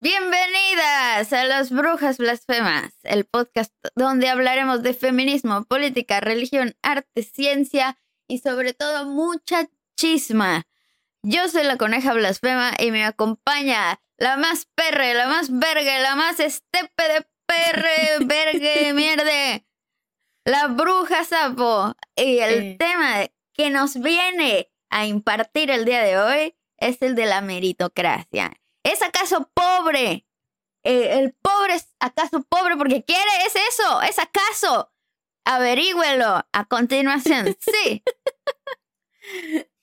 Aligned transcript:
Bienvenidas 0.00 1.32
a 1.32 1.44
Las 1.44 1.70
Brujas 1.70 2.18
Blasfemas, 2.18 2.92
el 3.02 3.24
podcast 3.24 3.72
donde 3.94 4.28
hablaremos 4.28 4.82
de 4.82 4.92
feminismo, 4.92 5.64
política, 5.64 6.20
religión, 6.20 6.76
arte, 6.82 7.22
ciencia 7.22 7.98
y 8.28 8.38
sobre 8.40 8.74
todo 8.74 9.06
mucha 9.06 9.68
chisma. 9.96 10.66
Yo 11.22 11.48
soy 11.48 11.64
la 11.64 11.78
coneja 11.78 12.12
blasfema 12.12 12.72
y 12.78 12.90
me 12.90 13.04
acompaña 13.04 13.98
la 14.18 14.36
más 14.36 14.66
perre, 14.74 15.14
la 15.14 15.28
más 15.28 15.48
verga, 15.50 15.98
la 16.00 16.14
más 16.14 16.40
estepe 16.40 17.02
de 17.08 17.26
perre, 17.46 18.18
vergue, 18.26 18.92
mierde, 18.92 19.66
la 20.44 20.66
bruja 20.68 21.24
sapo. 21.24 21.94
Y 22.14 22.38
el 22.40 22.62
Eh. 22.62 22.76
tema 22.78 23.26
que 23.54 23.70
nos 23.70 23.98
viene 23.98 24.70
a 24.90 25.06
impartir 25.06 25.70
el 25.70 25.86
día 25.86 26.02
de 26.02 26.18
hoy 26.18 26.54
es 26.76 27.00
el 27.00 27.14
de 27.14 27.24
la 27.24 27.40
meritocracia. 27.40 28.52
¿Es 28.86 29.02
acaso 29.02 29.50
pobre? 29.52 30.26
Eh, 30.84 31.18
¿El 31.18 31.34
pobre 31.34 31.74
es 31.74 31.92
acaso 31.98 32.44
pobre 32.48 32.76
porque 32.76 33.04
quiere? 33.04 33.30
¿Es 33.44 33.56
eso? 33.56 34.02
¿Es 34.02 34.20
acaso? 34.20 34.92
Averígüelo 35.44 36.46
a 36.52 36.64
continuación. 36.68 37.56
Sí. 37.60 38.04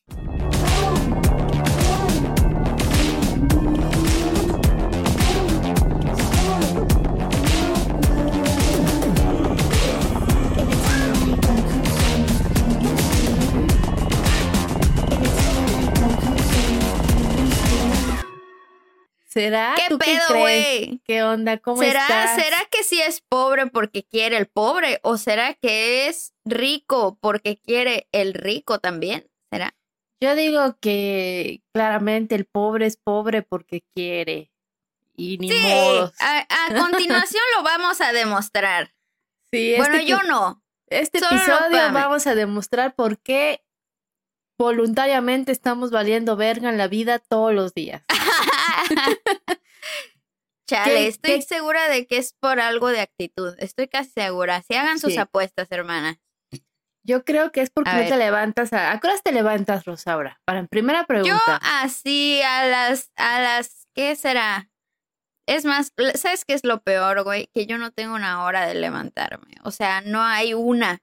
¿Será? 19.34 19.74
¿Qué 19.76 19.86
¿Tú 19.90 19.98
qué 19.98 20.06
pedo, 20.28 20.40
güey? 20.40 21.02
¿Qué 21.06 21.24
onda? 21.24 21.58
¿Cómo 21.58 21.82
¿Será, 21.82 22.04
estás? 22.04 22.36
¿Será 22.36 22.58
que 22.70 22.84
sí 22.84 23.02
es 23.02 23.22
pobre 23.22 23.66
porque 23.68 24.04
quiere 24.04 24.38
el 24.38 24.46
pobre? 24.48 25.00
¿O 25.02 25.18
será 25.18 25.56
que 25.56 26.08
es 26.08 26.34
rico 26.46 27.18
porque 27.20 27.58
quiere 27.58 28.08
el 28.12 28.36
rico 28.36 28.78
también? 28.78 29.28
¿Será? 29.52 29.76
Yo 30.22 30.36
digo 30.36 30.78
que 30.80 31.62
claramente 31.74 32.36
el 32.36 32.46
pobre 32.46 32.86
es 32.86 32.96
pobre 32.98 33.42
porque 33.42 33.84
quiere. 33.96 34.52
Y 35.16 35.40
ni 35.40 35.50
Sí, 35.52 35.62
modo. 35.64 36.14
a, 36.20 36.40
a 36.48 36.68
continuación 36.90 37.44
lo 37.58 37.64
vamos 37.64 38.02
a 38.02 38.14
demostrar. 38.14 38.94
Sí, 39.52 39.74
bueno, 39.78 39.96
este, 39.96 40.08
yo 40.08 40.22
no. 40.24 40.64
este 40.88 41.20
solo 41.20 41.38
episodio 41.38 41.92
vamos 41.92 42.28
a 42.28 42.36
demostrar 42.36 42.94
por 42.94 43.18
qué 43.20 43.63
voluntariamente 44.58 45.52
estamos 45.52 45.92
valiendo 45.92 46.36
verga 46.36 46.70
en 46.70 46.78
la 46.78 46.88
vida 46.88 47.20
todos 47.20 47.54
los 47.54 47.74
días. 47.74 48.04
Chale, 50.68 50.94
¿Qué- 50.94 51.08
estoy 51.08 51.32
qué- 51.36 51.42
segura 51.42 51.88
de 51.90 52.08
que 52.08 52.18
es 52.18 52.34
por 52.40 52.60
algo 52.60 52.88
de 52.90 53.02
actitud. 53.02 53.54
Estoy 53.60 53.88
casi 53.88 54.12
segura. 54.12 54.62
Si 54.68 54.76
hagan 54.76 55.00
sus 55.00 55.14
Sí. 55.14 55.20
apuestas, 55.20 55.68
hermana. 55.72 56.20
Yo 57.06 57.26
creo 57.26 57.52
que 57.52 57.60
es 57.62 57.70
porque 57.70 57.90
A 57.90 57.94
no 57.96 58.00
ver. 58.00 58.10
te 58.10 58.18
levantas 58.18 58.72
a... 58.72 58.92
¿A 58.94 59.00
qué 59.02 59.08
horas 59.08 59.22
te 59.24 59.34
levantas, 59.34 59.84
Rosaura? 59.84 60.40
Para 60.46 60.66
primera 60.68 61.02
Yo 61.02 61.06
pregunta. 61.08 61.60
así 61.82 62.42
a 62.44 62.66
las, 62.66 63.12
a 63.18 63.42
las, 63.42 63.88
¿qué 63.94 64.16
será? 64.16 64.70
Es 65.46 65.66
más, 65.66 65.92
¿sabes 66.16 66.46
qué 66.46 66.54
es 66.54 66.64
lo 66.64 66.82
peor, 66.82 67.24
güey? 67.26 67.50
Que 67.54 67.66
yo 67.66 67.78
no 67.78 67.92
tengo 67.92 68.16
una 68.16 68.46
hora 68.46 68.66
de 68.66 68.76
levantarme. 68.76 69.56
O 69.66 69.72
sea, 69.72 70.00
no 70.00 70.24
hay 70.24 70.54
una. 70.54 71.02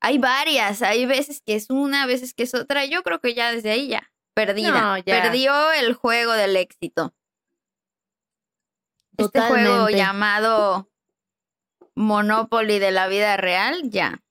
Hay 0.00 0.18
varias. 0.18 0.82
Hay 0.82 1.06
veces 1.06 1.42
que 1.44 1.54
es 1.54 1.70
una, 1.70 2.06
veces 2.06 2.34
que 2.34 2.44
es 2.44 2.54
otra. 2.54 2.84
Yo 2.84 3.02
creo 3.02 3.20
que 3.20 3.34
ya 3.34 3.52
desde 3.52 3.70
ahí 3.70 3.88
ya. 3.88 4.10
Perdida. 4.34 4.70
No, 4.70 4.98
ya. 4.98 5.22
Perdió 5.22 5.72
el 5.72 5.94
juego 5.94 6.32
del 6.32 6.56
éxito. 6.56 7.14
Este 9.16 9.40
juego 9.40 9.88
llamado 9.88 10.88
Monopoly 11.96 12.78
de 12.78 12.92
la 12.92 13.08
vida 13.08 13.36
real, 13.36 13.90
ya. 13.90 14.22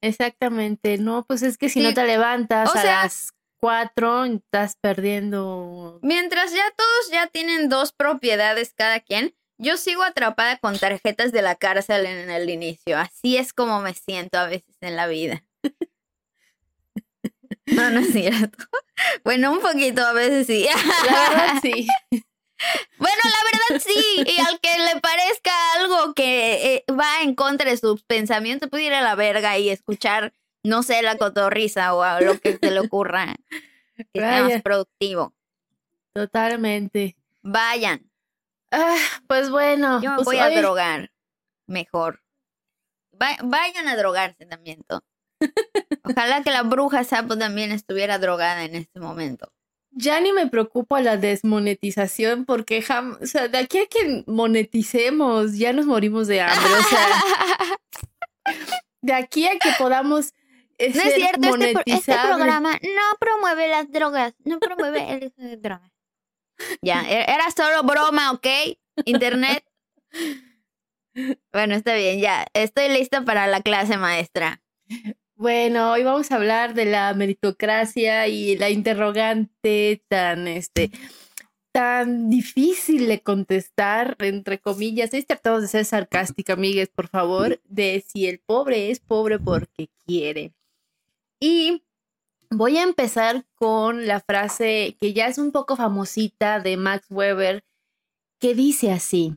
Exactamente, 0.00 0.98
no, 0.98 1.26
pues 1.26 1.42
es 1.42 1.58
que 1.58 1.68
si 1.68 1.80
Sí. 1.80 1.86
no 1.86 1.92
te 1.94 2.06
levantas 2.06 2.70
O 2.70 2.78
a 2.78 2.80
sea- 2.80 3.02
las 3.02 3.32
cuatro, 3.58 4.24
estás 4.24 4.76
perdiendo. 4.80 5.98
Mientras 6.02 6.52
ya 6.52 6.64
todos 6.76 7.10
ya 7.10 7.26
tienen 7.26 7.68
dos 7.68 7.92
propiedades 7.92 8.72
cada 8.74 9.00
quien, 9.00 9.34
yo 9.58 9.76
sigo 9.76 10.02
atrapada 10.02 10.58
con 10.58 10.78
tarjetas 10.78 11.32
de 11.32 11.42
la 11.42 11.54
cárcel 11.54 12.06
en 12.06 12.30
el 12.30 12.50
inicio. 12.50 12.98
Así 12.98 13.36
es 13.36 13.52
como 13.52 13.80
me 13.80 13.94
siento 13.94 14.38
a 14.38 14.46
veces 14.46 14.76
en 14.80 14.96
la 14.96 15.06
vida. 15.06 15.44
No, 17.66 17.90
no 17.90 17.98
es 17.98 18.12
cierto. 18.12 18.64
Bueno, 19.24 19.50
un 19.50 19.60
poquito 19.60 20.00
a 20.02 20.12
veces 20.12 20.46
sí. 20.46 20.66
La 21.06 21.28
verdad, 21.28 21.60
sí. 21.62 21.86
Bueno, 22.98 23.18
la 23.24 23.74
verdad 23.74 23.84
sí. 23.86 24.24
Y 24.24 24.40
al 24.40 24.58
que 24.60 24.78
le 24.78 25.00
parezca 25.00 25.52
algo 25.74 26.14
que 26.14 26.74
eh, 26.74 26.84
va 26.92 27.22
en 27.22 27.34
contra 27.34 27.68
de 27.70 27.76
sus 27.76 28.02
pensamientos, 28.04 28.70
puede 28.70 28.84
ir 28.84 28.94
a 28.94 29.02
la 29.02 29.14
verga 29.14 29.58
y 29.58 29.68
escuchar, 29.68 30.32
no 30.62 30.82
sé, 30.82 31.02
la 31.02 31.18
cotorriza 31.18 31.92
o 31.94 32.02
a 32.02 32.20
lo 32.20 32.38
que 32.38 32.56
se 32.56 32.70
le 32.70 32.80
ocurra. 32.80 33.34
Que 34.14 34.20
sea 34.20 34.44
más 34.44 34.62
productivo. 34.62 35.34
Totalmente. 36.14 37.16
Vayan. 37.42 38.10
Ah, 38.72 38.96
pues 39.26 39.50
bueno, 39.50 40.00
Yo 40.02 40.10
me 40.10 40.16
pues 40.16 40.24
voy 40.26 40.38
a 40.38 40.50
drogar. 40.50 41.10
Mejor. 41.66 42.20
Va- 43.20 43.38
vayan 43.42 43.88
a 43.88 43.96
drogarse 43.96 44.46
también 44.46 44.82
todo. 44.86 45.02
Ojalá 46.04 46.42
que 46.42 46.50
la 46.50 46.62
bruja 46.62 47.04
sapo 47.04 47.36
también 47.38 47.72
estuviera 47.72 48.18
drogada 48.18 48.64
en 48.64 48.74
este 48.74 49.00
momento. 49.00 49.52
ya 49.90 50.20
ni 50.20 50.32
me 50.32 50.46
preocupa 50.46 51.00
la 51.00 51.16
desmonetización 51.16 52.44
porque 52.44 52.82
jam- 52.82 53.18
o 53.22 53.26
sea, 53.26 53.48
de 53.48 53.58
aquí 53.58 53.78
a 53.78 53.86
que 53.86 54.24
moneticemos, 54.26 55.56
ya 55.56 55.72
nos 55.72 55.86
morimos 55.86 56.26
de 56.26 56.40
hambre. 56.42 56.70
O 56.72 56.82
sea, 56.82 57.06
de 59.02 59.12
aquí 59.14 59.46
a 59.46 59.58
que 59.58 59.70
podamos 59.78 60.32
eh, 60.78 60.92
no 60.94 61.00
es 61.02 61.14
cierto, 61.14 61.48
este, 61.48 61.72
pro- 61.72 61.82
este 61.86 62.14
programa 62.18 62.72
no 62.72 63.16
promueve 63.18 63.68
las 63.68 63.90
drogas, 63.90 64.34
no 64.44 64.58
promueve 64.58 65.12
el 65.12 65.26
uso 65.28 65.42
de 65.48 65.56
drogas. 65.56 65.90
Ya, 66.82 67.02
e- 67.08 67.30
era 67.30 67.50
solo 67.50 67.82
broma, 67.82 68.32
¿ok? 68.32 68.46
Internet. 69.04 69.64
Bueno, 71.52 71.74
está 71.74 71.94
bien, 71.94 72.20
ya. 72.20 72.46
Estoy 72.52 72.90
lista 72.90 73.24
para 73.24 73.46
la 73.46 73.62
clase 73.62 73.96
maestra. 73.96 74.60
Bueno, 75.34 75.92
hoy 75.92 76.02
vamos 76.02 76.30
a 76.30 76.36
hablar 76.36 76.74
de 76.74 76.84
la 76.84 77.12
meritocracia 77.14 78.28
y 78.28 78.56
la 78.56 78.70
interrogante 78.70 80.02
tan, 80.08 80.46
este, 80.46 80.90
tan 81.72 82.30
difícil 82.30 83.08
de 83.08 83.20
contestar, 83.22 84.16
entre 84.20 84.58
comillas. 84.60 85.06
Estoy 85.06 85.24
tratando 85.24 85.60
de 85.62 85.68
ser 85.68 85.84
sarcástica, 85.84 86.54
amigues, 86.54 86.88
por 86.88 87.08
favor, 87.08 87.60
de 87.64 88.04
si 88.06 88.26
el 88.26 88.38
pobre 88.40 88.90
es 88.90 89.00
pobre 89.00 89.38
porque 89.38 89.88
quiere. 90.06 90.52
Y 91.40 91.82
voy 92.50 92.78
a 92.78 92.82
empezar 92.82 93.44
con 93.54 94.06
la 94.06 94.20
frase 94.20 94.96
que 95.00 95.12
ya 95.12 95.26
es 95.26 95.38
un 95.38 95.52
poco 95.52 95.76
famosita 95.76 96.60
de 96.60 96.76
Max 96.76 97.06
Weber, 97.10 97.64
que 98.38 98.54
dice 98.54 98.92
así. 98.92 99.36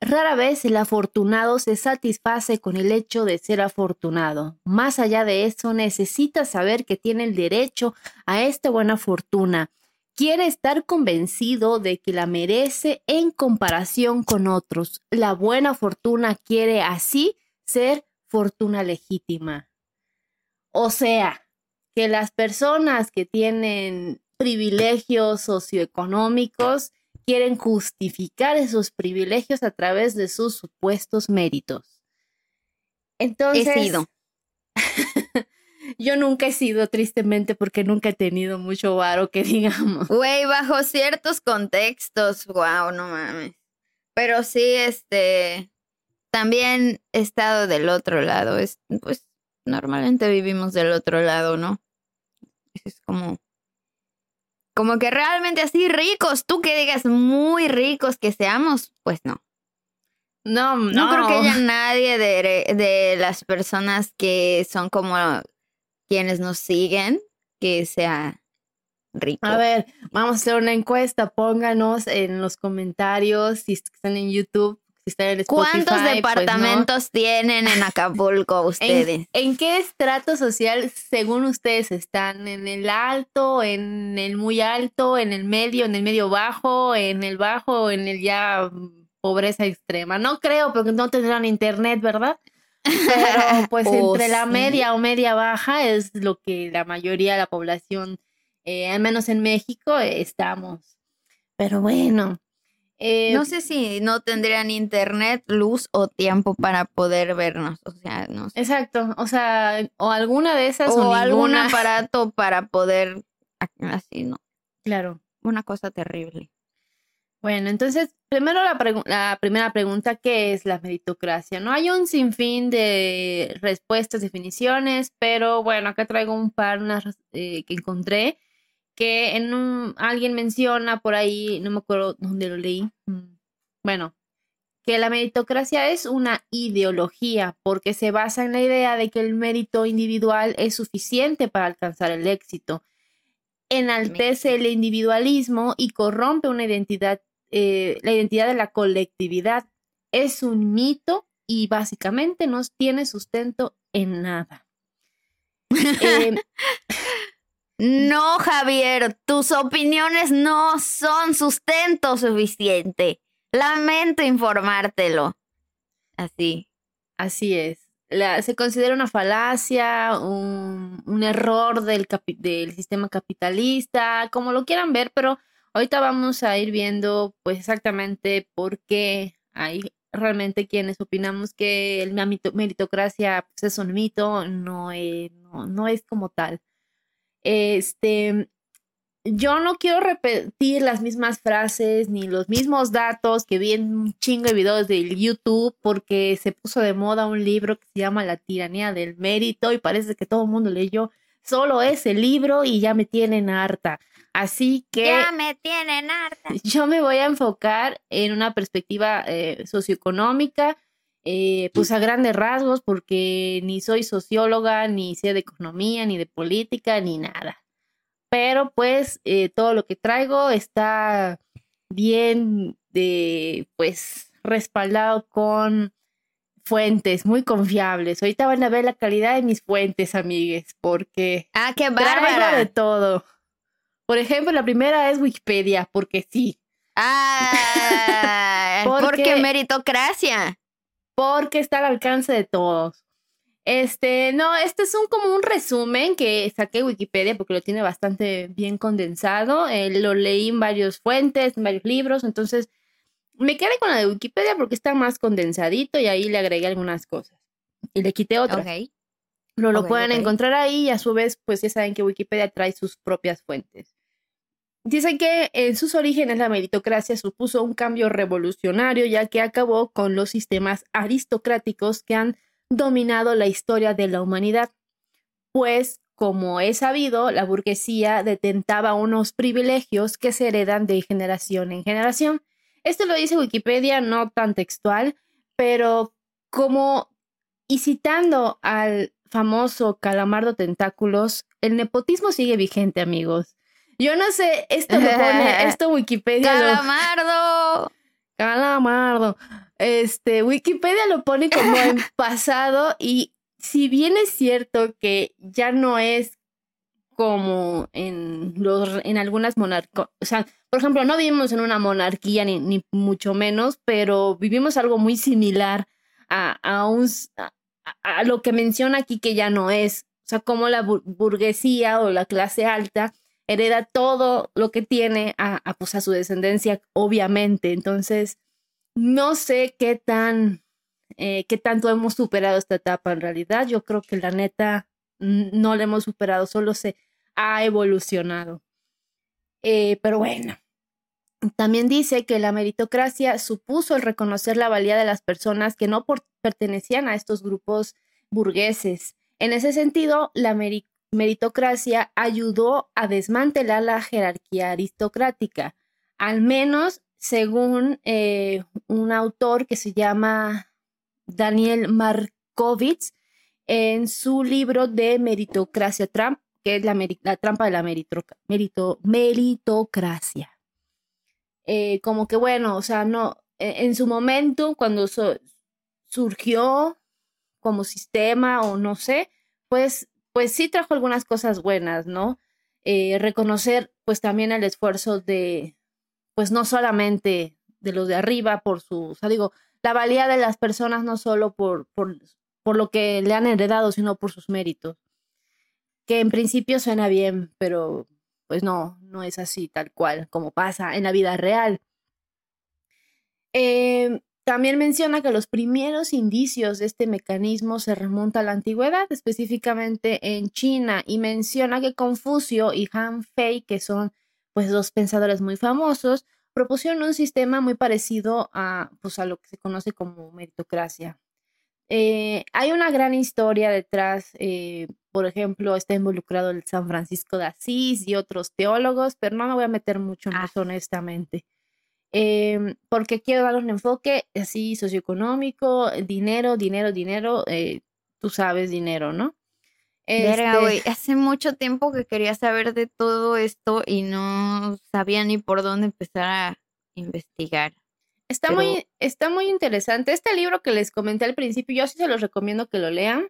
Rara 0.00 0.34
vez 0.34 0.64
el 0.64 0.76
afortunado 0.76 1.58
se 1.58 1.76
satisface 1.76 2.60
con 2.60 2.76
el 2.76 2.92
hecho 2.92 3.24
de 3.24 3.38
ser 3.38 3.60
afortunado. 3.60 4.58
Más 4.64 4.98
allá 4.98 5.24
de 5.24 5.46
eso, 5.46 5.72
necesita 5.72 6.44
saber 6.44 6.84
que 6.84 6.96
tiene 6.96 7.24
el 7.24 7.34
derecho 7.34 7.94
a 8.26 8.42
esta 8.42 8.68
buena 8.68 8.98
fortuna. 8.98 9.70
Quiere 10.14 10.46
estar 10.46 10.84
convencido 10.84 11.78
de 11.78 11.98
que 11.98 12.12
la 12.12 12.26
merece 12.26 13.02
en 13.06 13.30
comparación 13.30 14.22
con 14.24 14.46
otros. 14.46 15.02
La 15.10 15.32
buena 15.32 15.74
fortuna 15.74 16.34
quiere 16.34 16.82
así 16.82 17.36
ser 17.64 18.04
fortuna 18.28 18.82
legítima. 18.82 19.70
O 20.70 20.90
sea, 20.90 21.43
que 21.94 22.08
las 22.08 22.30
personas 22.32 23.10
que 23.10 23.24
tienen 23.24 24.20
privilegios 24.36 25.42
socioeconómicos 25.42 26.92
quieren 27.26 27.56
justificar 27.56 28.56
esos 28.56 28.90
privilegios 28.90 29.62
a 29.62 29.70
través 29.70 30.14
de 30.14 30.28
sus 30.28 30.56
supuestos 30.56 31.30
méritos. 31.30 32.02
Entonces, 33.18 33.66
He 33.66 33.84
sido. 33.84 34.06
yo 35.98 36.16
nunca 36.16 36.46
he 36.46 36.52
sido, 36.52 36.88
tristemente, 36.88 37.54
porque 37.54 37.84
nunca 37.84 38.10
he 38.10 38.14
tenido 38.14 38.58
mucho 38.58 38.96
varo, 38.96 39.30
que 39.30 39.42
digamos. 39.44 40.08
Güey, 40.08 40.44
bajo 40.46 40.82
ciertos 40.82 41.40
contextos, 41.40 42.46
wow, 42.46 42.92
no 42.92 43.08
mames. 43.08 43.52
Pero 44.14 44.42
sí, 44.42 44.62
este, 44.62 45.70
también 46.30 47.00
he 47.12 47.20
estado 47.20 47.66
del 47.66 47.88
otro 47.88 48.20
lado. 48.22 48.58
Es, 48.58 48.78
pues, 49.00 49.26
normalmente 49.64 50.28
vivimos 50.28 50.72
del 50.72 50.92
otro 50.92 51.20
lado, 51.20 51.56
¿no? 51.56 51.80
Es 52.84 53.00
como, 53.00 53.38
como 54.74 54.98
que 54.98 55.10
realmente 55.10 55.62
así 55.62 55.88
ricos, 55.88 56.44
tú 56.46 56.60
que 56.60 56.76
digas 56.76 57.04
muy 57.04 57.68
ricos 57.68 58.18
que 58.18 58.32
seamos, 58.32 58.92
pues 59.02 59.20
no. 59.24 59.42
No, 60.44 60.76
no. 60.76 60.92
No, 60.92 61.10
creo 61.10 61.26
que 61.26 61.34
haya 61.34 61.56
nadie 61.58 62.18
de, 62.18 62.74
de 62.74 63.16
las 63.18 63.44
personas 63.44 64.12
que 64.16 64.66
son 64.70 64.90
como 64.90 65.16
quienes 66.08 66.40
nos 66.40 66.58
siguen 66.58 67.20
que 67.60 67.86
sea 67.86 68.42
rico. 69.14 69.46
A 69.46 69.56
ver, 69.56 69.86
vamos 70.10 70.32
a 70.32 70.34
hacer 70.36 70.56
una 70.56 70.72
encuesta. 70.72 71.30
Pónganos 71.30 72.06
en 72.06 72.42
los 72.42 72.56
comentarios 72.56 73.60
si 73.60 73.72
están 73.72 74.16
en 74.16 74.30
YouTube, 74.30 74.80
Spotify. 75.06 75.44
¿Cuántos 75.46 75.84
pues, 75.86 76.02
¿no? 76.02 76.14
departamentos 76.14 77.10
tienen 77.10 77.68
en 77.68 77.82
Acapulco 77.82 78.62
ustedes? 78.66 79.08
¿En, 79.08 79.28
en 79.32 79.56
qué 79.56 79.78
estrato 79.78 80.36
social, 80.36 80.90
según 80.90 81.44
ustedes, 81.44 81.92
están? 81.92 82.48
¿En 82.48 82.66
el 82.66 82.88
alto, 82.88 83.62
en 83.62 84.18
el 84.18 84.36
muy 84.36 84.60
alto, 84.60 85.18
en 85.18 85.32
el 85.32 85.44
medio, 85.44 85.84
en 85.84 85.94
el 85.94 86.02
medio 86.02 86.28
bajo, 86.30 86.94
en 86.94 87.22
el 87.22 87.36
bajo, 87.36 87.90
en 87.90 88.08
el 88.08 88.20
ya 88.20 88.70
pobreza 89.20 89.66
extrema? 89.66 90.18
No 90.18 90.40
creo, 90.40 90.72
porque 90.72 90.92
no 90.92 91.10
tendrán 91.10 91.44
internet, 91.44 92.00
¿verdad? 92.00 92.38
Pero 92.82 93.68
pues 93.70 93.86
Oh, 93.88 94.14
entre 94.14 94.28
la 94.28 94.44
sí. 94.44 94.50
media 94.50 94.94
o 94.94 94.98
media 94.98 95.34
baja 95.34 95.86
es 95.86 96.14
lo 96.14 96.36
que 96.40 96.70
la 96.72 96.84
mayoría 96.84 97.32
de 97.32 97.38
la 97.38 97.46
población, 97.46 98.18
eh, 98.64 98.88
al 98.90 99.00
menos 99.00 99.28
en 99.28 99.42
México, 99.42 99.98
eh, 99.98 100.20
estamos. 100.20 100.98
Pero 101.56 101.80
bueno. 101.80 102.38
Eh, 102.98 103.32
No 103.34 103.44
sé 103.44 103.60
si 103.60 104.00
no 104.00 104.20
tendrían 104.20 104.70
internet, 104.70 105.44
luz 105.46 105.88
o 105.92 106.08
tiempo 106.08 106.54
para 106.54 106.84
poder 106.84 107.34
vernos. 107.34 107.78
O 107.84 107.92
sea, 107.92 108.26
no 108.28 108.50
sé. 108.50 108.60
Exacto, 108.60 109.14
o 109.16 109.26
sea, 109.26 109.88
o 109.96 110.10
alguna 110.10 110.54
de 110.54 110.68
esas 110.68 110.90
o, 110.90 111.10
O 111.10 111.14
algún 111.14 111.54
aparato 111.54 112.30
para 112.30 112.66
poder. 112.68 113.22
Así, 113.80 114.24
¿no? 114.24 114.36
Claro. 114.84 115.20
Una 115.42 115.62
cosa 115.62 115.90
terrible. 115.90 116.50
Bueno, 117.42 117.68
entonces, 117.68 118.14
primero 118.30 118.62
la, 118.64 118.78
la 119.04 119.38
primera 119.38 119.70
pregunta, 119.70 120.16
¿qué 120.16 120.54
es 120.54 120.64
la 120.64 120.78
meritocracia? 120.78 121.60
No 121.60 121.72
hay 121.72 121.90
un 121.90 122.06
sinfín 122.06 122.70
de 122.70 123.54
respuestas, 123.60 124.22
definiciones, 124.22 125.12
pero 125.18 125.62
bueno, 125.62 125.90
acá 125.90 126.06
traigo 126.06 126.32
un 126.32 126.50
par 126.50 126.80
unas, 126.80 127.04
eh, 127.32 127.64
que 127.64 127.74
encontré, 127.74 128.38
que 128.94 129.36
en 129.36 129.54
un, 129.54 129.94
alguien 129.96 130.34
menciona 130.34 131.00
por 131.00 131.14
ahí, 131.14 131.60
no 131.60 131.70
me 131.70 131.78
acuerdo 131.78 132.14
dónde 132.18 132.48
lo 132.48 132.56
leí, 132.56 132.88
mm, 133.06 133.36
bueno, 133.82 134.14
que 134.82 134.98
la 134.98 135.10
meritocracia 135.10 135.90
es 135.90 136.06
una 136.06 136.44
ideología 136.50 137.56
porque 137.62 137.94
se 137.94 138.10
basa 138.10 138.44
en 138.44 138.52
la 138.52 138.60
idea 138.60 138.96
de 138.96 139.10
que 139.10 139.20
el 139.20 139.34
mérito 139.34 139.86
individual 139.86 140.54
es 140.58 140.74
suficiente 140.74 141.48
para 141.48 141.66
alcanzar 141.66 142.10
el 142.10 142.26
éxito 142.26 142.82
enaltece 143.78 144.54
el 144.54 144.66
individualismo 144.66 145.74
y 145.76 145.90
corrompe 145.90 146.48
una 146.48 146.64
identidad, 146.64 147.20
eh, 147.50 147.98
la 148.02 148.12
identidad 148.12 148.46
de 148.46 148.54
la 148.54 148.68
colectividad. 148.68 149.66
Es 150.12 150.42
un 150.42 150.72
mito 150.72 151.26
y 151.46 151.66
básicamente 151.66 152.46
no 152.46 152.60
tiene 152.76 153.06
sustento 153.06 153.76
en 153.92 154.22
nada. 154.22 154.66
Eh, 156.00 156.34
No, 157.86 158.38
Javier, 158.38 159.18
tus 159.26 159.52
opiniones 159.52 160.32
no 160.32 160.78
son 160.78 161.34
sustento 161.34 162.16
suficiente. 162.16 163.20
Lamento 163.52 164.22
informártelo. 164.22 165.36
Así. 166.16 166.70
así 167.18 167.52
es. 167.52 167.90
Se 168.08 168.54
considera 168.56 168.94
una 168.94 169.06
falacia, 169.06 170.18
un, 170.18 171.22
error 171.22 171.82
del, 171.82 172.06
sistema 172.74 173.10
capitalista, 173.10 174.30
como 174.32 174.52
lo 174.52 174.64
quieran 174.64 174.94
ver, 174.94 175.10
pero 175.14 175.38
ahorita 175.74 176.00
vamos 176.00 176.42
a 176.42 176.56
ir 176.56 176.70
viendo 176.70 177.36
pues 177.42 177.58
exactamente 177.58 178.48
por 178.54 178.78
qué 178.78 179.34
hay 179.52 179.82
realmente 180.10 180.66
quienes 180.68 180.98
opinamos 181.02 181.52
que 181.52 182.10
la 182.14 182.24
meritocracia 182.54 183.46
pues, 183.50 183.74
es 183.74 183.78
un 183.78 183.92
mito, 183.92 184.48
no 184.48 184.90
es 184.90 186.02
como 186.08 186.30
tal. 186.30 186.62
Este, 187.44 188.48
yo 189.24 189.60
no 189.60 189.76
quiero 189.76 190.00
repetir 190.00 190.82
las 190.82 191.00
mismas 191.00 191.40
frases 191.40 192.08
ni 192.08 192.26
los 192.26 192.48
mismos 192.48 192.92
datos 192.92 193.46
que 193.46 193.58
vi 193.58 193.72
en 193.72 193.96
un 193.96 194.12
chingo 194.18 194.44
de 194.44 194.54
videos 194.54 194.86
de 194.86 195.16
YouTube 195.16 195.74
porque 195.80 196.38
se 196.40 196.52
puso 196.52 196.80
de 196.80 196.92
moda 196.92 197.26
un 197.26 197.42
libro 197.42 197.78
que 197.78 197.86
se 197.94 198.00
llama 198.00 198.24
La 198.24 198.36
tiranía 198.36 198.92
del 198.92 199.16
mérito 199.16 199.72
y 199.72 199.78
parece 199.78 200.14
que 200.14 200.26
todo 200.26 200.44
el 200.44 200.50
mundo 200.50 200.70
leyó 200.70 201.10
solo 201.42 201.80
ese 201.80 202.14
libro 202.14 202.64
y 202.64 202.80
ya 202.80 202.92
me 202.94 203.04
tienen 203.06 203.48
harta. 203.48 203.98
Así 204.34 204.84
que 204.90 205.06
Ya 205.06 205.32
me 205.32 205.54
tienen 205.54 206.10
harta. 206.10 206.48
yo 206.64 206.86
me 206.86 207.00
voy 207.00 207.16
a 207.16 207.26
enfocar 207.26 208.00
en 208.10 208.32
una 208.32 208.52
perspectiva 208.52 209.24
eh, 209.26 209.64
socioeconómica, 209.66 210.76
eh, 211.24 211.70
pues 211.74 211.90
a 211.92 211.98
grandes 211.98 212.34
rasgos, 212.36 212.80
porque 212.82 213.60
ni 213.64 213.80
soy 213.80 214.02
socióloga, 214.02 214.86
ni 214.88 215.14
sé 215.16 215.32
de 215.32 215.40
economía, 215.40 216.04
ni 216.06 216.18
de 216.18 216.26
política, 216.26 217.00
ni 217.00 217.18
nada. 217.18 217.62
Pero 218.30 218.72
pues 218.74 219.20
eh, 219.24 219.48
todo 219.48 219.74
lo 219.74 219.86
que 219.86 219.96
traigo 219.96 220.50
está 220.50 221.38
bien, 221.90 222.76
de, 222.90 223.68
pues 223.76 224.30
respaldado 224.42 225.26
con 225.28 225.92
fuentes 226.64 227.24
muy 227.26 227.42
confiables. 227.42 228.22
Ahorita 228.22 228.46
van 228.46 228.62
a 228.62 228.68
ver 228.68 228.84
la 228.84 228.94
calidad 228.94 229.34
de 229.36 229.42
mis 229.42 229.62
fuentes, 229.62 230.14
amigues, 230.14 230.74
porque 230.80 231.48
Ah, 231.54 231.72
qué 231.76 231.90
traigo 231.90 232.56
de 232.56 232.66
todo. 232.66 233.24
Por 234.06 234.18
ejemplo, 234.18 234.52
la 234.52 234.62
primera 234.64 235.10
es 235.10 235.18
Wikipedia, 235.18 235.88
porque 235.92 236.26
sí. 236.30 236.58
Ah, 236.96 238.82
Porque- 238.84 239.04
porque 239.06 239.36
meritocracia. 239.36 240.58
Porque 241.14 241.58
está 241.58 241.78
al 241.78 241.86
alcance 241.86 242.32
de 242.32 242.44
todos. 242.44 243.04
Este, 243.64 244.32
no, 244.34 244.54
este 244.56 244.82
es 244.82 244.94
un 244.94 245.06
como 245.06 245.34
un 245.34 245.42
resumen 245.42 246.16
que 246.16 246.52
saqué 246.54 246.78
de 246.78 246.84
Wikipedia 246.84 247.34
porque 247.36 247.54
lo 247.54 247.62
tiene 247.62 247.80
bastante 247.80 248.48
bien 248.48 248.76
condensado. 248.76 249.68
Eh, 249.68 250.00
lo 250.00 250.14
leí 250.14 250.48
en 250.48 250.60
varias 250.60 250.98
fuentes, 250.98 251.56
en 251.56 251.64
varios 251.64 251.84
libros, 251.84 252.24
entonces 252.24 252.68
me 253.34 253.56
quedé 253.56 253.70
con 253.80 253.90
la 253.90 253.96
de 253.96 254.06
Wikipedia 254.06 254.56
porque 254.56 254.74
está 254.74 254.94
más 254.94 255.18
condensadito 255.18 255.98
y 255.98 256.06
ahí 256.06 256.28
le 256.28 256.38
agregué 256.38 256.66
algunas 256.66 257.06
cosas. 257.06 257.38
Y 257.94 258.02
le 258.02 258.12
quité 258.12 258.38
otras. 258.38 258.66
Ok. 258.66 258.90
Pero 259.56 259.72
lo 259.72 259.80
Ok, 259.80 259.88
pueden 259.88 260.12
encontrar 260.12 260.52
ahí 260.52 260.86
y 260.86 260.90
a 260.90 260.98
su 260.98 261.14
vez, 261.14 261.38
pues 261.44 261.62
ya 261.62 261.70
saben 261.70 261.94
que 261.94 262.02
Wikipedia 262.02 262.48
trae 262.48 262.72
sus 262.72 262.96
propias 262.96 263.42
fuentes. 263.42 263.94
Dicen 264.86 265.16
que 265.16 265.50
en 265.54 265.76
sus 265.76 265.94
orígenes 265.94 266.36
la 266.36 266.50
meritocracia 266.50 267.16
supuso 267.16 267.62
un 267.62 267.72
cambio 267.72 268.10
revolucionario 268.10 269.06
ya 269.06 269.26
que 269.26 269.40
acabó 269.40 269.90
con 269.90 270.14
los 270.14 270.30
sistemas 270.30 270.84
aristocráticos 270.92 272.02
que 272.02 272.14
han 272.14 272.36
dominado 272.68 273.34
la 273.34 273.46
historia 273.46 273.94
de 273.94 274.08
la 274.08 274.20
humanidad. 274.20 274.72
Pues, 275.52 276.00
como 276.16 276.60
es 276.60 276.78
sabido, 276.78 277.30
la 277.30 277.44
burguesía 277.44 278.22
detentaba 278.22 278.92
unos 278.92 279.32
privilegios 279.32 280.18
que 280.18 280.32
se 280.32 280.48
heredan 280.48 280.86
de 280.86 281.00
generación 281.00 281.72
en 281.72 281.82
generación. 281.82 282.42
Esto 282.82 283.06
lo 283.06 283.14
dice 283.14 283.38
Wikipedia, 283.38 284.02
no 284.02 284.30
tan 284.30 284.54
textual, 284.54 285.16
pero 285.56 286.12
como 286.50 287.08
y 287.68 287.78
citando 287.78 288.58
al 288.60 289.14
famoso 289.30 289.98
Calamardo 289.98 290.54
Tentáculos, 290.54 291.46
el 291.62 291.76
nepotismo 291.76 292.32
sigue 292.32 292.58
vigente, 292.58 293.00
amigos. 293.00 293.56
Yo 293.98 294.16
no 294.16 294.30
sé, 294.32 294.66
esto 294.68 294.98
lo 294.98 295.10
pone, 295.10 295.64
esto 295.68 295.88
Wikipedia 295.88 296.54
lo, 296.54 296.60
Calamardo. 296.60 297.92
Calamardo. 298.36 299.36
Este, 299.78 300.42
Wikipedia 300.42 301.06
lo 301.08 301.22
pone 301.24 301.50
como 301.50 301.76
en 301.76 301.98
pasado 302.16 302.96
y 302.98 303.32
si 303.58 303.88
bien 303.88 304.16
es 304.16 304.30
cierto 304.30 304.94
que 305.00 305.32
ya 305.38 305.72
no 305.72 305.98
es 305.98 306.38
como 307.16 307.88
en 307.92 308.54
los 308.56 309.00
en 309.04 309.18
algunas 309.18 309.56
monarquías, 309.56 310.08
o 310.20 310.24
sea, 310.24 310.46
por 310.70 310.80
ejemplo, 310.80 311.04
no 311.04 311.16
vivimos 311.16 311.52
en 311.52 311.60
una 311.60 311.78
monarquía 311.78 312.44
ni, 312.44 312.58
ni 312.58 312.82
mucho 312.92 313.34
menos, 313.34 313.78
pero 313.84 314.36
vivimos 314.36 314.76
algo 314.76 314.98
muy 314.98 315.16
similar 315.16 315.86
a, 316.28 316.58
a 316.62 316.88
un 316.88 317.08
a, 317.36 317.52
a 318.02 318.24
lo 318.24 318.42
que 318.42 318.52
menciona 318.52 318.98
aquí 318.98 319.20
que 319.20 319.34
ya 319.36 319.48
no 319.50 319.70
es, 319.70 320.06
o 320.24 320.26
sea, 320.26 320.40
como 320.40 320.68
la 320.68 320.82
bur- 320.82 321.02
burguesía 321.04 322.00
o 322.00 322.10
la 322.10 322.24
clase 322.24 322.66
alta 322.66 323.12
hereda 323.48 323.84
todo 323.84 324.50
lo 324.54 324.70
que 324.70 324.82
tiene 324.82 325.34
a, 325.38 325.60
a, 325.68 325.74
pues, 325.74 325.94
a 325.94 326.00
su 326.00 326.10
descendencia, 326.12 326.80
obviamente. 326.92 327.72
Entonces, 327.72 328.38
no 328.96 329.34
sé 329.34 329.76
qué 329.78 329.96
tan, 329.96 330.62
eh, 331.16 331.44
qué 331.48 331.58
tanto 331.58 331.88
hemos 331.90 332.14
superado 332.14 332.58
esta 332.58 332.76
etapa 332.76 333.12
en 333.12 333.20
realidad. 333.20 333.66
Yo 333.66 333.84
creo 333.84 334.02
que 334.02 334.16
la 334.18 334.30
neta 334.30 334.88
no 335.18 335.76
la 335.76 335.84
hemos 335.84 336.04
superado, 336.04 336.46
solo 336.46 336.74
se 336.74 336.96
ha 337.36 337.64
evolucionado. 337.64 338.62
Eh, 339.62 339.98
pero 340.02 340.18
bueno, 340.18 340.56
también 341.56 341.88
dice 341.88 342.26
que 342.26 342.38
la 342.38 342.52
meritocracia 342.52 343.38
supuso 343.38 343.96
el 343.96 344.02
reconocer 344.02 344.56
la 344.56 344.68
valía 344.68 344.96
de 344.96 345.04
las 345.04 345.22
personas 345.22 345.76
que 345.76 345.88
no 345.88 346.04
pertenecían 346.42 347.08
a 347.08 347.14
estos 347.14 347.42
grupos 347.42 347.94
burgueses. 348.30 349.16
En 349.38 349.52
ese 349.52 349.72
sentido, 349.72 350.30
la 350.34 350.54
meri- 350.54 350.86
meritocracia 351.14 352.12
ayudó 352.14 352.90
a 352.94 353.08
desmantelar 353.08 353.82
la 353.82 354.02
jerarquía 354.02 354.72
aristocrática, 354.72 355.74
al 356.18 356.40
menos 356.40 357.00
según 357.18 358.00
eh, 358.04 358.64
un 358.86 359.12
autor 359.12 359.66
que 359.66 359.76
se 359.76 359.92
llama 359.92 360.70
Daniel 361.26 361.88
Markovits 361.88 363.14
en 363.66 364.08
su 364.08 364.44
libro 364.44 364.88
de 364.88 365.18
Meritocracia 365.18 366.06
Trump, 366.06 366.38
que 366.62 366.76
es 366.76 366.84
la, 366.84 367.36
trampa 367.36 367.64
de 367.64 367.70
la 367.70 367.82
merito, 367.82 368.98
meritocracia. 369.02 370.50
Eh, 371.66 372.00
como 372.02 372.28
que 372.28 372.36
bueno, 372.36 372.76
o 372.76 372.82
sea, 372.82 373.04
no, 373.04 373.38
e, 373.58 373.84
en 373.84 373.94
su 373.94 374.06
momento, 374.06 374.74
cuando 374.74 375.06
surgió 376.06 376.98
como 377.60 377.84
sistema 377.84 378.60
o 378.62 378.76
no 378.76 378.94
sé, 378.96 379.30
pues, 379.68 380.08
pues 380.34 380.52
sí 380.52 380.68
trajo 380.68 380.92
algunas 380.94 381.24
cosas 381.24 381.62
buenas, 381.62 382.06
¿no? 382.06 382.40
Eh, 382.84 383.18
reconocer 383.20 383.94
pues 384.04 384.20
también 384.20 384.52
el 384.52 384.64
esfuerzo 384.64 385.20
de, 385.20 385.76
pues 386.34 386.50
no 386.50 386.64
solamente 386.64 387.56
de 387.80 387.92
los 387.92 388.08
de 388.08 388.16
arriba 388.16 388.60
por 388.60 388.80
su, 388.80 389.10
o 389.10 389.14
sea, 389.14 389.28
digo, 389.28 389.52
la 389.82 389.92
valía 389.92 390.26
de 390.26 390.36
las 390.36 390.56
personas 390.56 391.04
no 391.04 391.16
solo 391.18 391.54
por, 391.54 391.86
por, 391.94 392.16
por 392.64 392.76
lo 392.76 392.90
que 392.90 393.22
le 393.22 393.32
han 393.32 393.46
heredado, 393.46 393.92
sino 393.92 394.16
por 394.16 394.32
sus 394.32 394.48
méritos. 394.48 394.96
Que 396.06 396.20
en 396.20 396.30
principio 396.30 396.80
suena 396.80 397.06
bien, 397.08 397.54
pero 397.56 398.08
pues 398.48 398.64
no, 398.64 398.98
no 399.02 399.22
es 399.22 399.38
así 399.38 399.68
tal 399.68 399.92
cual 399.92 400.28
como 400.30 400.50
pasa 400.50 400.96
en 400.96 401.04
la 401.04 401.12
vida 401.12 401.36
real. 401.36 401.80
Eh, 403.52 404.20
también 404.44 404.78
menciona 404.78 405.22
que 405.22 405.30
los 405.30 405.46
primeros 405.46 406.12
indicios 406.12 406.78
de 406.78 406.86
este 406.86 407.06
mecanismo 407.06 407.80
se 407.80 407.94
remontan 407.94 408.42
a 408.42 408.46
la 408.46 408.52
antigüedad, 408.52 409.06
específicamente 409.10 410.36
en 410.36 410.50
China, 410.50 411.02
y 411.06 411.18
menciona 411.18 411.80
que 411.80 411.94
Confucio 411.94 412.74
y 412.74 412.88
Han 412.92 413.24
Fei, 413.24 413.62
que 413.62 413.80
son 413.80 414.12
pues 414.52 414.70
dos 414.70 414.92
pensadores 414.92 415.40
muy 415.40 415.56
famosos, 415.56 416.26
propusieron 416.52 417.02
un 417.02 417.14
sistema 417.14 417.60
muy 417.60 417.74
parecido 417.74 418.50
a, 418.52 418.90
pues, 419.00 419.18
a 419.18 419.24
lo 419.26 419.38
que 419.38 419.48
se 419.48 419.58
conoce 419.58 419.92
como 419.92 420.30
meritocracia. 420.30 421.18
Eh, 421.90 422.44
hay 422.52 422.72
una 422.72 422.90
gran 422.90 423.14
historia 423.14 423.70
detrás, 423.70 424.30
eh, 424.34 424.88
por 425.12 425.26
ejemplo, 425.26 425.76
está 425.76 425.94
involucrado 425.94 426.50
el 426.50 426.64
San 426.64 426.86
Francisco 426.88 427.36
de 427.36 427.46
Asís 427.46 428.06
y 428.06 428.14
otros 428.14 428.52
teólogos, 428.52 429.16
pero 429.18 429.36
no 429.36 429.46
me 429.46 429.54
voy 429.54 429.64
a 429.64 429.68
meter 429.68 429.98
mucho 429.98 430.30
en 430.30 430.36
ah. 430.36 430.46
eso 430.46 430.62
honestamente, 430.62 431.44
em, 432.14 432.76
porque 432.88 433.20
quiero 433.20 433.42
dar 433.42 433.56
un 433.56 433.70
enfoque 433.70 434.24
así 434.34 434.76
socioeconómico, 434.76 435.90
dinero, 435.90 436.56
dinero, 436.56 436.92
dinero, 436.92 437.44
eh, 437.46 437.80
tú 438.20 438.30
sabes 438.30 438.70
dinero, 438.70 439.12
¿no? 439.12 439.34
Este 440.06 440.88
hace 440.88 441.16
mucho 441.16 441.54
tiempo 441.54 441.90
que 441.90 442.04
quería 442.04 442.34
saber 442.34 442.74
de 442.74 442.86
todo 442.86 443.36
esto 443.36 443.82
y 443.86 444.02
no 444.02 444.78
sabía 444.92 445.24
ni 445.24 445.38
por 445.38 445.62
dónde 445.62 445.86
empezar 445.86 446.24
a 446.24 446.58
investigar. 446.94 447.72
Está, 448.28 448.52
muy, 448.52 448.86
está 449.00 449.28
muy 449.28 449.48
interesante. 449.48 450.12
Este 450.12 450.34
libro 450.34 450.62
que 450.62 450.70
les 450.70 450.90
comenté 450.90 451.24
al 451.24 451.34
principio, 451.34 451.76
yo 451.76 451.86
sí 451.86 451.98
se 451.98 452.08
los 452.08 452.20
recomiendo 452.20 452.68
que 452.68 452.78
lo 452.78 452.90
lean, 452.90 453.28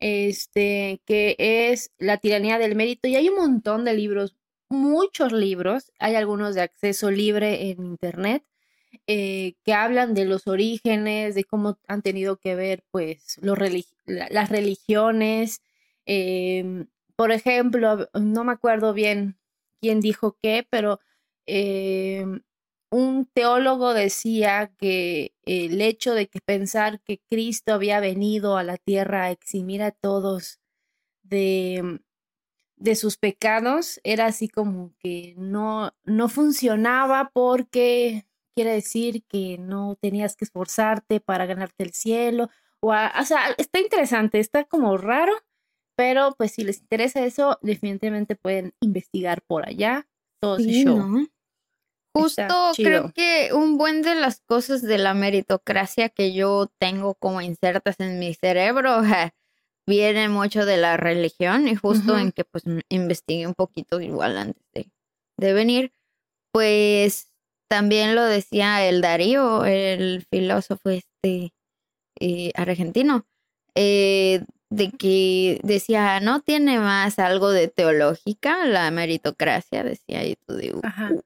este, 0.00 1.00
que 1.04 1.36
es 1.38 1.92
La 1.98 2.18
tiranía 2.18 2.58
del 2.58 2.74
mérito. 2.74 3.08
Y 3.08 3.16
hay 3.16 3.28
un 3.28 3.36
montón 3.36 3.84
de 3.84 3.94
libros, 3.94 4.36
muchos 4.70 5.32
libros, 5.32 5.92
hay 5.98 6.14
algunos 6.16 6.54
de 6.54 6.62
acceso 6.62 7.10
libre 7.10 7.70
en 7.70 7.84
Internet, 7.84 8.44
eh, 9.06 9.54
que 9.64 9.74
hablan 9.74 10.14
de 10.14 10.24
los 10.24 10.46
orígenes, 10.46 11.34
de 11.34 11.44
cómo 11.44 11.78
han 11.86 12.02
tenido 12.02 12.38
que 12.38 12.54
ver 12.54 12.84
pues 12.90 13.38
los 13.42 13.58
las 14.06 14.48
religiones, 14.48 15.60
Em, 16.08 16.88
por 17.16 17.32
ejemplo, 17.32 18.08
no 18.14 18.44
me 18.44 18.52
acuerdo 18.52 18.94
bien 18.94 19.38
quién 19.80 20.00
dijo 20.00 20.38
qué, 20.42 20.66
pero 20.68 21.00
em, 21.46 22.42
un 22.90 23.26
teólogo 23.26 23.92
decía 23.94 24.72
que 24.78 25.34
el 25.44 25.80
hecho 25.82 26.14
de 26.14 26.28
que 26.28 26.40
pensar 26.40 27.00
que 27.02 27.20
Cristo 27.28 27.74
había 27.74 28.00
venido 28.00 28.56
a 28.56 28.62
la 28.64 28.78
tierra 28.78 29.24
a 29.24 29.30
eximir 29.30 29.82
a 29.82 29.90
todos 29.92 30.60
de, 31.22 32.00
de 32.78 32.94
sus 32.94 33.16
pecados 33.16 34.00
era 34.04 34.26
así 34.26 34.48
como 34.48 34.94
que 34.98 35.34
no, 35.36 35.92
no 36.04 36.28
funcionaba 36.28 37.30
porque 37.32 38.26
quiere 38.54 38.72
decir 38.72 39.24
que 39.28 39.58
no 39.58 39.96
tenías 40.00 40.36
que 40.36 40.44
esforzarte 40.44 41.20
para 41.20 41.46
ganarte 41.46 41.84
el 41.84 41.92
cielo. 41.92 42.50
O, 42.80 42.90
o 42.90 43.24
sea, 43.24 43.50
está 43.56 43.80
interesante, 43.80 44.38
está 44.40 44.64
como 44.64 44.96
raro, 44.96 45.32
pero 45.96 46.34
pues 46.36 46.52
si 46.52 46.64
les 46.64 46.80
interesa 46.80 47.24
eso, 47.24 47.58
definitivamente 47.62 48.36
pueden 48.36 48.74
investigar 48.80 49.42
por 49.42 49.68
allá 49.68 50.08
todo 50.40 50.58
ese 50.58 50.84
show. 50.84 51.28
Justo 52.14 52.72
creo 52.76 53.12
que 53.12 53.50
un 53.52 53.78
buen 53.78 54.02
de 54.02 54.14
las 54.14 54.40
cosas 54.40 54.82
de 54.82 54.98
la 54.98 55.14
meritocracia 55.14 56.08
que 56.08 56.32
yo 56.32 56.68
tengo 56.78 57.14
como 57.14 57.40
insertas 57.40 58.00
en 58.00 58.18
mi 58.18 58.34
cerebro 58.34 59.02
viene 59.88 60.28
mucho 60.28 60.66
de 60.66 60.76
la 60.76 60.96
religión 60.98 61.66
y 61.66 61.74
justo 61.74 62.18
en 62.18 62.30
que 62.30 62.44
pues 62.44 62.62
investigué 62.90 63.46
un 63.46 63.54
poquito 63.54 64.00
igual 64.00 64.36
antes 64.36 64.62
de, 64.74 64.92
de 65.38 65.52
venir, 65.54 65.92
pues 66.52 67.32
también 67.70 68.14
lo 68.14 68.24
decía 68.24 68.86
el 68.86 69.00
Darío, 69.00 69.64
el 69.64 70.26
filósofo 70.30 70.90
este 70.90 71.54
eh, 72.20 72.52
argentino, 72.54 73.26
eh, 73.74 74.44
de 74.70 74.90
que 74.90 75.60
decía, 75.62 76.20
no 76.20 76.40
tiene 76.40 76.78
más 76.78 77.18
algo 77.18 77.50
de 77.50 77.68
teológica 77.68 78.66
la 78.66 78.90
meritocracia, 78.90 79.82
decía, 79.84 80.24
y 80.24 80.36
tú 80.46 80.56
digo. 80.56 80.80
Uh". 80.80 81.22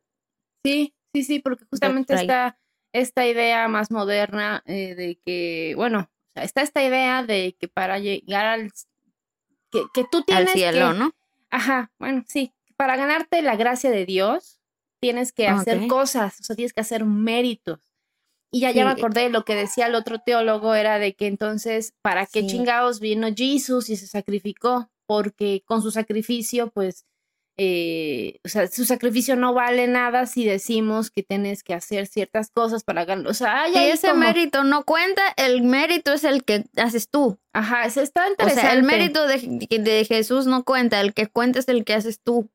Sí, 0.65 0.95
sí, 1.13 1.25
sí, 1.25 1.39
porque 1.41 1.65
justamente 1.65 2.15
está 2.15 2.57
esta 2.95 3.27
idea 3.27 3.67
más 3.67 3.91
moderna 3.91 4.63
eh, 4.67 4.95
de 4.95 5.19
que, 5.25 5.73
bueno, 5.77 6.12
está 6.35 6.63
esta 6.63 6.83
idea 6.83 7.23
de 7.23 7.57
que 7.59 7.69
para 7.69 7.99
llegar 7.99 8.47
al... 8.47 8.73
que, 9.71 9.83
que 9.93 10.05
tú 10.11 10.23
tienes... 10.23 10.49
Al 10.49 10.53
cielo, 10.53 10.93
¿no? 10.93 11.13
Ajá, 11.51 11.93
bueno, 11.99 12.25
sí, 12.27 12.53
para 12.77 12.97
ganarte 12.97 13.43
la 13.43 13.57
gracia 13.57 13.91
de 13.91 14.07
Dios 14.07 14.59
tienes 15.01 15.33
que 15.33 15.49
hacer 15.49 15.87
cosas, 15.89 16.41
o 16.41 16.45
sea, 16.45 16.57
tienes 16.57 16.73
que 16.73 16.81
hacer 16.81 17.05
méritos. 17.05 17.93
Y 18.51 18.61
ya, 18.61 18.71
ya 18.71 18.85
me 18.85 18.91
acordé, 18.91 19.31
lo 19.31 19.45
que 19.45 19.55
decía 19.55 19.87
el 19.87 19.95
otro 19.95 20.19
teólogo 20.19 20.75
era 20.75 20.99
de 20.99 21.15
que 21.15 21.27
entonces, 21.27 21.95
¿para 22.03 22.27
qué 22.27 22.47
chingados 22.47 23.01
vino 23.01 23.29
Jesús 23.35 23.89
y 23.89 23.97
se 23.97 24.07
sacrificó? 24.07 24.91
Porque 25.07 25.63
con 25.65 25.83
su 25.83 25.91
sacrificio, 25.91 26.71
pues, 26.71 27.07
eh, 27.59 28.41
o 28.45 28.49
sea, 28.49 28.67
su 28.67 28.85
sacrificio 28.85 29.37
no 29.37 29.53
vale 29.53 29.87
nada 29.87 30.27
si 30.27 30.45
decimos 30.45 31.11
que 31.11 31.23
tienes 31.23 31.63
que 31.63 31.75
hacer 31.75 32.07
ciertas 32.07 32.51
cosas 32.51 32.83
para 32.83 33.05
ganar. 33.05 33.27
O 33.27 33.35
sea, 33.35 33.63
hay 33.63 33.75
ese 33.91 34.15
mérito 34.15 34.65
no 34.65 34.85
cuenta, 34.85 35.23
el 35.37 35.63
mérito 35.63 36.13
es 36.13 36.25
el 36.25 36.45
que 36.45 36.65
haces 36.77 37.11
tú. 37.11 37.39
Ajá, 37.53 37.85
eso 37.85 38.01
está 38.01 38.29
interesante. 38.29 38.67
O 38.67 38.71
sea, 38.71 38.73
el 38.73 38.85
mérito 38.85 39.27
de, 39.27 39.67
de 39.69 40.05
Jesús 40.05 40.47
no 40.47 40.65
cuenta, 40.65 41.01
el 41.01 41.13
que 41.13 41.27
cuenta 41.27 41.59
es 41.59 41.69
el 41.69 41.85
que 41.85 41.95
haces 41.95 42.21
tú. 42.23 42.51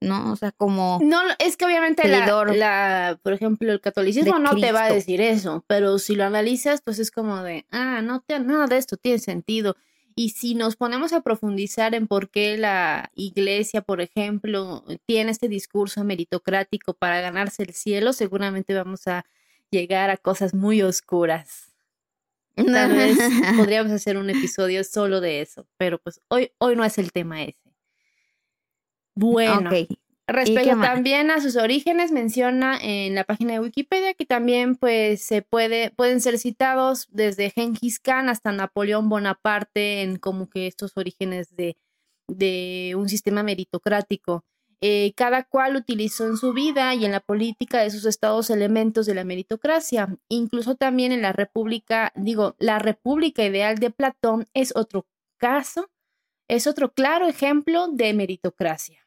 ¿no? 0.00 0.32
O 0.32 0.36
sea, 0.36 0.52
como... 0.52 0.98
No, 1.02 1.20
es 1.38 1.56
que 1.56 1.64
obviamente 1.64 2.06
la, 2.06 3.18
por 3.22 3.32
ejemplo, 3.32 3.72
el 3.72 3.80
catolicismo 3.80 4.38
no 4.38 4.54
te 4.54 4.72
va 4.72 4.84
a 4.84 4.92
decir 4.92 5.20
eso, 5.20 5.64
pero 5.66 5.98
si 5.98 6.14
lo 6.14 6.24
analizas, 6.24 6.82
pues 6.82 6.98
es 6.98 7.10
como 7.10 7.42
de, 7.42 7.66
ah, 7.70 8.02
no, 8.02 8.20
te, 8.20 8.38
nada 8.40 8.66
de 8.66 8.76
esto 8.76 8.96
tiene 8.96 9.18
sentido. 9.18 9.76
Y 10.18 10.30
si 10.30 10.54
nos 10.54 10.76
ponemos 10.76 11.12
a 11.12 11.20
profundizar 11.20 11.94
en 11.94 12.06
por 12.06 12.30
qué 12.30 12.56
la 12.56 13.10
iglesia, 13.14 13.82
por 13.82 14.00
ejemplo, 14.00 14.82
tiene 15.04 15.30
este 15.30 15.46
discurso 15.46 16.02
meritocrático 16.04 16.94
para 16.94 17.20
ganarse 17.20 17.62
el 17.62 17.74
cielo, 17.74 18.14
seguramente 18.14 18.72
vamos 18.72 19.06
a 19.08 19.26
llegar 19.70 20.08
a 20.08 20.16
cosas 20.16 20.54
muy 20.54 20.80
oscuras. 20.80 21.74
Tal 22.54 22.96
vez 22.96 23.18
podríamos 23.58 23.92
hacer 23.92 24.16
un 24.16 24.30
episodio 24.30 24.84
solo 24.84 25.20
de 25.20 25.42
eso, 25.42 25.68
pero 25.76 25.98
pues 25.98 26.22
hoy, 26.28 26.50
hoy 26.56 26.76
no 26.76 26.84
es 26.84 26.96
el 26.96 27.12
tema 27.12 27.44
ese. 27.44 27.74
Bueno, 29.14 29.70
respecto 30.26 30.80
también 30.80 31.30
a 31.30 31.40
sus 31.40 31.56
orígenes, 31.56 32.10
menciona 32.10 32.78
en 32.80 33.14
la 33.14 33.24
página 33.24 33.52
de 33.52 33.60
Wikipedia 33.60 34.14
que 34.14 34.26
también 34.26 34.76
pues 34.76 35.22
se 35.22 35.42
puede, 35.42 35.90
pueden 35.90 36.20
ser 36.20 36.38
citados 36.38 37.06
desde 37.10 37.50
Genghis 37.50 38.00
Khan 38.00 38.28
hasta 38.28 38.52
Napoleón 38.52 39.08
Bonaparte 39.08 40.02
en 40.02 40.16
como 40.16 40.48
que 40.48 40.66
estos 40.66 40.96
orígenes 40.96 41.54
de, 41.54 41.76
de 42.28 42.94
un 42.96 43.08
sistema 43.08 43.42
meritocrático. 43.42 44.44
Eh, 44.82 45.14
cada 45.16 45.42
cual 45.42 45.74
utilizó 45.74 46.26
en 46.26 46.36
su 46.36 46.52
vida 46.52 46.94
y 46.94 47.06
en 47.06 47.12
la 47.12 47.20
política 47.20 47.80
de 47.80 47.90
sus 47.90 48.04
estados 48.04 48.50
elementos 48.50 49.06
de 49.06 49.14
la 49.14 49.24
meritocracia. 49.24 50.18
Incluso 50.28 50.74
también 50.74 51.12
en 51.12 51.22
la 51.22 51.32
República, 51.32 52.12
digo, 52.14 52.56
la 52.58 52.78
República 52.78 53.42
Ideal 53.42 53.78
de 53.78 53.90
Platón 53.90 54.46
es 54.52 54.76
otro 54.76 55.06
caso, 55.38 55.88
es 56.46 56.66
otro 56.66 56.92
claro 56.92 57.26
ejemplo 57.26 57.88
de 57.88 58.12
meritocracia. 58.12 59.05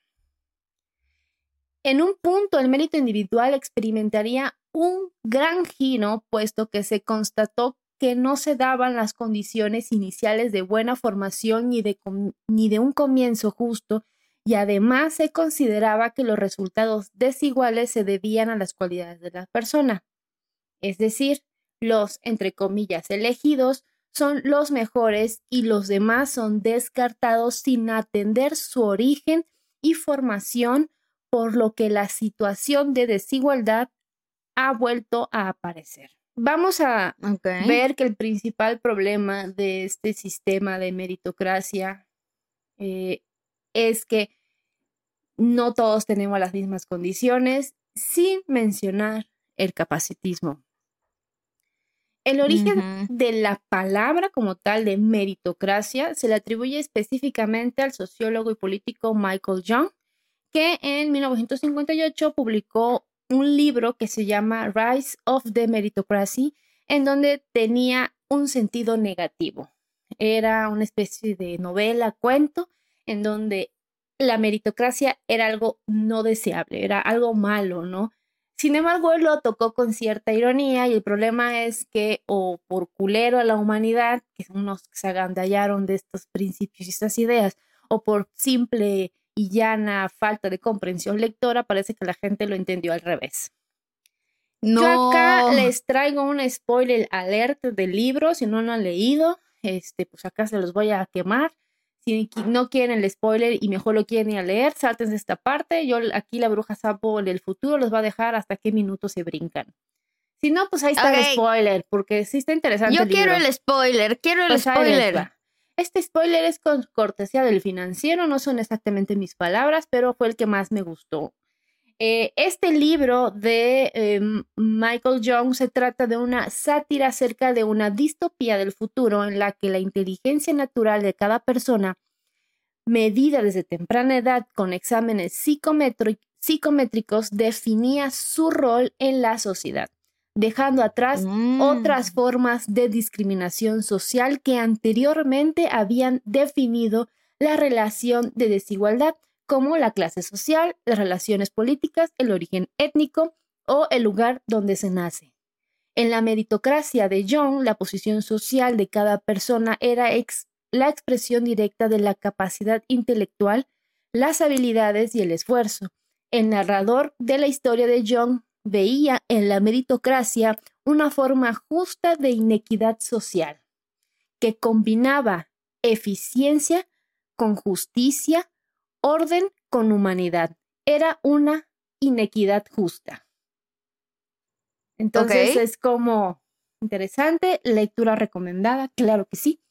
En 1.83 2.01
un 2.01 2.15
punto, 2.21 2.59
el 2.59 2.69
mérito 2.69 2.97
individual 2.97 3.53
experimentaría 3.53 4.57
un 4.73 5.11
gran 5.23 5.65
giro, 5.65 6.25
puesto 6.29 6.69
que 6.69 6.83
se 6.83 7.01
constató 7.01 7.77
que 7.99 8.15
no 8.15 8.37
se 8.37 8.55
daban 8.55 8.95
las 8.95 9.13
condiciones 9.13 9.91
iniciales 9.91 10.51
de 10.51 10.61
buena 10.61 10.95
formación 10.95 11.69
ni 11.69 11.81
de, 11.81 12.79
un 12.79 12.91
comienzo 12.93 13.51
justo, 13.51 14.05
y 14.45 14.53
además 14.53 15.13
se 15.13 15.31
consideraba 15.31 16.11
que 16.11 16.23
los 16.23 16.39
resultados 16.39 17.11
desiguales 17.13 17.91
se 17.91 18.05
debían 18.05 18.49
a 18.49 18.55
las 18.55 18.73
cualidades 18.73 19.19
de 19.19 19.31
la 19.31 19.45
persona. 19.47 20.03
Es 20.81 20.97
decir, 20.97 21.43
los, 21.81 22.19
entre 22.23 22.53
comillas, 22.53 23.09
elegidos 23.09 23.83
son 24.13 24.41
los 24.43 24.71
mejores 24.71 25.43
y 25.49 25.63
los 25.63 25.87
demás 25.87 26.31
son 26.31 26.61
descartados 26.61 27.55
sin 27.55 27.89
atender 27.89 28.55
su 28.55 28.83
origen 28.83 29.45
y 29.81 29.93
formación, 29.93 30.89
por 31.29 31.55
lo 31.55 31.73
que 31.73 31.89
la 31.89 32.07
situación 32.07 32.93
de 32.93 33.07
desigualdad 33.07 33.89
ha 34.55 34.73
vuelto 34.73 35.29
a 35.31 35.49
aparecer. 35.49 36.11
Vamos 36.35 36.79
a 36.79 37.15
ver 37.67 37.95
que 37.95 38.03
el 38.03 38.15
principal 38.15 38.79
problema 38.79 39.47
de 39.47 39.83
este 39.83 40.13
sistema 40.13 40.79
de 40.79 40.91
meritocracia 40.93 42.07
eh, 42.77 43.21
es 43.73 44.05
que 44.05 44.29
no 45.37 45.73
todos 45.73 46.05
tenemos 46.05 46.39
las 46.39 46.53
mismas 46.53 46.85
condiciones, 46.85 47.75
sin 47.95 48.41
mencionar 48.47 49.29
el 49.57 49.73
capacitismo. 49.73 50.63
El 52.25 52.41
origen 52.41 53.07
de 53.09 53.31
la 53.31 53.61
palabra 53.69 54.29
como 54.29 54.55
tal 54.55 54.85
de 54.85 54.97
meritocracia 54.97 56.13
se 56.15 56.27
le 56.27 56.35
atribuye 56.35 56.77
específicamente 56.77 57.81
al 57.81 57.93
sociólogo 57.93 58.51
y 58.51 58.55
político 58.55 59.15
Michael 59.15 59.63
Young, 59.63 59.89
que 60.51 60.79
en 60.81 61.11
1958 61.11 62.33
publicó 62.33 63.05
un 63.29 63.55
libro 63.55 63.95
que 63.95 64.07
se 64.07 64.25
llama 64.25 64.71
Rise 64.73 65.17
of 65.25 65.43
the 65.53 65.67
Meritocracy, 65.67 66.55
en 66.87 67.05
donde 67.05 67.43
tenía 67.51 68.15
un 68.29 68.47
sentido 68.47 68.97
negativo. 68.97 69.71
Era 70.17 70.69
una 70.69 70.83
especie 70.83 71.35
de 71.35 71.57
novela, 71.57 72.15
cuento, 72.19 72.69
en 73.05 73.23
donde 73.23 73.71
la 74.17 74.37
meritocracia 74.37 75.19
era 75.27 75.47
algo 75.47 75.79
no 75.87 76.23
deseable, 76.23 76.83
era 76.83 76.99
algo 76.99 77.33
malo, 77.33 77.85
¿no? 77.85 78.11
Sin 78.57 78.75
embargo, 78.75 79.13
él 79.13 79.23
lo 79.23 79.39
tocó 79.39 79.73
con 79.73 79.93
cierta 79.93 80.33
ironía 80.33 80.87
y 80.87 80.93
el 80.93 81.01
problema 81.01 81.63
es 81.63 81.85
que 81.85 82.23
o 82.25 82.59
por 82.67 82.89
culero 82.91 83.39
a 83.39 83.45
la 83.45 83.55
humanidad, 83.55 84.21
que 84.33 84.45
unos 84.49 84.83
se 84.91 85.07
agandallaron 85.07 85.85
de 85.85 85.95
estos 85.95 86.27
principios 86.27 86.87
y 86.87 86.89
estas 86.89 87.17
ideas, 87.19 87.57
o 87.87 88.03
por 88.03 88.29
simple 88.33 89.13
y 89.39 89.49
llana 89.49 90.09
falta 90.09 90.49
de 90.49 90.59
comprensión 90.59 91.21
lectora, 91.21 91.63
parece 91.63 91.93
que 91.93 92.03
la 92.03 92.13
gente 92.13 92.45
lo 92.45 92.55
entendió 92.55 92.91
al 92.91 92.99
revés. 92.99 93.53
No. 94.61 94.81
Yo 94.81 95.09
acá 95.09 95.53
les 95.53 95.85
traigo 95.85 96.23
un 96.23 96.47
spoiler 96.49 97.07
alert 97.09 97.63
del 97.63 97.93
libro, 97.93 98.35
si 98.35 98.47
no 98.47 98.61
lo 98.61 98.73
han 98.73 98.83
leído, 98.83 99.39
este, 99.61 100.05
pues 100.05 100.25
acá 100.25 100.45
se 100.45 100.57
los 100.57 100.73
voy 100.73 100.91
a 100.91 101.05
quemar. 101.05 101.53
Si 102.03 102.29
no 102.47 102.69
quieren 102.69 103.01
el 103.01 103.09
spoiler 103.09 103.57
y 103.61 103.69
mejor 103.69 103.95
lo 103.95 104.05
quieren 104.05 104.33
ir 104.33 104.39
a 104.39 104.43
leer, 104.43 104.73
salten 104.73 105.11
de 105.11 105.15
esta 105.15 105.37
parte. 105.37 105.87
Yo 105.87 105.99
aquí 106.13 106.39
la 106.39 106.49
bruja 106.49 106.75
sapo 106.75 107.23
del 107.23 107.39
futuro 107.39 107.77
los 107.77 107.93
va 107.93 107.99
a 107.99 108.01
dejar 108.01 108.35
hasta 108.35 108.57
qué 108.57 108.73
minutos 108.73 109.13
se 109.13 109.23
brincan. 109.23 109.73
Si 110.41 110.51
no, 110.51 110.67
pues 110.69 110.83
ahí 110.83 110.93
está 110.93 111.17
el 111.17 111.23
spoiler, 111.33 111.85
porque 111.89 112.25
sí 112.25 112.39
está 112.39 112.51
interesante. 112.51 112.93
Yo 112.93 113.07
quiero 113.07 113.33
el 113.33 113.53
spoiler, 113.53 114.19
quiero 114.19 114.41
el 114.43 114.49
pues 114.49 114.63
spoiler. 114.63 115.31
Este 115.79 116.01
spoiler 116.01 116.43
es 116.43 116.59
con 116.59 116.83
cortesía 116.91 117.41
del 117.45 117.61
financiero, 117.61 118.27
no 118.27 118.39
son 118.39 118.59
exactamente 118.59 119.15
mis 119.15 119.35
palabras, 119.35 119.87
pero 119.89 120.13
fue 120.13 120.27
el 120.27 120.35
que 120.35 120.45
más 120.45 120.73
me 120.73 120.81
gustó. 120.81 121.33
Eh, 121.99 122.33
este 122.35 122.73
libro 122.73 123.31
de 123.31 123.89
em, 123.93 124.43
Michael 124.57 125.21
Young 125.21 125.53
se 125.55 125.69
trata 125.69 126.05
de 126.05 126.17
una 126.17 126.49
sátira 126.49 127.07
acerca 127.07 127.53
de 127.53 127.63
una 127.63 127.91
distopía 127.91 128.57
del 128.57 128.73
futuro 128.73 129.23
en 129.23 129.39
la 129.39 129.53
que 129.53 129.69
la 129.69 129.79
inteligencia 129.79 130.53
natural 130.53 131.01
de 131.01 131.13
cada 131.13 131.39
persona, 131.39 131.97
medida 132.85 133.41
desde 133.41 133.63
temprana 133.63 134.17
edad 134.17 134.47
con 134.55 134.73
exámenes 134.73 135.31
psicométricos, 135.31 137.29
definía 137.31 138.11
su 138.11 138.51
rol 138.51 138.93
en 138.99 139.21
la 139.21 139.37
sociedad, 139.37 139.87
dejando 140.39 140.83
atrás 140.83 141.25
otras 141.59 142.11
mm. 142.11 142.13
formas 142.13 142.73
de 142.73 142.87
discriminación 142.87 143.83
social 143.83 144.39
que 144.41 144.57
anteriormente 144.57 145.67
habían 145.69 146.21
definido 146.23 147.09
la 147.39 147.57
relación 147.57 148.31
de 148.35 148.47
desigualdad 148.47 149.15
como 149.47 149.75
la 149.77 149.91
clase 149.91 150.21
social, 150.21 150.77
las 150.85 150.97
relaciones 150.97 151.49
políticas, 151.49 152.13
el 152.17 152.31
origen 152.31 152.69
étnico 152.77 153.33
o 153.67 153.87
el 153.89 154.03
lugar 154.03 154.41
donde 154.47 154.77
se 154.77 154.89
nace. 154.89 155.33
En 155.95 156.09
la 156.09 156.21
meritocracia 156.21 157.09
de 157.09 157.25
Young, 157.25 157.63
la 157.63 157.75
posición 157.75 158.21
social 158.21 158.77
de 158.77 158.87
cada 158.87 159.17
persona 159.17 159.77
era 159.81 160.09
la 160.71 160.87
expresión 160.87 161.43
directa 161.43 161.89
de 161.89 161.99
la 161.99 162.15
capacidad 162.15 162.81
intelectual, 162.87 163.67
las 164.13 164.39
habilidades 164.39 165.15
y 165.15 165.21
el 165.21 165.31
esfuerzo. 165.31 165.87
El 166.31 166.49
narrador 166.49 167.13
de 167.19 167.39
la 167.39 167.47
historia 167.47 167.87
de 167.87 168.03
Young 168.03 168.41
veía 168.69 169.23
en 169.27 169.49
la 169.49 169.59
meritocracia 169.59 170.59
una 170.85 171.11
forma 171.11 171.53
justa 171.53 172.15
de 172.15 172.29
inequidad 172.31 172.99
social, 172.99 173.61
que 174.39 174.57
combinaba 174.57 175.49
eficiencia 175.81 176.87
con 177.35 177.55
justicia, 177.55 178.51
orden 179.01 179.49
con 179.69 179.91
humanidad. 179.91 180.57
Era 180.85 181.19
una 181.23 181.69
inequidad 181.99 182.65
justa. 182.69 183.27
Entonces 184.97 185.55
es 185.55 185.77
como 185.77 186.41
interesante, 186.81 187.61
lectura 187.63 188.15
recomendada, 188.15 188.89
claro 188.89 189.25
que 189.25 189.37
sí. 189.37 189.61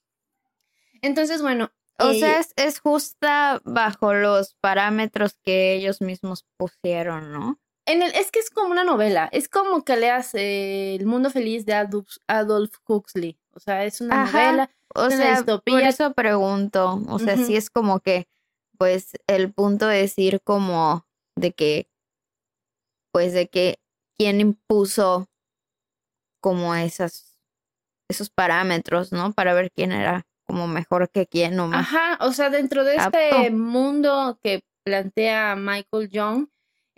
Entonces, 1.03 1.43
bueno. 1.43 1.73
O 2.01 2.13
sea, 2.13 2.41
eh, 2.41 2.47
es, 2.57 2.79
justa 2.79 3.61
bajo 3.65 4.15
los 4.15 4.55
parámetros 4.61 5.37
que 5.43 5.75
ellos 5.75 6.01
mismos 6.01 6.47
pusieron, 6.57 7.33
¿no? 7.33 7.59
En 7.89 8.03
el, 8.03 8.15
es 8.15 8.31
que 8.31 8.39
es 8.39 8.51
como 8.51 8.71
una 8.71 8.85
novela, 8.85 9.29
es 9.33 9.49
como 9.49 9.83
que 9.83 9.97
leas 9.97 10.35
eh, 10.35 10.95
El 10.97 11.07
mundo 11.07 11.31
feliz 11.31 11.65
de 11.65 11.73
Adolf, 11.73 12.77
Huxley. 12.87 13.39
O 13.53 13.61
sea, 13.61 13.85
es 13.85 14.01
una 14.01 14.27
novela, 14.27 14.71
o 14.95 15.11
sea, 15.11 15.43
Por 15.45 15.83
eso 15.83 16.13
pregunto, 16.13 17.03
o 17.09 17.19
sea, 17.19 17.37
si 17.37 17.57
es 17.57 17.71
como 17.71 18.01
que 18.01 18.29
pues 18.79 19.13
el 19.27 19.53
punto 19.53 19.91
es 19.91 20.17
ir 20.19 20.41
como 20.43 21.07
de 21.37 21.53
que, 21.53 21.91
pues 23.13 23.33
de 23.33 23.49
que 23.49 23.81
quién 24.17 24.41
impuso 24.41 25.29
como 26.41 26.75
esas, 26.75 27.41
esos 28.09 28.31
parámetros, 28.31 29.13
¿no? 29.13 29.33
Para 29.33 29.55
ver 29.55 29.73
quién 29.73 29.93
era 29.93 30.27
como 30.47 30.69
mejor 30.69 31.11
que 31.11 31.27
quién 31.27 31.59
o 31.59 31.67
más. 31.67 31.81
Ajá, 31.93 32.25
o 32.25 32.33
sea, 32.33 32.51
dentro 32.51 32.85
de 32.85 32.97
este 32.97 33.51
mundo 33.51 34.39
que 34.43 34.63
plantea 34.85 35.57
Michael 35.57 36.09
Young, 36.09 36.49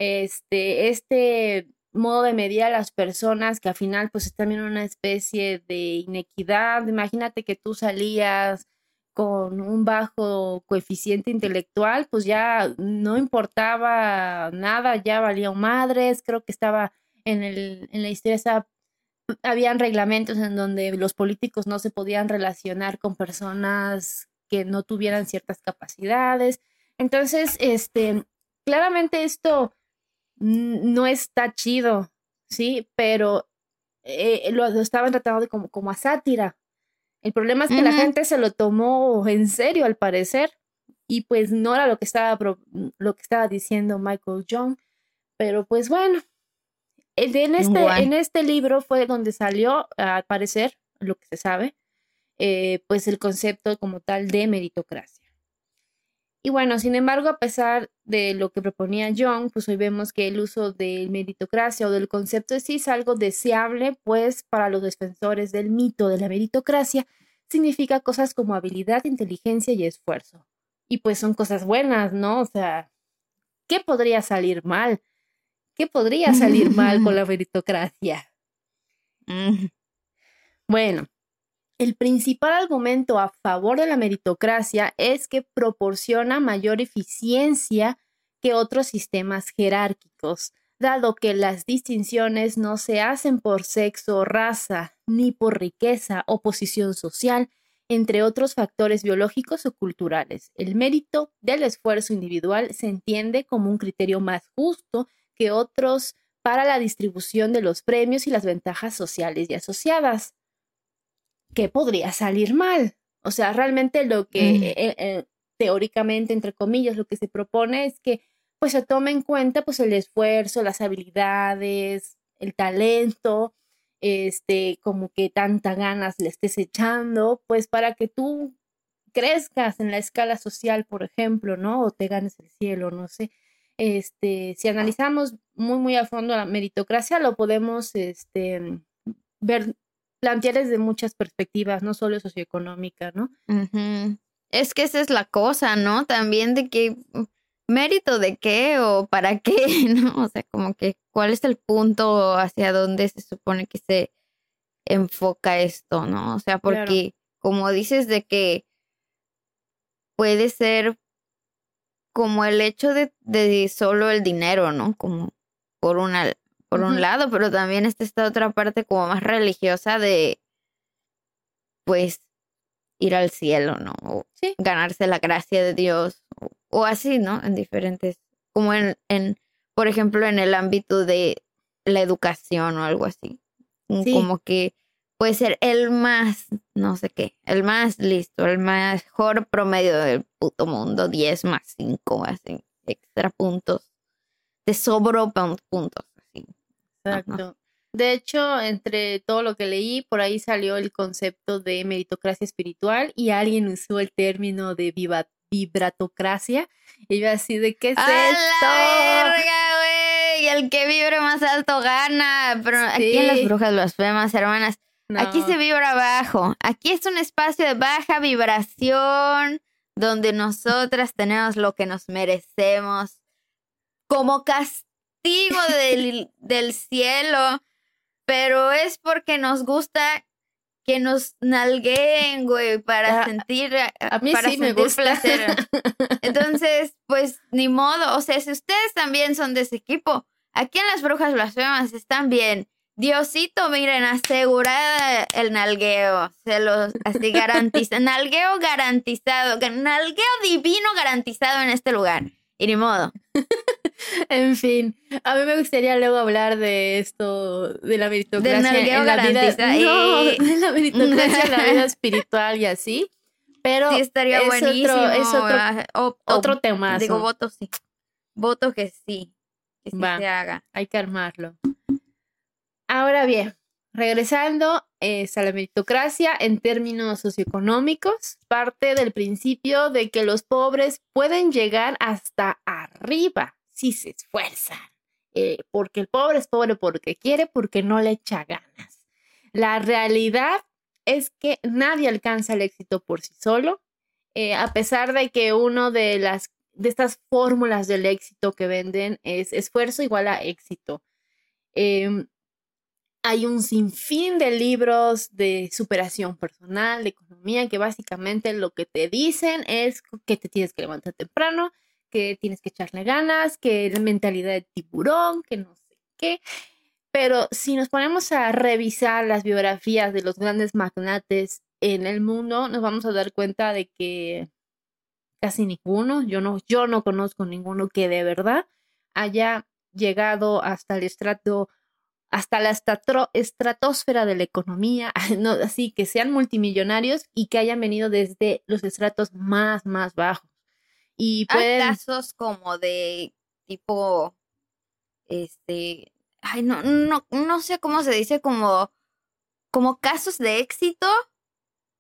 este, 0.01 0.89
este 0.89 1.69
modo 1.93 2.23
de 2.23 2.33
medir 2.33 2.63
a 2.63 2.71
las 2.71 2.91
personas 2.91 3.61
que 3.61 3.69
al 3.69 3.75
final 3.75 4.11
pues 4.11 4.27
es 4.27 4.35
también 4.35 4.63
una 4.63 4.83
especie 4.83 5.63
de 5.69 6.05
inequidad. 6.07 6.87
Imagínate 6.87 7.45
que 7.45 7.55
tú 7.55 7.75
salías 7.75 8.67
con 9.13 9.61
un 9.61 9.85
bajo 9.85 10.63
coeficiente 10.67 11.31
intelectual, 11.31 12.07
pues 12.11 12.25
ya 12.25 12.73
no 12.79 13.19
importaba 13.19 14.51
nada, 14.53 14.97
ya 14.97 15.21
valía 15.21 15.53
madres, 15.53 16.23
creo 16.25 16.43
que 16.43 16.53
estaba 16.53 16.93
en, 17.25 17.43
el, 17.43 17.89
en 17.93 18.03
la 18.03 18.09
historia, 18.09 18.67
habían 19.43 19.79
reglamentos 19.79 20.39
en 20.39 20.57
donde 20.57 20.97
los 20.97 21.13
políticos 21.13 21.67
no 21.67 21.79
se 21.79 21.91
podían 21.91 22.31
relacionar 22.31 22.99
con 22.99 23.17
personas 23.17 24.31
que 24.49 24.65
no 24.65 24.83
tuvieran 24.83 25.27
ciertas 25.27 25.61
capacidades. 25.61 26.63
Entonces, 26.97 27.57
este, 27.61 28.25
claramente 28.65 29.25
esto 29.25 29.75
no 30.41 31.07
está 31.07 31.55
chido, 31.55 32.11
¿sí? 32.49 32.89
Pero 32.97 33.49
eh, 34.03 34.51
lo, 34.53 34.67
estaban 34.67 35.13
tratando 35.13 35.41
de 35.41 35.49
como, 35.49 35.69
como 35.69 35.91
a 35.91 35.95
sátira, 35.95 36.57
el 37.23 37.33
problema 37.33 37.65
es 37.65 37.71
que 37.71 37.83
la 37.83 37.93
gente 37.93 38.25
se 38.25 38.39
lo 38.39 38.51
tomó 38.51 39.29
en 39.29 39.47
serio 39.47 39.85
al 39.85 39.95
parecer 39.97 40.51
y 41.07 41.23
pues 41.23 41.53
no 41.53 41.75
era 41.75 41.87
lo 41.87 41.99
que 41.99 42.07
estaba, 42.07 42.39
lo 42.99 43.15
que 43.15 43.23
estaba 43.23 43.47
diciendo 43.47 43.99
Michael 43.99 44.47
Young, 44.47 44.77
pero 45.37 45.67
pues 45.67 45.91
bueno, 45.91 46.23
en 47.17 47.55
este, 47.55 47.87
en 48.03 48.13
este 48.15 48.43
libro 48.43 48.81
fue 48.81 49.07
donde 49.07 49.33
salió, 49.33 49.87
al 49.99 50.25
parecer, 50.25 50.79
lo 50.99 51.17
que 51.17 51.27
se 51.27 51.37
sabe, 51.37 51.75
eh, 52.39 52.83
pues 52.87 53.07
el 53.07 53.19
concepto 53.19 53.77
como 53.79 54.01
tal 54.01 54.29
de 54.29 54.47
meritocracia. 54.47 55.20
Y 56.43 56.51
bueno, 56.51 56.79
sin 56.79 56.95
embargo, 56.95 57.29
a 57.29 57.39
pesar 57.39 57.91
de 58.05 58.33
lo 58.33 58.51
que 58.51 58.63
proponía 58.63 59.11
Young, 59.11 59.51
pues 59.53 59.69
hoy 59.69 59.77
vemos 59.77 60.13
que 60.13 60.27
el 60.29 60.41
uso 60.41 60.73
de 60.73 61.07
meritocracia 61.11 61.87
o 61.87 61.91
del 61.91 62.09
concepto 62.09 62.55
de 62.55 62.61
sí 62.61 62.77
es 62.77 62.89
algo 62.89 63.15
deseable, 63.15 63.99
pues 64.05 64.45
para 64.49 64.71
los 64.71 64.81
defensores 64.83 65.53
del 65.53 65.71
mito 65.71 66.09
de 66.09 66.19
la 66.19 66.29
meritocracia 66.29 67.07
significa 67.51 68.01
cosas 68.01 68.33
como 68.33 68.55
habilidad, 68.55 69.05
inteligencia 69.05 69.75
y 69.75 69.85
esfuerzo. 69.85 70.47
Y 70.89 70.99
pues 70.99 71.19
son 71.19 71.35
cosas 71.35 71.67
buenas, 71.67 72.15
¿no? 72.15 72.41
O 72.41 72.47
sea, 72.47 72.91
¿qué 73.69 73.81
podría 73.81 74.23
salir 74.23 74.65
mal? 74.65 75.03
¿Qué 75.75 75.87
podría 75.87 76.33
salir 76.33 76.71
mal 76.71 77.03
con 77.05 77.17
la 77.17 77.27
meritocracia? 77.27 78.33
Mm. 79.27 79.67
Bueno, 80.69 81.07
el 81.81 81.95
principal 81.95 82.53
argumento 82.53 83.19
a 83.19 83.31
favor 83.43 83.81
de 83.81 83.87
la 83.87 83.97
meritocracia 83.97 84.93
es 84.99 85.27
que 85.27 85.41
proporciona 85.41 86.39
mayor 86.39 86.83
eficiencia 86.83 87.97
que 88.43 88.53
otros 88.53 88.89
sistemas 88.89 89.47
jerárquicos, 89.57 90.53
dado 90.79 91.15
que 91.15 91.33
las 91.33 91.65
distinciones 91.65 92.59
no 92.59 92.77
se 92.77 93.01
hacen 93.01 93.41
por 93.41 93.65
sexo, 93.65 94.27
raza, 94.27 94.95
ni 95.07 95.33
por 95.33 95.59
riqueza 95.59 96.23
o 96.27 96.43
posición 96.43 96.93
social, 96.93 97.49
entre 97.89 98.23
otros 98.25 98.53
factores 98.53 99.03
biológicos 99.03 99.65
o 99.65 99.73
culturales. 99.73 100.53
El 100.57 100.75
mérito 100.75 101.33
del 101.41 101.63
esfuerzo 101.63 102.13
individual 102.13 102.75
se 102.75 102.89
entiende 102.89 103.45
como 103.45 103.71
un 103.71 103.79
criterio 103.79 104.21
más 104.21 104.43
justo 104.55 105.09
que 105.35 105.51
otros 105.51 106.15
para 106.43 106.67
la 106.67 106.79
distribución 106.79 107.55
de 107.55 107.63
los 107.63 107.81
premios 107.81 108.27
y 108.27 108.31
las 108.31 108.45
ventajas 108.45 108.95
sociales 108.95 109.49
y 109.49 109.55
asociadas. 109.55 110.35
¿Qué 111.55 111.69
podría 111.69 112.13
salir 112.13 112.55
mal? 112.55 112.97
O 113.23 113.31
sea, 113.31 113.53
realmente 113.53 114.05
lo 114.05 114.29
que 114.29 114.53
Mm. 114.53 114.63
eh, 114.63 114.95
eh, 114.99 115.25
teóricamente, 115.59 116.33
entre 116.33 116.53
comillas, 116.53 116.97
lo 116.97 117.05
que 117.05 117.17
se 117.17 117.29
propone 117.29 117.85
es 117.87 118.01
que 118.01 118.23
pues 118.59 118.73
se 118.73 118.83
tome 118.83 119.11
en 119.11 119.23
cuenta 119.23 119.63
pues 119.63 119.81
el 119.81 119.93
esfuerzo, 119.93 120.63
las 120.63 120.81
habilidades, 120.83 122.19
el 122.39 122.55
talento, 122.55 123.55
este, 124.03 124.79
como 124.83 125.09
que 125.11 125.31
tanta 125.31 125.75
ganas 125.75 126.17
le 126.19 126.29
estés 126.29 126.59
echando, 126.59 127.43
pues 127.47 127.69
para 127.69 127.95
que 127.95 128.09
tú 128.09 128.55
crezcas 129.13 129.81
en 129.81 129.91
la 129.91 129.99
escala 129.99 130.37
social, 130.37 130.85
por 130.85 131.03
ejemplo, 131.03 131.57
¿no? 131.57 131.83
O 131.83 131.91
te 131.91 132.07
ganes 132.09 132.39
el 132.39 132.49
cielo, 132.51 132.91
no 132.91 133.09
sé. 133.09 133.31
Este, 133.79 134.55
si 134.59 134.69
analizamos 134.69 135.35
muy, 135.55 135.79
muy 135.79 135.97
a 135.97 136.07
fondo 136.07 136.37
la 136.37 136.45
meritocracia, 136.45 137.19
lo 137.19 137.37
podemos, 137.37 137.95
este, 137.95 138.81
ver, 139.41 139.75
plantear 140.21 140.55
desde 140.55 140.79
muchas 140.79 141.15
perspectivas, 141.15 141.83
no 141.83 141.95
solo 141.95 142.21
socioeconómica, 142.21 143.11
¿no? 143.15 143.31
Es 144.51 144.75
que 144.75 144.83
esa 144.83 145.01
es 145.01 145.11
la 145.11 145.25
cosa, 145.25 145.77
¿no? 145.77 146.05
También 146.07 146.55
de 146.55 146.69
que 146.69 146.97
mm, 147.13 147.23
mérito 147.69 148.19
de 148.19 148.37
qué 148.37 148.79
o 148.81 149.07
para 149.07 149.39
qué, 149.39 149.55
¿no? 149.95 150.23
O 150.25 150.29
sea, 150.29 150.43
como 150.51 150.75
que 150.75 150.97
cuál 151.13 151.31
es 151.33 151.45
el 151.45 151.57
punto 151.57 152.35
hacia 152.35 152.73
dónde 152.73 153.09
se 153.09 153.21
supone 153.23 153.67
que 153.67 153.79
se 153.79 154.13
enfoca 154.87 155.61
esto, 155.61 156.07
¿no? 156.07 156.35
O 156.37 156.39
sea, 156.41 156.59
Claro. 156.59 156.85
porque 156.87 157.15
como 157.39 157.71
dices 157.71 158.07
de 158.09 158.25
que 158.25 158.67
puede 160.17 160.51
ser 160.51 160.99
como 162.13 162.45
el 162.45 162.61
hecho 162.61 162.93
de, 162.93 163.13
de 163.21 163.69
solo 163.69 164.11
el 164.11 164.23
dinero, 164.23 164.73
¿no? 164.73 164.97
Como 164.97 165.31
por 165.81 165.97
una, 165.99 166.33
por 166.71 166.81
un 166.83 167.01
lado, 167.01 167.29
pero 167.31 167.51
también 167.51 167.85
está 167.85 168.05
esta 168.05 168.25
otra 168.27 168.51
parte 168.51 168.85
como 168.87 169.09
más 169.09 169.23
religiosa 169.23 169.99
de, 169.99 170.41
pues, 171.85 172.21
ir 172.99 173.15
al 173.15 173.31
cielo, 173.31 173.77
¿no? 173.77 173.93
O 174.03 174.27
Sí. 174.35 174.55
ganarse 174.59 175.07
la 175.07 175.19
gracia 175.19 175.63
de 175.63 175.75
Dios, 175.75 176.23
o, 176.41 176.49
o 176.71 176.85
así, 176.85 177.19
¿no? 177.19 177.43
En 177.43 177.55
diferentes, 177.55 178.19
como 178.53 178.73
en, 178.75 178.97
en, 179.09 179.39
por 179.75 179.89
ejemplo, 179.89 180.27
en 180.27 180.39
el 180.39 180.55
ámbito 180.55 181.05
de 181.05 181.43
la 181.85 182.01
educación 182.01 182.77
o 182.79 182.85
algo 182.85 183.07
así. 183.07 183.41
Sí. 184.05 184.13
Como 184.13 184.39
que 184.39 184.75
puede 185.19 185.35
ser 185.35 185.59
el 185.61 185.91
más, 185.91 186.47
no 186.75 186.97
sé 186.97 187.11
qué, 187.11 187.35
el 187.45 187.65
más 187.65 187.99
listo, 187.99 188.47
el 188.47 188.59
mejor 188.59 189.47
promedio 189.49 189.99
del 189.99 190.25
puto 190.39 190.67
mundo, 190.67 191.09
10 191.09 191.45
más 191.45 191.63
5, 191.77 192.25
así, 192.25 192.65
extra 192.87 193.31
puntos. 193.31 193.91
Te 194.67 194.75
sobró 194.75 195.29
pun- 195.33 195.59
puntos. 195.71 196.05
Exacto. 197.05 197.57
De 197.93 198.13
hecho, 198.13 198.61
entre 198.61 199.19
todo 199.21 199.43
lo 199.43 199.57
que 199.57 199.67
leí, 199.67 200.03
por 200.09 200.21
ahí 200.21 200.39
salió 200.39 200.77
el 200.77 200.93
concepto 200.93 201.59
de 201.59 201.85
meritocracia 201.85 202.45
espiritual 202.45 203.13
y 203.17 203.31
alguien 203.31 203.67
usó 203.69 203.99
el 203.99 204.13
término 204.13 204.75
de 204.77 204.93
viva- 204.93 205.29
vibratocracia. 205.51 206.69
Y 207.09 207.19
yo 207.19 207.29
así 207.31 207.59
de, 207.59 207.75
¿qué 207.77 207.91
es 207.91 207.99
¡A 207.99 208.07
la 208.09 208.29
esto? 208.31 208.67
verga, 208.67 209.77
güey! 209.77 210.47
El 210.49 210.71
que 210.71 210.87
vibre 210.87 211.21
más 211.21 211.43
alto 211.43 211.81
gana. 211.81 212.61
Pero 212.63 212.79
aquí 212.87 213.17
en 213.19 213.27
las 213.27 213.45
brujas 213.45 213.73
blasfemas, 213.73 214.33
hermanas, 214.35 214.79
aquí 215.17 215.43
se 215.43 215.57
vibra 215.57 215.95
bajo. 215.95 216.55
Aquí 216.61 216.93
es 216.93 217.05
un 217.07 217.19
espacio 217.19 217.67
de 217.67 217.75
baja 217.75 218.21
vibración 218.21 219.61
donde 219.97 220.33
nosotras 220.33 221.13
tenemos 221.15 221.57
lo 221.57 221.75
que 221.75 221.87
nos 221.87 222.09
merecemos 222.09 223.21
como 224.09 224.45
castigo 224.45 224.87
del, 225.69 226.31
del 226.39 226.73
cielo. 226.75 227.63
Pero 228.27 228.71
es 228.73 228.99
porque 228.99 229.39
nos 229.39 229.65
gusta 229.65 230.25
que 230.85 230.99
nos 231.01 231.35
nalgueen, 231.41 232.47
güey, 232.47 232.79
para 232.79 233.23
Ah, 233.23 233.25
sentir, 233.25 233.77
A 234.01 234.19
mí 234.21 234.33
para 234.33 234.51
sí 234.51 234.57
me 234.57 234.69
sentir 234.69 234.85
gusta. 234.85 235.03
placer. 235.03 235.57
Entonces, 236.23 236.95
pues 237.07 237.41
ni 237.51 237.69
modo. 237.69 238.17
O 238.17 238.21
sea, 238.21 238.41
si 238.41 238.51
ustedes 238.51 238.95
también 238.95 239.35
son 239.35 239.55
de 239.55 239.63
ese 239.63 239.77
equipo, 239.77 240.27
aquí 240.53 240.79
en 240.79 240.87
las 240.87 241.03
brujas 241.03 241.33
blasfemas 241.33 241.93
están 241.93 242.29
bien. 242.31 242.69
Diosito, 242.97 243.69
miren, 243.71 244.05
asegurada 244.05 245.27
el 245.35 245.53
nalgueo. 245.53 246.33
Se 246.45 246.61
los 246.61 246.93
así 247.05 247.31
garantiza. 247.33 247.99
nalgueo 248.01 248.59
garantizado. 248.59 249.59
ga- 249.59 249.71
Nalgueo 249.73 250.25
divino 250.43 250.89
garantizado 250.97 251.63
en 251.63 251.71
este 251.71 251.93
lugar. 251.93 252.25
Y 252.61 252.67
ni 252.67 252.77
modo. 252.77 253.13
En 254.31 254.57
fin, 254.57 254.97
a 255.25 255.35
mí 255.35 255.45
me 255.45 255.59
gustaría 255.59 255.97
luego 255.99 256.17
hablar 256.17 256.57
de 256.57 256.99
esto, 256.99 257.75
de 257.75 257.99
la 257.99 258.09
meritocracia 258.09 258.59
en 258.59 258.65
la 259.07 259.17
vida, 259.27 259.53
garantiza- 259.57 259.67
no, 259.83 260.23
y- 260.25 260.39
de 260.39 260.57
la 260.57 260.73
meritocracia 260.73 261.43
en 261.45 261.51
la 261.51 261.65
vida 261.65 261.85
espiritual 261.85 262.57
y 262.59 262.65
así. 262.67 263.11
Pero 263.63 263.91
Sí, 263.91 264.01
estaría 264.01 264.41
es 264.41 264.47
buenísimo. 264.47 264.95
otro, 264.95 265.11
es 265.11 265.29
otro, 265.29 265.57
o- 265.95 266.07
o- 266.07 266.35
otro 266.35 266.59
tema. 266.61 266.99
Digo, 266.99 267.19
voto 267.19 267.51
sí. 267.51 267.69
Voto 268.35 268.73
que 268.73 268.91
sí. 269.07 269.35
Que 269.85 269.91
sí 269.91 269.99
Va. 269.99 270.17
se 270.19 270.27
haga. 270.27 270.65
hay 270.73 270.87
que 270.87 270.97
armarlo. 270.97 271.57
Ahora 272.89 273.27
bien, 273.27 273.55
regresando 273.93 274.87
es 275.01 275.37
a 275.37 275.43
la 275.43 275.53
meritocracia 275.53 276.33
en 276.39 276.59
términos 276.59 277.21
socioeconómicos, 277.21 278.39
parte 278.49 278.95
del 278.95 279.13
principio 279.13 279.91
de 279.91 280.11
que 280.11 280.25
los 280.25 280.43
pobres 280.43 281.03
pueden 281.13 281.53
llegar 281.53 281.97
hasta 282.01 282.61
arriba 282.65 283.57
si 283.73 283.93
se 283.93 284.11
esfuerzan. 284.11 284.79
Eh, 285.35 285.59
porque 285.71 286.01
el 286.01 286.09
pobre 286.09 286.39
es 286.39 286.49
pobre 286.49 286.77
porque 286.77 287.17
quiere, 287.17 287.47
porque 287.47 287.83
no 287.83 288.01
le 288.01 288.11
echa 288.11 288.45
ganas. 288.45 289.07
La 289.53 289.79
realidad 289.79 290.61
es 291.05 291.31
que 291.31 291.59
nadie 291.63 292.09
alcanza 292.09 292.55
el 292.55 292.63
éxito 292.63 293.01
por 293.01 293.21
sí 293.21 293.33
solo, 293.39 293.81
eh, 294.35 294.55
a 294.55 294.73
pesar 294.73 295.13
de 295.13 295.31
que 295.31 295.53
uno 295.53 295.91
de 295.91 296.19
las 296.19 296.51
de 296.73 296.89
estas 296.89 297.21
fórmulas 297.29 297.89
del 297.89 298.07
éxito 298.07 298.53
que 298.53 298.67
venden 298.67 299.19
es 299.23 299.53
esfuerzo 299.53 300.03
igual 300.03 300.29
a 300.29 300.43
éxito. 300.43 301.03
Em, 301.75 302.27
hay 303.23 303.47
un 303.47 303.63
sinfín 303.63 304.39
de 304.39 304.51
libros 304.53 305.29
de 305.37 305.69
superación 305.73 306.37
personal, 306.37 307.03
de 307.05 307.11
economía, 307.11 307.69
que 307.69 307.79
básicamente 307.79 308.53
lo 308.53 308.71
que 308.71 308.87
te 308.87 309.09
dicen 309.09 309.65
es 309.67 310.03
que 310.25 310.37
te 310.37 310.49
tienes 310.49 310.73
que 310.73 310.83
levantar 310.83 311.13
temprano, 311.13 311.73
que 312.11 312.39
tienes 312.41 312.61
que 312.61 312.71
echarle 312.71 313.05
ganas, 313.05 313.59
que 313.59 313.91
la 313.91 314.01
mentalidad 314.01 314.53
de 314.53 314.67
tiburón, 314.75 315.43
que 315.43 315.59
no 315.59 315.75
sé 315.77 315.97
qué. 316.17 316.41
Pero 317.13 317.49
si 317.51 317.77
nos 317.77 317.89
ponemos 317.89 318.33
a 318.33 318.53
revisar 318.53 319.27
las 319.27 319.43
biografías 319.43 320.13
de 320.13 320.23
los 320.23 320.37
grandes 320.37 320.75
magnates 320.75 321.63
en 321.81 322.07
el 322.07 322.21
mundo, 322.21 322.69
nos 322.69 322.83
vamos 322.83 323.05
a 323.05 323.13
dar 323.13 323.33
cuenta 323.33 323.73
de 323.73 323.89
que 323.99 324.49
casi 325.41 325.67
ninguno, 325.67 326.23
yo 326.23 326.41
no, 326.41 326.59
yo 326.69 326.87
no 326.87 327.03
conozco 327.03 327.47
ninguno 327.47 327.89
que 327.89 328.09
de 328.09 328.25
verdad 328.25 328.67
haya 329.15 329.67
llegado 329.93 330.63
hasta 330.63 330.97
el 330.97 331.05
estrato, 331.05 331.69
hasta 332.31 332.61
la 332.61 332.71
estratosfera 333.33 334.25
de 334.25 334.37
la 334.37 334.43
economía, 334.43 335.13
no, 335.39 335.51
así 335.51 335.93
que 335.93 336.07
sean 336.07 336.31
multimillonarios 336.31 337.25
y 337.35 337.47
que 337.49 337.59
hayan 337.59 337.81
venido 337.81 338.11
desde 338.11 338.63
los 338.67 338.85
estratos 338.85 339.33
más, 339.33 339.85
más 339.85 340.15
bajos. 340.15 340.49
Y 341.17 341.47
Hay 341.51 341.81
casos 341.81 342.33
como 342.33 342.79
de 342.79 343.35
tipo, 343.67 344.35
este, 345.27 346.13
ay, 346.41 346.63
no, 346.63 346.83
no, 346.83 347.27
no 347.31 347.61
sé 347.61 347.79
cómo 347.79 348.03
se 348.03 348.13
dice, 348.13 348.41
como, 348.41 348.91
como 349.71 349.99
casos 349.99 350.39
de 350.39 350.61
éxito, 350.61 351.07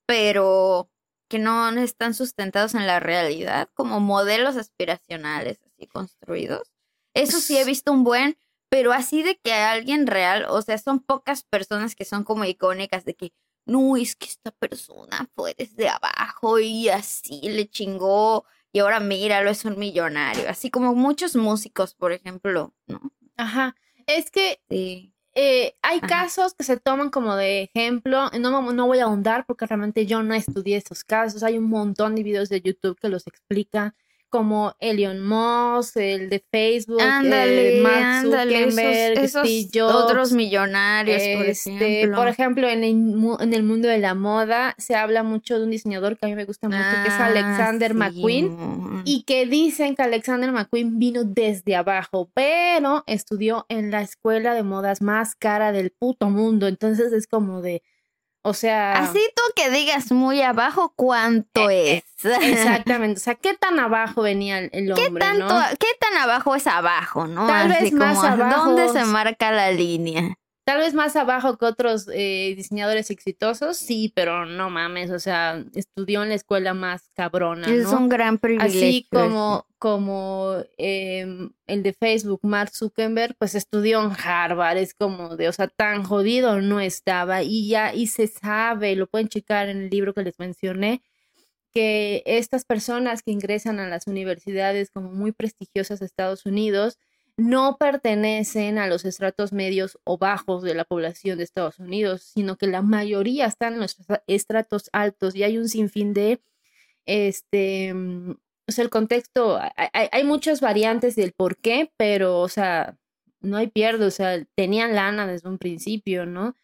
pero 0.06 0.90
que 1.28 1.38
no 1.38 1.68
están 1.70 2.14
sustentados 2.14 2.74
en 2.74 2.86
la 2.86 2.98
realidad, 2.98 3.68
como 3.74 4.00
modelos 4.00 4.56
aspiracionales 4.56 5.60
así 5.62 5.86
construidos. 5.86 6.72
Eso 7.14 7.40
sí 7.40 7.58
he 7.58 7.64
visto 7.64 7.92
un 7.92 8.04
buen, 8.04 8.38
pero 8.70 8.92
así 8.92 9.22
de 9.22 9.37
que 9.42 9.52
alguien 9.52 10.06
real, 10.06 10.46
o 10.48 10.62
sea, 10.62 10.78
son 10.78 11.00
pocas 11.00 11.42
personas 11.44 11.94
que 11.94 12.04
son 12.06 12.24
como 12.24 12.44
icónicas 12.46 13.04
de 13.04 13.14
que, 13.14 13.33
no, 13.66 13.96
es 13.96 14.16
que 14.16 14.26
esta 14.26 14.52
persona 14.52 15.28
fue 15.35 15.54
desde 15.59 15.88
abajo 15.88 16.59
y 16.59 16.88
así 16.88 17.40
le 17.42 17.68
chingó 17.68 18.44
y 18.72 18.78
ahora 18.78 19.00
míralo, 19.00 19.50
es 19.50 19.64
un 19.64 19.78
millonario. 19.78 20.48
Así 20.48 20.70
como 20.70 20.94
muchos 20.94 21.37
músicos, 21.37 21.94
por 21.94 22.12
ejemplo, 22.12 22.72
¿no? 22.87 23.00
ajá, 23.37 23.76
es 24.06 24.30
que 24.30 24.61
Sí. 24.70 25.12
eh, 25.35 25.76
hay 25.83 25.98
Ajá. 25.98 26.06
casos 26.06 26.54
que 26.54 26.64
se 26.64 26.76
toman 26.78 27.11
como 27.11 27.37
de 27.37 27.62
ejemplo, 27.62 28.30
no, 28.38 28.72
no 28.72 28.87
voy 28.87 28.98
a 29.00 29.04
ahondar 29.04 29.46
porque 29.46 29.66
realmente 29.66 30.06
yo 30.06 30.22
no 30.22 30.35
estudié 30.35 30.76
esos 30.76 31.04
casos, 31.04 31.42
hay 31.42 31.59
un 31.59 31.68
montón 31.68 32.14
de 32.14 32.22
videos 32.22 32.48
de 32.48 32.61
YouTube 32.61 32.98
que 33.00 33.09
los 33.09 33.26
explican 33.26 33.94
como 34.30 34.74
Elon 34.80 35.20
Musk, 35.26 35.96
el 35.98 36.30
de 36.30 36.42
Facebook, 36.50 37.00
Ándale, 37.02 37.78
eh, 37.78 37.82
Mark 37.82 38.24
esos- 38.26 38.40
Zuckerberg, 38.40 39.18
esos 39.18 39.42
Steve 39.48 39.68
Jobs. 39.74 39.94
otros 39.94 40.32
millonarios, 40.32 41.22
por 41.36 41.46
Este, 41.46 41.70
ejemplo. 41.98 42.16
por 42.16 42.28
ejemplo, 42.28 42.68
en 42.68 42.84
el, 42.84 42.90
en 43.40 43.54
el 43.54 43.62
mundo 43.62 43.88
de 43.88 43.98
la 43.98 44.14
moda 44.14 44.74
se 44.78 44.94
habla 44.94 45.22
mucho 45.22 45.58
de 45.58 45.64
un 45.64 45.70
diseñador 45.70 46.16
que 46.16 46.26
a 46.26 46.28
mí 46.28 46.34
me 46.34 46.44
gusta 46.44 46.68
mucho, 46.68 46.80
que 47.02 47.08
es 47.08 47.14
Ah, 47.18 47.26
Alexander 47.26 47.90
sí. 47.92 47.96
McQueen, 47.98 49.02
y 49.04 49.22
que 49.24 49.46
dicen 49.46 49.94
que 49.94 50.02
Alexander 50.02 50.52
McQueen 50.52 50.98
vino 50.98 51.24
desde 51.24 51.76
abajo, 51.76 52.30
pero 52.34 53.02
estudió 53.06 53.66
en 53.68 53.90
la 53.90 54.02
escuela 54.02 54.54
de 54.54 54.62
modas 54.62 55.02
más 55.02 55.34
cara 55.34 55.72
del 55.72 55.90
puto 55.90 56.30
mundo. 56.30 56.68
Entonces 56.68 57.12
es 57.12 57.26
como 57.26 57.60
de, 57.62 57.82
o 58.42 58.55
sea, 58.55 58.92
Así 58.94 59.20
tú 59.37 59.42
que 59.55 59.70
digas 59.70 60.12
muy 60.12 60.40
abajo, 60.42 60.92
¿cuánto 60.96 61.68
Eh, 61.70 62.03
es? 62.22 62.24
exactamente. 62.42 63.20
O 63.20 63.22
sea, 63.22 63.35
¿qué 63.35 63.55
tan 63.55 63.79
abajo 63.79 64.22
venía 64.22 64.59
el, 64.59 64.94
¿Qué 64.94 65.07
hombre, 65.07 65.24
tanto, 65.24 65.46
no? 65.48 65.62
¿Qué 65.79 65.88
tan 65.98 66.16
abajo 66.16 66.55
es 66.55 66.66
abajo, 66.66 67.26
no? 67.26 67.46
Tal 67.46 67.70
Así 67.70 67.83
vez 67.85 67.92
más 67.92 68.16
como, 68.16 68.29
abajo. 68.29 68.64
¿Dónde 68.74 68.88
se 68.88 69.05
marca 69.05 69.50
la 69.50 69.70
línea? 69.72 70.38
Tal 70.70 70.78
vez 70.78 70.94
más 70.94 71.16
abajo 71.16 71.59
que 71.59 71.64
otros 71.64 72.09
eh, 72.14 72.54
diseñadores 72.56 73.11
exitosos, 73.11 73.76
sí, 73.76 74.12
pero 74.14 74.46
no 74.46 74.70
mames, 74.70 75.11
o 75.11 75.18
sea, 75.18 75.64
estudió 75.74 76.22
en 76.22 76.28
la 76.28 76.37
escuela 76.37 76.74
más 76.74 77.11
cabrona, 77.12 77.66
Es 77.66 77.88
un 77.88 78.09
gran 78.09 78.38
privilegio. 78.38 78.80
Así 78.80 79.09
como, 79.11 79.66
como 79.80 80.59
em, 80.78 81.50
el 81.66 81.83
de 81.83 81.92
Facebook, 81.92 82.38
Mark 82.44 82.70
Zuckerberg, 82.72 83.35
pues 83.37 83.56
estudió 83.56 84.00
en 84.00 84.12
Harvard, 84.12 84.76
es 84.76 84.94
como 84.94 85.37
de, 85.37 85.48
o 85.48 85.52
sea, 85.52 85.66
tan 85.66 86.04
jodido 86.04 86.61
no 86.61 86.78
estaba 86.78 87.42
y 87.42 87.66
ya, 87.66 87.92
y 87.92 88.06
se 88.06 88.28
sabe, 88.28 88.94
lo 88.94 89.09
pueden 89.09 89.26
checar 89.26 89.68
en 89.70 89.78
el 89.78 89.90
libro 89.90 90.14
que 90.14 90.22
les 90.22 90.38
mencioné, 90.38 91.02
que 91.72 92.22
estas 92.26 92.64
personas 92.64 93.24
que 93.24 93.33
ingresan 93.33 93.80
a 93.80 93.88
las 93.88 94.06
universidades 94.06 94.92
como 94.92 95.11
muy 95.11 95.33
prestigiosas 95.33 95.98
de 95.98 96.06
Estados 96.06 96.46
Unidos 96.46 96.96
no 97.40 97.76
pertenecen 97.79 98.79
a 98.79 98.87
los 98.87 99.05
estratos 99.05 99.53
medios 99.53 99.98
o 100.05 100.18
bajos 100.18 100.62
de 100.62 100.74
la 100.74 100.85
población 100.85 101.38
de 101.38 101.44
Estados 101.44 101.79
Unidos, 101.79 102.22
sino 102.35 102.57
que 102.57 102.66
la 102.66 102.83
mayoría 102.83 103.46
están 103.46 103.74
en 103.74 103.81
los 103.81 103.98
estra- 103.98 104.22
estratos 104.26 104.90
altos 104.92 105.35
y 105.37 105.42
hay 105.44 105.59
un 105.59 105.68
sinfín 105.68 106.12
de, 106.14 106.40
este, 107.07 107.94
mm, 107.94 108.31
o 108.68 108.72
sea, 108.72 108.85
el 108.85 108.90
contexto, 108.90 109.59
hay- 109.76 110.09
hay 110.12 110.24
muchas 110.24 110.61
variantes 110.61 111.16
del 111.16 111.33
por 111.33 111.57
qué, 111.59 111.92
pero, 111.96 112.40
o 112.40 112.48
sea, 112.48 112.96
no 113.40 113.57
hay 113.57 113.68
pierde, 113.68 114.07
o 114.07 114.11
sea, 114.11 114.44
tenían 114.55 114.94
lana 114.94 115.26
desde 115.26 115.48
un 115.48 115.59
principio, 115.59 116.26
¿no? 116.26 116.55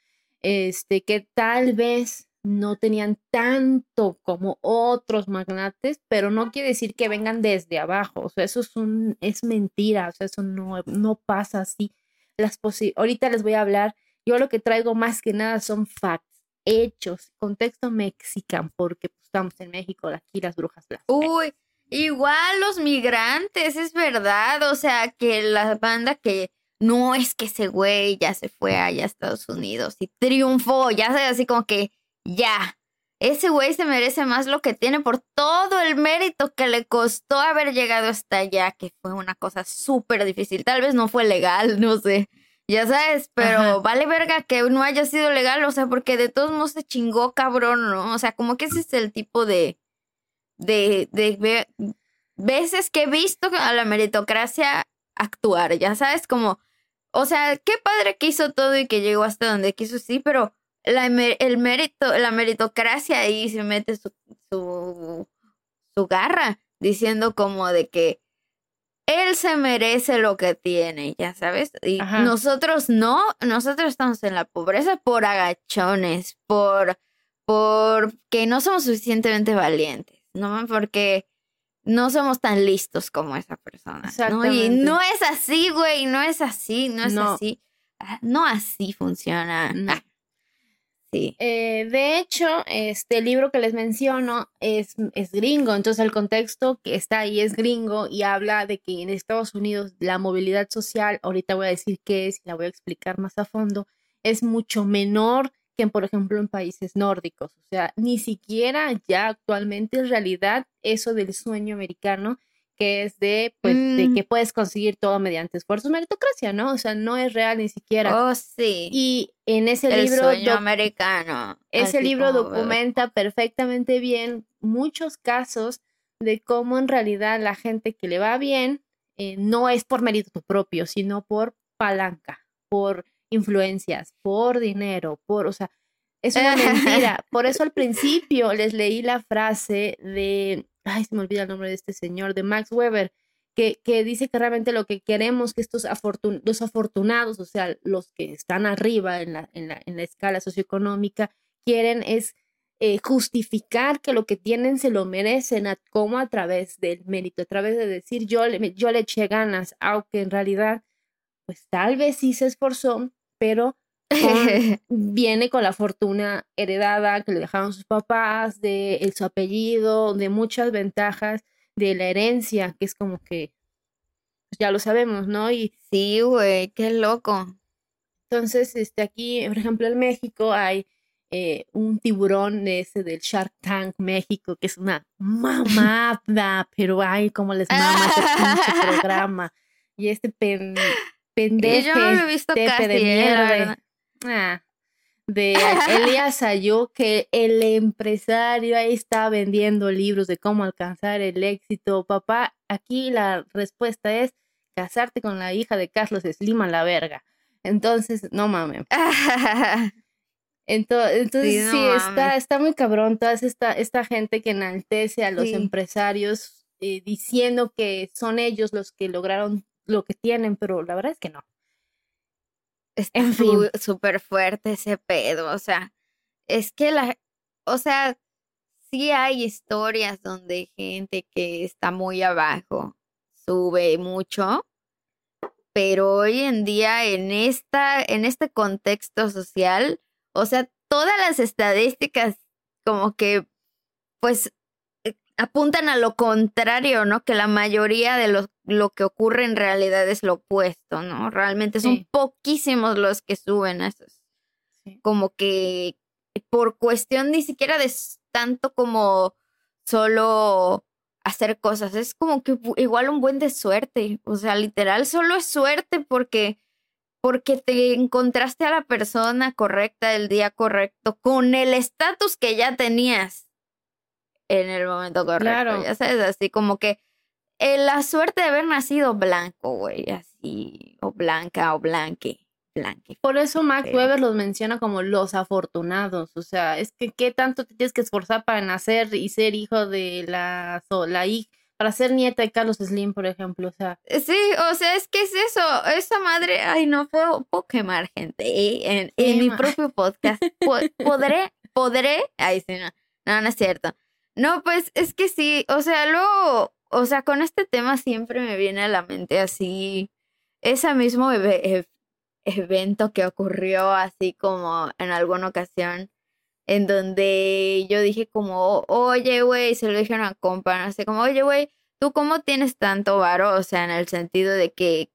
Este, 0.43 1.03
que 1.03 1.29
tal 1.35 1.73
vez 1.73 2.26
no 2.47 2.77
tenían 2.77 3.19
tanto 3.33 4.19
como 4.23 4.59
otros 4.61 5.27
magnates, 5.29 6.01
pero 6.09 6.31
no 6.31 6.53
quiere 6.53 6.69
decir 6.69 6.95
que 6.95 7.09
vengan 7.09 7.43
desde 7.43 7.79
abajo, 7.79 8.21
o 8.23 8.29
sea, 8.29 8.45
eso 8.45 8.61
es 8.61 8.77
un, 8.77 9.17
es 9.21 9.43
mentira, 9.43 10.09
o 10.09 10.13
sea, 10.13 10.27
eso 10.27 10.43
no, 10.43 10.83
no 10.87 11.21
pasa 11.27 11.61
así. 11.61 11.93
Las 12.39 12.61
posi- 12.61 12.93
ahorita 12.97 13.31
les 13.31 13.43
voy 13.43 13.55
a 13.55 13.63
hablar, 13.63 13.95
yo 14.25 14.39
lo 14.39 14.49
que 14.49 14.61
traigo 14.61 14.95
más 14.95 15.23
que 15.23 15.33
nada 15.33 15.61
son 15.61 15.87
facts, 15.87 16.45
hechos, 16.65 17.33
contexto 17.39 17.91
mexican, 17.91 18.71
porque 18.77 19.09
pues, 19.09 19.23
estamos 19.25 19.55
en 19.61 19.71
México, 19.71 20.09
aquí 20.09 20.41
las 20.41 20.57
brujas 20.57 20.87
Uy, 21.09 21.53
igual 21.91 22.61
los 22.61 22.79
migrantes, 22.79 23.77
es 23.77 23.93
verdad. 23.93 24.71
O 24.71 24.75
sea, 24.75 25.11
que 25.11 25.43
la 25.43 25.77
banda 25.77 26.15
que 26.15 26.51
no 26.81 27.15
es 27.15 27.35
que 27.35 27.47
ese 27.47 27.69
güey 27.69 28.19
ya 28.19 28.35
se 28.35 28.49
fue 28.49 28.77
allá 28.77 29.05
a 29.05 29.07
Estados 29.07 29.49
Unidos 29.49 29.97
y 29.99 30.11
triunfó, 30.19 30.91
ya 30.91 31.07
sabes, 31.07 31.31
así 31.33 31.47
como 31.47 31.65
que 31.65 31.93
ya. 32.35 32.79
Ese 33.19 33.49
güey 33.49 33.73
se 33.73 33.87
merece 33.87 34.27
más 34.27 34.47
lo 34.47 34.61
que 34.61 34.75
tiene 34.75 35.01
por 35.01 35.21
todo 35.35 35.81
el 35.81 35.97
mérito 35.97 36.53
que 36.55 36.67
le 36.69 36.85
costó 36.85 37.39
haber 37.41 37.73
llegado 37.73 38.09
hasta 38.09 38.39
allá, 38.39 38.73
que 38.73 38.93
fue 39.01 39.15
una 39.15 39.35
cosa 39.35 39.65
súper 39.65 40.25
difícil. 40.27 40.65
Tal 40.65 40.83
vez 40.83 40.95
no 40.95 41.09
fue 41.09 41.25
legal, 41.25 41.81
no 41.81 41.99
sé. 41.99 42.29
Ya 42.69 42.87
sabes, 42.87 43.31
pero 43.35 43.59
Ajá. 43.61 43.79
vale 43.79 44.07
verga 44.07 44.43
que 44.43 44.61
no 44.65 44.83
haya 44.83 45.07
sido 45.07 45.31
legal, 45.31 45.65
o 45.65 45.71
sea, 45.71 45.87
porque 45.87 46.17
de 46.17 46.29
todos 46.29 46.51
modos 46.51 46.73
se 46.73 46.83
chingó 46.83 47.33
cabrón, 47.33 47.89
¿no? 47.91 48.13
O 48.13 48.19
sea, 48.19 48.33
como 48.33 48.57
que 48.57 48.65
ese 48.65 48.81
es 48.81 48.93
el 48.93 49.13
tipo 49.13 49.47
de, 49.47 49.79
de, 50.59 51.09
de 51.13 51.37
ve- 51.39 51.69
veces 52.37 52.91
que 52.91 53.05
he 53.05 53.07
visto 53.07 53.51
a 53.59 53.73
la 53.73 53.85
meritocracia 53.85 54.83
actuar, 55.15 55.75
ya 55.79 55.95
sabes, 55.95 56.27
como, 56.27 56.59
o 57.13 57.25
sea, 57.25 57.57
qué 57.57 57.75
padre 57.85 58.17
que 58.17 58.27
hizo 58.27 58.53
todo 58.53 58.77
y 58.77 58.89
que 58.89 59.01
llegó 59.01 59.23
hasta 59.23 59.49
donde 59.51 59.75
quiso, 59.75 59.99
sí, 60.01 60.19
pero 60.19 60.53
la, 60.87 61.07
el 61.07 61.59
mérito, 61.59 62.17
la 62.17 62.31
meritocracia 62.31 63.21
ahí 63.21 63.49
se 63.51 63.63
mete 63.63 63.97
su, 63.97 64.13
su, 64.51 65.29
su 65.95 66.07
garra, 66.07 66.61
diciendo 66.81 67.35
como 67.35 67.69
de 67.69 67.89
que 67.89 68.21
él 69.09 69.37
se 69.37 69.57
merece 69.57 70.19
lo 70.19 70.37
que 70.37 70.55
tiene, 70.55 71.15
ya 71.19 71.35
sabes, 71.35 71.71
y 71.83 72.01
Ajá. 72.01 72.23
nosotros 72.23 72.89
no, 72.89 73.23
nosotros 73.41 73.89
estamos 73.89 74.23
en 74.25 74.35
la 74.35 74.45
pobreza 74.47 74.97
por 74.97 75.25
agachones, 75.25 76.39
por, 76.49 76.99
porque 77.45 78.47
no 78.47 78.61
somos 78.61 78.85
suficientemente 78.85 79.55
valientes, 79.55 80.21
¿no? 80.35 80.67
Porque 80.67 81.29
no 81.85 82.11
somos 82.11 82.41
tan 82.41 82.65
listos 82.67 83.13
como 83.13 83.37
esa 83.37 83.57
persona, 83.57 84.13
¿no? 84.29 84.45
Y 84.53 84.71
no 84.71 85.01
es 85.01 85.23
así, 85.23 85.71
güey, 85.71 86.07
no 86.07 86.21
es 86.21 86.41
así, 86.41 86.89
no 86.89 87.05
es 87.05 87.13
No. 87.13 87.35
así. 87.35 87.63
Ah, 88.01 88.19
No 88.23 88.45
así 88.45 88.93
funciona. 88.93 89.73
No. 89.73 89.95
Sí. 91.13 91.37
Eh, 91.39 91.89
de 91.91 92.19
hecho, 92.19 92.47
este 92.67 93.21
libro 93.23 93.51
que 93.51 93.61
les 93.61 93.73
menciono 93.75 94.49
es, 94.61 94.97
es 95.15 95.31
gringo, 95.31 95.75
entonces 95.75 96.05
el 96.05 96.13
contexto 96.13 96.81
que 96.83 96.95
está 96.97 97.21
ahí 97.21 97.41
es 97.41 97.55
gringo 97.55 98.09
y 98.11 98.23
habla 98.23 98.67
de 98.67 98.79
que 98.79 99.03
en 99.03 99.11
Estados 99.11 99.55
Unidos 99.55 99.95
la 100.01 100.19
movilidad 100.19 100.69
social, 100.69 101.21
ahorita 101.23 101.55
voy 101.55 101.67
a 101.67 101.71
decir 101.71 102.01
qué 102.05 102.27
es 102.27 102.39
y 102.39 102.49
la 102.49 102.57
voy 102.57 102.67
a 102.67 102.69
explicar 102.69 103.19
más 103.19 103.39
a 103.39 103.45
fondo, 103.45 103.87
es 104.25 104.43
mucho 104.43 104.85
menor 104.85 105.53
que, 105.77 105.87
por 105.87 106.05
ejemplo, 106.05 106.39
en 106.41 106.49
países 106.49 106.97
nórdicos. 106.97 107.53
O 107.53 107.63
sea, 107.71 107.93
ni 107.97 108.19
siquiera 108.19 108.91
ya 109.07 109.29
actualmente 109.29 109.99
en 109.99 110.09
realidad 110.09 110.67
eso 110.83 111.15
del 111.15 111.35
sueño 111.35 111.75
americano 111.77 112.39
que 112.77 113.03
es 113.05 113.19
de, 113.19 113.55
pues, 113.63 113.75
de 113.75 114.09
Mm. 114.09 114.15
que 114.15 114.25
puedes 114.25 114.53
conseguir 114.53 114.97
todo 114.97 115.19
mediante 115.19 115.59
esfuerzo, 115.59 115.91
meritocracia, 115.91 116.53
¿no? 116.53 116.73
O 116.73 116.79
sea, 116.79 116.95
no 116.95 117.17
es 117.17 117.33
real 117.33 117.59
ni 117.59 117.69
siquiera. 117.69 118.29
Oh, 118.29 118.35
sí. 118.35 118.89
Y 118.93 119.33
en 119.47 119.69
ese 119.69 119.89
el 119.89 120.05
libro 120.05 120.23
sueño 120.25 120.53
americano. 120.53 121.59
ese 121.71 122.03
libro 122.03 122.33
documenta 122.33 123.09
perfectamente 123.09 123.99
bien 124.01 124.47
muchos 124.61 125.17
casos 125.17 125.81
de 126.21 126.41
cómo 126.41 126.79
en 126.79 126.89
realidad 126.89 127.41
la 127.41 127.55
gente 127.55 127.95
que 127.95 128.09
le 128.09 128.19
va 128.19 128.39
bien 128.39 128.83
eh, 129.19 129.37
no 129.39 129.69
es 129.69 129.85
por 129.85 130.03
mérito 130.03 130.43
propio, 130.43 130.87
sino 130.87 131.23
por 131.25 131.55
palanca, 131.79 132.47
por 132.69 133.05
influencias, 133.31 134.13
por 134.23 134.59
dinero, 134.61 135.21
por, 135.27 135.47
o 135.47 135.53
sea, 135.53 135.71
es 136.23 136.37
una 136.37 136.55
mentira. 136.57 137.25
Por 137.31 137.47
eso 137.47 137.63
al 137.63 137.73
principio 137.73 138.53
les 138.53 138.73
leí 138.73 139.03
la 139.03 139.23
frase 139.23 139.97
de, 140.03 140.67
ay, 140.87 141.05
se 141.05 141.15
me 141.15 141.23
olvida 141.23 141.43
el 141.43 141.49
nombre 141.49 141.69
de 141.69 141.75
este 141.75 141.93
señor, 141.93 142.35
de 142.35 142.43
Max 142.43 142.73
Weber, 142.73 143.13
que, 143.57 143.81
que 143.85 144.05
dice 144.05 144.29
que 144.29 144.39
realmente 144.39 144.73
lo 144.73 144.85
que 144.87 145.01
queremos 145.01 145.55
que 145.55 145.63
estos 145.63 145.85
afortun- 145.87 146.43
afortunados, 146.63 147.41
o 147.41 147.45
sea, 147.47 147.77
los 147.83 148.13
que 148.13 148.33
están 148.33 148.67
arriba 148.67 149.23
en 149.23 149.33
la, 149.35 149.51
en 149.55 149.69
la, 149.69 149.81
en 149.87 149.97
la 149.97 150.03
escala 150.03 150.41
socioeconómica, 150.41 151.31
quieren 151.67 152.03
es 152.03 152.35
eh, 152.81 152.99
justificar 153.03 154.01
que 154.01 154.13
lo 154.13 154.27
que 154.27 154.37
tienen 154.37 154.79
se 154.79 154.91
lo 154.91 155.07
merecen, 155.07 155.67
como 155.91 156.19
a 156.19 156.29
través 156.29 156.79
del 156.79 157.05
mérito, 157.07 157.43
a 157.43 157.47
través 157.47 157.77
de 157.77 157.87
decir 157.87 158.27
yo 158.27 158.47
le, 158.47 158.75
yo 158.75 158.91
le 158.93 159.01
eché 159.01 159.27
ganas, 159.29 159.75
aunque 159.81 160.21
en 160.21 160.31
realidad, 160.31 160.83
pues 161.47 161.67
tal 161.71 161.97
vez 161.97 162.17
sí 162.17 162.35
se 162.35 162.47
esforzó, 162.47 163.11
pero 163.39 163.77
viene 164.89 165.51
con 165.51 165.63
la 165.63 165.73
fortuna 165.73 166.47
heredada 166.57 167.23
que 167.23 167.33
le 167.33 167.41
dejaron 167.41 167.73
sus 167.73 167.85
papás, 167.85 168.61
de 168.61 168.97
el- 168.97 169.13
su 169.15 169.25
apellido, 169.25 170.15
de 170.15 170.29
muchas 170.29 170.71
ventajas, 170.73 171.43
de 171.77 171.95
la 171.95 172.05
herencia, 172.05 172.75
que 172.79 172.85
es 172.87 172.95
como 172.95 173.19
que 173.19 173.53
pues, 174.49 174.59
ya 174.59 174.71
lo 174.71 174.79
sabemos, 174.79 175.27
¿no? 175.27 175.51
Y 175.51 175.75
Sí, 175.91 176.21
güey, 176.21 176.69
qué 176.69 176.91
loco. 176.93 177.47
entonces, 178.31 178.75
este, 178.77 179.03
aquí, 179.03 179.45
por 179.49 179.59
ejemplo, 179.59 179.87
en 179.87 179.99
México 179.99 180.53
hay 180.53 180.87
eh, 181.33 181.65
un 181.73 181.99
tiburón 181.99 182.65
de 182.65 182.81
ese 182.81 183.03
del 183.03 183.19
Shark 183.21 183.53
Tank 183.61 183.95
México, 183.99 184.57
que 184.57 184.67
es 184.69 184.79
una 184.79 185.05
mamada, 185.19 186.69
pero 186.77 187.03
ay, 187.03 187.31
cómo 187.31 187.55
les 187.55 187.69
mama 187.69 188.07
pinche 188.15 188.73
programa. 189.01 189.53
Y 189.97 190.09
este 190.09 190.29
pen, 190.31 190.75
pendeje, 191.35 191.89
yo 191.89 191.95
no 191.97 192.13
lo 192.13 192.23
he 192.23 192.27
visto 192.27 192.55
tepe 192.55 192.67
casi, 192.67 192.87
de 192.87 192.97
eh, 192.99 193.03
mierda. 193.25 193.79
Ah, 194.25 194.63
de 195.27 195.55
Elías 195.91 196.43
Ayú, 196.43 196.91
que 196.95 197.29
el 197.33 197.63
empresario 197.63 198.77
ahí 198.77 198.93
está 198.95 199.29
vendiendo 199.29 199.91
libros 199.91 200.27
de 200.27 200.37
cómo 200.39 200.65
alcanzar 200.65 201.21
el 201.21 201.43
éxito. 201.43 202.05
Papá, 202.05 202.55
aquí 202.69 203.11
la 203.11 203.45
respuesta 203.53 204.15
es 204.17 204.33
casarte 204.77 205.21
con 205.23 205.39
la 205.39 205.53
hija 205.55 205.77
de 205.77 205.89
Carlos 205.89 206.23
Slim 206.23 206.61
a 206.63 206.69
la 206.69 206.85
verga. 206.85 207.25
Entonces, 207.63 208.29
no 208.31 208.47
mames. 208.49 208.83
Ento- 210.69 211.09
Entonces, 211.11 211.53
Sí, 211.53 211.59
no 211.65 211.71
sí, 211.71 211.79
está, 211.97 212.37
está 212.37 212.59
muy 212.59 212.75
cabrón 212.75 213.19
toda 213.19 213.33
esta, 213.35 213.73
esta 213.73 214.05
gente 214.05 214.43
que 214.43 214.51
enaltece 214.51 215.25
a 215.25 215.31
los 215.31 215.45
Sí. 215.49 215.55
empresarios 215.55 216.67
eh, 216.81 217.01
diciendo 217.05 217.73
que 217.77 218.11
son 218.15 218.39
ellos 218.39 218.73
los 218.73 218.93
que 218.93 219.09
lograron 219.09 219.65
lo 219.87 220.05
que 220.05 220.15
tienen, 220.15 220.57
pero 220.57 220.83
la 220.83 220.95
verdad 220.95 221.13
es 221.13 221.19
que 221.19 221.31
no. 221.31 221.43
Está 222.97 223.21
en 223.21 223.35
fin. 223.35 223.71
súper 223.79 224.21
fuerte 224.21 224.73
ese 224.73 224.99
pedo, 224.99 225.55
o 225.55 225.59
sea, 225.59 225.93
es 226.49 226.73
que 226.73 226.91
la, 226.91 227.19
o 227.67 227.79
sea, 227.79 228.19
sí 228.91 229.11
hay 229.11 229.45
historias 229.45 230.23
donde 230.23 230.73
gente 230.77 231.27
que 231.35 231.65
está 231.65 231.91
muy 231.91 232.23
abajo 232.23 232.97
sube 233.35 233.99
mucho, 233.99 234.67
pero 235.75 236.15
hoy 236.15 236.41
en 236.41 236.65
día 236.65 237.05
en 237.05 237.31
esta 237.31 238.03
en 238.03 238.25
este 238.25 238.51
contexto 238.51 239.31
social, 239.31 240.01
o 240.35 240.47
sea, 240.47 240.71
todas 240.89 241.19
las 241.19 241.39
estadísticas 241.39 242.37
como 242.85 243.15
que 243.15 243.47
pues 244.21 244.53
apuntan 245.37 245.89
a 245.89 245.97
lo 245.97 246.15
contrario, 246.15 247.05
¿no? 247.05 247.25
Que 247.25 247.35
la 247.35 247.47
mayoría 247.47 248.17
de 248.17 248.29
lo, 248.29 248.47
lo 248.65 248.91
que 248.91 249.05
ocurre 249.05 249.45
en 249.45 249.57
realidad 249.57 250.09
es 250.09 250.23
lo 250.23 250.35
opuesto, 250.35 251.03
¿no? 251.03 251.31
Realmente 251.31 251.81
son 251.81 252.07
poquísimos 252.11 252.99
los 252.99 253.23
que 253.23 253.37
suben 253.37 253.83
a 253.83 253.89
esos. 253.89 254.23
Como 255.03 255.31
que 255.35 255.97
por 256.51 256.79
cuestión 256.79 257.31
ni 257.31 257.43
siquiera 257.43 257.79
de 257.79 257.93
tanto 258.33 258.73
como 258.73 259.35
solo 259.85 260.85
hacer 261.25 261.59
cosas, 261.59 261.95
es 261.95 262.15
como 262.15 262.43
que 262.43 262.59
igual 262.77 263.09
un 263.09 263.21
buen 263.21 263.39
de 263.39 263.51
suerte, 263.51 264.21
o 264.25 264.37
sea, 264.37 264.55
literal 264.55 265.07
solo 265.07 265.37
es 265.37 265.47
suerte 265.47 266.01
porque 266.01 266.61
porque 267.21 267.57
te 267.57 267.95
encontraste 267.95 268.65
a 268.67 268.71
la 268.71 268.83
persona 268.83 269.53
correcta 269.53 270.15
el 270.15 270.29
día 270.29 270.53
correcto 270.53 271.19
con 271.21 271.57
el 271.57 271.75
estatus 271.75 272.37
que 272.37 272.55
ya 272.55 272.77
tenías 272.77 273.46
en 274.49 274.69
el 274.69 274.87
momento 274.87 275.25
correcto, 275.25 275.45
claro. 275.45 275.83
ya 275.83 275.95
sabes, 275.95 276.21
así 276.21 276.51
como 276.51 276.79
que 276.79 276.99
eh, 277.59 277.79
la 277.79 278.03
suerte 278.03 278.43
de 278.43 278.49
haber 278.49 278.67
nacido 278.67 279.15
blanco, 279.15 279.77
güey, 279.77 280.05
así, 280.11 280.99
o 281.01 281.13
blanca 281.13 281.75
o 281.75 281.81
blanque. 281.81 282.47
Por 283.21 283.39
eso 283.39 283.63
Max 283.63 283.89
Weber 283.93 284.21
los 284.21 284.35
menciona 284.35 284.79
como 284.79 285.03
los 285.03 285.35
afortunados. 285.35 286.37
O 286.37 286.43
sea, 286.43 286.79
es 286.79 286.93
que 286.93 287.11
qué 287.11 287.31
tanto 287.31 287.65
te 287.65 287.75
tienes 287.75 287.93
que 287.93 288.01
esforzar 288.03 288.45
para 288.45 288.61
nacer 288.61 289.15
y 289.15 289.29
ser 289.29 289.55
hijo 289.55 289.87
de 289.87 290.25
la, 290.29 290.83
la 291.09 291.27
hija, 291.27 291.51
para 291.79 291.93
ser 291.93 292.13
nieta 292.13 292.43
de 292.43 292.51
Carlos 292.51 292.77
Slim, 292.77 293.15
por 293.15 293.27
ejemplo. 293.27 293.69
O 293.69 293.73
sea. 293.73 293.99
Sí, 294.07 294.39
o 294.71 294.75
sea, 294.75 294.97
es 294.97 295.09
que 295.09 295.23
es 295.23 295.33
eso. 295.35 295.61
Esa 295.97 296.19
madre, 296.21 296.61
ay, 296.61 296.87
no 296.87 297.09
puedo, 297.09 297.45
puedo 297.45 297.67
quemar 297.67 298.11
gente 298.15 298.45
¿eh? 298.47 299.13
en, 299.17 299.39
mi 299.39 299.51
propio 299.51 299.89
podcast. 299.91 300.43
podré, 301.05 301.53
podré. 301.73 302.31
Ay, 302.37 302.63
sí, 302.67 302.77
no. 302.79 302.91
No, 303.25 303.41
no 303.41 303.49
es 303.49 303.57
cierto. 303.57 303.95
No, 304.37 304.63
pues 304.63 304.91
es 304.95 305.15
que 305.15 305.29
sí, 305.29 305.65
o 305.69 305.81
sea, 305.81 306.07
luego, 306.07 306.75
o 306.91 307.07
sea, 307.07 307.23
con 307.23 307.41
este 307.41 307.65
tema 307.65 307.97
siempre 307.97 308.41
me 308.41 308.57
viene 308.59 308.83
a 308.83 308.89
la 308.89 309.03
mente 309.03 309.41
así, 309.41 310.11
esa 310.63 310.95
mismo 310.95 311.31
evento 312.45 313.13
que 313.13 313.27
ocurrió 313.27 313.91
así 313.93 314.35
como 314.35 314.91
en 314.99 315.11
alguna 315.11 315.49
ocasión 315.49 316.11
en 316.67 316.87
donde 316.87 317.87
yo 317.89 318.01
dije 318.01 318.29
como, 318.29 318.85
oye, 318.89 319.43
güey, 319.43 319.75
se 319.75 319.91
lo 319.91 319.99
dije 319.99 320.15
a 320.15 320.19
una 320.19 320.35
compa, 320.35 320.85
no 320.85 320.93
sé, 320.93 321.07
como, 321.07 321.23
oye, 321.23 321.43
güey, 321.43 321.71
¿tú 322.01 322.13
cómo 322.13 322.41
tienes 322.41 322.77
tanto 322.77 323.19
varo? 323.19 323.55
O 323.55 323.63
sea, 323.63 323.85
en 323.85 323.91
el 323.91 324.09
sentido 324.09 324.53
de 324.53 324.73
que, 324.73 325.11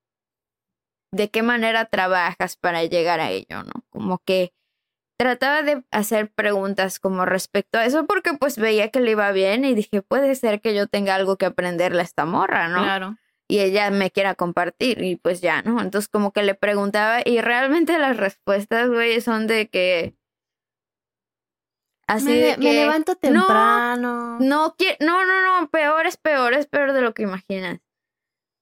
¿de 1.11 1.29
qué 1.29 1.43
manera 1.43 1.85
trabajas 1.85 2.55
para 2.57 2.83
llegar 2.85 3.19
a 3.19 3.31
ello, 3.31 3.63
no? 3.63 3.85
Como 3.89 4.19
que 4.19 4.53
trataba 5.21 5.61
de 5.61 5.83
hacer 5.91 6.31
preguntas 6.31 6.99
como 6.99 7.25
respecto 7.25 7.77
a 7.77 7.85
eso 7.85 8.07
porque 8.07 8.33
pues 8.33 8.57
veía 8.57 8.89
que 8.89 9.01
le 9.01 9.11
iba 9.11 9.31
bien 9.31 9.65
y 9.65 9.75
dije, 9.75 10.01
puede 10.01 10.33
ser 10.33 10.61
que 10.61 10.73
yo 10.73 10.87
tenga 10.87 11.13
algo 11.13 11.37
que 11.37 11.45
aprenderle 11.45 12.01
a 12.01 12.05
esta 12.05 12.25
morra, 12.25 12.67
¿no? 12.67 12.81
Claro 12.81 13.17
y 13.51 13.59
ella 13.59 13.91
me 13.91 14.11
quiera 14.11 14.33
compartir 14.33 15.03
y 15.03 15.17
pues 15.17 15.41
ya, 15.41 15.61
¿no? 15.61 15.81
Entonces 15.81 16.07
como 16.07 16.31
que 16.31 16.41
le 16.41 16.55
preguntaba 16.55 17.19
y 17.25 17.41
realmente 17.41 17.99
las 17.99 18.15
respuestas, 18.15 18.87
güey, 18.87 19.19
son 19.19 19.45
de 19.45 19.67
que... 19.67 20.15
Así 22.07 22.29
me, 22.29 22.55
me 22.55 22.73
levanto 22.73 23.17
temprano. 23.17 24.37
No, 24.39 24.39
no, 24.39 24.75
no, 25.01 25.25
no, 25.25 25.61
no, 25.61 25.69
peor 25.69 26.07
es 26.07 26.15
peor, 26.15 26.53
es 26.53 26.65
peor 26.65 26.93
de 26.93 27.01
lo 27.01 27.13
que 27.13 27.23
imaginas. 27.23 27.81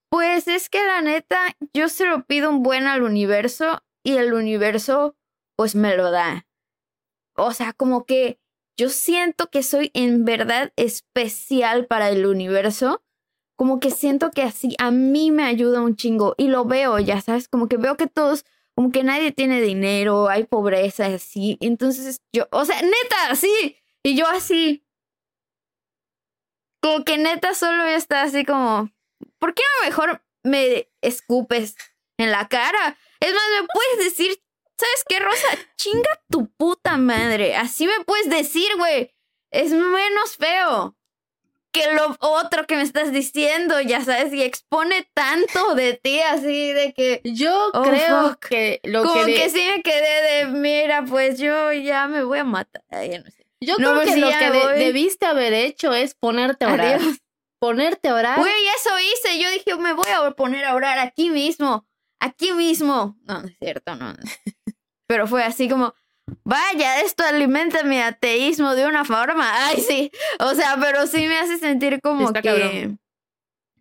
Pues 0.09 0.47
es 0.47 0.69
que 0.69 0.83
la 0.83 1.01
neta, 1.01 1.37
yo 1.71 1.87
se 1.87 2.07
lo 2.07 2.25
pido 2.25 2.49
un 2.49 2.63
buen 2.63 2.87
al 2.87 3.03
universo 3.03 3.83
y 4.03 4.17
el 4.17 4.33
universo 4.33 5.15
pues 5.55 5.75
me 5.75 5.95
lo 5.97 6.09
da. 6.09 6.47
O 7.43 7.53
sea, 7.53 7.73
como 7.73 8.05
que 8.05 8.39
yo 8.77 8.89
siento 8.89 9.49
que 9.49 9.63
soy 9.63 9.91
en 9.93 10.25
verdad 10.25 10.71
especial 10.75 11.85
para 11.85 12.09
el 12.09 12.25
universo 12.25 13.03
como 13.59 13.81
que 13.81 13.91
siento 13.91 14.31
que 14.31 14.43
así 14.43 14.73
a 14.79 14.89
mí 14.89 15.31
me 15.31 15.43
ayuda 15.43 15.81
un 15.81 15.97
chingo 15.97 16.33
y 16.37 16.47
lo 16.47 16.63
veo, 16.63 16.97
ya 16.97 17.19
sabes, 17.19 17.49
como 17.49 17.67
que 17.67 17.75
veo 17.75 17.97
que 17.97 18.07
todos, 18.07 18.45
como 18.73 18.89
que 18.89 19.03
nadie 19.03 19.33
tiene 19.33 19.59
dinero, 19.59 20.29
hay 20.29 20.45
pobreza, 20.45 21.07
así. 21.07 21.57
Entonces 21.59 22.21
yo, 22.33 22.47
o 22.51 22.63
sea, 22.63 22.81
neta, 22.81 23.35
sí. 23.35 23.75
Y 24.01 24.15
yo 24.15 24.27
así. 24.27 24.85
Como 26.81 27.03
que 27.03 27.17
neta 27.17 27.53
solo 27.53 27.83
está 27.83 28.21
así 28.21 28.45
como, 28.45 28.89
¿por 29.39 29.53
qué 29.53 29.63
no 29.81 29.89
mejor 29.89 30.23
me 30.41 30.89
escupes 31.01 31.75
en 32.17 32.31
la 32.31 32.47
cara? 32.47 32.97
Es 33.19 33.33
más, 33.33 33.43
me 33.61 33.67
puedes 33.73 34.09
decir, 34.09 34.41
¿sabes 34.79 35.03
qué, 35.07 35.19
Rosa? 35.19 35.47
Chinga 35.77 36.21
tu 36.29 36.47
puta 36.47 36.97
madre. 36.97 37.55
Así 37.55 37.85
me 37.85 38.03
puedes 38.05 38.29
decir, 38.29 38.69
güey. 38.77 39.13
Es 39.51 39.71
menos 39.71 40.37
feo 40.37 40.95
que 41.71 41.93
lo 41.93 42.15
otro 42.19 42.65
que 42.65 42.75
me 42.75 42.81
estás 42.81 43.11
diciendo, 43.11 43.79
ya 43.81 44.03
sabes, 44.03 44.33
y 44.33 44.41
expone 44.41 45.07
tanto 45.13 45.75
de 45.75 45.93
ti 45.93 46.19
así 46.19 46.71
de 46.73 46.93
que 46.93 47.21
yo 47.23 47.69
oh, 47.73 47.83
creo 47.83 48.39
que 48.39 48.79
lo 48.83 49.03
como 49.03 49.25
que, 49.25 49.49
sí 49.49 49.67
me 49.75 49.81
quedé 49.81 50.21
de 50.23 50.45
mira, 50.47 51.05
pues 51.05 51.37
yo 51.37 51.71
ya 51.71 52.07
me 52.07 52.23
voy 52.23 52.39
a 52.39 52.43
matar. 52.43 52.83
Yo 53.61 53.75
creo 53.75 54.01
que 54.01 54.17
lo 54.17 54.29
que 54.29 54.51
debiste 54.77 55.25
haber 55.25 55.53
hecho 55.53 55.93
es 55.93 56.15
ponerte 56.15 56.65
a 56.65 56.73
orar. 56.73 57.01
Ponerte 57.59 58.07
a 58.07 58.15
orar. 58.15 58.39
Güey, 58.39 58.67
eso 58.77 58.89
hice. 58.99 59.37
Yo 59.37 59.49
dije, 59.51 59.75
me 59.75 59.91
voy 59.91 60.09
a 60.09 60.31
poner 60.31 60.63
a 60.63 60.75
orar 60.75 60.97
aquí 60.97 61.29
mismo. 61.29 61.85
Aquí 62.19 62.53
mismo. 62.53 63.17
No, 63.23 63.41
no 63.41 63.47
es 63.47 63.57
cierto, 63.57 63.95
no. 63.95 64.15
Pero 65.07 65.27
fue 65.27 65.43
así 65.43 65.69
como, 65.69 65.93
Vaya, 66.43 67.01
esto 67.01 67.23
alimenta 67.23 67.83
mi 67.83 67.99
ateísmo 67.99 68.75
de 68.75 68.85
una 68.85 69.05
forma. 69.05 69.49
Ay, 69.67 69.81
sí. 69.81 70.11
O 70.39 70.53
sea, 70.55 70.77
pero 70.79 71.07
sí 71.07 71.27
me 71.27 71.37
hace 71.37 71.57
sentir 71.57 72.01
como 72.01 72.31
que 72.33 72.97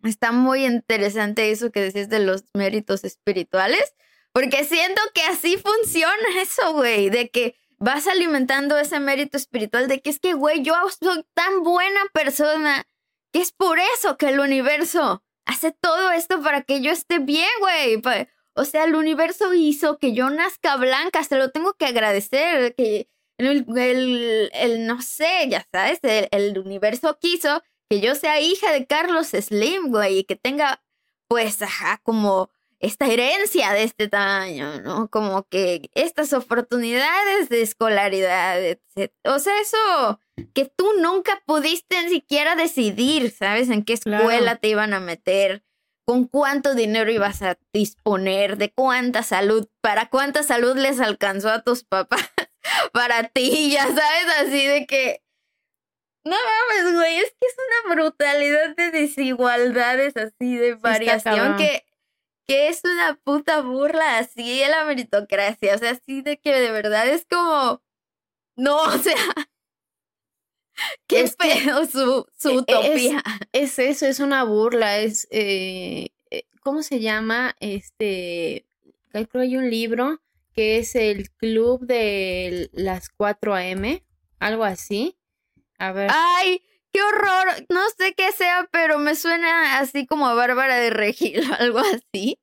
está 0.03 0.31
muy 0.31 0.65
interesante 0.65 1.51
eso 1.51 1.71
que 1.71 1.81
decís 1.81 2.09
de 2.09 2.19
los 2.19 2.45
méritos 2.53 3.03
espirituales, 3.03 3.95
porque 4.31 4.63
siento 4.63 5.01
que 5.13 5.21
así 5.23 5.57
funciona 5.57 6.41
eso, 6.41 6.73
güey, 6.73 7.09
de 7.09 7.29
que 7.29 7.55
vas 7.77 8.07
alimentando 8.07 8.77
ese 8.77 8.99
mérito 8.99 9.35
espiritual 9.37 9.87
de 9.87 9.99
que 10.01 10.09
es 10.09 10.19
que, 10.19 10.33
güey, 10.33 10.61
yo 10.61 10.73
soy 11.01 11.25
tan 11.33 11.63
buena 11.63 11.99
persona 12.13 12.85
que 13.33 13.41
es 13.41 13.51
por 13.51 13.77
eso 13.97 14.17
que 14.17 14.29
el 14.29 14.39
universo 14.39 15.23
hace 15.49 15.71
todo 15.71 16.11
esto 16.11 16.41
para 16.41 16.61
que 16.61 16.81
yo 16.81 16.91
esté 16.91 17.19
bien, 17.19 17.49
güey. 17.59 18.01
O 18.53 18.65
sea, 18.65 18.83
el 18.83 18.95
universo 18.95 19.53
hizo 19.53 19.97
que 19.97 20.13
yo 20.13 20.29
nazca 20.29 20.77
blanca, 20.77 21.23
se 21.23 21.37
lo 21.37 21.49
tengo 21.49 21.73
que 21.73 21.85
agradecer, 21.85 22.75
que 22.75 23.09
el, 23.37 23.65
el, 24.53 24.85
no 24.85 25.01
sé, 25.01 25.47
ya 25.49 25.65
sabes, 25.71 25.99
el, 26.03 26.57
universo 26.59 27.17
quiso 27.19 27.63
que 27.89 27.99
yo 27.99 28.13
sea 28.15 28.41
hija 28.41 28.71
de 28.71 28.85
Carlos 28.85 29.29
Slim, 29.29 29.89
güey, 29.89 30.19
y 30.19 30.23
que 30.23 30.35
tenga, 30.35 30.83
pues, 31.27 31.61
ajá, 31.61 31.99
como 32.03 32.51
esta 32.79 33.07
herencia 33.07 33.73
de 33.73 33.83
este 33.83 34.07
tamaño, 34.07 34.81
¿no? 34.81 35.09
Como 35.09 35.43
que 35.47 35.89
estas 35.95 36.33
oportunidades 36.33 37.49
de 37.49 37.61
escolaridad, 37.61 38.61
etc. 38.63 39.11
O 39.25 39.39
sea, 39.39 39.59
eso 39.61 40.19
que 40.53 40.65
tú 40.65 40.91
nunca 40.99 41.41
pudiste 41.45 42.01
ni 42.03 42.09
siquiera 42.09 42.55
decidir, 42.55 43.31
¿sabes? 43.31 43.69
En 43.69 43.83
qué 43.83 43.93
escuela 43.93 44.55
te 44.57 44.69
iban 44.69 44.93
a 44.93 44.99
meter, 44.99 45.63
con 46.09 46.25
cuánto 46.25 46.73
dinero 46.73 47.11
ibas 47.11 47.43
a 47.43 47.59
disponer, 47.71 48.57
de 48.57 48.71
cuánta 48.71 49.21
salud, 49.21 49.69
para 49.79 50.09
cuánta 50.09 50.41
salud 50.41 50.75
les 50.75 50.99
alcanzó 50.99 51.49
a 51.49 51.61
tus 51.61 51.83
papás, 51.83 52.21
para 52.93 53.25
ti, 53.29 53.71
ya 53.71 53.83
sabes, 53.83 54.25
así 54.39 54.65
de 54.65 54.87
que... 54.87 55.23
No 56.25 56.35
mames, 56.35 56.95
güey, 56.95 57.17
es 57.17 57.31
que 57.39 57.47
es 57.47 57.55
una 57.85 57.93
brutalidad 57.93 58.75
de 58.75 58.89
desigualdades 58.89 60.17
así, 60.17 60.57
de 60.57 60.73
variación 60.73 61.57
que, 61.57 61.85
que 62.47 62.69
es 62.69 62.81
una 62.83 63.15
puta 63.23 63.61
burla 63.61 64.17
así 64.17 64.61
de 64.61 64.67
la 64.67 64.85
meritocracia, 64.85 65.75
o 65.75 65.77
sea, 65.77 65.91
así 65.91 66.23
de 66.23 66.39
que 66.39 66.59
de 66.59 66.71
verdad 66.71 67.07
es 67.07 67.27
como... 67.29 67.83
No, 68.55 68.77
o 68.81 68.97
sea... 68.97 69.15
Qué 71.07 71.27
feo 71.27 71.85
su, 71.85 72.25
su 72.37 72.49
e, 72.49 72.53
e, 72.53 72.57
utopía. 72.57 73.23
Es, 73.51 73.79
eso, 73.79 74.05
es 74.05 74.19
una 74.19 74.43
burla, 74.43 74.99
es, 74.99 75.27
eh, 75.31 76.09
eh, 76.31 76.43
¿cómo 76.61 76.83
se 76.83 76.99
llama? 76.99 77.55
Este, 77.59 78.65
creo 79.11 79.27
que 79.27 79.39
hay 79.39 79.57
un 79.57 79.69
libro 79.69 80.21
que 80.53 80.77
es 80.77 80.95
el 80.95 81.29
Club 81.31 81.85
de 81.85 82.69
las 82.73 83.09
4 83.09 83.55
AM, 83.55 84.01
algo 84.39 84.63
así. 84.63 85.17
A 85.77 85.91
ver. 85.91 86.11
¡Ay! 86.13 86.61
qué 86.91 87.01
horror, 87.03 87.65
no 87.69 87.81
sé 87.97 88.13
qué 88.13 88.31
sea, 88.31 88.67
pero 88.71 88.99
me 88.99 89.15
suena 89.15 89.79
así 89.79 90.05
como 90.05 90.27
a 90.27 90.33
Bárbara 90.33 90.75
de 90.75 90.89
Regil 90.89 91.41
o 91.51 91.53
algo 91.55 91.79
así. 91.79 92.39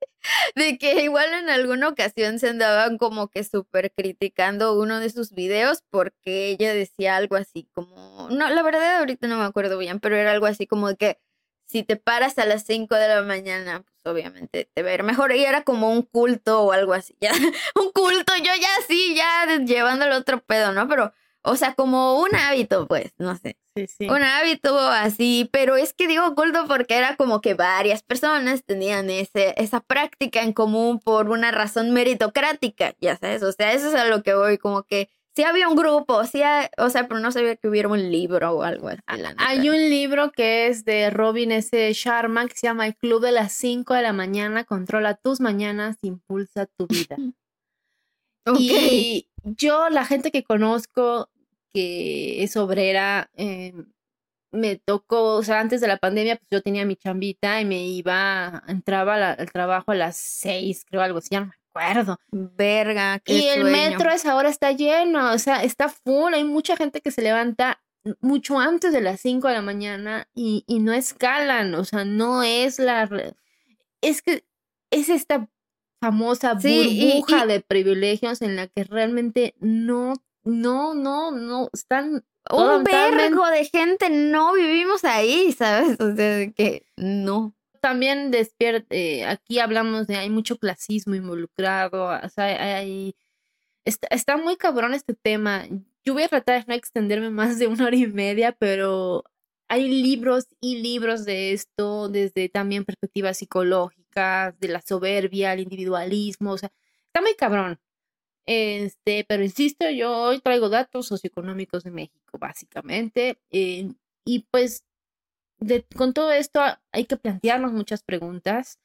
De 0.55 0.79
que 0.79 1.03
igual 1.03 1.33
en 1.35 1.51
alguna 1.51 1.89
ocasión 1.89 2.39
se 2.39 2.49
andaban 2.49 2.99
como 2.99 3.29
que 3.29 3.45
súper 3.45 3.93
criticando 3.93 4.79
uno 4.79 5.01
de 5.01 5.11
sus 5.11 5.33
videos 5.33 5.83
porque 5.91 6.49
ella 6.49 6.75
decía 6.75 7.17
algo 7.17 7.37
así 7.37 7.69
como, 7.73 8.29
no, 8.31 8.51
la 8.51 8.63
verdad 8.63 8.99
ahorita 8.99 9.27
no 9.27 9.39
me 9.39 9.45
acuerdo 9.45 9.79
bien, 9.79 10.01
pero 10.01 10.17
era 10.17 10.33
algo 10.33 10.47
así 10.47 10.67
como 10.67 10.89
de 10.89 10.97
que 10.97 11.19
si 11.67 11.83
te 11.83 11.97
paras 11.97 12.39
a 12.39 12.47
las 12.47 12.65
5 12.65 12.95
de 12.95 13.09
la 13.09 13.23
mañana, 13.23 13.83
pues 13.83 14.15
obviamente 14.15 14.71
te 14.73 14.83
ver 14.83 15.03
mejor. 15.03 15.33
Y 15.33 15.45
era 15.45 15.65
como 15.65 15.91
un 15.91 16.03
culto 16.03 16.63
o 16.63 16.73
algo 16.73 16.95
así, 16.95 17.17
ya, 17.21 17.33
un 17.75 17.91
culto, 17.93 18.35
yo 18.37 18.53
ya 18.61 18.69
sí, 18.87 19.15
ya 19.17 19.59
llevándolo 19.59 20.17
otro 20.17 20.41
pedo, 20.41 20.73
¿no? 20.73 20.89
Pero, 20.89 21.13
o 21.47 21.57
sea, 21.57 21.75
como 21.75 22.21
un 22.21 22.35
hábito, 22.35 22.87
pues, 22.89 23.13
no 23.19 23.37
sé. 23.37 23.57
Sí, 23.77 23.87
sí. 23.87 24.09
Un 24.09 24.23
hábito 24.23 24.79
así, 24.79 25.49
pero 25.53 25.77
es 25.77 25.93
que 25.93 26.09
digo 26.09 26.35
culto 26.35 26.67
porque 26.67 26.97
era 26.97 27.17
como 27.17 27.41
que 27.41 27.55
varias 27.55 28.03
personas 28.03 28.65
tenían 28.65 29.11
ese, 29.11 29.55
esa 29.57 29.81
práctica 29.81 30.43
en 30.43 30.53
común 30.53 30.99
por 30.99 31.31
una 31.31 31.53
razón 31.53 31.93
meritocrática, 31.93 32.95
ya 33.01 33.17
sabes, 33.17 33.43
o 33.43 33.53
sea, 33.53 33.73
eso 33.73 33.89
es 33.89 33.95
a 33.95 34.07
lo 34.07 34.23
que 34.23 34.35
voy, 34.35 34.59
como 34.59 34.83
que 34.83 35.09
sí 35.37 35.45
había 35.45 35.69
un 35.69 35.77
grupo, 35.77 36.25
sí, 36.25 36.41
o 36.79 36.91
sea, 36.91 37.07
pero 37.07 37.21
no 37.21 37.31
sabía 37.31 37.55
que 37.57 37.69
hubiera 37.69 37.89
un 37.89 38.11
libro 38.11 38.53
o 38.53 38.63
algo 38.63 38.89
así. 38.89 39.01
Hay 39.37 39.69
un 39.69 39.91
libro 39.91 40.33
que 40.33 40.67
es 40.67 40.85
de 40.85 41.11
Robin 41.11 41.53
S. 41.53 41.93
Sharma 41.93 42.49
que 42.49 42.57
se 42.57 42.67
llama 42.67 42.87
El 42.87 42.97
Club 42.97 43.21
de 43.21 43.33
las 43.33 43.53
5 43.53 43.95
de 43.95 44.03
la 44.03 44.13
mañana, 44.13 44.65
controla 44.65 45.15
tus 45.15 45.41
mañanas, 45.41 45.99
impulsa 46.03 46.67
tu 46.67 46.87
vida. 46.87 47.17
Y 48.61 49.29
yo, 49.43 49.89
la 49.91 50.05
gente 50.05 50.31
que 50.31 50.45
conozco 50.45 51.29
que 51.73 52.43
es 52.43 52.57
obrera, 52.57 53.31
eh, 53.35 53.73
me 54.51 54.77
tocó, 54.77 55.35
o 55.35 55.43
sea, 55.43 55.61
antes 55.61 55.81
de 55.81 55.89
la 55.89 55.99
pandemia, 55.99 56.37
pues 56.37 56.49
yo 56.51 56.63
tenía 56.63 56.85
mi 56.85 56.97
chambita 56.97 57.61
y 57.61 57.65
me 57.65 57.87
iba, 57.87 58.63
entraba 58.69 59.33
al 59.33 59.53
trabajo 59.53 59.93
a 59.93 59.95
las 59.95 60.17
6, 60.17 60.85
creo, 60.89 61.03
algo 61.03 61.19
así, 61.19 61.29
ya 61.31 61.41
no 61.41 61.47
me 61.47 61.55
acuerdo. 61.71 62.19
Verga, 62.31 63.21
qué 63.21 63.33
Y 63.35 63.49
el 63.49 63.65
metro 63.65 64.11
es 64.11 64.25
ahora 64.25 64.49
está 64.49 64.73
lleno, 64.73 65.33
o 65.33 65.39
sea, 65.39 65.63
está 65.63 65.89
full, 65.89 66.33
hay 66.35 66.45
mucha 66.45 66.77
gente 66.77 67.01
que 67.01 67.11
se 67.11 67.23
levanta 67.23 67.83
mucho 68.21 68.59
antes 68.59 68.93
de 68.93 69.01
las 69.01 69.21
5 69.21 69.49
de 69.49 69.55
la 69.55 69.63
mañana 69.63 70.29
y, 70.35 70.65
y 70.67 70.79
no 70.79 70.93
escalan, 70.93 71.75
o 71.75 71.85
sea, 71.85 72.05
no 72.05 72.43
es 72.43 72.79
la... 72.79 73.09
Es 74.01 74.23
que 74.23 74.45
es 74.91 75.09
esta 75.09 75.49
famosa 76.01 76.55
burbuja 76.55 77.47
de 77.47 77.61
privilegios 77.61 78.43
en 78.43 78.57
la 78.57 78.69
que 78.69 78.85
realmente 78.85 79.55
no, 79.59 80.15
no, 80.47 80.95
no, 80.95 81.31
no, 81.31 81.69
están... 81.73 82.25
Un 82.49 82.85
vergo 82.85 83.45
de 83.47 83.65
gente 83.65 84.09
no 84.09 84.55
vivimos 84.55 85.05
ahí, 85.05 85.51
¿sabes? 85.51 86.01
O 86.01 86.15
sea, 86.15 86.49
que 86.53 86.87
no 86.97 87.57
también 87.87 88.33
despierta, 88.33 88.87
eh, 88.91 89.25
aquí 89.27 89.61
hablamos 89.61 90.09
de 90.09 90.17
hay 90.17 90.29
mucho 90.29 90.59
clasismo 90.59 91.15
involucrado, 91.15 92.07
o 92.07 92.29
sea, 92.29 92.79
hay, 92.79 93.15
está, 93.85 94.09
está, 94.11 94.37
muy 94.37 94.57
cabrón 94.57 94.93
este 94.93 95.15
tema. 95.15 95.67
Yo 96.05 96.15
voy 96.15 96.25
a 96.25 96.29
tratar 96.29 96.61
de 96.61 96.67
no 96.67 96.75
extenderme 96.75 97.31
más 97.31 97.61
de 97.61 97.69
una 97.69 97.87
hora 97.87 97.95
y 97.97 98.09
media, 98.09 98.51
pero 98.59 99.23
hay 99.69 99.89
libros 99.89 100.49
y 100.61 100.83
libros 100.83 101.25
de 101.25 101.53
esto, 101.53 102.09
desde 102.09 102.49
también 102.49 102.85
perspectivas 102.85 103.39
psicológicas, 103.39 104.59
de 104.59 104.69
la 104.69 104.81
soberbia, 104.81 105.53
el 105.53 105.61
individualismo, 105.61 106.53
o 106.53 106.59
sea, 106.59 106.73
está 107.07 107.21
muy 107.21 107.37
cabrón. 107.37 107.79
Este, 108.47 109.25
pero 109.29 109.43
insisto, 109.43 109.91
yo 109.91 110.17
hoy 110.17 110.41
traigo 110.41 110.69
datos 110.69 111.07
socioeconómicos 111.07 111.83
de 111.85 111.91
México, 111.91 112.39
básicamente, 112.39 113.39
eh, 113.51 113.93
y 114.25 114.47
pues 114.51 114.85
con 115.97 116.13
todo 116.13 116.33
esto 116.33 116.61
hay 116.93 117.07
que 117.07 117.17
plantearnos 117.17 117.73
muchas 117.73 118.03
preguntas 118.03 118.79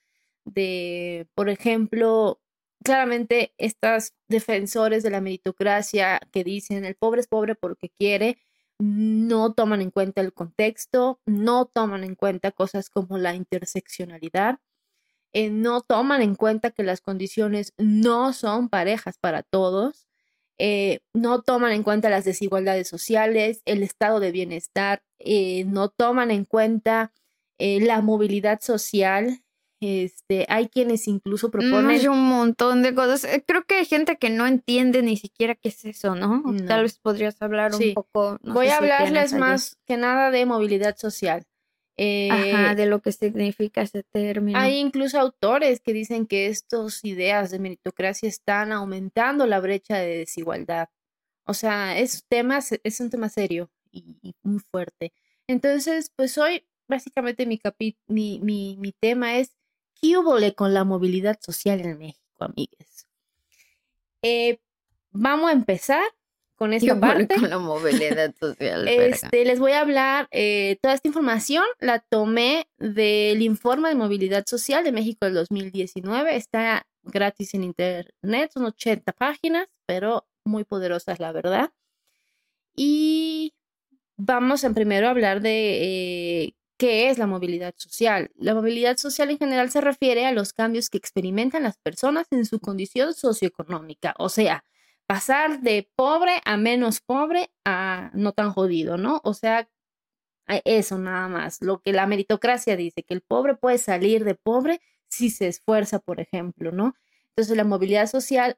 de, 0.46 1.28
por 1.36 1.50
ejemplo, 1.50 2.42
claramente 2.84 3.54
estos 3.58 4.14
defensores 4.28 5.04
de 5.04 5.12
la 5.12 5.22
meritocracia 5.22 6.20
que 6.32 6.44
dicen 6.44 6.86
el 6.86 6.96
pobre 6.96 7.22
es 7.22 7.28
pobre 7.28 7.56
porque 7.56 7.90
quiere, 7.90 8.38
no 8.80 9.54
toman 9.54 9.82
en 9.82 9.92
cuenta 9.92 10.22
el 10.22 10.34
contexto, 10.34 11.20
no 11.26 11.66
toman 11.68 12.04
en 12.04 12.16
cuenta 12.16 12.52
cosas 12.52 12.90
como 12.90 13.18
la 13.18 13.36
interseccionalidad, 13.36 14.60
eh, 15.34 15.50
no 15.50 15.82
toman 15.82 16.22
en 16.22 16.36
cuenta 16.36 16.72
que 16.72 16.84
las 16.84 17.02
condiciones 17.02 17.74
no 17.78 18.34
son 18.34 18.70
parejas 18.70 19.18
para 19.20 19.44
todos, 19.44 20.08
eh, 20.64 21.00
no 21.16 21.42
toman 21.42 21.72
en 21.72 21.82
cuenta 21.82 22.12
las 22.12 22.24
desigualdades 22.24 22.88
sociales, 22.88 23.64
el 23.66 23.82
estado 23.82 24.20
de 24.20 24.32
bienestar, 24.32 25.02
eh, 25.18 25.66
no 25.66 25.90
toman 25.90 26.30
en 26.30 26.46
cuenta 26.46 27.12
eh, 27.58 27.80
la 27.82 28.02
movilidad 28.02 28.62
social. 28.62 29.42
Este, 29.82 30.46
hay 30.50 30.68
quienes 30.68 31.08
incluso 31.08 31.50
proponen. 31.50 31.88
hay 31.88 32.08
un 32.08 32.24
montón 32.24 32.84
de 32.84 32.94
cosas. 32.94 33.26
Creo 33.48 33.64
que 33.64 33.78
hay 33.78 33.86
gente 33.86 34.18
que 34.18 34.30
no 34.30 34.46
entiende 34.46 35.02
ni 35.02 35.18
siquiera 35.18 35.56
qué 35.56 35.70
es 35.70 35.84
eso, 35.84 36.14
¿no? 36.14 36.44
Tal 36.68 36.84
vez 36.84 37.00
podrías 37.00 37.42
hablar 37.42 37.74
un 37.74 37.96
poco. 37.96 38.38
Voy 38.44 38.68
a 38.68 38.78
hablarles 38.78 39.34
más 39.34 39.78
que 39.88 39.98
nada 39.98 40.30
de 40.30 40.46
movilidad 40.46 40.96
social. 40.96 41.48
Ajá, 41.98 42.72
eh, 42.72 42.76
de 42.76 42.86
lo 42.86 43.02
que 43.02 43.12
significa 43.12 43.82
ese 43.82 44.04
término. 44.04 44.58
Hay 44.58 44.78
incluso 44.78 45.20
autores 45.20 45.82
que 45.82 45.94
dicen 45.94 46.26
que 46.26 46.48
estas 46.48 47.04
ideas 47.04 47.52
de 47.52 47.60
meritocracia 47.60 48.28
están 48.28 48.72
aumentando 48.72 49.46
la 49.46 49.60
brecha 49.60 49.98
de 49.98 50.18
desigualdad. 50.18 50.90
O 51.46 51.54
sea, 51.54 51.98
es, 51.98 52.26
es 52.84 53.00
un 53.00 53.10
tema 53.10 53.30
serio 53.30 53.70
y, 53.92 54.36
muy 54.44 54.60
fuerte. 54.60 55.14
Entonces, 55.48 56.12
pues 56.16 56.38
hoy 56.38 56.66
básicamente 56.88 57.46
mi, 57.46 57.60
mi, 58.08 58.40
mi, 58.40 58.78
mi 58.78 58.92
tema 58.94 59.38
es 59.38 59.56
¿qué 60.02 60.18
hubo 60.18 60.38
con 60.56 60.74
la 60.74 60.84
movilidad 60.84 61.40
social 61.42 61.82
en 61.82 61.98
México, 61.98 62.44
amigues? 62.44 63.08
Eh, 64.22 64.60
vamos 65.12 65.50
a 65.50 65.54
empezar 65.54 66.04
con 66.62 66.74
esta 66.74 67.00
parte. 67.00 67.40
Con 67.40 67.50
la 67.50 67.58
movilidad 67.58 68.36
social. 68.40 68.88
este, 68.88 69.46
les 69.46 69.60
voy 69.60 69.72
a 69.72 69.82
hablar, 69.82 70.28
eh, 70.30 70.78
toda 70.80 70.94
esta 70.94 71.08
información 71.08 71.64
la 71.80 71.98
tomé 71.98 72.68
del 72.78 73.42
informe 73.42 73.90
de 73.90 73.96
movilidad 73.96 74.46
social 74.46 74.84
de 74.84 74.92
México 74.92 75.26
del 75.26 75.34
2019. 75.34 76.36
Está 76.36 76.86
gratis 77.02 77.56
en 77.56 77.64
internet, 77.64 78.52
son 78.54 78.66
80 78.66 79.12
páginas, 79.14 79.70
pero 79.88 80.28
muy 80.46 80.64
poderosas, 80.64 81.20
la 81.20 81.32
verdad. 81.32 81.72
Y 82.76 83.56
vamos 84.16 84.64
en 84.64 84.76
primero 84.76 85.08
a 85.08 85.10
hablar 85.10 85.42
de 85.42 86.44
eh, 86.44 86.56
qué 86.78 87.10
es 87.10 87.18
la 87.18 87.26
movilidad 87.26 87.74
social. 87.76 88.30
La 88.36 88.54
movilidad 88.54 88.98
social 88.98 89.32
en 89.32 89.40
general 89.40 89.72
se 89.72 89.82
refiere 89.82 90.28
a 90.28 90.32
los 90.32 90.54
cambios 90.54 90.92
que 90.92 91.00
experimentan 91.00 91.64
las 91.64 91.80
personas 91.80 92.28
en 92.30 92.46
su 92.46 92.60
condición 92.60 93.16
socioeconómica, 93.16 94.14
o 94.20 94.30
sea, 94.30 94.64
pasar 95.12 95.60
de 95.60 95.92
pobre 95.98 96.40
a 96.46 96.56
menos 96.56 97.02
pobre 97.02 97.52
a 97.66 98.12
no 98.14 98.32
tan 98.32 98.54
jodido, 98.54 98.96
¿no? 98.96 99.20
O 99.26 99.34
sea, 99.34 99.70
eso 100.64 101.00
nada 101.00 101.28
más. 101.28 101.62
Lo 101.62 101.82
que 101.82 101.92
la 101.92 102.08
meritocracia 102.08 102.78
dice, 102.78 103.04
que 103.04 103.14
el 103.14 103.20
pobre 103.20 103.56
puede 103.56 103.78
salir 103.78 104.24
de 104.24 104.36
pobre 104.36 104.80
si 105.10 105.30
se 105.30 105.50
esfuerza, 105.50 106.00
por 106.00 106.22
ejemplo, 106.22 106.72
¿no? 106.72 106.96
Entonces, 107.28 107.58
la 107.58 107.66
movilidad 107.66 108.08
social, 108.08 108.58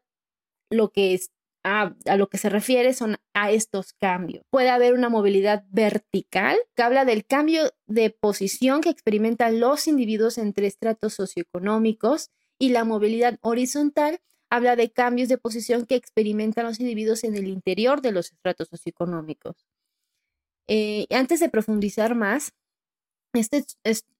lo 0.69 0.91
que 0.91 1.19
a, 1.63 1.95
a, 2.05 2.17
lo 2.17 2.29
que 2.29 2.37
se 2.37 2.49
refiere 2.49 2.93
son 2.93 3.17
a 3.33 3.49
estos 3.49 3.93
cambios. 3.93 4.45
Puede 4.51 4.69
haber 4.69 4.93
una 4.93 5.09
movilidad 5.09 5.65
vertical 5.71 6.55
que 6.75 6.83
habla 6.83 7.03
del 7.03 7.25
cambio 7.25 7.71
de 7.87 8.11
posición 8.11 8.81
que 8.81 8.89
experimentan 8.89 9.59
los 9.59 9.87
individuos 9.87 10.37
entre 10.37 10.67
estratos 10.67 11.15
socioeconómicos 11.15 12.29
y 12.59 12.69
la 12.69 12.83
movilidad 12.83 13.39
horizontal 13.41 14.19
habla 14.53 14.75
de 14.75 14.91
cambios 14.91 15.29
de 15.29 15.39
posición 15.39 15.87
que 15.87 15.95
experimentan 15.95 16.67
los 16.67 16.79
individuos 16.79 17.23
en 17.23 17.35
el 17.35 17.47
interior 17.47 18.01
de 18.01 18.11
los 18.11 18.31
estratos 18.31 18.67
socioeconómicos. 18.67 19.65
Eh, 20.67 21.07
antes 21.09 21.39
de 21.39 21.49
profundizar 21.49 22.13
más, 22.13 22.53
este, 23.33 23.65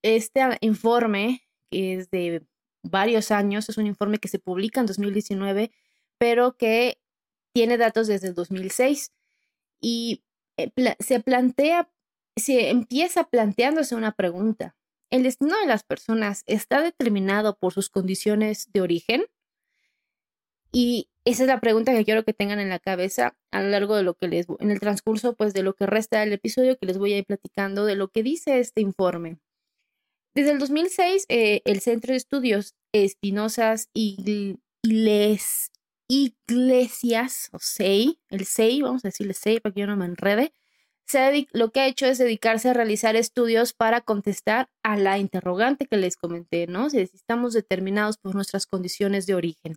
este 0.02 0.40
informe, 0.60 1.42
que 1.70 1.94
es 1.94 2.10
de 2.10 2.44
varios 2.82 3.30
años, 3.30 3.68
es 3.68 3.78
un 3.78 3.86
informe 3.86 4.18
que 4.18 4.26
se 4.26 4.40
publica 4.40 4.80
en 4.80 4.86
2019, 4.86 5.70
pero 6.18 6.56
que 6.56 6.98
tiene 7.54 7.78
datos 7.78 8.08
desde 8.08 8.26
el 8.26 8.34
2006 8.34 9.12
y 9.80 10.24
eh, 10.56 10.72
se 10.98 11.20
plantea, 11.20 11.88
se 12.34 12.70
empieza 12.70 13.22
planteándose 13.30 13.94
una 13.94 14.16
pregunta. 14.16 14.74
¿El 15.10 15.22
destino 15.22 15.56
de 15.60 15.66
las 15.66 15.84
personas 15.84 16.42
está 16.46 16.82
determinado 16.82 17.56
por 17.56 17.72
sus 17.72 17.88
condiciones 17.88 18.72
de 18.72 18.80
origen? 18.80 19.26
Y 20.74 21.08
esa 21.24 21.44
es 21.44 21.46
la 21.46 21.60
pregunta 21.60 21.92
que 21.92 22.04
quiero 22.04 22.24
que 22.24 22.32
tengan 22.32 22.58
en 22.58 22.68
la 22.68 22.80
cabeza 22.80 23.36
a 23.52 23.62
lo 23.62 23.68
largo 23.68 23.94
de 23.94 24.02
lo 24.02 24.14
que 24.14 24.26
les, 24.26 24.46
en 24.58 24.72
el 24.72 24.80
transcurso, 24.80 25.34
pues 25.36 25.54
de 25.54 25.62
lo 25.62 25.74
que 25.74 25.86
resta 25.86 26.18
del 26.18 26.32
episodio 26.32 26.76
que 26.76 26.86
les 26.86 26.98
voy 26.98 27.12
a 27.12 27.18
ir 27.18 27.24
platicando 27.24 27.84
de 27.86 27.94
lo 27.94 28.08
que 28.08 28.24
dice 28.24 28.58
este 28.58 28.80
informe. 28.80 29.38
Desde 30.34 30.50
el 30.50 30.58
2006, 30.58 31.26
eh, 31.28 31.62
el 31.64 31.80
Centro 31.80 32.10
de 32.10 32.16
Estudios 32.16 32.74
Espinosas 32.92 33.88
y 33.94 34.58
les 34.82 35.70
Iglesias, 36.08 37.50
o 37.52 37.60
SEI, 37.60 38.18
el 38.30 38.44
SEI, 38.44 38.82
vamos 38.82 39.04
a 39.04 39.08
decirle 39.08 39.34
SEI 39.34 39.60
para 39.60 39.72
que 39.72 39.82
yo 39.82 39.86
no 39.86 39.96
me 39.96 40.06
enrede, 40.06 40.52
se 41.06 41.46
lo 41.52 41.70
que 41.70 41.80
ha 41.80 41.86
hecho 41.86 42.06
es 42.06 42.18
dedicarse 42.18 42.70
a 42.70 42.72
realizar 42.72 43.14
estudios 43.14 43.74
para 43.74 44.00
contestar 44.00 44.68
a 44.82 44.96
la 44.96 45.18
interrogante 45.18 45.86
que 45.86 45.98
les 45.98 46.16
comenté, 46.16 46.66
¿no? 46.66 46.90
Si 46.90 46.98
estamos 46.98 47.52
determinados 47.52 48.18
por 48.18 48.34
nuestras 48.34 48.66
condiciones 48.66 49.26
de 49.26 49.34
origen. 49.36 49.76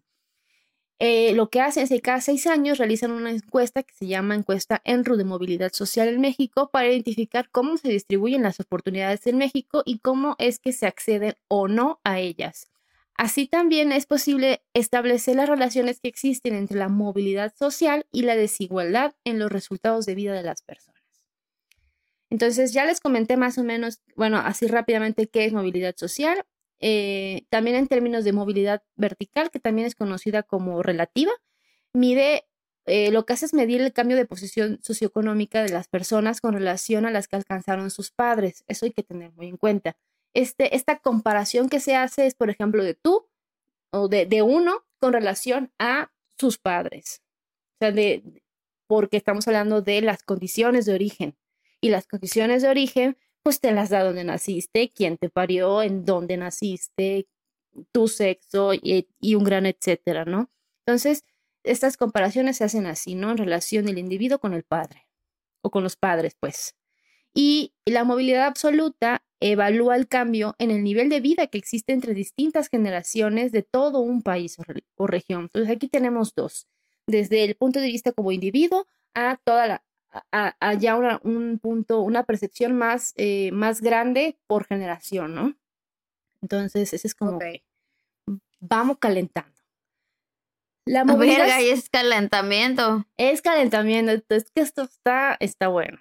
Eh, 0.99 1.33
lo 1.33 1.49
que 1.49 1.61
hacen 1.61 1.83
es 1.83 1.89
que 1.89 2.01
cada 2.01 2.21
seis 2.21 2.47
años 2.47 2.79
realizan 2.79 3.11
una 3.11 3.29
encuesta 3.29 3.83
que 3.83 3.93
se 3.93 4.07
llama 4.07 4.33
encuesta 4.33 4.81
ENRU 4.83 5.15
de 5.15 5.25
movilidad 5.25 5.71
social 5.71 6.07
en 6.07 6.19
México 6.19 6.69
para 6.71 6.87
identificar 6.87 7.49
cómo 7.51 7.77
se 7.77 7.89
distribuyen 7.89 8.41
las 8.41 8.59
oportunidades 8.59 9.27
en 9.27 9.37
México 9.37 9.83
y 9.85 9.99
cómo 9.99 10.35
es 10.39 10.59
que 10.59 10.73
se 10.73 10.87
accede 10.87 11.37
o 11.47 11.67
no 11.67 11.99
a 12.03 12.19
ellas. 12.19 12.71
Así 13.15 13.47
también 13.47 13.91
es 13.91 14.05
posible 14.05 14.63
establecer 14.73 15.35
las 15.35 15.49
relaciones 15.49 15.99
que 15.99 16.07
existen 16.07 16.55
entre 16.55 16.77
la 16.77 16.87
movilidad 16.87 17.53
social 17.55 18.05
y 18.11 18.23
la 18.23 18.35
desigualdad 18.35 19.15
en 19.23 19.39
los 19.39 19.51
resultados 19.51 20.05
de 20.05 20.15
vida 20.15 20.33
de 20.33 20.43
las 20.43 20.61
personas. 20.61 21.01
Entonces, 22.29 22.73
ya 22.73 22.85
les 22.85 22.99
comenté 22.99 23.37
más 23.37 23.57
o 23.57 23.63
menos, 23.63 24.01
bueno, 24.15 24.37
así 24.37 24.67
rápidamente 24.67 25.27
qué 25.27 25.45
es 25.45 25.53
movilidad 25.53 25.95
social. 25.95 26.43
Eh, 26.79 27.45
también 27.49 27.75
en 27.75 27.87
términos 27.87 28.23
de 28.23 28.33
movilidad 28.33 28.83
vertical, 28.95 29.49
que 29.51 29.59
también 29.59 29.87
es 29.87 29.95
conocida 29.95 30.43
como 30.43 30.83
relativa, 30.83 31.31
mide, 31.93 32.45
eh, 32.85 33.11
lo 33.11 33.25
que 33.25 33.33
hace 33.33 33.45
es 33.45 33.53
medir 33.53 33.81
el 33.81 33.93
cambio 33.93 34.17
de 34.17 34.25
posición 34.25 34.79
socioeconómica 34.81 35.63
de 35.63 35.69
las 35.69 35.87
personas 35.87 36.41
con 36.41 36.53
relación 36.53 37.05
a 37.05 37.11
las 37.11 37.27
que 37.27 37.35
alcanzaron 37.35 37.89
sus 37.91 38.11
padres. 38.11 38.63
Eso 38.67 38.85
hay 38.85 38.91
que 38.91 39.03
tener 39.03 39.31
muy 39.33 39.47
en 39.47 39.57
cuenta. 39.57 39.97
Este, 40.33 40.75
esta 40.75 40.99
comparación 40.99 41.69
que 41.69 41.79
se 41.79 41.95
hace 41.95 42.27
es, 42.27 42.35
por 42.35 42.49
ejemplo, 42.49 42.83
de 42.83 42.93
tú 42.93 43.27
o 43.91 44.07
de, 44.07 44.25
de 44.25 44.41
uno 44.41 44.85
con 44.99 45.13
relación 45.13 45.71
a 45.79 46.11
sus 46.37 46.57
padres. 46.57 47.21
O 47.75 47.77
sea, 47.79 47.91
de, 47.91 48.23
porque 48.87 49.17
estamos 49.17 49.47
hablando 49.47 49.81
de 49.81 50.01
las 50.01 50.23
condiciones 50.23 50.85
de 50.85 50.93
origen. 50.93 51.37
Y 51.81 51.89
las 51.89 52.07
condiciones 52.07 52.63
de 52.63 52.69
origen, 52.69 53.17
pues 53.47 53.61
te 53.61 53.71
las 53.71 53.89
da 53.89 54.03
donde 54.03 54.25
naciste, 54.25 54.91
quién 54.93 55.15
te 55.15 55.29
parió, 55.29 55.81
en 55.81 56.03
dónde 56.03 56.35
naciste, 56.35 57.29
tu 57.93 58.09
sexo 58.09 58.73
y, 58.73 59.07
un 59.35 59.45
gran 59.45 59.65
etcétera, 59.65 60.25
¿no? 60.25 60.51
Entonces, 60.85 61.23
estas 61.63 61.95
comparaciones 61.95 62.57
se 62.57 62.65
hacen 62.65 62.87
así, 62.87 63.15
¿no? 63.15 63.31
En 63.31 63.37
relación 63.37 63.85
del 63.85 63.99
individuo 63.99 64.39
con 64.39 64.53
el 64.53 64.63
padre 64.63 65.07
o 65.61 65.71
con 65.71 65.81
los 65.81 65.95
padres, 65.95 66.35
pues. 66.37 66.75
Y 67.33 67.73
la 67.85 68.03
movilidad 68.03 68.47
absoluta 68.47 69.23
evalúa 69.39 69.95
el 69.95 70.09
cambio 70.09 70.53
en 70.57 70.69
el 70.69 70.83
nivel 70.83 71.07
de 71.07 71.21
vida 71.21 71.47
que 71.47 71.57
existe 71.57 71.93
entre 71.93 72.13
distintas 72.13 72.67
generaciones 72.67 73.53
de 73.53 73.63
todo 73.63 74.01
un 74.01 74.23
país 74.23 74.57
o, 74.97 75.07
región. 75.07 75.43
Entonces 75.43 75.73
aquí 75.73 75.87
tenemos 75.87 76.35
dos, 76.35 76.67
desde 77.07 77.45
el 77.45 77.55
punto 77.55 77.79
de 77.79 77.87
vista 77.87 78.11
como 78.11 78.33
individuo 78.33 78.87
a 79.13 79.39
toda 79.41 79.67
la, 79.67 79.86
a, 80.31 80.73
ya 80.75 80.95
un 81.23 81.59
punto, 81.61 82.01
una 82.01 82.23
percepción 82.23 82.77
más, 82.77 83.13
eh, 83.17 83.51
más 83.51 83.81
grande 83.81 84.37
por 84.47 84.65
generación, 84.65 85.35
¿no? 85.35 85.55
Entonces, 86.41 86.93
ese 86.93 87.07
es 87.07 87.15
como 87.15 87.39
vamos 88.59 88.97
calentando. 88.99 89.55
La 90.85 91.03
movilidad 91.05 91.61
es 91.61 91.89
calentamiento. 91.89 93.05
Es 93.17 93.41
calentamiento, 93.41 94.11
entonces 94.11 94.51
que 94.53 94.61
esto 94.61 94.83
está, 94.83 95.37
está 95.39 95.67
bueno. 95.67 95.99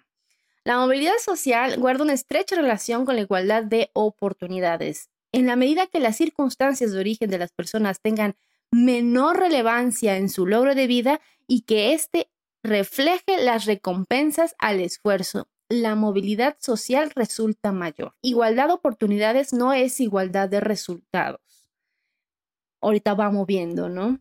La 0.64 0.78
movilidad 0.78 1.18
social 1.24 1.78
guarda 1.78 2.04
una 2.04 2.12
estrecha 2.12 2.57
relación 2.57 3.04
con 3.04 3.16
la 3.16 3.22
igualdad 3.22 3.62
de 3.62 3.90
oportunidades. 3.92 5.11
En 5.32 5.46
la 5.46 5.54
medida 5.54 5.86
que 5.86 6.00
las 6.00 6.16
circunstancias 6.16 6.92
de 6.92 6.98
origen 6.98 7.30
de 7.30 7.38
las 7.38 7.52
personas 7.52 8.00
tengan 8.00 8.36
menor 8.72 9.38
relevancia 9.38 10.16
en 10.16 10.28
su 10.28 10.46
logro 10.46 10.74
de 10.74 10.86
vida 10.86 11.20
y 11.46 11.62
que 11.62 11.92
éste 11.92 12.30
refleje 12.66 13.42
las 13.42 13.64
recompensas 13.64 14.54
al 14.58 14.80
esfuerzo, 14.80 15.48
la 15.68 15.94
movilidad 15.94 16.56
social 16.60 17.10
resulta 17.14 17.72
mayor. 17.72 18.14
Igualdad 18.22 18.68
de 18.68 18.74
oportunidades 18.74 19.52
no 19.52 19.72
es 19.72 20.00
igualdad 20.00 20.48
de 20.48 20.60
resultados. 20.60 21.40
Ahorita 22.80 23.14
vamos 23.14 23.46
viendo, 23.46 23.88
¿no? 23.88 24.20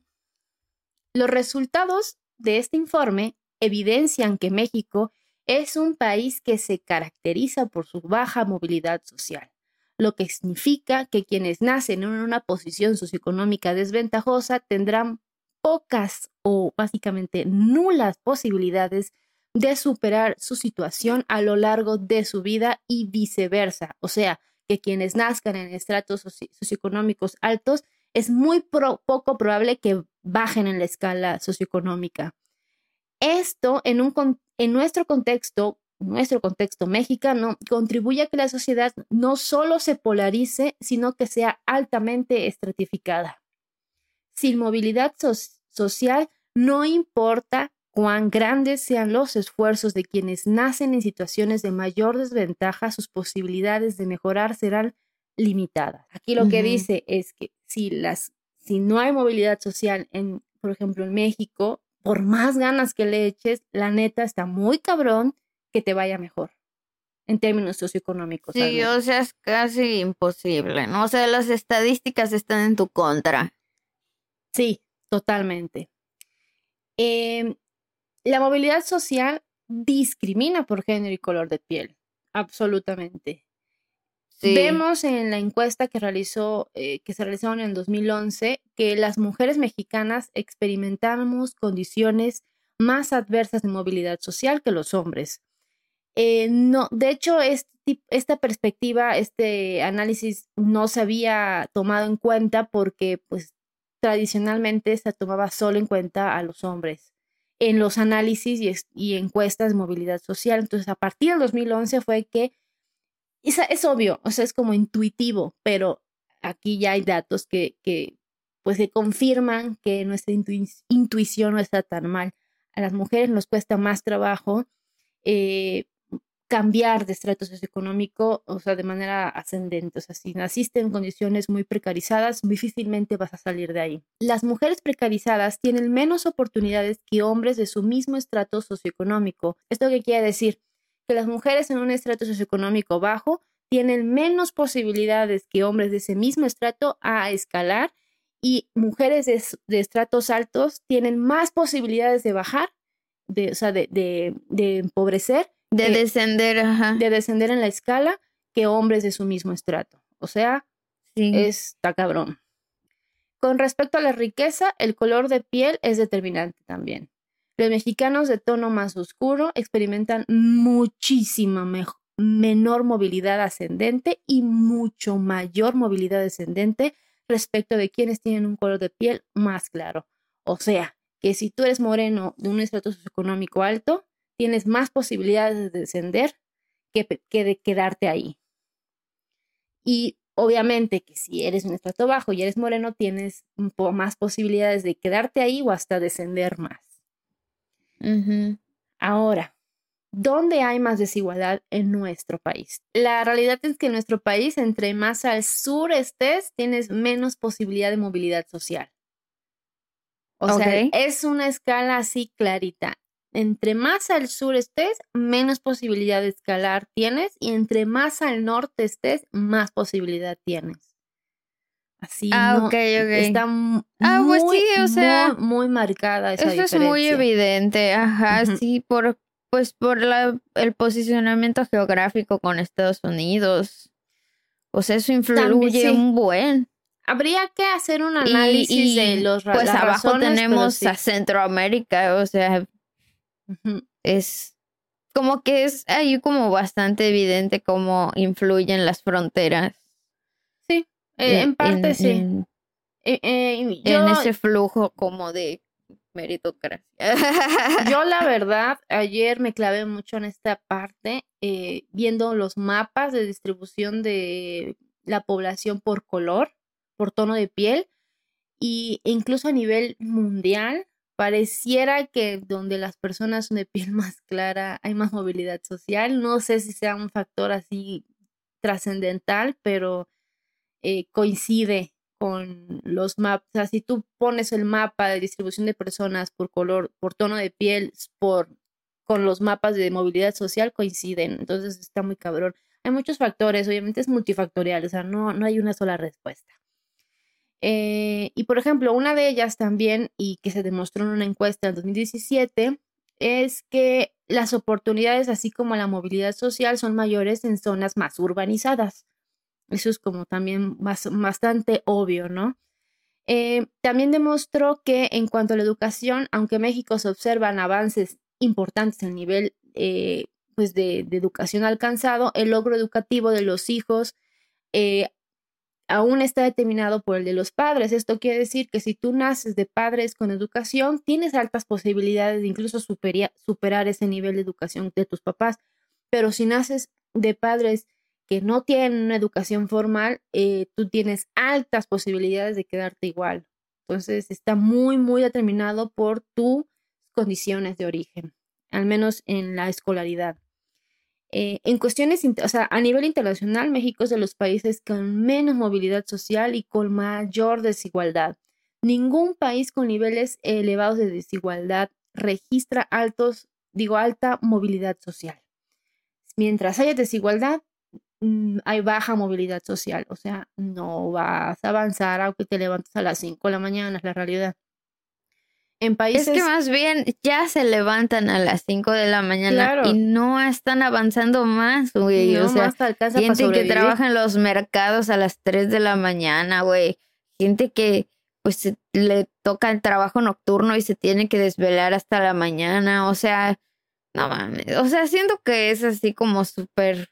Los 1.13 1.29
resultados 1.29 2.17
de 2.37 2.57
este 2.57 2.77
informe 2.77 3.37
evidencian 3.59 4.37
que 4.37 4.49
México 4.49 5.11
es 5.45 5.75
un 5.75 5.95
país 5.95 6.41
que 6.41 6.57
se 6.57 6.79
caracteriza 6.79 7.67
por 7.67 7.85
su 7.85 8.01
baja 8.01 8.45
movilidad 8.45 9.01
social, 9.03 9.51
lo 9.97 10.15
que 10.15 10.27
significa 10.27 11.05
que 11.05 11.23
quienes 11.23 11.61
nacen 11.61 12.03
en 12.03 12.09
una 12.09 12.41
posición 12.41 12.97
socioeconómica 12.97 13.73
desventajosa 13.73 14.59
tendrán 14.59 15.21
pocas 15.65 16.29
o 16.43 16.75
básicamente 16.77 17.43
nulas 17.43 18.19
posibilidades 18.19 19.13
de 19.55 19.75
superar 19.75 20.35
su 20.37 20.55
situación 20.55 21.25
a 21.27 21.41
lo 21.41 21.55
largo 21.55 21.97
de 21.97 22.23
su 22.23 22.43
vida 22.43 22.83
y 22.87 23.07
viceversa. 23.07 23.95
O 23.99 24.07
sea, 24.07 24.39
que 24.69 24.79
quienes 24.79 25.15
nazcan 25.15 25.55
en 25.55 25.73
estratos 25.73 26.21
socioeconómicos 26.21 27.37
altos 27.41 27.83
es 28.13 28.29
muy 28.29 28.61
poco 28.61 29.39
probable 29.39 29.79
que 29.79 30.03
bajen 30.21 30.67
en 30.67 30.77
la 30.77 30.85
escala 30.85 31.39
socioeconómica. 31.39 32.35
Esto 33.19 33.81
en, 33.85 34.13
en 34.59 34.71
nuestro 34.71 35.05
contexto, 35.05 35.79
nuestro 35.97 36.41
contexto 36.41 36.85
mexicano, 36.85 37.57
contribuye 37.67 38.21
a 38.21 38.27
que 38.27 38.37
la 38.37 38.49
sociedad 38.49 38.93
no 39.09 39.35
solo 39.35 39.79
se 39.79 39.95
polarice, 39.95 40.77
sino 40.79 41.13
que 41.13 41.25
sea 41.25 41.59
altamente 41.65 42.45
estratificada. 42.45 43.41
Sin 44.35 44.59
movilidad 44.59 45.15
social, 45.75 46.29
no 46.55 46.85
importa 46.85 47.71
cuán 47.91 48.29
grandes 48.29 48.81
sean 48.81 49.13
los 49.13 49.35
esfuerzos 49.35 49.93
de 49.93 50.03
quienes 50.03 50.47
nacen 50.47 50.93
en 50.93 51.01
situaciones 51.01 51.61
de 51.61 51.71
mayor 51.71 52.17
desventaja, 52.17 52.91
sus 52.91 53.07
posibilidades 53.07 53.97
de 53.97 54.05
mejorar 54.05 54.55
serán 54.55 54.95
limitadas. 55.37 56.05
Aquí 56.11 56.35
lo 56.35 56.49
que 56.49 56.63
dice 56.63 57.03
es 57.07 57.33
que 57.33 57.51
si, 57.67 57.89
las, 57.89 58.33
si 58.59 58.79
no 58.79 58.99
hay 58.99 59.11
movilidad 59.11 59.59
social, 59.61 60.07
en, 60.11 60.43
por 60.59 60.71
ejemplo, 60.71 61.05
en 61.05 61.13
México, 61.13 61.81
por 62.03 62.21
más 62.21 62.57
ganas 62.57 62.93
que 62.93 63.05
le 63.05 63.25
eches, 63.27 63.63
la 63.71 63.91
neta 63.91 64.23
está 64.23 64.45
muy 64.45 64.79
cabrón 64.79 65.35
que 65.71 65.81
te 65.81 65.93
vaya 65.93 66.17
mejor 66.17 66.51
en 67.27 67.39
términos 67.39 67.77
socioeconómicos. 67.77 68.53
Sí, 68.53 68.83
o 68.83 69.01
sea, 69.01 69.19
es 69.19 69.33
casi 69.33 69.99
imposible, 69.99 70.87
¿no? 70.87 71.03
O 71.03 71.07
sea, 71.07 71.27
las 71.27 71.49
estadísticas 71.49 72.33
están 72.33 72.59
en 72.65 72.75
tu 72.75 72.87
contra. 72.87 73.53
Sí, 74.53 74.81
totalmente. 75.09 75.89
Em, 76.97 77.55
la 78.23 78.39
movilidad 78.39 78.83
social 78.83 79.43
discrimina 79.67 80.65
por 80.65 80.83
género 80.83 81.13
y 81.13 81.17
color 81.17 81.49
de 81.49 81.59
piel, 81.59 81.95
absolutamente. 82.33 83.45
Vemos 84.41 85.03
en 85.03 85.31
la 85.31 85.37
encuesta 85.37 85.87
que, 85.87 85.99
realizó, 85.99 86.69
eh, 86.73 86.99
que 86.99 87.13
se 87.13 87.23
realizó 87.23 87.53
en 87.53 87.61
el 87.61 87.73
2011 87.73 88.61
que 88.75 88.95
las 88.95 89.17
mujeres 89.17 89.57
mexicanas 89.57 90.29
experimentamos 90.33 91.55
condiciones 91.55 92.43
más 92.77 93.13
adversas 93.13 93.61
de 93.61 93.69
movilidad 93.69 94.19
social 94.19 94.61
que 94.61 94.71
los 94.71 94.93
hombres. 94.93 95.41
Eh, 96.15 96.47
no, 96.49 96.87
de 96.91 97.09
hecho, 97.09 97.41
este, 97.41 98.01
esta 98.09 98.37
perspectiva, 98.37 99.17
este 99.17 99.81
análisis 99.81 100.49
no 100.55 100.87
se 100.87 101.01
había 101.01 101.69
tomado 101.73 102.05
en 102.05 102.17
cuenta 102.17 102.67
porque 102.67 103.19
pues, 103.27 103.54
tradicionalmente 104.05 104.95
se 104.97 105.13
tomaba 105.13 105.49
solo 105.49 105.79
en 105.79 105.87
cuenta 105.87 106.37
a 106.37 106.43
los 106.43 106.63
hombres 106.63 107.15
en 107.59 107.79
los 107.79 107.97
análisis 107.97 108.85
y, 108.93 109.15
encuestas 109.15 109.69
de 109.69 109.75
movilidad 109.75 110.21
social. 110.21 110.59
Entonces, 110.59 110.87
a 110.89 110.95
partir 110.95 111.31
del 111.31 111.39
2011 111.39 112.01
fue 112.01 112.25
que 112.25 112.51
es, 113.41 113.57
es 113.57 113.83
obvio, 113.83 114.19
o 114.23 114.29
sea, 114.29 114.43
es 114.45 114.53
como 114.53 114.75
intuitivo, 114.75 115.55
pero 115.63 116.03
aquí 116.43 116.77
ya 116.77 116.91
hay 116.91 117.01
datos 117.01 117.47
que, 117.47 117.77
que 117.81 118.19
pues 118.61 118.77
se 118.77 118.91
confirman 118.91 119.75
que 119.81 120.05
nuestra 120.05 120.35
intuición 120.89 121.53
no 121.53 121.59
está 121.59 121.81
tan 121.81 122.05
mal. 122.05 122.31
A 122.73 122.81
las 122.81 122.93
mujeres 122.93 123.31
nos 123.31 123.47
cuesta 123.47 123.75
más 123.77 124.03
trabajo 124.03 124.65
eh, 125.23 125.85
cambiar 126.47 127.05
de 127.05 127.13
estrato 127.13 127.45
socioeconómico, 127.45 128.43
o 128.45 128.59
sea, 128.59 128.75
de 128.75 128.83
manera 128.83 129.29
ascendente. 129.29 129.99
O 129.99 130.01
sea, 130.01 130.15
si 130.15 130.33
naciste 130.33 130.79
en 130.79 130.91
condiciones 130.91 131.49
muy 131.49 131.63
precarizadas, 131.63 132.41
difícilmente 132.43 133.17
vas 133.17 133.33
a 133.33 133.37
salir 133.37 133.73
de 133.73 133.79
ahí. 133.79 134.03
Las 134.19 134.43
mujeres 134.43 134.81
precarizadas 134.81 135.59
tienen 135.59 135.91
menos 135.91 136.25
oportunidades 136.25 136.99
que 137.09 137.23
hombres 137.23 137.57
de 137.57 137.65
su 137.65 137.83
mismo 137.83 138.17
estrato 138.17 138.61
socioeconómico. 138.61 139.57
¿Esto 139.69 139.89
qué 139.89 140.01
quiere 140.01 140.25
decir? 140.25 140.59
que 141.07 141.13
las 141.13 141.27
mujeres 141.27 141.69
en 141.69 141.77
un 141.77 141.91
estrato 141.91 142.25
socioeconómico 142.25 142.99
bajo 142.99 143.41
tienen 143.69 144.13
menos 144.13 144.51
posibilidades 144.51 145.47
que 145.49 145.63
hombres 145.63 145.91
de 145.91 145.97
ese 145.97 146.15
mismo 146.15 146.45
estrato 146.45 146.97
a 147.01 147.31
escalar 147.31 147.93
y 148.41 148.69
mujeres 148.75 149.25
de, 149.25 149.79
estratos 149.79 150.29
altos 150.29 150.81
tienen 150.87 151.17
más 151.17 151.51
posibilidades 151.51 152.23
de 152.23 152.33
bajar, 152.33 152.69
de, 153.27 153.51
o 153.51 153.55
sea, 153.55 153.71
de, 153.71 153.87
de, 153.89 154.77
empobrecer. 154.77 155.51
De 155.71 155.89
descender, 155.89 156.59
ajá. 156.59 156.93
De 156.93 157.09
descender 157.09 157.51
en 157.51 157.61
la 157.61 157.67
escala 157.67 158.19
que 158.53 158.67
hombres 158.67 159.03
de 159.03 159.11
su 159.11 159.25
mismo 159.25 159.51
estrato. 159.51 160.01
O 160.19 160.27
sea, 160.27 160.65
está 161.15 161.93
cabrón. 161.93 162.39
Con 163.39 163.59
respecto 163.59 163.97
a 163.97 164.01
la 164.01 164.11
riqueza, 164.11 164.73
el 164.79 164.95
color 164.95 165.27
de 165.27 165.41
piel 165.41 165.77
es 165.81 165.97
determinante 165.97 166.57
también. 166.65 167.09
Los 167.57 167.69
mexicanos 167.69 168.27
de 168.27 168.37
tono 168.37 168.69
más 168.69 168.97
oscuro 168.97 169.51
experimentan 169.55 170.25
muchísima 170.27 171.65
menor 172.17 172.83
movilidad 172.83 173.41
ascendente 173.41 174.21
y 174.25 174.41
mucho 174.41 175.17
mayor 175.17 175.75
movilidad 175.75 176.21
descendente 176.21 176.95
respecto 177.27 177.77
de 177.77 177.89
quienes 177.89 178.21
tienen 178.21 178.45
un 178.45 178.55
color 178.55 178.79
de 178.79 178.89
piel 178.89 179.23
más 179.33 179.69
claro. 179.69 180.07
O 180.45 180.57
sea, 180.57 180.95
que 181.19 181.33
si 181.33 181.49
tú 181.49 181.63
eres 181.63 181.79
moreno 181.79 182.35
de 182.37 182.49
un 182.49 182.59
estrato 182.59 182.91
socioeconómico 182.91 183.63
alto, 183.63 184.05
tienes 184.37 184.67
más 184.67 184.91
posibilidades 184.91 185.71
de 185.71 185.79
descender 185.79 186.35
que, 186.93 187.21
que 187.29 187.43
de 187.43 187.57
quedarte 187.57 188.07
ahí. 188.07 188.37
Y 189.83 190.17
obviamente 190.35 191.01
que 191.01 191.15
si 191.15 191.45
eres 191.45 191.65
un 191.65 191.73
estrato 191.73 192.07
bajo 192.07 192.33
y 192.33 192.41
eres 192.41 192.57
moreno, 192.57 192.93
tienes 192.93 193.45
más 193.55 194.15
posibilidades 194.15 194.83
de 194.83 194.95
quedarte 194.95 195.41
ahí 195.41 195.61
o 195.61 195.71
hasta 195.71 195.99
descender 195.99 196.57
más. 196.57 196.79
Ahora, 198.99 199.55
¿dónde 200.11 200.61
hay 200.61 200.79
más 200.79 200.99
desigualdad 200.99 201.61
en 201.69 201.91
nuestro 201.91 202.39
país? 202.39 202.81
La 202.93 203.23
realidad 203.23 203.59
es 203.61 203.77
que 203.77 203.87
en 203.87 203.93
nuestro 203.93 204.21
país, 204.21 204.57
entre 204.57 204.93
más 204.93 205.25
al 205.25 205.43
sur 205.43 205.91
estés, 205.91 206.53
tienes 206.55 206.89
menos 206.89 207.35
posibilidad 207.35 207.89
de 207.89 207.97
movilidad 207.97 208.45
social. 208.47 208.91
O 210.37 210.49
sea, 210.49 210.81
es 210.91 211.23
una 211.23 211.47
escala 211.47 211.97
así 211.97 212.31
clarita. 212.35 212.99
Entre 213.35 213.75
más 213.75 214.09
al 214.09 214.29
sur 214.29 214.55
estés, 214.55 214.97
menos 215.13 215.59
posibilidad 215.59 216.21
de 216.21 216.29
escalar 216.29 216.87
tienes 216.95 217.33
y 217.39 217.53
entre 217.53 217.85
más 217.85 218.21
al 218.21 218.45
norte 218.45 218.85
estés, 218.85 219.27
más 219.31 219.71
posibilidad 219.71 220.37
tienes. 220.45 220.95
Así 221.99 222.29
ah, 222.33 222.57
ok, 222.59 222.65
ok. 222.65 222.73
está 222.73 223.43
ah, 223.43 223.47
muy, 224.21 224.39
pues 224.39 224.43
sí, 224.51 224.81
o 224.81 224.87
sea, 224.87 225.35
muy, 225.37 225.67
marcada 225.67 226.33
esa 226.33 226.53
Eso 226.53 226.63
es 226.63 226.79
muy 226.79 227.07
evidente, 227.07 227.93
ajá, 227.93 228.45
sí, 228.45 228.83
por 228.87 229.17
pues 229.49 229.73
por 229.73 230.01
la, 230.01 230.37
el 230.55 230.73
posicionamiento 230.73 231.65
geográfico 231.65 232.39
con 232.39 232.59
Estados 232.59 232.99
Unidos. 233.03 233.89
O 234.71 234.81
sea, 234.81 234.97
eso 234.97 235.13
influye 235.13 235.89
un 235.91 236.13
buen. 236.13 236.67
Habría 237.07 237.49
que 237.55 237.63
hacer 237.63 238.03
un 238.03 238.17
análisis 238.17 238.95
de 238.95 239.21
los 239.21 239.43
Pues 239.43 239.69
abajo 239.69 240.19
tenemos 240.19 240.83
a 240.83 240.95
Centroamérica, 240.95 242.15
o 242.15 242.25
sea, 242.25 242.65
es 244.03 244.55
como 245.13 245.43
que 245.43 245.63
es 245.63 245.85
ahí 245.87 246.19
como 246.19 246.49
bastante 246.51 247.07
evidente 247.07 247.61
cómo 247.61 248.11
influyen 248.15 248.85
las 248.85 249.01
fronteras. 249.01 249.73
Sí, 250.67 250.87
eh, 251.17 251.41
en, 251.41 251.55
parte 251.55 251.93
sí. 251.93 252.09
En, 252.09 252.47
eh, 253.03 253.19
eh, 253.21 253.81
en 253.85 254.07
ese 254.09 254.33
flujo 254.33 254.91
como 254.91 255.31
de 255.31 255.61
meritocracia. 256.13 256.85
Yo 257.89 258.03
la 258.03 258.19
verdad, 258.25 258.79
ayer 258.89 259.39
me 259.39 259.53
clavé 259.53 259.85
mucho 259.85 260.17
en 260.17 260.25
esta 260.25 260.61
parte, 260.67 261.25
viendo 261.91 262.35
los 262.35 262.57
mapas 262.57 263.13
de 263.13 263.25
distribución 263.25 264.01
de 264.01 264.77
la 265.05 265.21
población 265.21 265.79
por 265.79 266.05
color 266.05 266.55
por 266.97 267.11
tono 267.11 267.35
de 267.35 267.47
piel 267.47 267.89
y 268.59 269.01
incluso 269.03 269.47
a 269.47 269.51
nivel 269.51 269.95
mundial 269.99 270.87
pareciera 271.15 272.05
que 272.07 272.37
donde 272.37 272.77
las 272.77 272.97
personas 272.97 273.47
son 273.47 273.57
de 273.57 273.65
piel 273.65 273.91
más 273.91 274.21
clara 274.21 274.79
hay 274.83 274.93
más 274.93 275.13
movilidad 275.13 275.61
social. 275.63 276.21
No 276.21 276.39
sé 276.39 276.59
si 276.59 276.73
sea 276.73 276.95
un 276.95 277.09
factor 277.09 277.51
así 277.51 278.05
trascendental, 278.61 279.57
pero 279.61 280.09
eh, 280.83 281.07
coincide 281.11 281.93
con 282.19 282.81
los 282.83 283.19
mapas. 283.19 283.47
O 283.53 283.57
sea, 283.59 283.67
si 283.67 283.81
tú 283.81 284.05
pones 284.17 284.51
el 284.51 284.65
mapa 284.65 285.09
de 285.09 285.19
distribución 285.19 285.65
de 285.65 285.73
personas 285.73 286.31
por 286.31 286.49
color, 286.49 286.91
por 286.99 287.13
tono 287.13 287.35
de 287.37 287.51
piel, 287.51 287.93
por 288.19 288.49
con 289.05 289.25
los 289.25 289.39
mapas 289.41 289.75
de 289.75 289.91
movilidad 289.91 290.33
social 290.35 290.73
coinciden. 290.73 291.33
Entonces 291.39 291.79
está 291.79 292.03
muy 292.03 292.15
cabrón. 292.15 292.55
Hay 292.83 292.91
muchos 292.91 293.17
factores, 293.17 293.67
obviamente 293.67 294.01
es 294.01 294.07
multifactorial, 294.07 294.85
o 294.85 294.89
sea, 294.89 295.03
no, 295.03 295.33
no 295.33 295.45
hay 295.45 295.59
una 295.59 295.73
sola 295.73 295.97
respuesta. 295.97 296.53
Eh, 297.61 298.31
y 298.35 298.43
por 298.43 298.57
ejemplo, 298.57 298.93
una 298.93 299.15
de 299.15 299.27
ellas 299.29 299.57
también, 299.57 300.11
y 300.17 300.37
que 300.41 300.51
se 300.51 300.63
demostró 300.63 301.03
en 301.03 301.11
una 301.11 301.25
encuesta 301.25 301.69
en 301.69 301.75
2017, 301.75 302.79
es 303.19 303.63
que 303.69 304.13
las 304.27 304.53
oportunidades, 304.53 305.29
así 305.29 305.51
como 305.51 305.75
la 305.75 305.87
movilidad 305.87 306.33
social, 306.33 306.77
son 306.77 306.95
mayores 306.95 307.45
en 307.45 307.57
zonas 307.57 307.97
más 307.97 308.19
urbanizadas. 308.19 309.05
Eso 309.69 309.89
es 309.89 309.99
como 309.99 310.25
también 310.25 310.77
bastante 310.77 311.81
obvio, 311.85 312.29
¿no? 312.29 312.57
Eh, 313.27 313.67
también 313.81 314.11
demostró 314.11 314.81
que 314.83 315.09
en 315.11 315.27
cuanto 315.27 315.53
a 315.53 315.57
la 315.57 315.63
educación, 315.63 316.27
aunque 316.31 316.59
México 316.59 316.99
se 316.99 317.09
observan 317.09 317.59
avances 317.59 318.19
importantes 318.39 319.01
en 319.01 319.09
el 319.09 319.15
nivel 319.15 319.55
eh, 319.73 320.25
pues 320.55 320.73
de, 320.73 320.99
educación 321.11 321.63
alcanzado, 321.63 322.31
el 322.35 322.51
logro 322.51 322.75
educativo 322.75 323.31
de 323.31 323.41
los 323.41 323.69
hijos 323.69 324.15
aún 325.87 326.21
está 326.21 326.43
determinado 326.43 327.01
por 327.01 327.17
el 327.17 327.25
de 327.25 327.33
los 327.33 327.51
padres. 327.51 327.91
Esto 327.91 328.19
quiere 328.19 328.39
decir 328.39 328.69
que 328.69 328.79
si 328.79 328.93
tú 328.93 329.13
naces 329.13 329.55
de 329.55 329.65
padres 329.65 330.15
con 330.15 330.31
educación, 330.31 330.99
tienes 330.99 331.33
altas 331.33 331.65
posibilidades 331.65 332.41
de 332.41 332.47
incluso 332.47 332.79
superar 332.79 333.87
ese 333.87 334.07
nivel 334.07 334.35
de 334.35 334.41
educación 334.41 334.91
de 334.95 335.05
tus 335.05 335.21
papás. 335.21 335.57
Pero 336.09 336.31
si 336.31 336.45
naces 336.45 336.89
de 337.13 337.33
padres 337.33 337.87
que 338.27 338.41
no 338.41 338.63
tienen 338.63 339.03
una 339.03 339.15
educación 339.15 339.67
formal, 339.69 340.21
eh, 340.33 340.67
tú 340.75 340.89
tienes 340.89 341.27
altas 341.35 341.87
posibilidades 341.87 342.55
de 342.55 342.65
quedarte 342.65 343.07
igual. 343.07 343.45
Entonces 343.87 344.31
está 344.31 344.55
muy, 344.55 344.97
muy 344.97 345.21
determinado 345.21 345.89
por 345.91 346.21
tus 346.33 346.65
condiciones 347.11 347.77
de 347.77 347.85
origen, 347.85 348.33
al 348.71 348.85
menos 348.85 349.21
en 349.25 349.55
la 349.55 349.69
escolaridad. 349.69 350.37
Eh, 351.37 351.59
en 351.65 351.79
cuestiones, 351.79 352.21
o 352.41 352.47
sea, 352.47 352.65
a 352.71 352.79
nivel 352.79 353.03
internacional, 353.03 353.69
México 353.69 354.05
es 354.05 354.09
de 354.09 354.17
los 354.17 354.35
países 354.35 354.79
con 354.79 355.25
menos 355.25 355.53
movilidad 355.53 356.05
social 356.07 356.55
y 356.55 356.63
con 356.63 356.93
mayor 356.93 357.61
desigualdad. 357.61 358.37
Ningún 358.81 359.35
país 359.35 359.73
con 359.73 359.89
niveles 359.89 360.39
elevados 360.43 360.97
de 360.97 361.09
desigualdad 361.09 361.89
registra 362.13 362.83
altos, 362.83 363.49
digo, 363.73 363.97
alta 363.97 364.39
movilidad 364.41 364.95
social. 365.01 365.41
Mientras 366.37 366.79
haya 366.79 366.93
desigualdad, 366.93 367.61
mm, 368.21 368.59
hay 368.63 368.79
baja 368.79 369.15
movilidad 369.15 369.61
social. 369.61 370.05
O 370.09 370.15
sea, 370.15 370.47
no 370.55 371.11
vas 371.11 371.59
a 371.63 371.69
avanzar 371.69 372.21
aunque 372.21 372.45
te 372.45 372.57
levantes 372.57 372.95
a 372.95 373.01
las 373.01 373.19
5 373.19 373.49
de 373.49 373.51
la 373.51 373.59
mañana, 373.59 373.97
es 373.97 374.05
la 374.05 374.13
realidad. 374.13 374.55
En 375.81 375.95
países... 375.95 376.27
Es 376.27 376.33
que 376.33 376.43
más 376.43 376.69
bien 376.69 377.05
ya 377.23 377.47
se 377.47 377.63
levantan 377.63 378.29
a 378.29 378.39
las 378.39 378.63
5 378.65 378.91
de 378.91 379.07
la 379.07 379.21
mañana 379.21 379.81
y 379.85 379.93
no 379.93 380.41
están 380.41 380.81
avanzando 380.81 381.45
más, 381.45 381.91
güey. 381.93 382.35
o 382.37 382.49
sea, 382.49 382.73
gente 383.11 383.51
que 383.51 383.65
trabaja 383.65 384.07
en 384.07 384.13
los 384.13 384.37
mercados 384.37 385.09
a 385.09 385.17
las 385.17 385.39
3 385.43 385.69
de 385.69 385.79
la 385.79 385.95
mañana, 385.95 386.61
güey. 386.61 386.97
Gente 387.39 387.71
que 387.71 388.07
pues 388.43 388.73
le 388.93 389.27
toca 389.43 389.71
el 389.71 389.81
trabajo 389.81 390.21
nocturno 390.21 390.75
y 390.75 390.81
se 390.81 390.95
tiene 390.95 391.27
que 391.27 391.39
desvelar 391.39 391.93
hasta 391.93 392.19
la 392.19 392.33
mañana. 392.33 393.09
O 393.09 393.15
sea, 393.15 393.59
no 394.15 394.29
mames. 394.29 394.77
O 394.77 394.85
sea, 394.85 395.07
siento 395.07 395.41
que 395.43 395.71
es 395.71 395.83
así 395.83 396.13
como 396.13 396.45
súper 396.45 397.09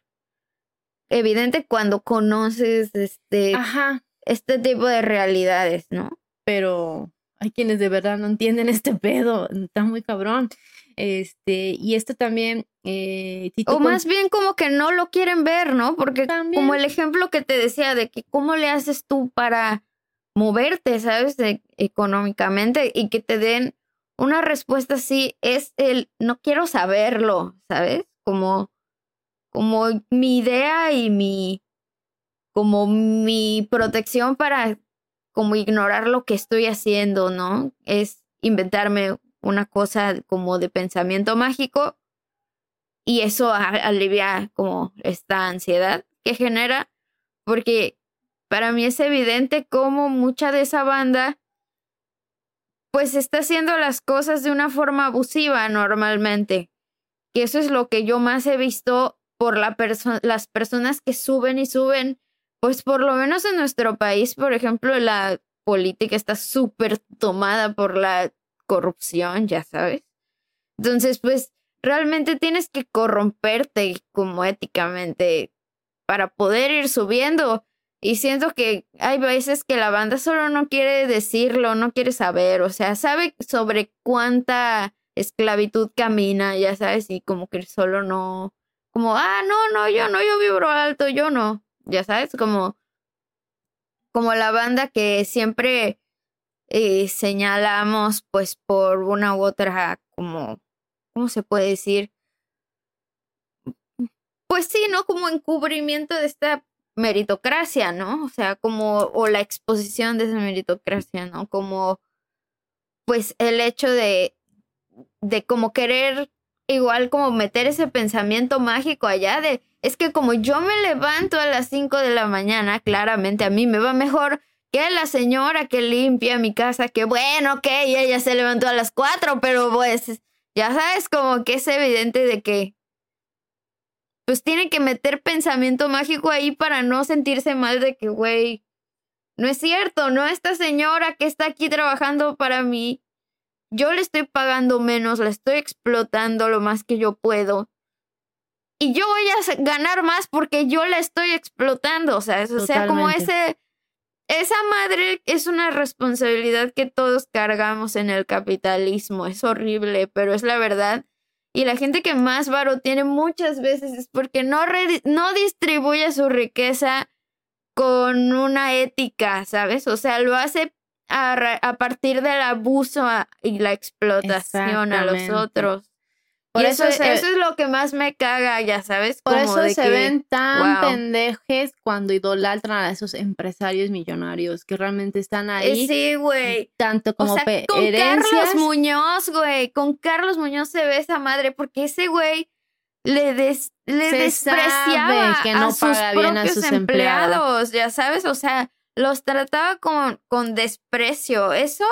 evidente 1.09 1.65
cuando 1.67 2.01
conoces 2.01 2.91
este, 2.93 3.55
este 4.25 4.59
tipo 4.59 4.85
de 4.85 5.01
realidades, 5.01 5.87
¿no? 5.89 6.19
Pero 6.45 7.11
hay 7.43 7.51
quienes 7.51 7.79
de 7.79 7.89
verdad 7.89 8.17
no 8.17 8.27
entienden 8.27 8.69
este 8.69 8.95
pedo, 8.95 9.49
está 9.49 9.83
muy 9.83 10.01
cabrón. 10.01 10.49
Este, 10.95 11.75
y 11.79 11.95
esto 11.95 12.13
también. 12.13 12.65
Eh, 12.83 13.51
o 13.67 13.79
más 13.79 14.05
bien 14.05 14.29
como 14.29 14.55
que 14.55 14.69
no 14.69 14.91
lo 14.91 15.09
quieren 15.09 15.43
ver, 15.43 15.73
¿no? 15.73 15.95
Porque 15.95 16.27
como 16.53 16.75
el 16.75 16.85
ejemplo 16.85 17.29
que 17.29 17.41
te 17.41 17.57
decía 17.57 17.95
de 17.95 18.09
que 18.09 18.23
cómo 18.23 18.55
le 18.55 18.69
haces 18.69 19.05
tú 19.05 19.31
para 19.33 19.83
moverte, 20.35 20.99
¿sabes? 20.99 21.37
económicamente 21.77 22.91
y 22.93 23.09
que 23.09 23.21
te 23.21 23.37
den 23.37 23.75
una 24.17 24.41
respuesta 24.41 24.95
así, 24.95 25.35
es 25.41 25.73
el 25.77 26.11
no 26.19 26.39
quiero 26.39 26.67
saberlo, 26.67 27.55
¿sabes? 27.69 28.05
Como, 28.23 28.71
como 29.51 29.85
mi 30.11 30.39
idea 30.39 30.91
y 30.91 31.09
mi, 31.09 31.63
como 32.53 32.85
mi 32.85 33.67
protección 33.71 34.35
para 34.35 34.77
como 35.33 35.55
ignorar 35.55 36.07
lo 36.07 36.23
que 36.23 36.35
estoy 36.35 36.67
haciendo, 36.67 37.29
¿no? 37.29 37.73
Es 37.83 38.23
inventarme 38.41 39.17
una 39.41 39.65
cosa 39.65 40.21
como 40.27 40.57
de 40.59 40.69
pensamiento 40.69 41.35
mágico 41.35 41.97
y 43.05 43.21
eso 43.21 43.51
alivia 43.53 44.49
como 44.53 44.93
esta 45.03 45.49
ansiedad 45.49 46.05
que 46.23 46.35
genera, 46.35 46.89
porque 47.43 47.97
para 48.47 48.71
mí 48.71 48.85
es 48.85 48.99
evidente 48.99 49.65
cómo 49.65 50.07
mucha 50.07 50.51
de 50.51 50.61
esa 50.61 50.83
banda 50.83 51.37
pues 52.91 53.15
está 53.15 53.39
haciendo 53.39 53.77
las 53.77 54.01
cosas 54.01 54.43
de 54.43 54.51
una 54.51 54.69
forma 54.69 55.07
abusiva 55.07 55.67
normalmente. 55.67 56.69
Y 57.33 57.41
eso 57.41 57.57
es 57.57 57.71
lo 57.71 57.89
que 57.89 58.05
yo 58.05 58.19
más 58.19 58.45
he 58.45 58.55
visto 58.55 59.17
por 59.39 59.57
la 59.57 59.75
las 60.21 60.47
personas 60.47 61.01
que 61.01 61.13
suben 61.13 61.57
y 61.57 61.65
suben 61.65 62.19
pues 62.63 62.81
por 62.81 63.01
lo 63.01 63.13
menos 63.15 63.43
en 63.43 63.57
nuestro 63.57 63.97
país, 63.97 64.35
por 64.35 64.53
ejemplo, 64.53 64.97
la 64.97 65.41
política 65.65 66.15
está 66.15 66.37
súper 66.37 66.97
tomada 67.19 67.73
por 67.73 67.97
la 67.97 68.33
corrupción, 68.67 69.49
ya 69.49 69.65
sabes. 69.65 70.05
Entonces, 70.79 71.19
pues 71.19 71.51
realmente 71.83 72.37
tienes 72.37 72.69
que 72.69 72.85
corromperte 72.85 73.97
como 74.13 74.45
éticamente 74.45 75.51
para 76.07 76.29
poder 76.29 76.71
ir 76.71 76.87
subiendo. 76.87 77.65
Y 78.01 78.15
siento 78.15 78.51
que 78.51 78.87
hay 78.97 79.17
veces 79.17 79.65
que 79.65 79.75
la 79.75 79.89
banda 79.89 80.17
solo 80.17 80.47
no 80.47 80.69
quiere 80.69 81.05
decirlo, 81.05 81.75
no 81.75 81.91
quiere 81.91 82.13
saber, 82.13 82.61
o 82.61 82.69
sea, 82.69 82.95
sabe 82.95 83.35
sobre 83.45 83.91
cuánta 84.03 84.95
esclavitud 85.17 85.91
camina, 85.93 86.55
ya 86.55 86.77
sabes, 86.77 87.09
y 87.09 87.19
como 87.19 87.47
que 87.47 87.63
solo 87.63 88.03
no, 88.03 88.53
como, 88.93 89.17
ah, 89.17 89.41
no, 89.45 89.69
no, 89.73 89.89
yo 89.89 90.07
no, 90.07 90.23
yo 90.23 90.39
vibro 90.39 90.69
alto, 90.69 91.09
yo 91.09 91.29
no, 91.29 91.62
ya 91.85 92.03
sabes, 92.03 92.31
como, 92.37 92.77
como 94.13 94.33
la 94.33 94.51
banda 94.51 94.87
que 94.87 95.25
siempre 95.25 95.99
eh, 96.69 97.07
señalamos, 97.07 98.23
pues 98.31 98.55
por 98.55 99.03
una 99.03 99.35
u 99.35 99.43
otra, 99.43 99.99
como, 100.15 100.59
¿cómo 101.13 101.29
se 101.29 101.43
puede 101.43 101.69
decir? 101.69 102.11
Pues 104.47 104.67
sí, 104.67 104.85
¿no? 104.91 105.03
Como 105.05 105.29
encubrimiento 105.29 106.15
de 106.15 106.25
esta 106.25 106.65
meritocracia, 106.95 107.91
¿no? 107.91 108.25
O 108.25 108.29
sea, 108.29 108.55
como, 108.55 108.99
o 109.13 109.27
la 109.27 109.39
exposición 109.39 110.17
de 110.17 110.25
esa 110.25 110.35
meritocracia, 110.35 111.25
¿no? 111.25 111.47
Como, 111.47 111.99
pues 113.05 113.35
el 113.39 113.59
hecho 113.61 113.89
de, 113.89 114.35
de 115.21 115.45
como 115.45 115.73
querer 115.73 116.31
igual 116.67 117.09
como 117.09 117.31
meter 117.31 117.67
ese 117.67 117.87
pensamiento 117.87 118.59
mágico 118.59 119.07
allá 119.07 119.41
de, 119.41 119.61
es 119.81 119.97
que 119.97 120.11
como 120.11 120.33
yo 120.33 120.61
me 120.61 120.75
levanto 120.81 121.39
a 121.39 121.45
las 121.45 121.69
5 121.69 121.97
de 121.97 122.11
la 122.11 122.27
mañana, 122.27 122.79
claramente 122.79 123.43
a 123.43 123.49
mí 123.49 123.67
me 123.67 123.79
va 123.79 123.93
mejor 123.93 124.41
que 124.71 124.89
la 124.89 125.05
señora 125.05 125.67
que 125.67 125.81
limpia 125.81 126.39
mi 126.39 126.53
casa, 126.53 126.87
que 126.87 127.05
bueno, 127.05 127.53
ok, 127.53 127.67
ella 127.85 128.19
se 128.19 128.33
levantó 128.33 128.67
a 128.67 128.73
las 128.73 128.91
4, 128.91 129.39
pero 129.39 129.71
pues 129.71 130.21
ya 130.55 130.73
sabes 130.73 131.09
como 131.09 131.43
que 131.43 131.55
es 131.55 131.67
evidente 131.67 132.25
de 132.25 132.41
que 132.41 132.75
pues 134.25 134.41
tiene 134.41 134.69
que 134.69 134.79
meter 134.79 135.21
pensamiento 135.21 135.89
mágico 135.89 136.31
ahí 136.31 136.51
para 136.51 136.81
no 136.81 137.03
sentirse 137.03 137.53
mal 137.55 137.81
de 137.81 137.97
que, 137.97 138.07
güey, 138.07 138.63
no 139.37 139.47
es 139.47 139.57
cierto, 139.57 140.09
no 140.09 140.25
esta 140.25 140.55
señora 140.55 141.13
que 141.13 141.25
está 141.25 141.45
aquí 141.45 141.69
trabajando 141.69 142.35
para 142.35 142.63
mí 142.63 143.02
yo 143.73 143.91
le 143.91 144.01
estoy 144.01 144.23
pagando 144.23 144.79
menos, 144.79 145.19
la 145.19 145.29
estoy 145.29 145.55
explotando 145.55 146.47
lo 146.47 146.61
más 146.61 146.83
que 146.83 146.97
yo 146.97 147.15
puedo. 147.15 147.69
Y 148.79 148.93
yo 148.93 149.05
voy 149.07 149.23
a 149.29 149.63
ganar 149.63 150.03
más 150.03 150.27
porque 150.27 150.67
yo 150.67 150.85
la 150.85 150.99
estoy 150.99 151.31
explotando. 151.31 152.17
O 152.17 152.21
sea, 152.21 152.43
o 152.43 152.59
sea, 152.59 152.87
como 152.87 153.09
ese. 153.09 153.59
Esa 154.29 154.55
madre 154.69 155.21
es 155.25 155.47
una 155.47 155.69
responsabilidad 155.69 156.71
que 156.73 156.85
todos 156.85 157.27
cargamos 157.31 157.95
en 157.95 158.09
el 158.09 158.25
capitalismo. 158.25 159.25
Es 159.27 159.43
horrible, 159.43 160.07
pero 160.07 160.33
es 160.33 160.43
la 160.43 160.57
verdad. 160.57 161.05
Y 161.53 161.65
la 161.65 161.75
gente 161.75 162.01
que 162.01 162.15
más 162.15 162.49
varo 162.49 162.79
tiene 162.79 163.03
muchas 163.03 163.61
veces 163.61 163.93
es 163.93 164.07
porque 164.07 164.43
no, 164.43 164.61
no 165.03 165.33
distribuye 165.33 166.11
su 166.11 166.29
riqueza 166.29 167.09
con 167.75 168.33
una 168.33 168.73
ética, 168.73 169.45
¿sabes? 169.45 169.87
O 169.87 169.97
sea, 169.97 170.19
lo 170.19 170.35
hace 170.35 170.73
a, 171.13 171.75
partir 171.77 172.21
del 172.21 172.41
abuso 172.41 173.07
y 173.41 173.59
la 173.59 173.71
explotación 173.71 174.93
a 174.93 175.05
los 175.05 175.29
otros. 175.29 175.83
Por 176.51 176.65
eso, 176.65 176.83
eso, 176.83 177.03
es 177.03 177.37
lo 177.37 177.55
que 177.55 177.67
más 177.67 177.93
me 177.93 178.13
caga, 178.13 178.61
ya 178.61 178.83
sabes. 178.83 179.23
Por 179.23 179.35
eso 179.37 179.67
se 179.69 179.89
ven 179.89 180.23
tan 180.23 180.81
pendejes 180.81 181.71
cuando 181.83 182.13
idolatran 182.13 182.77
a 182.77 182.91
esos 182.91 183.15
empresarios 183.15 183.89
millonarios 183.89 184.63
que 184.63 184.77
realmente 184.77 185.19
están 185.19 185.49
eh, 185.49 185.53
ahí. 185.53 185.87
Sí, 185.87 186.13
güey. 186.13 186.71
Tanto 186.77 187.15
como 187.15 187.33
o 187.33 187.39
sea, 187.39 187.65
Con 187.67 187.91
Carlos 187.91 188.55
Muñoz, 188.55 189.29
güey. 189.29 189.71
Con 189.71 189.97
Carlos 189.97 190.37
Muñoz 190.37 190.69
se 190.69 190.85
ve 190.85 190.97
esa 190.97 191.17
madre 191.17 191.53
porque 191.53 191.85
ese 191.85 192.05
güey 192.05 192.51
le, 193.03 193.33
le 193.33 194.11
despreciaba 194.11 195.39
que 195.41 195.53
no 195.53 195.69
a 195.69 195.71
sus 195.71 195.97
bien 196.13 196.37
a 196.37 196.47
sus 196.47 196.71
empleados, 196.71 197.71
ya 197.71 197.89
sabes. 197.89 198.25
O 198.25 198.35
sea, 198.35 198.71
los 198.95 199.23
trataba 199.23 199.77
con, 199.77 200.21
con 200.27 200.55
desprecio. 200.55 201.53
Eso, 201.53 201.85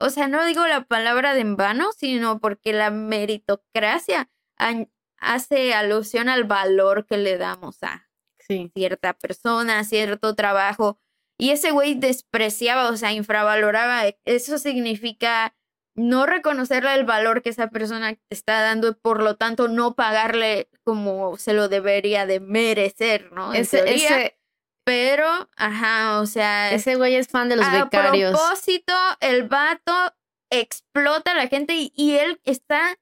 o 0.00 0.10
sea, 0.10 0.28
no 0.28 0.44
digo 0.44 0.66
la 0.66 0.84
palabra 0.84 1.34
de 1.34 1.40
en 1.40 1.56
vano, 1.56 1.92
sino 1.92 2.40
porque 2.40 2.72
la 2.72 2.90
meritocracia 2.90 4.30
hace 5.18 5.74
alusión 5.74 6.28
al 6.28 6.44
valor 6.44 7.06
que 7.06 7.16
le 7.16 7.38
damos 7.38 7.82
a 7.82 8.08
cierta 8.74 9.14
persona, 9.14 9.78
a 9.78 9.84
cierto 9.84 10.34
trabajo. 10.34 10.98
Y 11.38 11.50
ese 11.50 11.72
güey 11.72 11.94
despreciaba, 11.94 12.90
o 12.90 12.96
sea, 12.96 13.12
infravaloraba. 13.12 14.02
Eso 14.24 14.58
significa 14.58 15.54
no 15.96 16.26
reconocerle 16.26 16.94
el 16.94 17.04
valor 17.04 17.42
que 17.42 17.50
esa 17.50 17.70
persona 17.70 18.18
está 18.28 18.60
dando 18.60 18.88
y 18.88 18.94
por 18.94 19.22
lo 19.22 19.36
tanto 19.36 19.68
no 19.68 19.94
pagarle 19.94 20.68
como 20.82 21.36
se 21.36 21.52
lo 21.52 21.68
debería 21.68 22.26
de 22.26 22.40
merecer, 22.40 23.32
¿no? 23.32 23.52
ese, 23.52 24.36
pero, 24.84 25.48
ajá, 25.56 26.20
o 26.20 26.26
sea. 26.26 26.72
Ese 26.72 26.96
güey 26.96 27.16
es 27.16 27.28
fan 27.28 27.48
de 27.48 27.56
los 27.56 27.70
becarios. 27.70 28.34
A 28.34 28.38
propósito, 28.38 28.92
el 29.20 29.44
vato 29.44 30.14
explota 30.50 31.32
a 31.32 31.34
la 31.34 31.48
gente 31.48 31.74
y, 31.94 32.14
él 32.16 32.40
está 32.44 32.98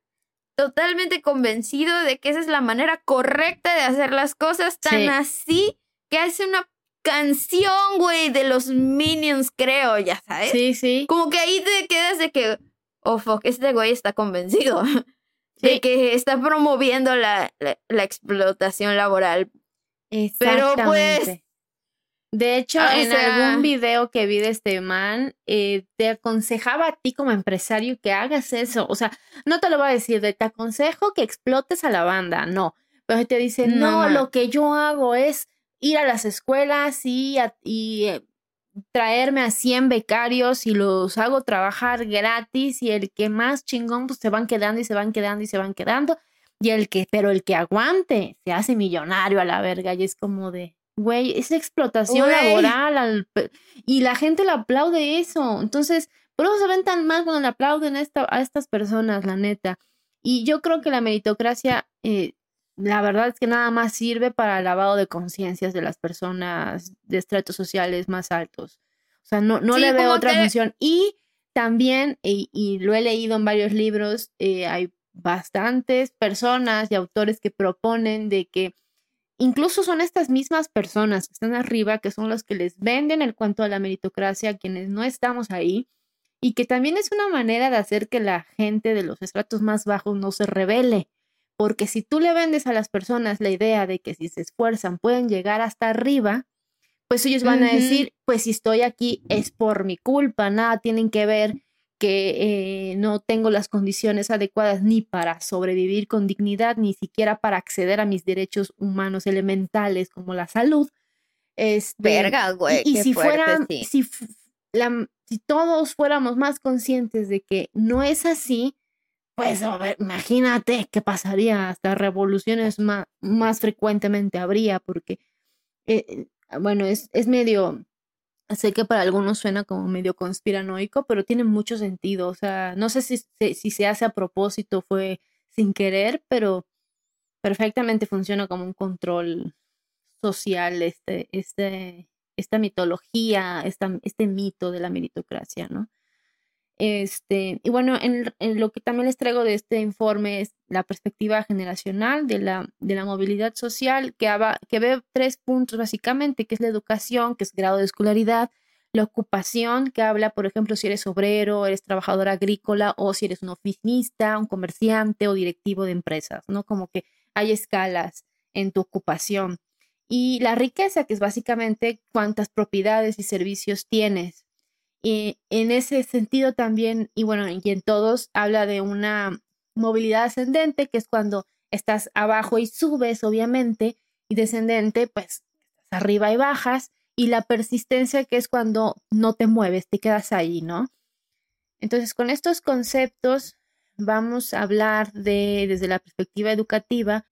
totalmente 0.57 1.23
convencido 1.23 2.03
de 2.03 2.19
que 2.19 2.31
esa 2.31 2.41
es 2.41 2.47
la 2.47 2.61
manera 2.61 3.03
correcta 3.05 3.75
de 3.75 3.83
hacer 3.83 4.13
las 4.13 4.35
cosas, 4.35 4.79
tan 4.79 5.09
así 5.09 5.79
que 6.09 6.19
hace 6.19 6.47
una 6.47 6.71
canción, 7.03 7.99
güey, 7.99 8.31
de 8.31 8.45
los 8.45 8.69
Minions, 8.69 9.51
creo, 9.51 9.99
ya 9.99 10.23
sabes. 10.27 10.53
Sí, 10.53 10.75
sí. 10.75 11.07
Como 11.09 11.31
que 11.31 11.39
ahí 11.39 11.63
te 11.65 11.89
quedas 11.89 12.19
de 12.19 12.31
que, 12.31 12.59
oh, 13.01 13.19
fuck, 13.19 13.41
este 13.45 13.73
güey 13.73 13.91
está 13.91 14.13
convencido 14.13 14.83
de 15.63 15.81
que 15.81 16.15
está 16.15 16.41
promoviendo 16.41 17.17
la, 17.17 17.53
la, 17.59 18.05
explotación 18.05 18.97
laboral. 18.97 19.51
Pero 20.39 20.75
pues 20.85 21.43
de 22.35 22.57
hecho, 22.57 22.81
en 22.81 23.13
algún 23.13 23.61
video 23.61 24.11
que 24.11 24.25
vi 24.25 24.39
de 24.39 24.49
este 24.49 24.81
man, 24.81 25.35
eh, 25.47 25.85
te 25.97 26.09
aconsejaba 26.09 26.89
a 26.89 26.97
ti 26.97 27.13
como 27.13 27.31
empresario 27.31 27.99
que 28.01 28.13
hagas 28.13 28.55
eso. 28.55 28.87
O 28.89 28.95
sea, 28.95 29.13
no 29.45 29.61
te 29.61 29.69
lo 29.69 29.77
voy 29.77 29.89
a 29.89 29.93
decir 29.93 30.23
de 30.23 30.33
te 30.33 30.47
aconsejo 30.47 31.13
que 31.13 31.23
explotes 31.23 31.85
a 31.85 31.91
la 31.91 32.05
banda, 32.05 32.47
no. 32.47 32.75
Pero 33.05 33.27
te 33.27 33.37
dice, 33.37 33.67
no, 33.67 34.09
lo 34.09 34.31
que 34.31 34.49
yo 34.49 34.73
hago 34.73 35.15
es 35.15 35.51
ir 35.79 35.99
a 35.99 36.07
las 36.07 36.25
escuelas 36.25 37.05
y, 37.05 37.37
y 37.63 38.07
eh, 38.07 38.25
traerme 38.93 39.43
a 39.43 39.51
100 39.51 39.91
becarios 39.91 40.67
y 40.67 40.73
los 40.73 41.19
hago 41.19 41.43
trabajar 41.43 42.07
gratis 42.07 42.83
y 42.83 42.93
el 42.93 43.11
que 43.11 43.29
más 43.29 43.67
chingón, 43.67 44.07
pues 44.07 44.19
se 44.21 44.31
van 44.31 44.47
quedando 44.47 44.81
y 44.81 44.85
se 44.85 44.95
van 44.95 45.13
quedando 45.13 45.45
y 45.45 45.47
se 45.47 45.59
van 45.59 45.75
quedando. 45.75 46.17
Y 46.61 46.71
el 46.71 46.89
que, 46.89 47.07
pero 47.11 47.31
el 47.31 47.45
que 47.45 47.57
aguante, 47.57 48.39
se 48.43 48.53
hace 48.53 48.75
millonario 48.75 49.39
a 49.39 49.45
la 49.45 49.61
verga 49.61 49.93
y 49.93 50.05
es 50.05 50.15
como 50.15 50.51
de, 50.51 50.77
güey, 50.97 51.39
es 51.39 51.51
explotación 51.51 52.31
laboral 52.31 53.29
y 53.87 54.01
la 54.01 54.15
gente 54.15 54.45
le 54.45 54.51
aplaude 54.51 55.19
eso. 55.19 55.61
Entonces, 55.61 56.11
por 56.37 56.47
eso 56.47 56.59
se 56.59 56.67
ven 56.67 56.85
tan 56.85 57.07
mal 57.07 57.25
cuando 57.25 57.41
le 57.41 57.49
aplauden 57.49 57.97
a, 57.97 58.01
esta, 58.01 58.27
a 58.31 58.41
estas 58.41 58.69
personas, 58.69 59.25
la 59.25 59.37
neta. 59.37 59.79
Y 60.23 60.45
yo 60.45 60.61
creo 60.61 60.81
que 60.81 60.91
la 60.91 61.01
meritocracia, 61.01 61.89
eh, 62.03 62.33
la 62.77 63.03
verdad 63.03 63.29
es 63.29 63.39
que 63.39 63.47
nada 63.47 63.71
más 63.71 63.93
sirve 63.93 64.31
para 64.31 64.59
el 64.59 64.65
lavado 64.65 64.97
de 64.97 65.07
conciencias 65.07 65.73
de 65.73 65.83
las 65.83 65.99
personas 65.99 66.93
de 67.03 67.19
estratos 67.19 67.57
sociales 67.57 68.09
más 68.09 68.31
altos. 68.31 68.81
O 69.23 69.27
sea, 69.27 69.41
no, 69.41 69.61
no 69.61 69.79
le 69.79 69.93
veo 69.93 70.13
otra 70.13 70.35
función. 70.35 70.75
Y 70.79 71.17
también, 71.53 72.19
y, 72.23 72.79
lo 72.81 72.95
he 72.95 73.03
leído 73.03 73.37
en 73.37 73.45
varios 73.45 73.73
libros, 73.73 74.31
eh, 74.39 74.67
hay 74.67 74.93
bastantes 75.13 76.11
personas 76.11 76.91
y 76.91 76.95
autores 76.95 77.41
que 77.41 77.51
proponen 77.51 78.29
de 78.29 78.49
que 78.49 78.75
Incluso 79.43 79.83
son 79.83 80.01
estas 80.01 80.31
mismas 80.31 80.69
personas 80.69 81.27
que 81.27 81.33
están 81.33 81.57
arriba, 81.57 81.99
que 81.99 82.13
son 82.13 82.29
los 82.29 82.45
que 82.45 82.55
les 82.55 82.79
venden 82.79 83.23
el 83.23 83.35
cuento 83.35 83.65
a 83.65 83.69
la 83.69 83.81
meritocracia, 83.81 84.57
quienes 84.57 84.89
no 84.89 85.03
estamos 85.03 85.51
ahí, 85.51 85.89
y 86.41 86.53
que 86.53 86.65
también 86.65 86.97
es 86.97 87.11
una 87.11 87.27
manera 87.27 87.69
de 87.69 87.77
hacer 87.77 88.09
que 88.09 88.21
la 88.21 88.47
gente 88.57 88.95
de 88.95 89.03
los 89.03 89.21
estratos 89.21 89.61
más 89.61 89.85
bajos 89.85 90.17
no 90.17 90.31
se 90.31 90.47
revele. 90.47 91.09
Porque 91.57 91.89
si 91.89 92.03
tú 92.03 92.21
le 92.21 92.33
vendes 92.33 92.69
a 92.69 92.73
las 92.73 92.89
personas 92.89 93.41
la 93.41 93.51
idea 93.51 93.89
de 93.89 93.99
que 93.99 94.15
si 94.15 94.29
se 94.29 94.43
esfuerzan 94.43 94.99
pueden 94.99 95.29
llegar 95.29 95.61
hasta 95.61 95.91
arriba, 95.91 96.47
pues 97.09 97.27
ellos 97.27 97.43
van 97.43 97.65
a 97.65 97.73
decir, 97.73 98.15
pues 98.25 98.45
si 98.45 98.51
estoy 98.51 98.83
aquí 98.83 99.25
es 99.29 99.51
por 99.51 99.83
mi 99.83 99.97
culpa, 99.97 100.51
nada 100.51 100.79
tienen 100.79 101.11
que 101.11 101.27
ver 101.27 101.65
que 102.03 102.91
eh, 102.91 102.97
no 102.97 103.21
tengo 103.21 103.49
las 103.49 103.69
condiciones 103.69 104.33
adecuadas 104.33 104.83
ni 104.83 105.03
para 105.03 105.41
sobrevivir 105.41 106.09
con 106.09 106.27
dignidad, 106.27 106.77
ni 106.77 106.95
siquiera 106.95 107.39
para 107.39 107.59
acceder 107.59 108.01
a 108.01 108.07
mis 108.07 108.25
derechos 108.25 108.75
humanos 108.77 109.25
elementales 109.29 110.11
como 110.11 110.35
la 110.35 110.49
salud. 110.49 110.91
Este, 111.55 112.03
Verga, 112.03 112.51
güey. 112.51 112.83
Y, 112.85 112.97
si 113.05 113.15
fueran, 113.15 113.69
si, 113.69 113.85
si 113.85 115.39
todos 115.47 115.95
fuéramos 115.95 116.37
más 116.37 116.59
conscientes 116.59 117.29
de 117.29 117.43
que 117.43 117.71
no 117.73 118.03
es 118.03 118.27
así, 118.27 118.75
pues 119.37 119.63
imagínate 120.01 120.89
qué 120.91 121.03
pasaría, 121.03 121.69
hasta 121.69 121.95
revoluciones 121.95 122.81
más, 122.81 123.07
más 123.21 123.61
frecuentemente 123.61 124.39
habría, 124.39 124.81
porque, 124.81 125.21
eh, 125.87 126.27
bueno, 126.59 126.85
es, 126.85 127.11
es 127.13 127.29
medio 127.29 127.85
Sé 128.57 128.73
que 128.73 128.85
para 128.85 129.03
algunos 129.03 129.39
suena 129.39 129.65
como 129.65 129.89
medio 129.89 130.15
conspiranoico, 130.15 131.05
pero 131.07 131.25
tiene 131.25 131.45
mucho 131.45 131.79
sentido. 131.79 132.29
O 132.29 132.35
sea, 132.35 132.75
no 132.77 132.89
sé 132.89 133.03
si, 133.03 133.19
si 133.55 133.71
se 133.71 133.87
hace 133.87 134.05
a 134.05 134.11
propósito, 134.11 134.83
fue 134.83 135.21
sin 135.49 135.73
querer, 135.73 136.25
pero 136.29 136.67
perfectamente 137.43 138.07
funciona 138.07 138.49
como 138.49 138.65
un 138.65 138.75
control 138.75 139.55
social, 140.23 140.83
este, 140.83 141.29
este, 141.33 142.09
esta 142.37 142.59
mitología, 142.59 143.63
esta, 143.63 143.99
este 144.03 144.27
mito 144.27 144.71
de 144.71 144.81
la 144.81 144.91
meritocracia, 144.91 145.69
¿no? 145.69 145.89
Este, 146.85 147.61
y 147.63 147.71
bueno, 147.71 147.97
en, 148.03 148.33
lo 148.59 148.73
que 148.73 148.81
también 148.81 149.07
les 149.07 149.17
traigo 149.17 149.45
de 149.45 149.55
este 149.55 149.79
informe 149.79 150.41
es 150.41 150.57
la 150.67 150.83
perspectiva 150.83 151.45
generacional 151.45 152.27
de 152.27 152.41
la, 152.41 152.69
de 152.81 152.97
la 152.97 153.05
movilidad 153.05 153.55
social, 153.55 154.17
que, 154.17 154.29
que 154.69 154.81
ve 154.81 155.01
tres 155.13 155.37
puntos 155.37 155.79
básicamente, 155.79 156.45
que 156.45 156.57
es 156.57 156.61
la 156.61 156.67
educación, 156.67 157.37
que 157.37 157.45
es 157.45 157.53
grado 157.53 157.77
de 157.77 157.85
escolaridad, 157.85 158.51
la 158.93 159.05
ocupación, 159.05 159.93
que 159.93 160.03
habla, 160.03 160.31
por 160.31 160.45
ejemplo, 160.45 160.75
si 160.75 160.89
eres 160.89 161.07
obrero, 161.07 161.67
eres 161.67 161.85
trabajador 161.85 162.29
agrícola 162.29 162.95
o 162.97 163.15
si 163.15 163.27
eres 163.27 163.45
un 163.45 163.51
oficinista, 163.51 164.37
un 164.37 164.47
comerciante 164.47 165.29
o 165.29 165.35
directivo 165.35 165.85
de 165.85 165.93
empresas, 165.93 166.43
¿no? 166.49 166.65
Como 166.65 166.89
que 166.89 167.05
hay 167.33 167.53
escalas 167.53 168.25
en 168.55 168.73
tu 168.73 168.81
ocupación. 168.81 169.59
Y 170.09 170.41
la 170.41 170.57
riqueza, 170.57 171.05
que 171.05 171.15
es 171.15 171.21
básicamente 171.21 172.03
cuántas 172.13 172.49
propiedades 172.49 173.21
y 173.21 173.23
servicios 173.23 173.87
tienes. 173.89 174.42
Y 175.03 175.39
en 175.51 175.73
ese 175.73 176.03
sentido 176.05 176.53
también, 176.53 177.11
y 177.15 177.25
bueno, 177.25 177.49
y 177.49 177.61
en 177.65 177.83
todos, 177.83 178.31
habla 178.33 178.67
de 178.67 178.81
una 178.81 179.41
movilidad 179.75 180.25
ascendente, 180.25 180.89
que 180.89 180.99
es 180.99 181.09
cuando 181.09 181.47
estás 181.73 182.11
abajo 182.15 182.59
y 182.59 182.67
subes, 182.67 183.25
obviamente, 183.25 183.97
y 184.29 184.35
descendente, 184.37 185.09
pues 185.09 185.43
arriba 185.91 186.33
y 186.33 186.37
bajas, 186.37 186.91
y 187.17 187.27
la 187.27 187.43
persistencia, 187.43 188.25
que 188.25 188.37
es 188.37 188.49
cuando 188.49 188.97
no 189.11 189.35
te 189.35 189.47
mueves, 189.47 189.87
te 189.89 189.99
quedas 189.99 190.33
ahí, 190.33 190.63
¿no? 190.63 190.89
Entonces, 191.81 192.15
con 192.15 192.31
estos 192.31 192.61
conceptos 192.61 193.57
vamos 193.97 194.55
a 194.55 194.63
hablar 194.63 195.13
de, 195.13 195.67
desde 195.69 195.89
la 195.89 195.99
perspectiva 195.99 196.53
educativa, 196.53 197.27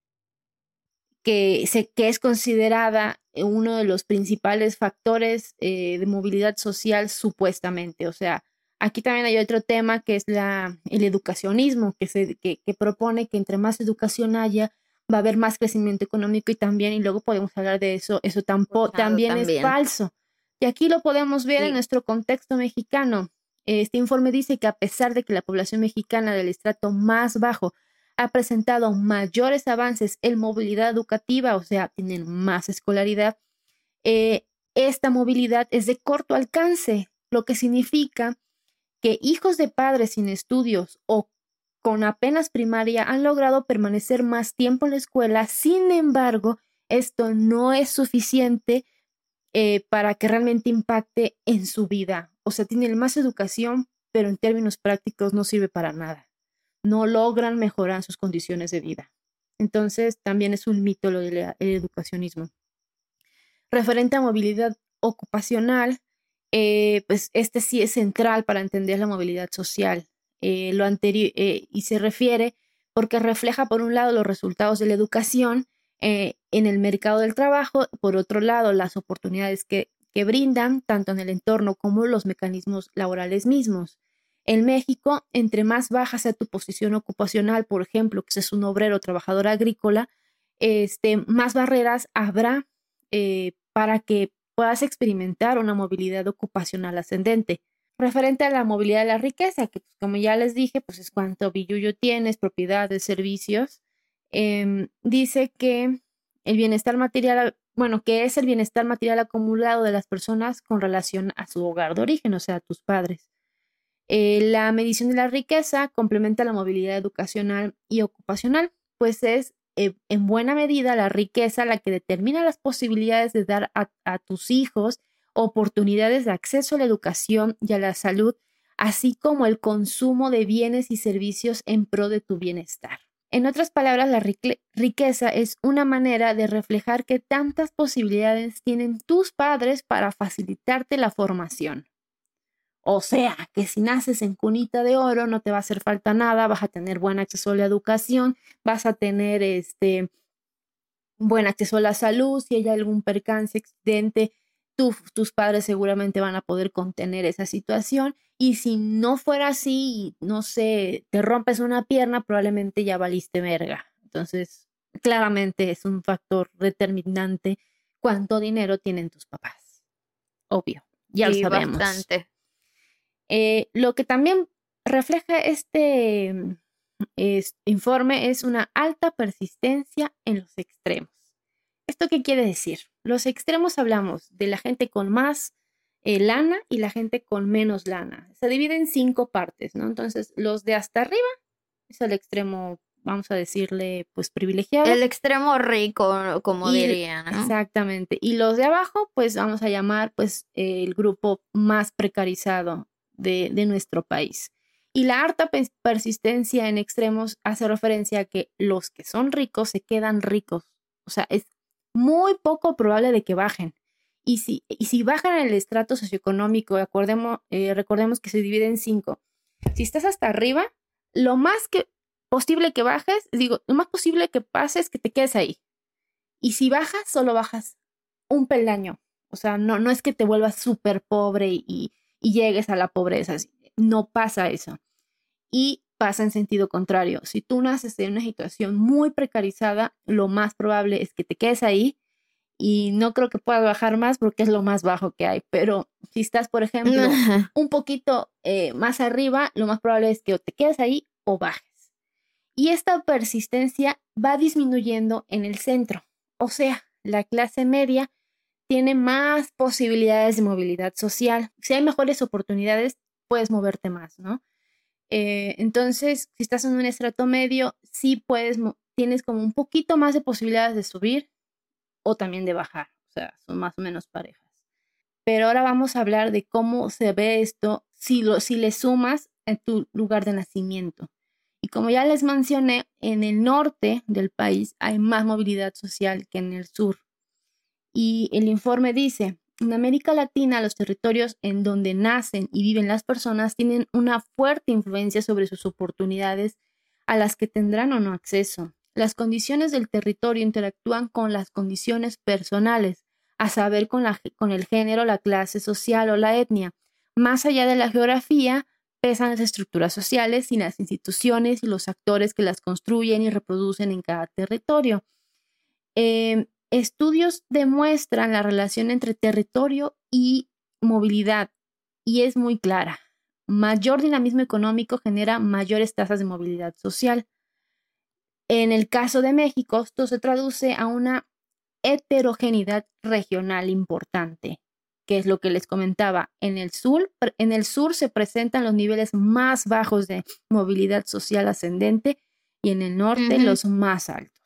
que, 1.22 1.64
se, 1.66 1.90
que 1.90 2.08
es 2.08 2.18
considerada 2.18 3.20
uno 3.34 3.76
de 3.76 3.84
los 3.84 4.04
principales 4.04 4.76
factores 4.76 5.54
eh, 5.58 5.98
de 5.98 6.06
movilidad 6.06 6.56
social 6.56 7.08
supuestamente. 7.08 8.08
O 8.08 8.12
sea, 8.12 8.44
aquí 8.78 9.02
también 9.02 9.26
hay 9.26 9.38
otro 9.38 9.60
tema 9.60 10.00
que 10.00 10.16
es 10.16 10.24
la, 10.26 10.78
el 10.90 11.04
educacionismo, 11.04 11.94
que, 11.98 12.06
se, 12.06 12.36
que, 12.36 12.60
que 12.64 12.74
propone 12.74 13.28
que 13.28 13.36
entre 13.36 13.58
más 13.58 13.80
educación 13.80 14.36
haya, 14.36 14.72
va 15.12 15.18
a 15.18 15.20
haber 15.20 15.36
más 15.36 15.58
crecimiento 15.58 16.04
económico 16.04 16.50
y 16.52 16.54
también, 16.54 16.92
y 16.92 17.00
luego 17.00 17.20
podemos 17.20 17.50
hablar 17.56 17.78
de 17.78 17.94
eso, 17.94 18.20
eso 18.22 18.42
tampoco, 18.42 18.90
también, 18.90 19.36
es 19.36 19.60
falso. 19.60 20.12
Y 20.60 20.66
aquí 20.66 20.88
lo 20.88 21.00
podemos 21.00 21.46
ver 21.46 21.62
en 21.62 21.72
nuestro 21.72 22.02
contexto 22.02 22.56
mexicano. 22.56 23.28
Este 23.66 23.98
informe 23.98 24.30
dice 24.30 24.58
que 24.58 24.66
a 24.66 24.72
pesar 24.72 25.14
de 25.14 25.22
que 25.22 25.32
la 25.32 25.42
población 25.42 25.80
mexicana 25.80 26.34
del 26.34 26.48
estrato 26.48 26.90
más 26.90 27.38
bajo 27.38 27.74
ha 28.20 28.28
presentado 28.28 28.92
mayores 28.92 29.66
avances 29.66 30.18
en 30.20 30.38
movilidad 30.38 30.90
educativa, 30.90 31.56
o 31.56 31.62
sea, 31.62 31.88
tienen 31.88 32.28
más 32.28 32.68
escolaridad, 32.68 33.38
eh, 34.04 34.44
esta 34.74 35.08
movilidad 35.08 35.68
es 35.70 35.86
de 35.86 35.96
corto 35.96 36.34
alcance, 36.34 37.08
lo 37.30 37.46
que 37.46 37.54
significa 37.54 38.38
que 39.00 39.18
hijos 39.22 39.56
de 39.56 39.68
padres 39.68 40.12
sin 40.12 40.28
estudios 40.28 41.00
o 41.06 41.30
con 41.82 42.04
apenas 42.04 42.50
primaria 42.50 43.04
han 43.04 43.22
logrado 43.22 43.64
permanecer 43.64 44.22
más 44.22 44.54
tiempo 44.54 44.84
en 44.84 44.90
la 44.90 44.98
escuela, 44.98 45.46
sin 45.46 45.90
embargo, 45.90 46.58
esto 46.90 47.32
no 47.34 47.72
es 47.72 47.88
suficiente 47.88 48.84
eh, 49.54 49.86
para 49.88 50.14
que 50.14 50.28
realmente 50.28 50.68
impacte 50.68 51.38
en 51.46 51.64
su 51.64 51.88
vida. 51.88 52.30
O 52.42 52.50
sea, 52.50 52.66
tienen 52.66 52.98
más 52.98 53.16
educación, 53.16 53.88
pero 54.12 54.28
en 54.28 54.36
términos 54.36 54.76
prácticos 54.76 55.32
no 55.32 55.42
sirve 55.44 55.70
para 55.70 55.94
nada. 55.94 56.29
No 56.82 57.06
logran 57.06 57.58
mejorar 57.58 58.02
sus 58.02 58.16
condiciones 58.16 58.70
de 58.70 58.80
vida. 58.80 59.10
Entonces, 59.58 60.18
también 60.22 60.54
es 60.54 60.66
un 60.66 60.82
mito 60.82 61.10
lo 61.10 61.20
del 61.20 61.54
educacionismo. 61.58 62.48
Referente 63.70 64.16
a 64.16 64.20
movilidad 64.20 64.76
ocupacional, 65.00 65.98
eh, 66.52 67.04
pues 67.06 67.30
este 67.34 67.60
sí 67.60 67.82
es 67.82 67.92
central 67.92 68.44
para 68.44 68.60
entender 68.60 68.98
la 68.98 69.06
movilidad 69.06 69.48
social. 69.52 70.08
Eh, 70.40 70.72
lo 70.72 70.84
anterior, 70.84 71.30
eh, 71.36 71.66
y 71.70 71.82
se 71.82 71.98
refiere 71.98 72.56
porque 72.94 73.18
refleja, 73.18 73.66
por 73.66 73.82
un 73.82 73.94
lado, 73.94 74.12
los 74.12 74.26
resultados 74.26 74.78
de 74.78 74.86
la 74.86 74.94
educación 74.94 75.66
en 76.02 76.66
el 76.66 76.78
mercado 76.78 77.18
del 77.18 77.34
trabajo, 77.34 77.86
por 78.00 78.16
otro 78.16 78.40
lado, 78.40 78.72
las 78.72 78.96
oportunidades 78.96 79.64
que, 79.64 79.90
que 80.14 80.24
brindan, 80.24 80.80
tanto 80.80 81.12
en 81.12 81.20
el 81.20 81.28
entorno 81.28 81.74
como 81.74 82.06
los 82.06 82.24
mecanismos 82.24 82.90
laborales 82.94 83.44
mismos. 83.44 83.98
En 84.46 84.64
México, 84.64 85.26
entre 85.32 85.64
más 85.64 85.90
baja 85.90 86.18
sea 86.18 86.32
tu 86.32 86.46
posición 86.46 86.94
ocupacional, 86.94 87.66
por 87.66 87.82
ejemplo, 87.82 88.22
que 88.22 88.32
seas 88.32 88.52
un 88.52 88.64
obrero 88.64 88.96
o 88.96 89.00
trabajador 89.00 89.48
agrícola, 89.48 90.08
este, 90.58 91.18
más 91.26 91.54
barreras 91.54 92.08
habrá 92.14 92.66
para 93.72 93.98
que 93.98 94.32
puedas 94.54 94.82
experimentar 94.82 95.58
una 95.58 95.74
movilidad 95.74 96.26
ocupacional 96.28 96.98
ascendente 96.98 97.60
referente 98.00 98.44
a 98.44 98.50
la 98.50 98.64
movilidad 98.64 99.00
de 99.00 99.06
la 99.06 99.18
riqueza, 99.18 99.66
que 99.66 99.80
pues, 99.80 99.96
como 100.00 100.16
ya 100.16 100.36
les 100.36 100.54
dije, 100.54 100.80
pues 100.80 100.98
es 100.98 101.10
cuánto 101.10 101.52
billuyo 101.52 101.94
tienes, 101.94 102.36
propiedades, 102.36 103.04
servicios. 103.04 103.82
Em, 104.32 104.88
dice 105.02 105.52
que 105.56 106.00
el 106.44 106.56
bienestar 106.56 106.96
material, 106.96 107.56
bueno, 107.74 108.02
que 108.02 108.24
es 108.24 108.38
el 108.38 108.46
bienestar 108.46 108.84
material 108.84 109.18
acumulado 109.18 109.82
de 109.82 109.92
las 109.92 110.06
personas 110.06 110.62
con 110.62 110.80
relación 110.80 111.32
a 111.36 111.46
su 111.46 111.64
hogar 111.64 111.94
de 111.94 112.02
origen, 112.02 112.34
o 112.34 112.40
sea, 112.40 112.56
a 112.56 112.60
tus 112.60 112.80
padres. 112.80 113.30
Eh, 114.12 114.40
la 114.42 114.72
medición 114.72 115.08
de 115.08 115.14
la 115.14 115.28
riqueza 115.28 115.86
complementa 115.86 116.42
la 116.42 116.52
movilidad 116.52 116.96
educacional 116.96 117.76
y 117.88 118.02
ocupacional, 118.02 118.72
pues 118.98 119.22
es 119.22 119.54
eh, 119.76 119.94
en 120.08 120.26
buena 120.26 120.56
medida 120.56 120.96
la 120.96 121.08
riqueza 121.08 121.64
la 121.64 121.78
que 121.78 121.92
determina 121.92 122.42
las 122.42 122.58
posibilidades 122.58 123.32
de 123.32 123.44
dar 123.44 123.70
a 123.74 124.18
tus 124.18 124.50
hijos 124.50 124.98
oportunidades 125.32 126.24
de 126.24 126.32
acceso 126.32 126.74
a 126.74 126.78
la 126.78 126.86
educación 126.86 127.56
y 127.60 127.72
a 127.72 127.78
la 127.78 127.94
salud, 127.94 128.34
así 128.76 129.14
como 129.14 129.46
el 129.46 129.60
consumo 129.60 130.30
de 130.30 130.44
bienes 130.44 130.90
y 130.90 130.96
servicios 130.96 131.62
en 131.64 131.86
pro 131.86 132.08
de 132.08 132.20
tu 132.20 132.36
bienestar. 132.36 132.98
En 133.30 133.46
otras 133.46 133.70
palabras, 133.70 134.08
la 134.08 134.20
riqueza 134.74 135.28
es 135.28 135.56
una 135.62 135.84
manera 135.84 136.34
de 136.34 136.48
reflejar 136.48 137.04
que 137.04 137.20
tantas 137.20 137.70
posibilidades 137.70 138.60
tienen 138.64 138.98
tus 138.98 139.30
padres 139.30 139.84
para 139.84 140.10
facilitarte 140.10 140.96
la 140.96 141.12
formación. 141.12 141.86
O 142.82 143.00
sea, 143.00 143.36
que 143.52 143.66
si 143.66 143.80
naces 143.80 144.22
en 144.22 144.34
cunita 144.34 144.82
de 144.82 144.96
oro 144.96 145.26
no 145.26 145.40
te 145.40 145.50
va 145.50 145.58
a 145.58 145.60
hacer 145.60 145.80
falta 145.82 146.14
nada, 146.14 146.46
vas 146.46 146.62
a 146.62 146.68
tener 146.68 146.98
buen 146.98 147.18
acceso 147.18 147.50
a 147.50 147.56
la 147.56 147.64
educación, 147.64 148.36
vas 148.64 148.86
a 148.86 148.94
tener 148.94 149.42
este 149.42 150.10
buen 151.18 151.46
acceso 151.46 151.76
a 151.76 151.80
la 151.80 151.92
salud, 151.92 152.42
si 152.42 152.56
hay 152.56 152.68
algún 152.68 153.02
percance, 153.02 153.58
accidente, 153.58 154.32
tus 155.12 155.32
padres 155.32 155.66
seguramente 155.66 156.22
van 156.22 156.36
a 156.36 156.40
poder 156.40 156.72
contener 156.72 157.26
esa 157.26 157.44
situación 157.44 158.16
y 158.38 158.54
si 158.54 158.78
no 158.78 159.18
fuera 159.18 159.48
así, 159.48 160.16
no 160.20 160.40
sé, 160.40 161.04
te 161.10 161.20
rompes 161.20 161.60
una 161.60 161.84
pierna, 161.84 162.22
probablemente 162.22 162.84
ya 162.84 162.96
valiste 162.96 163.42
verga. 163.42 163.92
Entonces, 164.02 164.70
claramente 165.02 165.70
es 165.70 165.84
un 165.84 166.02
factor 166.02 166.50
determinante 166.54 167.58
cuánto 167.98 168.40
dinero 168.40 168.78
tienen 168.78 169.10
tus 169.10 169.26
papás. 169.26 169.84
Obvio, 170.48 170.82
ya 171.08 171.28
lo 171.28 171.34
sabemos. 171.34 171.76
Bastante. 171.76 172.29
Eh, 173.30 173.70
lo 173.72 173.94
que 173.94 174.04
también 174.04 174.48
refleja 174.84 175.38
este 175.38 176.58
informe 177.64 178.28
es 178.28 178.44
una 178.44 178.70
alta 178.74 179.12
persistencia 179.12 180.12
en 180.26 180.40
los 180.40 180.58
extremos. 180.58 181.08
¿Esto 181.86 182.08
qué 182.08 182.22
quiere 182.22 182.44
decir? 182.44 182.80
Los 183.04 183.26
extremos 183.26 183.78
hablamos 183.78 184.28
de 184.36 184.48
la 184.48 184.58
gente 184.58 184.90
con 184.90 185.08
más 185.08 185.54
eh, 186.02 186.18
lana 186.18 186.58
y 186.68 186.78
la 186.78 186.90
gente 186.90 187.22
con 187.22 187.48
menos 187.48 187.86
lana. 187.86 188.28
Se 188.38 188.48
divide 188.48 188.76
en 188.76 188.86
cinco 188.86 189.30
partes, 189.30 189.74
¿no? 189.74 189.86
Entonces, 189.86 190.34
los 190.36 190.64
de 190.64 190.74
hasta 190.74 191.02
arriba 191.02 191.28
es 191.88 192.00
el 192.00 192.12
extremo, 192.12 192.80
vamos 193.02 193.30
a 193.30 193.34
decirle, 193.34 194.08
pues 194.12 194.30
privilegiado. 194.30 194.92
El 194.92 195.02
extremo 195.02 195.56
rico, 195.58 196.40
como 196.42 196.70
dirían. 196.72 197.28
Exactamente. 197.28 198.18
Y 198.20 198.34
los 198.34 198.56
de 198.56 198.64
abajo, 198.64 199.10
pues 199.14 199.36
vamos 199.36 199.62
a 199.62 199.68
llamar, 199.68 200.12
pues, 200.14 200.46
el 200.54 200.94
grupo 200.94 201.42
más 201.52 201.92
precarizado 201.92 202.89
de, 203.20 203.66
nuestro 203.66 204.02
país. 204.02 204.52
Y 204.92 205.04
la 205.04 205.20
harta 205.20 205.50
persistencia 205.82 206.68
en 206.68 206.78
extremos 206.78 207.38
hace 207.44 207.68
referencia 207.68 208.20
a 208.20 208.24
que 208.24 208.50
los 208.58 208.90
que 208.90 209.04
son 209.04 209.30
ricos 209.30 209.70
se 209.70 209.80
quedan 209.80 210.20
ricos. 210.20 210.68
O 211.06 211.10
sea, 211.10 211.26
es 211.28 211.46
muy 211.94 212.34
poco 212.42 212.76
probable 212.76 213.12
de 213.12 213.22
que 213.22 213.34
bajen. 213.34 213.74
Y 214.24 214.38
si, 214.38 214.64
y 214.68 214.86
si 214.86 215.02
bajan 215.02 215.38
el 215.38 215.54
estrato 215.54 215.96
socioeconómico, 215.96 216.76
acordemos, 216.76 217.38
eh, 217.50 217.72
recordemos 217.74 218.20
que 218.20 218.30
se 218.30 218.42
divide 218.42 218.66
en 218.66 218.78
cinco. 218.78 219.20
Si 219.74 219.82
estás 219.82 220.04
hasta 220.04 220.28
arriba, 220.28 220.66
lo 221.12 221.36
más 221.36 221.68
que 221.68 221.88
posible 222.28 222.72
que 222.72 222.82
bajes, 222.82 223.28
digo, 223.32 223.62
lo 223.66 223.74
más 223.74 223.86
posible 223.86 224.28
que 224.28 224.40
pases 224.40 224.86
es 224.86 224.90
que 224.90 224.98
te 224.98 225.12
quedes 225.12 225.36
ahí. 225.36 225.58
Y 226.40 226.52
si 226.52 226.70
bajas, 226.70 227.02
solo 227.06 227.34
bajas 227.34 227.76
un 228.28 228.46
peldaño. 228.46 229.00
O 229.30 229.36
sea, 229.36 229.58
no, 229.58 229.78
no 229.78 229.90
es 229.90 230.02
que 230.02 230.12
te 230.12 230.24
vuelvas 230.24 230.56
súper 230.56 231.02
pobre 231.02 231.48
y, 231.50 231.92
y 232.20 232.32
llegues 232.32 232.68
a 232.68 232.76
la 232.76 232.88
pobreza. 232.88 233.36
No 233.76 234.08
pasa 234.08 234.50
eso. 234.50 234.78
Y 235.50 235.82
pasa 235.98 236.22
en 236.22 236.30
sentido 236.30 236.68
contrario. 236.68 237.20
Si 237.24 237.42
tú 237.42 237.60
naces 237.60 237.98
en 237.98 238.12
una 238.12 238.20
situación 238.20 238.76
muy 238.76 239.10
precarizada, 239.10 239.94
lo 240.06 240.28
más 240.28 240.54
probable 240.54 241.02
es 241.02 241.12
que 241.12 241.24
te 241.24 241.36
quedes 241.36 241.62
ahí 241.62 241.98
y 242.58 242.90
no 242.92 243.14
creo 243.14 243.30
que 243.30 243.38
puedas 243.38 243.62
bajar 243.62 243.96
más 243.96 244.18
porque 244.18 244.42
es 244.42 244.48
lo 244.48 244.62
más 244.62 244.82
bajo 244.82 245.12
que 245.12 245.26
hay. 245.26 245.42
Pero 245.50 245.88
si 246.12 246.20
estás, 246.20 246.48
por 246.48 246.62
ejemplo, 246.62 247.02
un 247.54 247.68
poquito 247.68 248.30
eh, 248.44 248.72
más 248.74 249.00
arriba, 249.00 249.50
lo 249.54 249.66
más 249.66 249.80
probable 249.80 250.10
es 250.10 250.22
que 250.22 250.34
o 250.34 250.38
te 250.38 250.52
quedes 250.52 250.78
ahí 250.80 251.08
o 251.24 251.38
bajes. 251.38 251.92
Y 252.56 252.68
esta 252.68 253.02
persistencia 253.02 254.00
va 254.22 254.36
disminuyendo 254.36 255.24
en 255.28 255.44
el 255.44 255.56
centro. 255.56 256.04
O 256.38 256.48
sea, 256.48 256.84
la 257.02 257.24
clase 257.24 257.64
media 257.64 258.10
tiene 258.70 258.94
más 258.94 259.50
posibilidades 259.56 260.36
de 260.36 260.42
movilidad 260.42 260.94
social. 260.94 261.50
Si 261.60 261.74
hay 261.74 261.82
mejores 261.82 262.22
oportunidades, 262.22 263.00
puedes 263.26 263.50
moverte 263.50 263.90
más, 263.90 264.16
¿no? 264.20 264.44
Eh, 265.10 265.56
entonces, 265.58 266.30
si 266.36 266.44
estás 266.44 266.64
en 266.64 266.74
un 266.74 266.84
estrato 266.84 267.26
medio, 267.26 267.74
sí 267.90 268.22
puedes, 268.24 268.58
tienes 268.94 269.24
como 269.24 269.42
un 269.42 269.52
poquito 269.52 269.96
más 269.96 270.14
de 270.14 270.20
posibilidades 270.20 270.76
de 270.76 270.84
subir 270.84 271.32
o 272.04 272.14
también 272.14 272.44
de 272.44 272.52
bajar. 272.52 272.86
O 273.08 273.12
sea, 273.12 273.34
son 273.44 273.58
más 273.58 273.74
o 273.76 273.82
menos 273.82 274.06
parejas. 274.06 274.46
Pero 275.24 275.48
ahora 275.48 275.62
vamos 275.62 275.96
a 275.96 276.02
hablar 276.02 276.30
de 276.30 276.44
cómo 276.44 276.90
se 276.90 277.12
ve 277.12 277.40
esto 277.40 277.84
si, 277.96 278.22
lo, 278.22 278.38
si 278.38 278.54
le 278.54 278.70
sumas 278.70 279.30
en 279.46 279.58
tu 279.58 279.88
lugar 279.92 280.24
de 280.24 280.34
nacimiento. 280.34 281.08
Y 281.60 281.66
como 281.66 281.90
ya 281.90 282.04
les 282.04 282.22
mencioné, 282.22 282.84
en 283.00 283.24
el 283.24 283.42
norte 283.42 284.04
del 284.06 284.30
país 284.30 284.76
hay 284.78 285.00
más 285.00 285.24
movilidad 285.24 285.74
social 285.74 286.28
que 286.28 286.38
en 286.38 286.52
el 286.52 286.68
sur. 286.68 286.98
Y 287.92 288.30
el 288.32 288.48
informe 288.48 288.92
dice, 288.92 289.38
en 289.60 289.72
América 289.72 290.14
Latina 290.14 290.62
los 290.62 290.74
territorios 290.74 291.36
en 291.42 291.62
donde 291.62 291.94
nacen 291.94 292.48
y 292.52 292.62
viven 292.62 292.88
las 292.88 293.02
personas 293.02 293.56
tienen 293.56 293.88
una 293.92 294.20
fuerte 294.20 294.72
influencia 294.72 295.20
sobre 295.22 295.46
sus 295.46 295.66
oportunidades 295.66 296.58
a 297.06 297.16
las 297.16 297.36
que 297.36 297.46
tendrán 297.46 297.92
o 297.92 298.00
no 298.00 298.12
acceso. 298.12 298.72
Las 298.94 299.14
condiciones 299.14 299.72
del 299.72 299.88
territorio 299.88 300.42
interactúan 300.42 301.08
con 301.08 301.32
las 301.32 301.50
condiciones 301.50 302.16
personales, 302.16 303.04
a 303.38 303.48
saber 303.48 303.88
con, 303.88 304.04
con 304.36 304.52
el 304.52 304.66
género, 304.66 305.04
la 305.04 305.18
clase 305.18 305.60
social 305.60 306.10
o 306.10 306.16
la 306.16 306.36
etnia. 306.36 306.72
Más 307.16 307.46
allá 307.46 307.66
de 307.66 307.76
la 307.76 307.90
geografía, 307.90 308.66
pesan 309.00 309.30
las 309.30 309.40
estructuras 309.40 309.92
sociales 309.92 310.52
y 310.52 310.56
las 310.56 310.78
instituciones 310.78 311.62
y 311.62 311.66
los 311.66 311.88
actores 311.88 312.34
que 312.34 312.42
las 312.42 312.60
construyen 312.60 313.22
y 313.22 313.30
reproducen 313.30 313.92
en 313.92 314.02
cada 314.02 314.26
territorio. 314.26 315.04
Em, 315.94 316.46
estudios 316.70 317.44
demuestran 317.50 318.32
la 318.32 318.42
relación 318.42 318.90
entre 318.90 319.14
territorio 319.14 319.96
y 320.10 320.48
movilidad 320.82 321.50
y 322.06 322.22
es 322.22 322.36
muy 322.36 322.58
clara. 322.58 322.98
Mayor 323.48 324.00
dinamismo 324.00 324.40
económico 324.40 324.98
genera 324.98 325.38
mayores 325.38 325.94
tasas 325.94 326.20
de 326.20 326.24
movilidad 326.24 326.74
social. 326.76 327.26
En 328.48 328.72
el 328.72 328.88
caso 328.88 329.22
de 329.22 329.32
México, 329.32 329.82
esto 329.82 330.06
se 330.06 330.18
traduce 330.18 330.74
a 330.74 330.86
una 330.86 331.26
heterogeneidad 331.84 332.86
regional 333.02 333.70
importante, 333.70 334.60
que 335.06 335.18
es 335.18 335.26
lo 335.26 335.38
que 335.38 335.50
les 335.50 335.66
comentaba. 335.66 336.30
En 336.40 336.58
el 336.58 336.70
sur, 336.70 337.12
en 337.38 337.52
el 337.52 337.64
sur 337.64 337.94
se 337.94 338.08
presentan 338.08 338.64
los 338.64 338.74
niveles 338.74 339.14
más 339.14 339.66
bajos 339.66 340.06
de 340.06 340.24
movilidad 340.50 341.06
social 341.06 341.48
ascendente 341.48 342.18
y 342.62 342.70
en 342.70 342.82
el 342.82 342.96
norte 342.96 343.38
los 343.38 343.64
más 343.64 344.10
altos. 344.10 344.39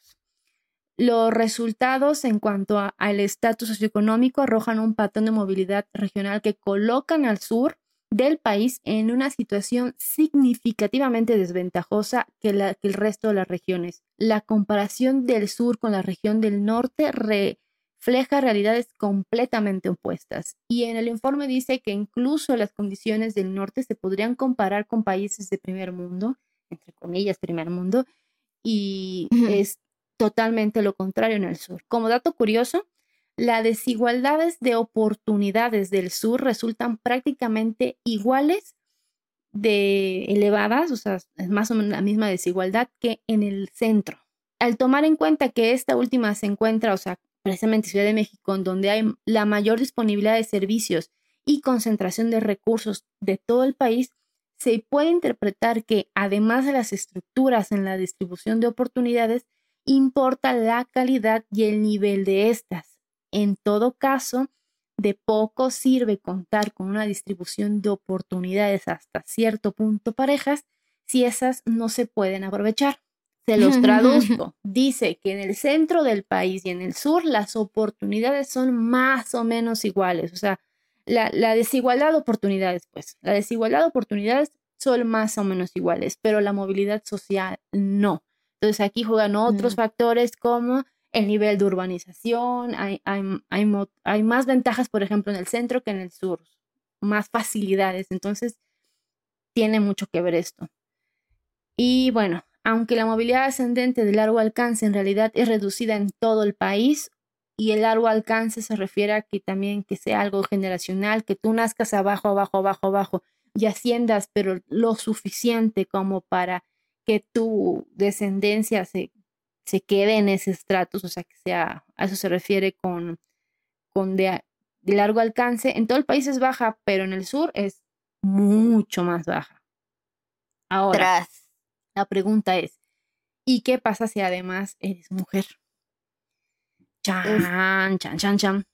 Los 0.96 1.32
resultados 1.32 2.24
en 2.24 2.38
cuanto 2.38 2.78
al 2.96 3.20
estatus 3.20 3.68
socioeconómico 3.68 4.42
arrojan 4.42 4.78
un 4.78 4.94
patrón 4.94 5.24
de 5.24 5.32
movilidad 5.32 5.86
regional 5.92 6.40
que 6.40 6.54
colocan 6.54 7.24
al 7.24 7.38
sur 7.38 7.78
del 8.10 8.38
país 8.38 8.80
en 8.84 9.10
una 9.10 9.28
situación 9.30 9.96
significativamente 9.98 11.36
desventajosa 11.36 12.28
que, 12.38 12.50
el 12.50 12.94
resto 12.94 13.28
de 13.28 13.34
las 13.34 13.48
regiones. 13.48 14.04
La 14.18 14.40
comparación 14.40 15.26
del 15.26 15.48
sur 15.48 15.78
con 15.78 15.90
la 15.90 16.00
región 16.00 16.40
del 16.40 16.64
norte 16.64 17.10
refleja 17.10 18.40
realidades 18.40 18.86
completamente 18.96 19.88
opuestas. 19.88 20.56
Y 20.68 20.84
en 20.84 20.96
el 20.96 21.08
informe 21.08 21.48
dice 21.48 21.80
que 21.80 21.90
incluso 21.90 22.56
las 22.56 22.72
condiciones 22.72 23.34
del 23.34 23.52
norte 23.52 23.82
se 23.82 23.96
podrían 23.96 24.36
comparar 24.36 24.86
con 24.86 25.02
países 25.02 25.50
de 25.50 25.58
primer 25.58 25.90
mundo, 25.90 26.36
entre 26.70 26.92
comillas, 26.92 27.38
primer 27.38 27.68
mundo, 27.68 28.04
y 28.62 29.28
es 29.48 29.80
totalmente 30.16 30.82
lo 30.82 30.94
contrario 30.94 31.36
en 31.36 31.44
el 31.44 31.56
sur. 31.56 31.84
Como 31.88 32.08
dato 32.08 32.32
curioso, 32.32 32.86
las 33.36 33.64
desigualdades 33.64 34.58
de 34.60 34.76
oportunidades 34.76 35.90
del 35.90 36.10
sur 36.10 36.42
resultan 36.42 36.98
prácticamente 36.98 37.98
iguales 38.04 38.76
de 39.52 40.24
elevadas, 40.24 40.90
o 40.90 40.96
sea, 40.96 41.18
es 41.36 41.48
más 41.48 41.70
o 41.70 41.74
menos 41.74 41.90
la 41.90 42.00
misma 42.00 42.28
desigualdad 42.28 42.88
que 43.00 43.20
en 43.26 43.42
el 43.42 43.70
centro. 43.72 44.18
Al 44.58 44.76
tomar 44.76 45.04
en 45.04 45.16
cuenta 45.16 45.48
que 45.48 45.72
esta 45.72 45.96
última 45.96 46.34
se 46.34 46.46
encuentra, 46.46 46.92
o 46.92 46.96
sea, 46.96 47.18
precisamente 47.42 47.88
Ciudad 47.88 48.04
de 48.04 48.14
México, 48.14 48.54
en 48.54 48.64
donde 48.64 48.90
hay 48.90 49.04
la 49.26 49.44
mayor 49.44 49.78
disponibilidad 49.78 50.34
de 50.34 50.44
servicios 50.44 51.10
y 51.44 51.60
concentración 51.60 52.30
de 52.30 52.40
recursos 52.40 53.04
de 53.20 53.36
todo 53.36 53.64
el 53.64 53.74
país, 53.74 54.10
se 54.58 54.84
puede 54.88 55.10
interpretar 55.10 55.84
que 55.84 56.08
además 56.14 56.64
de 56.64 56.72
las 56.72 56.92
estructuras 56.92 57.70
en 57.70 57.84
la 57.84 57.96
distribución 57.96 58.60
de 58.60 58.68
oportunidades, 58.68 59.46
importa 59.84 60.52
la 60.52 60.84
calidad 60.84 61.44
y 61.50 61.64
el 61.64 61.82
nivel 61.82 62.24
de 62.24 62.50
estas. 62.50 63.00
En 63.30 63.56
todo 63.56 63.92
caso, 63.92 64.48
de 64.96 65.14
poco 65.14 65.70
sirve 65.70 66.18
contar 66.18 66.72
con 66.72 66.88
una 66.88 67.06
distribución 67.06 67.82
de 67.82 67.90
oportunidades 67.90 68.86
hasta 68.88 69.22
cierto 69.26 69.72
punto 69.72 70.12
parejas 70.12 70.64
si 71.06 71.24
esas 71.24 71.62
no 71.66 71.88
se 71.88 72.06
pueden 72.06 72.44
aprovechar. 72.44 73.00
Se 73.46 73.56
los 73.56 73.80
traduzco. 73.82 74.54
Dice 74.62 75.18
que 75.22 75.32
en 75.32 75.40
el 75.40 75.56
centro 75.56 76.02
del 76.02 76.22
país 76.22 76.64
y 76.64 76.70
en 76.70 76.80
el 76.80 76.94
sur 76.94 77.24
las 77.24 77.56
oportunidades 77.56 78.48
son 78.48 78.74
más 78.74 79.34
o 79.34 79.44
menos 79.44 79.84
iguales. 79.84 80.32
O 80.32 80.36
sea, 80.36 80.60
la, 81.06 81.54
desigualdad 81.54 82.12
de 82.12 82.18
oportunidades, 82.18 82.88
pues, 82.90 83.18
la 83.20 83.32
desigualdad 83.32 83.80
de 83.80 83.86
oportunidades 83.86 84.52
son 84.78 85.06
más 85.06 85.36
o 85.38 85.44
menos 85.44 85.70
iguales, 85.74 86.18
pero 86.20 86.40
la 86.40 86.52
movilidad 86.52 87.02
social 87.04 87.58
no. 87.72 88.22
Entonces 88.64 88.86
aquí 88.86 89.02
juegan 89.02 89.36
otros 89.36 89.74
mm. 89.74 89.76
factores 89.76 90.32
como 90.36 90.84
el 91.12 91.26
nivel 91.26 91.58
de 91.58 91.64
urbanización, 91.64 92.74
hay, 92.74 93.00
hay, 93.04 94.22
más 94.22 94.46
ventajas, 94.46 94.88
por 94.88 95.02
ejemplo, 95.02 95.32
en 95.32 95.38
el 95.38 95.46
centro 95.46 95.82
que 95.82 95.90
en 95.90 96.00
el 96.00 96.10
sur, 96.10 96.40
más 97.00 97.28
facilidades. 97.28 98.08
Entonces, 98.10 98.58
tiene 99.52 99.80
mucho 99.80 100.06
que 100.06 100.22
ver 100.22 100.34
esto. 100.34 100.68
Y 101.76 102.10
bueno, 102.10 102.44
aunque 102.64 102.96
la 102.96 103.06
movilidad 103.06 103.44
ascendente 103.44 104.04
de 104.04 104.12
largo 104.12 104.38
alcance 104.38 104.86
en 104.86 104.94
realidad 104.94 105.30
es 105.34 105.46
reducida 105.46 105.94
en 105.94 106.10
todo 106.18 106.42
el 106.42 106.54
país, 106.54 107.10
y 107.56 107.72
el 107.72 107.82
largo 107.82 108.08
alcance 108.08 108.62
se 108.62 108.74
refiere 108.74 109.12
a 109.12 109.22
que 109.22 109.40
también 109.40 109.84
que 109.84 109.96
sea 109.96 110.20
algo 110.20 110.42
generacional, 110.42 111.24
que 111.24 111.36
tú 111.36 111.52
nazcas 111.52 111.94
abajo, 111.94 112.28
abajo, 112.28 112.58
abajo, 112.58 112.86
abajo 112.88 113.22
y 113.54 113.66
asciendas, 113.66 114.28
pero 114.32 114.58
lo 114.66 114.96
suficiente 114.96 115.86
como 115.86 116.22
para 116.22 116.64
que 117.04 117.20
tu 117.32 117.86
descendencia 117.92 118.84
se 118.84 119.12
se 119.64 119.80
quede 119.82 120.16
en 120.16 120.28
ese 120.28 120.50
estratus, 120.50 121.04
o 121.04 121.08
sea, 121.08 121.24
que 121.24 121.36
sea, 121.36 121.84
a 121.96 122.04
eso 122.04 122.16
se 122.16 122.28
refiere 122.28 122.74
con, 122.74 123.18
con 123.92 124.16
de, 124.16 124.44
largo 124.82 125.20
alcance. 125.20 125.76
En 125.76 125.86
todo 125.86 125.98
el 125.98 126.04
país 126.04 126.26
es 126.26 126.38
baja, 126.38 126.78
pero 126.84 127.04
en 127.04 127.12
el 127.12 127.24
sur 127.24 127.50
es 127.54 127.82
mucho 128.22 129.04
más 129.04 129.26
baja. 129.26 129.62
Ahora, 130.70 131.26
la 131.94 132.04
pregunta 132.06 132.56
es, 132.56 132.80
¿y 133.46 133.62
qué 133.62 133.78
pasa 133.78 134.06
si 134.06 134.20
además 134.20 134.76
eres 134.80 135.10
mujer? 135.10 135.46
Chan, 137.02 137.98
chan, 137.98 138.18
chan, 138.18 138.38
chan. 138.38 138.64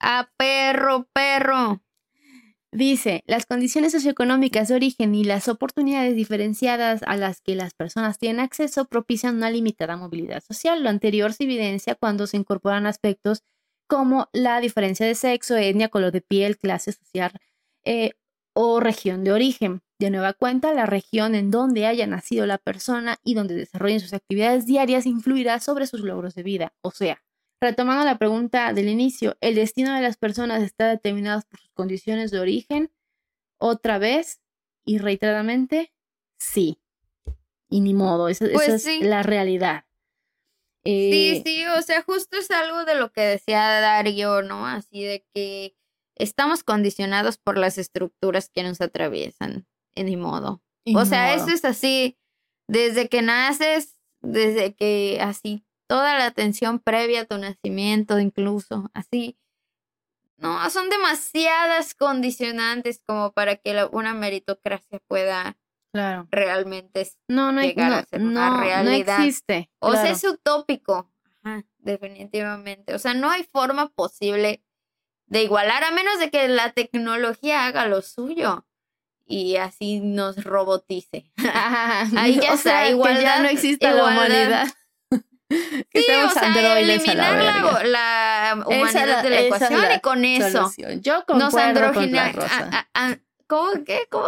A 0.00 0.28
perro, 0.36 1.08
perro. 1.12 1.82
Dice, 2.76 3.22
las 3.26 3.46
condiciones 3.46 3.92
socioeconómicas 3.92 4.68
de 4.68 4.74
origen 4.74 5.14
y 5.14 5.24
las 5.24 5.48
oportunidades 5.48 6.14
diferenciadas 6.14 7.02
a 7.04 7.16
las 7.16 7.40
que 7.40 7.54
las 7.54 7.72
personas 7.72 8.18
tienen 8.18 8.38
acceso 8.38 8.84
propician 8.84 9.36
una 9.36 9.48
limitada 9.48 9.96
movilidad 9.96 10.42
social. 10.44 10.82
Lo 10.82 10.90
anterior 10.90 11.32
se 11.32 11.44
evidencia 11.44 11.94
cuando 11.94 12.26
se 12.26 12.36
incorporan 12.36 12.84
aspectos 12.84 13.44
como 13.88 14.28
la 14.34 14.60
diferencia 14.60 15.06
de 15.06 15.14
sexo, 15.14 15.56
etnia, 15.56 15.88
color 15.88 16.12
de 16.12 16.20
piel, 16.20 16.58
clase 16.58 16.92
social 16.92 17.32
eh, 17.86 18.10
o 18.52 18.78
región 18.78 19.24
de 19.24 19.32
origen. 19.32 19.80
De 19.98 20.10
nueva 20.10 20.34
cuenta, 20.34 20.74
la 20.74 20.84
región 20.84 21.34
en 21.34 21.50
donde 21.50 21.86
haya 21.86 22.06
nacido 22.06 22.44
la 22.44 22.58
persona 22.58 23.16
y 23.24 23.32
donde 23.32 23.54
desarrollen 23.54 24.00
sus 24.00 24.12
actividades 24.12 24.66
diarias 24.66 25.06
influirá 25.06 25.60
sobre 25.60 25.86
sus 25.86 26.00
logros 26.00 26.34
de 26.34 26.42
vida. 26.42 26.74
O 26.82 26.90
sea, 26.90 27.22
Retomando 27.60 28.04
la 28.04 28.18
pregunta 28.18 28.72
del 28.72 28.88
inicio, 28.88 29.36
¿el 29.40 29.54
destino 29.54 29.94
de 29.94 30.02
las 30.02 30.16
personas 30.16 30.62
está 30.62 30.88
determinado 30.88 31.42
por 31.48 31.58
sus 31.58 31.70
condiciones 31.72 32.30
de 32.30 32.40
origen? 32.40 32.92
Otra 33.58 33.98
vez 33.98 34.40
y 34.84 34.98
reiteradamente, 34.98 35.92
sí. 36.38 36.80
Y 37.68 37.80
ni 37.80 37.94
modo, 37.94 38.28
esa, 38.28 38.46
pues 38.52 38.86
es 38.86 39.00
la 39.02 39.22
realidad. 39.22 39.84
Sí, 40.84 41.32
Eh, 41.34 41.42
sí, 41.44 41.64
o 41.66 41.82
sea, 41.82 42.02
justo 42.02 42.36
es 42.38 42.50
algo 42.52 42.84
de 42.84 42.94
lo 42.94 43.10
que 43.10 43.22
decía 43.22 43.80
Dario, 43.80 44.42
¿no? 44.42 44.66
Así 44.66 45.02
de 45.02 45.26
que 45.34 45.74
estamos 46.14 46.62
condicionados 46.62 47.38
por 47.38 47.58
las 47.58 47.78
estructuras 47.78 48.48
que 48.50 48.62
nos 48.62 48.80
atraviesan, 48.80 49.66
y 49.96 50.04
ni 50.04 50.16
modo. 50.16 50.62
O 50.94 51.04
sea, 51.04 51.34
modo. 51.34 51.44
eso 51.44 51.54
es 51.54 51.64
así, 51.64 52.16
desde 52.68 53.08
que 53.08 53.22
naces, 53.22 54.00
desde 54.20 54.74
que 54.74 55.18
así, 55.20 55.65
toda 55.86 56.16
la 56.18 56.26
atención 56.26 56.78
previa 56.78 57.22
a 57.22 57.24
tu 57.24 57.38
nacimiento, 57.38 58.18
incluso, 58.18 58.90
así. 58.94 59.38
No, 60.38 60.68
son 60.70 60.90
demasiadas 60.90 61.94
condicionantes 61.94 63.00
como 63.06 63.32
para 63.32 63.56
que 63.56 63.72
la- 63.72 63.86
una 63.86 64.12
meritocracia 64.14 65.00
pueda 65.08 65.56
Claro. 65.92 66.28
realmente 66.30 67.10
No, 67.26 67.52
no, 67.52 67.62
llegar 67.62 67.92
a 67.92 68.00
no, 68.02 68.06
ser 68.06 68.20
una 68.20 68.50
no, 68.50 68.56
no 68.58 68.62
realidad. 68.62 69.18
existe. 69.20 69.70
o 69.78 69.92
sea, 69.92 70.10
es 70.10 70.22
utópico. 70.24 71.10
Ajá, 71.42 71.64
definitivamente. 71.78 72.94
O 72.94 72.98
sea, 72.98 73.14
no 73.14 73.30
hay 73.30 73.44
forma 73.44 73.88
posible 73.88 74.62
de 75.26 75.42
igualar 75.44 75.84
a 75.84 75.90
menos 75.92 76.18
de 76.18 76.30
que 76.30 76.48
la 76.48 76.72
tecnología 76.72 77.64
haga 77.66 77.86
lo 77.86 78.02
suyo 78.02 78.66
y 79.24 79.56
así 79.56 80.00
nos 80.00 80.44
robotice. 80.44 81.32
Ahí 82.16 82.34
ya 82.40 82.50
o 82.52 82.54
está, 82.54 82.56
sea, 82.58 82.82
que 82.82 82.88
ya 82.90 82.90
igualdad- 82.90 83.42
no 83.42 83.48
exista 83.48 83.90
la 83.90 83.96
igualdad. 83.96 84.16
humanidad. 84.26 84.66
Que 85.48 86.00
Sí, 86.02 86.12
o 86.24 86.30
sea, 86.30 86.42
androides 86.46 87.08
a 87.08 87.14
la 87.14 87.30
eliminar 87.30 87.84
la, 87.86 88.64
humanidad 88.66 89.06
la- 89.06 89.22
de 89.22 89.30
la 89.30 89.40
es 89.40 89.46
ecuación 89.46 89.80
y 89.96 90.00
con 90.00 90.24
eso. 90.24 90.70
Yo 91.00 91.24
nos 91.28 91.52
con 91.52 91.60
androgina, 91.62 92.32
rosa. 92.32 92.70
a- 92.72 92.88
a- 92.94 93.10
a- 93.12 93.18
¿cómo 93.46 93.84
qué? 93.84 94.06
¿Cómo? 94.10 94.26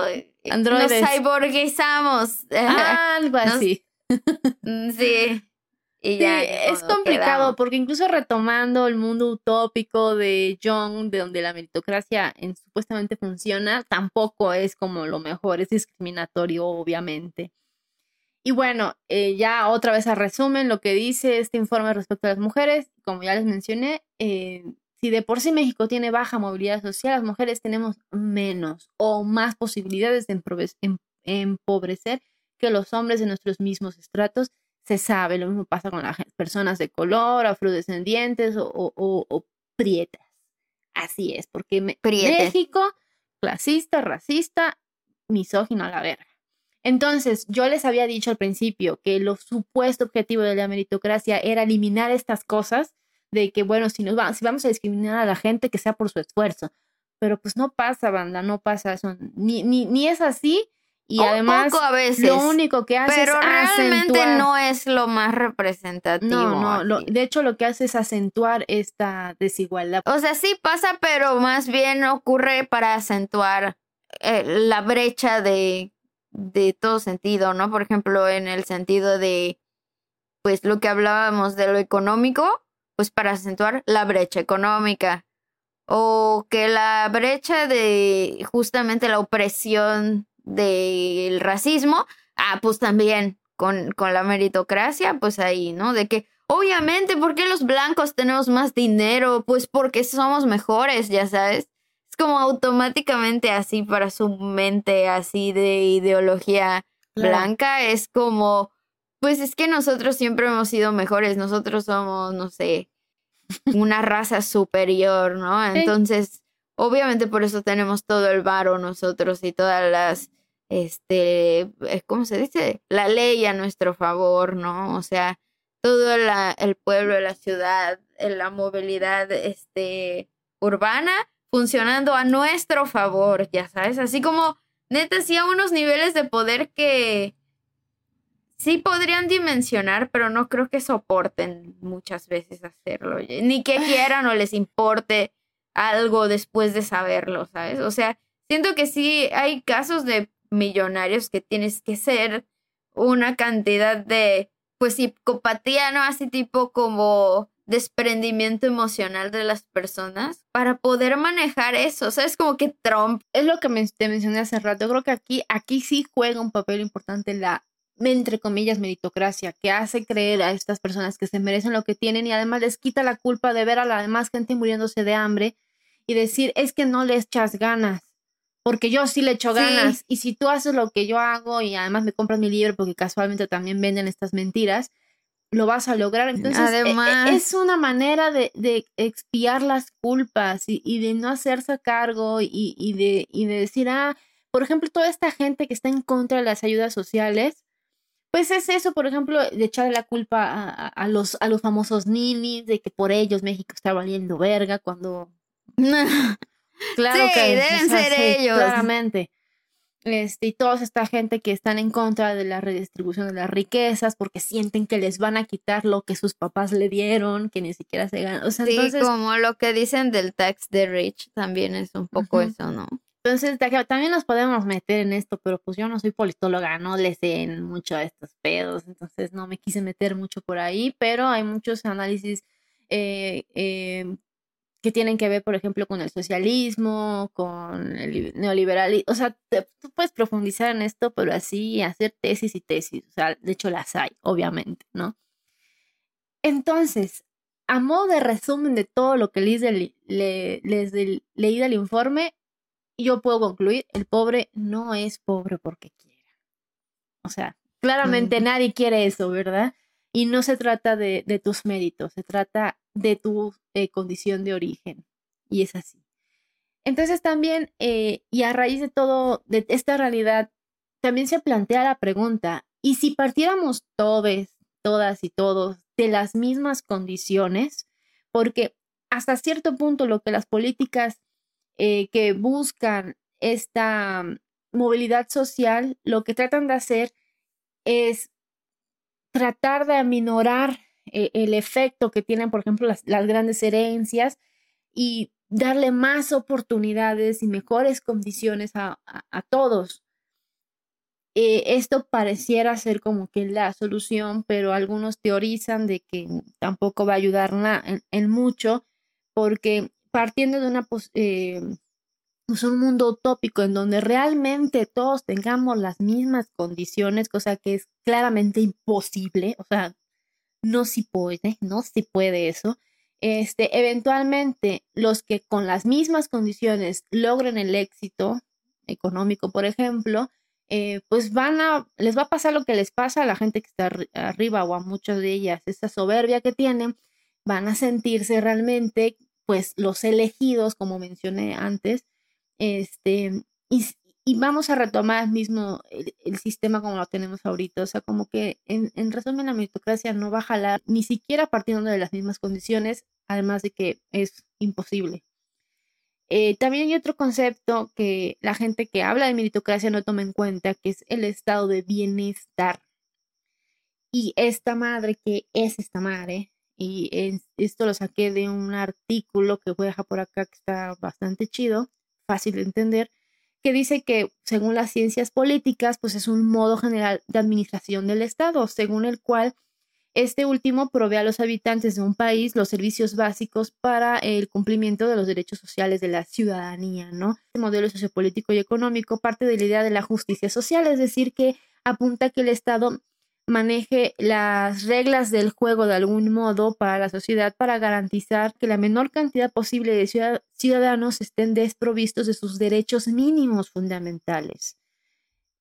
Androides. 0.51 1.01
Nos 1.03 1.11
cyborguizamos. 1.11 2.31
Algo 3.17 3.39
nos- 3.39 3.55
así. 3.55 3.85
Mm, 4.63 4.91
Sí. 4.93 5.43
Y 6.01 6.17
ya, 6.19 6.41
es 6.45 6.85
complicado 6.85 7.25
quedamos. 7.39 7.57
porque 7.57 7.75
incluso 7.75 8.07
retomando 8.07 8.87
el 8.87 8.95
mundo 8.95 9.31
utópico 9.33 10.15
de 10.15 10.57
Jung, 10.63 11.11
de 11.11 11.19
donde 11.19 11.43
la 11.43 11.53
meritocracia 11.53 12.33
en- 12.37 12.55
supuestamente 12.55 13.17
funciona, 13.17 13.83
tampoco 13.83 14.53
es 14.53 14.77
como 14.77 15.07
lo 15.07 15.19
mejor, 15.19 15.61
es 15.61 15.69
discriminatorio, 15.71 16.67
obviamente. 16.67 17.51
Y 18.45 18.53
bueno, 18.53 18.95
eh, 19.09 19.37
ya 19.37 19.69
otra 19.69 19.93
vez 19.93 20.07
a 20.07 20.15
resumen 20.15 20.69
lo 20.69 20.81
que 20.81 20.95
dice 20.95 21.39
este 21.39 21.59
informe 21.59 21.93
respecto 21.93 22.27
a 22.29 22.31
las 22.31 22.39
mujeres, 22.39 22.91
como 23.05 23.23
ya 23.23 23.35
les 23.35 23.45
mencioné, 23.45 24.03
eh, 24.19 24.65
si 25.01 25.11
de 25.11 25.23
por 25.23 25.41
sí 25.41 25.53
México 25.53 25.87
tiene 25.89 26.11
baja 26.11 26.39
movilidad 26.39 26.81
social, 26.83 27.15
las 27.15 27.23
mujeres 27.25 27.61
tenemos 27.61 27.97
menos 28.11 28.91
o 28.97 29.23
más 29.25 29.55
posibilidades 29.57 30.27
de 30.27 30.41
em- 30.83 30.99
empobrecer 31.25 32.23
que 32.59 32.71
los 32.71 32.93
hombres 32.93 33.21
de 33.21 33.27
nuestros 33.27 33.61
mismos 33.61 33.99
estratos 33.99 34.49
se 34.87 34.99
sabe, 34.99 35.37
lo 35.39 35.49
mismo 35.49 35.65
pasa 35.67 35.91
con 35.91 36.03
las 36.03 36.17
personas 36.37 36.79
de 36.79 36.89
color, 36.89 37.47
afrodescendientes 37.47 38.57
o, 38.57 38.67
o- 38.67 38.93
o- 38.97 39.27
o 39.29 39.45
prietas. 39.77 40.27
Así 40.95 41.35
es, 41.35 41.47
porque. 41.47 41.99
México, 42.39 42.81
clasista, 43.43 44.01
racista, 44.01 44.79
misógino 45.29 45.85
a 45.85 45.91
la 45.91 46.03
verga. 46.03 46.27
Entonces, 46.89 47.45
yo 47.49 47.69
les 47.69 47.85
había 47.85 48.07
dicho 48.07 48.31
al 48.31 48.37
principio 48.37 48.99
que 49.03 49.21
lo 49.21 49.37
supuesto 49.37 50.05
objetivo 50.05 50.43
de 50.43 50.55
la 50.55 50.69
meritocracia 50.69 51.39
era 51.39 51.63
eliminar 51.63 52.11
estas 52.11 52.45
cosas 52.45 52.95
de 53.33 53.53
que, 53.53 53.63
bueno, 53.63 53.91
si, 53.91 54.03
nos 54.05 54.17
va- 54.19 54.33
si 54.35 54.45
vamos 54.45 54.65
a 54.65 54.69
discriminar 54.69 55.19
a 55.19 55.27
la 55.27 55.37
gente, 55.37 55.69
que 55.71 55.79
sea 55.79 55.93
por 55.93 56.09
su 56.11 56.19
esfuerzo. 56.21 56.71
Pero 57.21 57.39
pues 57.41 57.57
no 57.57 57.73
pasa, 57.73 58.11
banda, 58.11 58.43
no 58.43 58.59
pasa 58.61 58.93
eso. 58.95 59.17
Ni, 59.35 59.63
ni, 59.63 59.87
ni 59.87 60.09
es 60.09 60.21
así. 60.21 60.69
Y 61.11 61.21
Un 61.21 61.27
además, 61.27 61.73
poco 61.73 61.83
a 61.83 61.91
veces. 61.91 62.27
lo 62.27 62.37
único 62.49 62.85
que 62.85 62.99
hace 62.99 63.15
pero 63.15 63.33
es 63.41 63.47
realmente 63.47 64.13
acentuar- 64.21 64.37
no 64.39 64.57
es 64.59 64.87
lo 64.87 65.07
más 65.09 65.35
representativo. 65.35 66.31
no, 66.35 66.61
no, 66.61 66.85
lo- 66.85 67.01
de 67.01 67.23
hecho 67.23 67.43
lo 67.43 67.57
que 67.57 67.65
hace 67.65 67.87
es 67.87 67.95
acentuar 67.95 68.65
esta 68.69 69.35
desigualdad. 69.41 70.03
O 70.07 70.19
sea, 70.19 70.35
sí 70.35 70.55
pasa, 70.63 70.99
pero 71.01 71.41
más 71.41 71.67
bien 71.69 72.05
ocurre 72.05 72.65
para 72.65 72.95
acentuar 72.95 73.77
eh, 74.21 74.43
la 74.45 74.81
brecha 74.83 75.41
de, 75.41 75.93
de 76.31 76.73
todo 76.73 77.01
sentido, 77.01 77.55
¿no? 77.55 77.71
Por 77.71 77.83
ejemplo, 77.83 78.29
en 78.29 78.49
el 78.49 78.65
sentido 78.65 79.19
de, 79.19 79.59
pues 80.43 80.65
lo 80.65 80.81
que 80.81 80.89
hablábamos 80.89 81.57
de 81.57 81.67
lo 81.73 81.79
económico, 81.79 82.63
pues 82.97 83.11
para 83.11 83.33
acentuar 83.33 83.83
la 83.87 84.05
brecha 84.05 84.41
económica. 84.41 85.25
O 85.87 86.47
que 86.51 86.69
la 86.69 87.09
brecha 87.11 87.67
de 87.67 88.47
justamente 88.53 89.09
la 89.09 89.19
opresión 89.19 90.27
del 90.45 91.41
racismo, 91.41 92.07
ah, 92.37 92.59
pues 92.61 92.79
también 92.79 93.39
con, 93.57 93.93
con 93.93 94.13
la 94.13 94.23
meritocracia, 94.23 95.19
pues 95.19 95.39
ahí, 95.39 95.73
¿no? 95.73 95.93
De 95.93 96.09
que 96.09 96.27
Obviamente, 96.51 97.15
¿por 97.19 97.35
qué 97.35 97.47
los 97.47 97.63
blancos 97.65 98.15
tenemos 98.15 98.49
más 98.49 98.73
dinero? 98.75 99.45
Pues 99.47 99.67
porque 99.67 100.03
somos 100.03 100.47
mejores, 100.47 101.11
ya 101.11 101.27
sabes. 101.27 101.69
Como 102.19 102.39
automáticamente 102.39 103.51
así 103.51 103.83
para 103.83 104.11
su 104.11 104.29
mente 104.29 105.09
así 105.09 105.53
de 105.53 105.83
ideología 105.85 106.83
Claro. 107.15 107.37
blanca. 107.37 107.83
Es 107.83 108.09
como, 108.09 108.71
pues 109.21 109.41
es 109.41 109.55
que 109.57 109.67
nosotros 109.69 110.17
siempre 110.17 110.47
hemos 110.47 110.69
sido 110.69 110.93
mejores. 110.93 111.37
Nosotros 111.37 111.85
somos, 111.85 112.33
no 112.35 112.49
sé, 112.51 112.89
una 113.75 114.03
raza 114.03 114.43
superior, 114.43 115.37
¿no? 115.37 115.73
Sí. 115.73 115.81
Entonces, 115.81 116.43
obviamente 116.77 117.27
por 117.27 117.43
eso 117.45 117.63
tenemos 117.63 118.05
todo 118.05 118.29
el 118.31 118.43
varo 118.43 118.79
nosotros 118.79 119.43
y 119.43 119.53
todas 119.53 119.91
las, 119.91 120.31
este, 120.71 121.61
eh, 121.87 122.03
¿cómo 122.07 122.25
se 122.25 122.39
dice? 122.39 122.83
La 122.89 123.09
ley 123.09 123.45
a 123.47 123.53
nuestro 123.53 123.95
favor, 123.95 124.55
¿no? 124.55 124.97
O 124.97 125.03
sea, 125.03 125.39
todo 125.83 126.17
la- 126.19 126.53
el 126.59 126.75
pueblo, 126.77 127.19
la 127.21 127.35
ciudad, 127.35 127.99
eh, 128.19 128.31
la 128.31 128.51
movilidad 128.51 129.31
este, 129.33 130.29
urbana 130.61 131.13
funcionando 131.51 132.15
a 132.15 132.25
nuestro 132.25 132.87
favor, 132.87 133.49
ya 133.51 133.69
sabes, 133.69 133.99
así 133.99 134.21
como 134.21 134.59
neta, 134.91 135.21
sí 135.23 135.37
a 135.37 135.45
unos 135.45 135.73
niveles 135.73 136.15
de 136.15 136.25
poder 136.25 136.71
que 136.71 137.35
sí 138.59 138.79
podrían 138.79 139.29
dimensionar, 139.29 140.11
pero 140.11 140.31
no 140.31 140.49
creo 140.49 140.69
que 140.69 140.81
soporten 140.81 141.77
muchas 141.81 142.29
veces 142.29 142.63
hacerlo, 142.65 143.19
ni 143.21 143.63
que 143.63 143.77
quieran 143.85 144.27
o 144.27 144.35
les 144.35 144.53
importe 144.53 145.33
algo 145.75 146.29
después 146.29 146.75
de 146.75 146.83
saberlo, 146.83 147.47
¿sabes? 147.47 147.81
O 147.81 147.91
sea, 147.91 148.19
siento 148.49 148.75
que 148.75 148.87
sí 148.87 149.29
hay 149.33 149.63
casos 149.63 150.05
de 150.05 150.31
millonarios 150.51 151.31
que 151.31 151.41
tienes 151.41 151.83
que 151.83 151.97
ser 151.97 152.45
una 152.95 153.37
cantidad 153.37 153.97
de 153.97 154.51
pues 154.79 154.95
psicopatía, 154.95 155.93
¿no? 155.93 156.03
Así 156.03 156.29
tipo 156.29 156.73
como 156.73 157.51
desprendimiento 157.69 158.67
emocional 158.67 159.31
de 159.31 159.45
las 159.45 159.63
personas 159.63 160.45
para 160.53 160.79
poder 160.79 161.17
manejar 161.19 161.75
eso. 161.75 162.09
O 162.09 162.11
sea, 162.11 162.25
es 162.25 162.37
como 162.37 162.57
que 162.57 162.75
Trump. 162.83 163.23
Es 163.35 163.45
lo 163.45 163.61
que 163.61 163.69
te 163.97 164.09
mencioné 164.09 164.39
hace 164.41 164.59
rato. 164.59 164.85
Yo 164.87 164.89
creo 164.91 165.03
que 165.05 165.11
aquí, 165.11 165.43
aquí 165.49 165.83
sí 165.83 166.05
juega 166.15 166.41
un 166.41 166.51
papel 166.51 166.81
importante 166.81 167.35
la, 167.35 167.67
entre 167.99 168.39
comillas, 168.39 168.79
meritocracia, 168.79 169.53
que 169.53 169.71
hace 169.71 170.07
creer 170.07 170.43
a 170.43 170.53
estas 170.53 170.81
personas 170.81 171.19
que 171.19 171.27
se 171.27 171.41
merecen 171.41 171.75
lo 171.75 171.85
que 171.85 171.95
tienen 171.95 172.27
y 172.27 172.33
además 172.33 172.63
les 172.63 172.79
quita 172.79 173.03
la 173.03 173.17
culpa 173.17 173.53
de 173.53 173.67
ver 173.67 173.79
a 173.79 173.85
la 173.85 174.01
demás 174.01 174.31
gente 174.31 174.55
muriéndose 174.55 175.05
de 175.05 175.13
hambre 175.15 175.57
y 176.07 176.15
decir, 176.15 176.53
es 176.57 176.73
que 176.73 176.87
no 176.87 177.05
le 177.05 177.17
echas 177.17 177.57
ganas. 177.59 178.01
Porque 178.63 178.89
yo 178.89 179.07
sí 179.07 179.21
le 179.21 179.33
echo 179.33 179.53
Sí. 179.55 179.61
ganas. 179.61 180.05
Y 180.09 180.17
si 180.17 180.35
tú 180.35 180.49
haces 180.49 180.75
lo 180.75 180.89
que 180.91 181.07
yo 181.07 181.19
hago 181.19 181.61
y 181.61 181.75
además 181.75 182.05
me 182.05 182.13
compras 182.13 182.39
mi 182.39 182.49
libro 182.49 182.75
porque 182.77 182.95
casualmente 182.95 183.47
también 183.47 183.79
venden 183.79 184.09
estas 184.09 184.33
mentiras, 184.33 184.91
lo 185.51 185.67
vas 185.67 185.89
a 185.89 185.97
lograr. 185.97 186.29
Entonces, 186.29 186.59
e- 186.59 186.63
e- 186.63 186.67
Además- 186.81 187.31
es 187.31 187.55
una 187.55 187.77
manera 187.77 188.31
de, 188.31 188.51
de 188.55 188.85
expiar 188.97 189.63
las 189.63 189.91
culpas 190.01 190.65
y, 190.69 190.83
y 190.85 191.01
de 191.01 191.15
no 191.15 191.29
hacerse 191.29 191.79
cargo 191.79 192.41
y, 192.41 192.75
y 192.77 192.93
de, 192.95 193.27
y 193.31 193.47
de 193.47 193.61
decir, 193.61 193.89
ah, 193.89 194.17
por 194.51 194.63
ejemplo, 194.63 194.89
toda 194.91 195.09
esta 195.09 195.31
gente 195.31 195.67
que 195.67 195.75
está 195.75 195.89
en 195.89 196.03
contra 196.03 196.39
de 196.39 196.45
las 196.45 196.65
ayudas 196.65 196.93
sociales, 196.95 197.65
pues 198.31 198.51
es 198.51 198.69
eso, 198.69 198.93
por 198.93 199.07
ejemplo, 199.07 199.39
de 199.43 199.65
echarle 199.65 199.93
la 199.93 200.03
culpa 200.03 200.45
a, 200.45 200.69
a- 200.69 200.89
a 200.89 201.09
los, 201.09 201.37
a 201.41 201.49
los 201.49 201.63
famosos 201.63 202.07
ninis, 202.07 202.67
de 202.67 202.81
que 202.81 202.91
por 202.91 203.11
ellos 203.11 203.43
México 203.43 203.73
está 203.75 203.93
valiendo 203.95 204.37
verga 204.39 204.79
cuando 204.79 205.31
Claro 206.97 207.25
Sí, 207.27 207.31
que 207.35 207.41
deben 207.57 207.89
ser 207.89 208.13
ellos. 208.21 208.57
Claramente. 208.59 209.31
Este, 210.13 210.49
y 210.49 210.53
toda 210.53 210.75
esta 210.83 211.07
gente 211.07 211.41
que 211.41 211.53
están 211.53 211.79
en 211.79 211.91
contra 211.91 212.35
de 212.35 212.45
la 212.45 212.61
redistribución 212.61 213.27
de 213.29 213.35
las 213.35 213.51
riquezas 213.51 214.17
porque 214.17 214.41
sienten 214.41 214.87
que 214.87 214.99
les 214.99 215.19
van 215.19 215.37
a 215.37 215.45
quitar 215.45 215.85
lo 215.85 216.03
que 216.03 216.17
sus 216.17 216.35
papás 216.35 216.73
le 216.73 216.89
dieron, 216.89 217.51
que 217.51 217.61
ni 217.61 217.75
siquiera 217.75 218.09
se 218.09 218.23
ganan. 218.23 218.43
O 218.45 218.51
sea, 218.51 218.67
Sí, 218.67 218.73
entonces, 218.73 219.03
como 219.03 219.37
lo 219.37 219.57
que 219.57 219.73
dicen 219.73 220.11
del 220.11 220.35
tax 220.35 220.69
de 220.71 220.87
rich 220.87 221.31
también 221.35 221.75
es 221.75 221.95
un 221.95 222.09
poco 222.09 222.41
eso, 222.43 222.71
¿no? 222.73 222.87
entonces 223.25 223.59
ta- 223.59 223.85
también 223.85 224.11
nos 224.13 224.25
podemos 224.25 224.65
meter 224.65 225.01
en 225.01 225.13
esto, 225.13 225.39
pero 225.43 225.59
pues 225.59 225.77
yo 225.77 225.87
no 225.89 225.99
soy 225.99 226.13
politóloga, 226.13 226.79
no 226.79 226.97
le 226.97 227.15
sé 227.15 227.47
mucho 227.61 227.95
a 227.95 228.03
estos 228.05 228.31
pedos, 228.41 228.85
entonces 228.87 229.33
no 229.35 229.47
me 229.47 229.59
quise 229.59 229.83
meter 229.83 230.15
mucho 230.15 230.41
por 230.41 230.59
ahí, 230.59 230.95
pero 230.99 231.27
hay 231.27 231.43
muchos 231.45 231.85
análisis 231.85 232.43
eh, 232.89 233.43
eh, 233.55 234.17
que 234.81 234.93
tienen 234.93 235.19
que 235.19 235.29
ver, 235.29 235.43
por 235.43 235.55
ejemplo, 235.57 235.87
con 235.87 236.01
el 236.01 236.11
socialismo, 236.11 237.31
con 237.35 237.97
el 237.97 238.33
neoliberalismo. 238.37 239.05
O 239.09 239.15
sea, 239.15 239.37
te- 239.49 239.67
tú 239.81 239.91
puedes 239.91 240.13
profundizar 240.13 240.71
en 240.75 240.83
esto, 240.83 241.11
pero 241.13 241.33
así 241.33 241.83
hacer 241.83 242.15
tesis 242.21 242.55
y 242.55 242.61
tesis. 242.61 243.03
O 243.09 243.13
sea, 243.13 243.35
de 243.41 243.53
hecho 243.53 243.71
las 243.71 243.97
hay, 243.97 244.11
obviamente, 244.23 244.87
¿no? 244.93 245.17
Entonces, 246.43 247.25
a 247.67 247.81
modo 247.81 248.07
de 248.07 248.21
resumen 248.21 248.75
de 248.75 248.85
todo 248.85 249.17
lo 249.17 249.31
que 249.31 249.41
les, 249.41 249.61
le, 249.63 250.61
les 250.63 250.93
leí 251.35 251.59
del 251.59 251.73
informe, 251.73 252.35
yo 252.97 253.21
puedo 253.21 253.41
concluir, 253.41 253.87
el 253.93 254.07
pobre 254.07 254.51
no 254.55 254.95
es 254.95 255.19
pobre 255.19 255.59
porque 255.59 255.91
quiera. 255.91 256.19
O 257.25 257.29
sea, 257.29 257.57
claramente 257.81 258.41
nadie 258.41 258.73
quiere 258.73 259.07
eso, 259.07 259.29
¿verdad? 259.31 259.75
Y 260.13 260.27
no 260.27 260.43
se 260.43 260.57
trata 260.57 260.97
de, 260.97 261.25
de 261.27 261.39
tus 261.39 261.65
méritos, 261.65 262.13
se 262.15 262.23
trata 262.23 262.79
de 262.99 263.17
tu 263.17 263.55
eh, 263.75 263.89
condición 263.89 264.45
de 264.45 264.55
origen. 264.55 265.05
Y 265.49 265.63
es 265.63 265.75
así. 265.75 266.03
Entonces 266.85 267.23
también, 267.23 267.71
eh, 267.79 268.23
y 268.31 268.43
a 268.43 268.53
raíz 268.53 268.81
de 268.81 268.89
todo, 268.89 269.43
de 269.47 269.67
esta 269.69 269.97
realidad, 269.97 270.51
también 271.01 271.29
se 271.29 271.41
plantea 271.41 271.85
la 271.85 271.99
pregunta, 271.99 272.67
¿y 272.83 272.97
si 272.97 273.13
partiéramos 273.13 273.85
todos, 273.97 274.49
todas 274.83 275.23
y 275.23 275.31
todos 275.31 275.79
de 275.97 276.09
las 276.09 276.35
mismas 276.35 276.83
condiciones? 276.83 277.87
Porque 278.33 278.75
hasta 279.11 279.37
cierto 279.37 279.77
punto 279.77 280.07
lo 280.07 280.21
que 280.21 280.33
las 280.33 280.47
políticas 280.47 281.21
eh, 281.77 282.09
que 282.09 282.33
buscan 282.33 283.17
esta 283.41 284.25
movilidad 284.73 285.29
social, 285.29 285.99
lo 286.03 286.25
que 286.25 286.35
tratan 286.35 286.67
de 286.67 286.75
hacer 286.75 287.13
es 287.85 288.31
tratar 289.31 289.87
de 289.87 289.97
aminorar 289.97 290.81
eh, 291.13 291.31
el 291.35 291.55
efecto 291.55 292.11
que 292.11 292.23
tienen, 292.23 292.51
por 292.51 292.61
ejemplo, 292.61 292.89
las, 292.89 293.05
grandes 293.27 293.63
herencias 293.63 294.39
y 294.95 295.33
darle 295.49 295.93
más 295.93 296.33
oportunidades 296.33 297.43
y 297.43 297.47
mejores 297.47 298.01
condiciones 298.01 298.73
a, 298.75 299.01
a, 299.07 299.43
todos. 299.43 300.03
Eh, 301.35 301.77
esto 301.77 302.07
pareciera 302.11 302.77
ser 302.77 303.01
como 303.01 303.29
que 303.29 303.47
la 303.47 303.73
solución, 303.73 304.45
pero 304.45 304.73
algunos 304.73 305.21
teorizan 305.21 305.87
de 305.87 306.01
que 306.01 306.29
tampoco 306.59 307.07
va 307.07 307.13
a 307.15 307.17
ayudar 307.17 307.53
en, 308.11 308.31
mucho, 308.31 308.85
porque 309.35 309.93
partiendo 310.11 310.61
de 310.61 310.67
una 310.67 310.87
eh, 311.15 311.61
pues 312.49 312.63
un 312.65 312.81
mundo 312.81 313.11
utópico 313.11 313.63
en 313.63 313.75
donde 313.75 314.01
realmente 314.01 314.87
todos 314.87 315.23
tengamos 315.25 315.77
las 315.77 316.01
mismas 316.01 316.51
condiciones, 316.57 317.29
cosa 317.29 317.57
que 317.57 317.75
es 317.75 317.89
claramente 318.07 318.63
imposible, 318.63 319.55
o 319.59 319.65
sea, 319.65 319.95
no 320.63 320.85
se 320.85 321.05
puede, 321.11 321.59
no 321.61 321.83
se 321.83 322.03
puede 322.03 322.49
eso. 322.49 322.79
Este, 323.21 323.79
eventualmente, 323.79 324.85
los 324.95 325.23
que 325.23 325.41
con 325.41 325.67
las 325.67 325.87
mismas 325.87 326.29
condiciones 326.29 327.05
logren 327.11 327.59
el 327.59 327.75
éxito 327.75 328.41
económico, 328.87 329.51
por 329.51 329.65
ejemplo, 329.65 330.31
eh, 330.69 331.01
pues 331.09 331.33
van 331.33 331.61
a, 331.61 331.89
les 331.97 332.17
va 332.17 332.23
a 332.23 332.29
pasar 332.29 332.53
lo 332.53 332.65
que 332.65 332.75
les 332.75 332.91
pasa 332.91 333.23
a 333.23 333.27
la 333.27 333.37
gente 333.37 333.63
que 333.63 333.69
está 333.69 333.91
arriba 334.15 334.65
o 334.65 334.75
a 334.75 334.81
muchas 334.81 335.19
de 335.19 335.33
ellas, 335.33 335.63
esa 335.67 335.89
soberbia 335.89 336.41
que 336.41 336.53
tienen, 336.53 336.97
van 337.45 337.69
a 337.69 337.75
sentirse 337.75 338.41
realmente, 338.41 339.17
pues, 339.47 339.73
los 339.77 340.05
elegidos, 340.05 340.75
como 340.75 340.99
mencioné 340.99 341.55
antes, 341.55 342.05
este, 342.59 343.45
y, 343.71 343.87
vamos 344.35 344.71
a 344.71 344.75
retomar 344.75 345.29
mismo 345.29 345.81
el, 345.91 346.39
sistema 346.39 346.81
como 346.81 346.97
lo 346.97 347.07
tenemos 347.07 347.41
ahorita. 347.45 347.83
O 347.83 347.87
sea, 347.87 348.01
como 348.01 348.27
que 348.27 348.59
en, 348.67 349.13
resumen 349.13 349.47
la 349.47 349.55
meritocracia 349.55 350.13
no 350.13 350.31
va 350.31 350.39
a 350.39 350.43
jalar 350.43 350.83
ni 350.87 351.03
siquiera 351.03 351.47
partiendo 351.47 351.91
de 351.91 351.99
las 351.99 352.13
mismas 352.13 352.39
condiciones, 352.39 353.05
además 353.29 353.63
de 353.63 353.71
que 353.71 354.01
es 354.13 354.45
imposible. 354.59 355.25
Eh, 356.31 356.57
también 356.59 356.89
hay 356.89 356.95
otro 356.95 357.17
concepto 357.17 357.91
que 357.95 358.37
la 358.41 358.55
gente 358.55 358.87
que 358.87 359.03
habla 359.03 359.27
de 359.27 359.35
meritocracia 359.35 359.91
no 359.91 360.03
toma 360.03 360.23
en 360.23 360.33
cuenta, 360.33 360.75
que 360.75 360.91
es 360.91 361.05
el 361.09 361.25
estado 361.25 361.69
de 361.69 361.83
bienestar. 361.83 362.81
Y 364.13 364.33
esta 364.37 364.75
madre, 364.75 365.17
que 365.25 365.47
es 365.53 365.79
esta 365.79 366.01
madre, 366.01 366.53
y 366.77 367.41
esto 367.57 367.87
lo 367.87 367.95
saqué 367.95 368.31
de 368.33 368.49
un 368.49 368.73
artículo 368.73 369.59
que 369.59 369.73
voy 369.73 369.87
a 369.89 369.91
dejar 369.91 370.07
por 370.07 370.21
acá 370.21 370.47
que 370.47 370.55
está 370.55 370.95
bastante 371.01 371.49
chido, 371.49 371.91
fácil 372.27 372.55
de 372.55 372.63
entender, 372.63 373.11
que 373.63 373.73
dice 373.73 374.03
que 374.03 374.31
según 374.45 374.75
las 374.75 374.91
ciencias 374.91 375.31
políticas, 375.31 375.99
pues 375.99 376.15
es 376.15 376.29
un 376.29 376.47
modo 376.47 376.77
general 376.77 377.23
de 377.29 377.39
administración 377.39 378.07
del 378.07 378.23
Estado, 378.23 378.67
según 378.67 379.05
el 379.05 379.21
cual 379.21 379.55
este 380.15 380.47
último 380.47 380.89
provee 380.89 381.17
a 381.17 381.23
los 381.23 381.39
habitantes 381.39 381.95
de 381.95 382.03
un 382.03 382.15
país 382.15 382.57
los 382.57 382.69
servicios 382.69 383.15
básicos 383.15 383.71
para 383.71 384.19
el 384.19 384.49
cumplimiento 384.49 385.07
de 385.07 385.17
los 385.17 385.27
derechos 385.27 385.59
sociales 385.61 386.01
de 386.01 386.09
la 386.09 386.25
ciudadanía, 386.25 387.11
¿no? 387.13 387.37
Este 387.47 387.61
modelo 387.61 387.89
sociopolítico 387.89 388.53
y 388.53 388.59
económico 388.59 389.19
parte 389.19 389.45
de 389.45 389.57
la 389.57 389.65
idea 389.65 389.83
de 389.83 389.91
la 389.91 390.03
justicia 390.03 390.49
social, 390.49 390.87
es 390.87 390.99
decir, 390.99 391.33
que 391.33 391.57
apunta 391.85 392.31
que 392.31 392.41
el 392.41 392.49
Estado 392.49 393.01
maneje 393.49 394.15
las 394.19 394.85
reglas 394.85 395.31
del 395.31 395.51
juego 395.51 395.87
de 395.87 395.95
algún 395.95 396.31
modo 396.33 396.75
para 396.75 396.99
la 396.99 397.09
sociedad 397.09 397.55
para 397.57 397.79
garantizar 397.79 398.55
que 398.59 398.67
la 398.67 398.77
menor 398.77 399.11
cantidad 399.11 399.51
posible 399.53 399.93
de 399.93 400.41
ciudadanos 400.53 401.21
estén 401.21 401.55
desprovistos 401.55 402.27
de 402.27 402.35
sus 402.35 402.59
derechos 402.59 403.09
mínimos 403.09 403.71
fundamentales. 403.71 404.77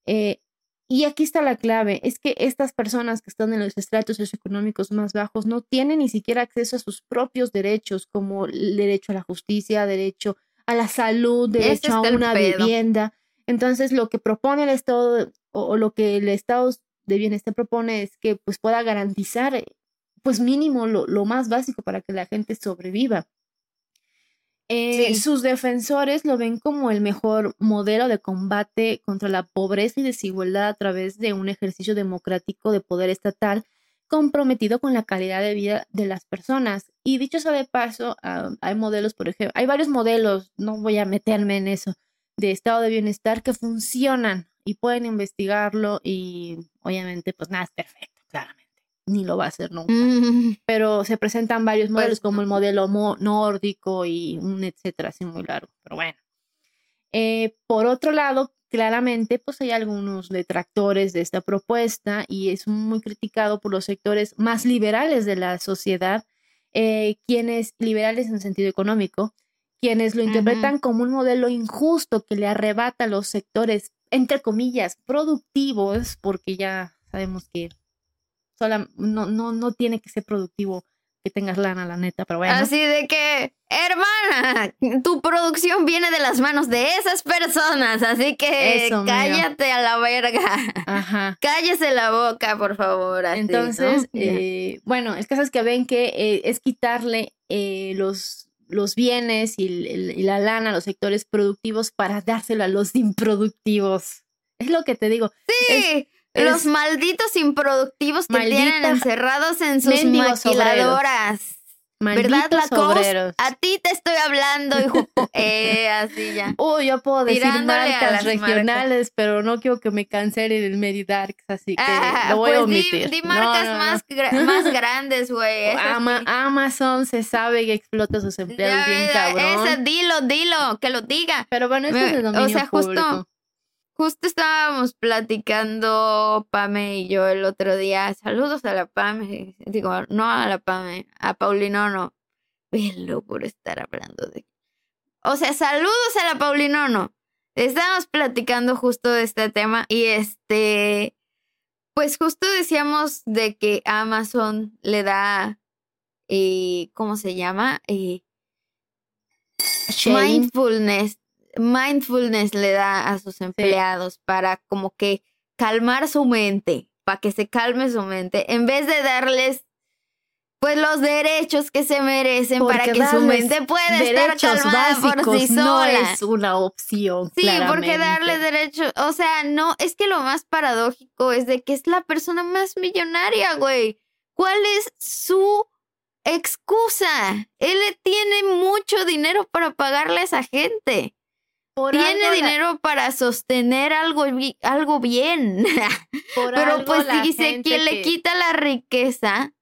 Eh, 0.05 0.41
y 0.89 1.03
aquí 1.03 1.23
está 1.23 1.41
la 1.41 1.57
clave, 1.57 1.99
es 2.03 2.17
que 2.17 2.33
estas 2.37 2.71
personas 2.71 3.21
que 3.21 3.29
están 3.29 3.53
en 3.53 3.59
los 3.59 3.77
estratos 3.77 4.17
socioeconómicos 4.17 4.91
más 4.91 5.11
bajos 5.11 5.45
no 5.45 5.61
tienen 5.61 5.99
ni 5.99 6.07
siquiera 6.07 6.43
acceso 6.43 6.77
a 6.77 6.79
sus 6.79 7.01
propios 7.01 7.51
derechos, 7.51 8.07
como 8.07 8.45
el 8.45 8.77
derecho 8.77 9.11
a 9.11 9.15
la 9.15 9.21
justicia, 9.21 9.85
derecho 9.85 10.37
a 10.65 10.75
la 10.75 10.87
salud, 10.87 11.49
derecho 11.49 11.93
a 11.93 12.01
una 12.01 12.33
vivienda. 12.33 13.13
Entonces, 13.47 13.91
lo 13.91 14.07
que 14.07 14.19
propone 14.19 14.63
el 14.63 14.69
Estado 14.69 15.31
o, 15.51 15.61
o 15.63 15.77
lo 15.77 15.93
que 15.93 16.17
el 16.17 16.29
Estado 16.29 16.69
de 17.07 17.17
bienestar 17.17 17.55
propone 17.55 18.03
es 18.03 18.17
que 18.17 18.35
pues 18.35 18.59
pueda 18.59 18.83
garantizar 18.83 19.55
eh, 19.55 19.65
pues 20.21 20.39
mínimo 20.39 20.85
lo, 20.87 21.25
más 21.25 21.49
básico 21.49 21.81
para 21.81 22.01
que 22.01 22.13
la 22.13 22.25
gente 22.25 22.53
sobreviva. 22.55 23.27
Eh, 24.69 25.15
sus 25.15 25.41
defensores 25.41 26.25
lo 26.25 26.37
ven 26.37 26.59
como 26.59 26.91
el 26.91 26.99
mejor 26.99 27.55
modelo 27.57 28.09
de 28.09 28.19
combate 28.19 29.01
contra 29.05 29.29
la 29.29 29.43
pobreza 29.43 30.01
y 30.01 30.03
desigualdad 30.03 30.67
a 30.67 30.73
través 30.73 31.17
de 31.17 31.31
un 31.31 31.47
ejercicio 31.47 31.95
democrático 31.95 32.73
de 32.73 32.81
poder 32.81 33.09
estatal 33.09 33.63
comprometido 34.09 34.79
con 34.79 34.93
la 34.93 35.03
calidad 35.03 35.41
de 35.41 35.53
vida 35.53 35.87
de 35.91 36.07
las 36.07 36.25
personas. 36.25 36.91
Y 37.05 37.17
dicho 37.17 37.39
sea 37.39 37.53
de 37.53 37.63
paso, 37.63 38.17
ah, 38.23 38.51
hay 38.59 38.75
modelos, 38.75 39.13
por 39.13 39.29
ejemplo, 39.29 39.53
hay 39.55 39.65
varios 39.65 39.87
modelos, 39.87 40.51
no 40.57 40.77
voy 40.81 40.97
a 40.97 41.05
meterme 41.05 41.57
en 41.57 41.69
eso, 41.69 41.93
de 42.35 42.51
estado 42.51 42.81
de 42.81 42.89
bienestar 42.89 43.43
que 43.43 43.53
funcionan 43.53 44.49
y 44.67 44.73
pueden 44.73 45.05
investigarlo 45.05 46.01
y 46.03 46.57
obviamente 46.81 47.31
pues 47.31 47.49
nada 47.49 47.63
es 47.63 47.71
perfecto, 47.71 48.21
claramente, 48.27 48.83
ni 49.05 49.23
lo 49.23 49.37
va 49.37 49.45
a 49.45 49.47
hacer 49.47 49.71
nunca. 49.71 49.93
Mm. 49.93 50.57
Pero 50.65 51.05
se 51.05 51.17
presentan 51.17 51.63
varios 51.63 51.89
modelos 51.89 52.19
pues 52.19 52.21
como 52.21 52.41
el 52.41 52.47
modelo 52.47 52.87
nórdico 52.87 54.05
y 54.05 54.37
un 54.39 54.65
etcétera, 54.65 55.09
así 55.09 55.23
muy 55.23 55.43
largo, 55.43 55.71
pero 55.83 55.95
bueno. 55.95 56.17
Eh, 57.13 57.55
por 57.65 57.85
otro 57.85 58.11
lado, 58.11 58.51
claramente, 58.69 59.39
pues 59.39 59.61
hay 59.61 59.71
algunos 59.71 60.27
detractores 60.27 61.13
de 61.13 61.21
esta 61.21 61.39
propuesta 61.39 62.25
y 62.27 62.49
es 62.49 62.67
muy 62.67 62.99
criticado 62.99 63.61
por 63.61 63.71
los 63.71 63.85
sectores 63.85 64.37
más 64.37 64.65
liberales 64.65 65.25
de 65.25 65.37
la 65.37 65.59
sociedad, 65.59 66.25
eh, 66.73 67.15
quienes 67.25 67.73
liberales 67.79 68.27
en 68.27 68.41
sentido 68.41 68.67
económico, 68.67 69.33
quienes 69.79 70.15
lo 70.15 70.23
interpretan 70.23 70.79
como 70.79 71.03
un 71.03 71.11
modelo 71.11 71.47
injusto 71.47 72.25
que 72.25 72.35
le 72.35 72.47
arrebata 72.47 73.05
a 73.05 73.07
los 73.07 73.27
sectores 73.27 73.93
entre 74.11 74.41
comillas, 74.41 74.97
productivos, 75.05 76.17
porque 76.21 76.57
ya 76.57 76.95
sabemos 77.11 77.49
que 77.53 77.69
no, 78.97 79.25
no, 79.25 79.51
no 79.51 79.71
tiene 79.73 79.99
que 79.99 80.09
ser 80.09 80.23
productivo 80.23 80.83
que 81.23 81.31
tengas 81.31 81.57
lana, 81.57 81.85
la 81.85 81.97
neta, 81.97 82.25
pero 82.25 82.39
bueno. 82.39 82.53
Así 82.53 82.79
de 82.79 83.05
que, 83.07 83.53
hermana, 83.69 84.73
tu 85.03 85.21
producción 85.21 85.85
viene 85.85 86.09
de 86.09 86.19
las 86.19 86.39
manos 86.39 86.69
de 86.69 86.87
esas 86.95 87.21
personas, 87.21 88.01
así 88.01 88.37
que 88.37 88.89
cállate 89.05 89.71
a 89.71 89.81
la 89.81 89.97
verga. 89.97 90.39
Ajá. 90.85 91.37
Cállese 91.41 91.91
la 91.91 92.11
boca, 92.11 92.57
por 92.57 92.77
favor. 92.77 93.25
Entonces, 93.25 94.07
eh, 94.13 94.79
bueno, 94.85 95.15
el 95.15 95.27
caso 95.27 95.41
es 95.41 95.51
que 95.51 95.63
ven 95.63 95.85
que 95.85 96.05
eh, 96.15 96.41
es 96.45 96.61
quitarle 96.61 97.33
eh, 97.49 97.93
los 97.95 98.46
los 98.67 98.95
bienes 98.95 99.55
y, 99.57 99.67
la 100.23 100.39
lana, 100.39 100.71
los 100.71 100.83
sectores 100.83 101.25
productivos 101.25 101.91
para 101.91 102.21
dárselo 102.21 102.63
a 102.63 102.67
los 102.67 102.95
improductivos. 102.95 104.23
Es 104.59 104.69
lo 104.69 104.83
que 104.83 104.95
te 104.95 105.09
digo. 105.09 105.31
Sí, 105.67 106.09
los 106.33 106.65
malditos 106.65 107.35
improductivos 107.35 108.27
que 108.27 108.39
tienen 108.39 108.85
encerrados 108.85 109.61
en 109.61 109.81
sus 109.81 110.03
maquiladoras. 110.05 111.56
¿Verdad, 111.99 112.49
la 112.51 113.33
A 113.37 113.51
ti 113.53 113.79
te 113.83 113.91
estoy 113.91 114.13
hablando, 114.23 114.79
hijo. 114.79 115.07
eh, 115.33 115.89
así 115.89 116.33
ya. 116.33 116.53
Oh, 116.57 116.79
yo 116.79 117.01
puedo 117.01 117.25
decir 117.25 117.43
marcas 117.63 118.23
regionales, 118.23 119.11
pero 119.15 119.41
no 119.41 119.59
quiero 119.59 119.79
que 119.79 119.89
me 119.89 120.05
cancelen 120.05 120.63
el 120.63 120.77
Medidarks, 120.77 121.43
así 121.47 121.75
que 121.75 121.83
ah, 121.83 122.27
lo 122.29 122.37
voy 122.37 122.51
a 122.51 122.53
pues 122.53 122.63
omitir. 122.65 123.09
Di, 123.09 123.21
marcas 123.23 123.67
Más, 123.67 124.03
más 124.45 124.63
grandes, 124.73 125.31
güey. 125.31 125.71
Amazon 126.25 127.05
se 127.05 127.23
sabe 127.23 127.65
que 127.65 127.73
explota 127.73 128.21
sus 128.21 128.37
empleados 128.37 128.85
bien 128.87 129.09
cabrón. 129.11 129.67
Ese, 129.67 129.77
dilo, 129.77 130.21
dilo, 130.21 130.77
que 130.79 130.89
lo 130.89 131.01
diga. 131.01 131.47
Pero 131.49 131.67
bueno, 131.67 131.87
eso 131.87 131.97
es 131.97 132.13
el 132.13 132.23
dominio 132.23 132.45
O 132.45 132.49
sea, 132.49 132.67
justo 132.67 133.27
justo 133.97 134.27
estábamos 134.27 134.93
platicando 134.93 136.47
Pame 136.51 136.99
y 136.99 137.07
yo 137.07 137.27
el 137.27 137.43
otro 137.43 137.75
día. 137.75 138.13
Saludos 138.13 138.63
a 138.63 138.73
la 138.73 138.85
Pame. 138.85 139.55
Digo, 139.65 139.91
no 140.09 140.29
a 140.29 140.47
la 140.47 140.59
Pame, 140.59 141.07
a 141.19 141.33
Paulinono. 141.33 142.13
Velo 142.71 143.21
por 143.23 143.43
estar 143.43 143.79
hablando 143.79 144.27
de. 144.27 144.45
O 145.23 145.35
sea, 145.35 145.53
saludos 145.53 146.15
a 146.21 146.33
la 146.33 146.39
Paulinono. 146.39 147.13
Estábamos 147.55 148.05
platicando 148.05 148.75
justo 148.75 149.09
de 149.09 149.23
este 149.23 149.49
tema 149.49 149.85
y 149.89 150.05
este. 150.05 151.15
Pues 151.95 152.17
justo 152.17 152.47
decíamos 152.47 153.23
de 153.25 153.57
que 153.57 153.81
Amazon 153.85 154.77
le 154.83 155.01
da. 155.01 155.59
Eh, 156.29 156.91
¿Cómo 156.93 157.17
se 157.17 157.35
llama? 157.35 157.81
Eh, 157.87 158.21
mindfulness 160.05 161.17
mindfulness 161.59 162.53
le 162.53 162.71
da 162.71 163.09
a 163.09 163.19
sus 163.19 163.41
empleados 163.41 164.19
para 164.25 164.57
como 164.67 164.91
que 164.95 165.23
calmar 165.57 166.07
su 166.07 166.25
mente, 166.25 166.89
para 167.03 167.19
que 167.19 167.31
se 167.31 167.47
calme 167.47 167.89
su 167.89 168.01
mente, 168.03 168.53
en 168.53 168.65
vez 168.65 168.87
de 168.87 169.01
darles 169.01 169.67
pues 170.59 170.77
los 170.77 171.01
derechos 171.01 171.69
que 171.69 171.83
se 171.83 172.01
merecen 172.01 172.65
para 172.65 172.85
que 172.85 173.07
su 173.07 173.21
mente 173.21 173.61
pueda 173.61 173.99
estar 173.99 174.37
calmada 174.37 174.97
por 174.99 175.39
sí 175.39 175.47
sola. 175.47 175.63
No 175.63 175.85
es 175.85 176.21
una 176.23 176.57
opción. 176.57 177.31
Sí, 177.35 177.47
porque 177.67 177.97
darle 177.97 178.39
derechos, 178.39 178.91
o 178.95 179.13
sea, 179.13 179.43
no, 179.43 179.75
es 179.77 179.95
que 179.95 180.07
lo 180.07 180.19
más 180.21 180.45
paradójico 180.45 181.31
es 181.31 181.45
de 181.45 181.61
que 181.61 181.73
es 181.73 181.85
la 181.85 182.01
persona 182.01 182.41
más 182.41 182.75
millonaria, 182.77 183.55
güey. 183.55 183.99
¿Cuál 184.33 184.57
es 184.77 184.91
su 184.97 185.65
excusa? 186.23 187.47
Él 187.59 187.77
tiene 188.01 188.55
mucho 188.55 189.05
dinero 189.05 189.47
para 189.51 189.71
pagarle 189.71 190.21
a 190.21 190.23
esa 190.23 190.43
gente 190.43 191.15
tiene 191.91 192.31
dinero 192.33 192.79
para 192.79 193.11
sostener 193.11 193.93
algo, 193.93 194.25
algo 194.61 194.99
bien. 194.99 195.65
Pero 196.35 196.85
pues 196.85 197.05
si 197.07 197.21
dice 197.21 197.61
que 197.63 197.79
le 197.79 198.01
quita 198.01 198.33
la 198.35 198.53
riqueza, 198.53 199.53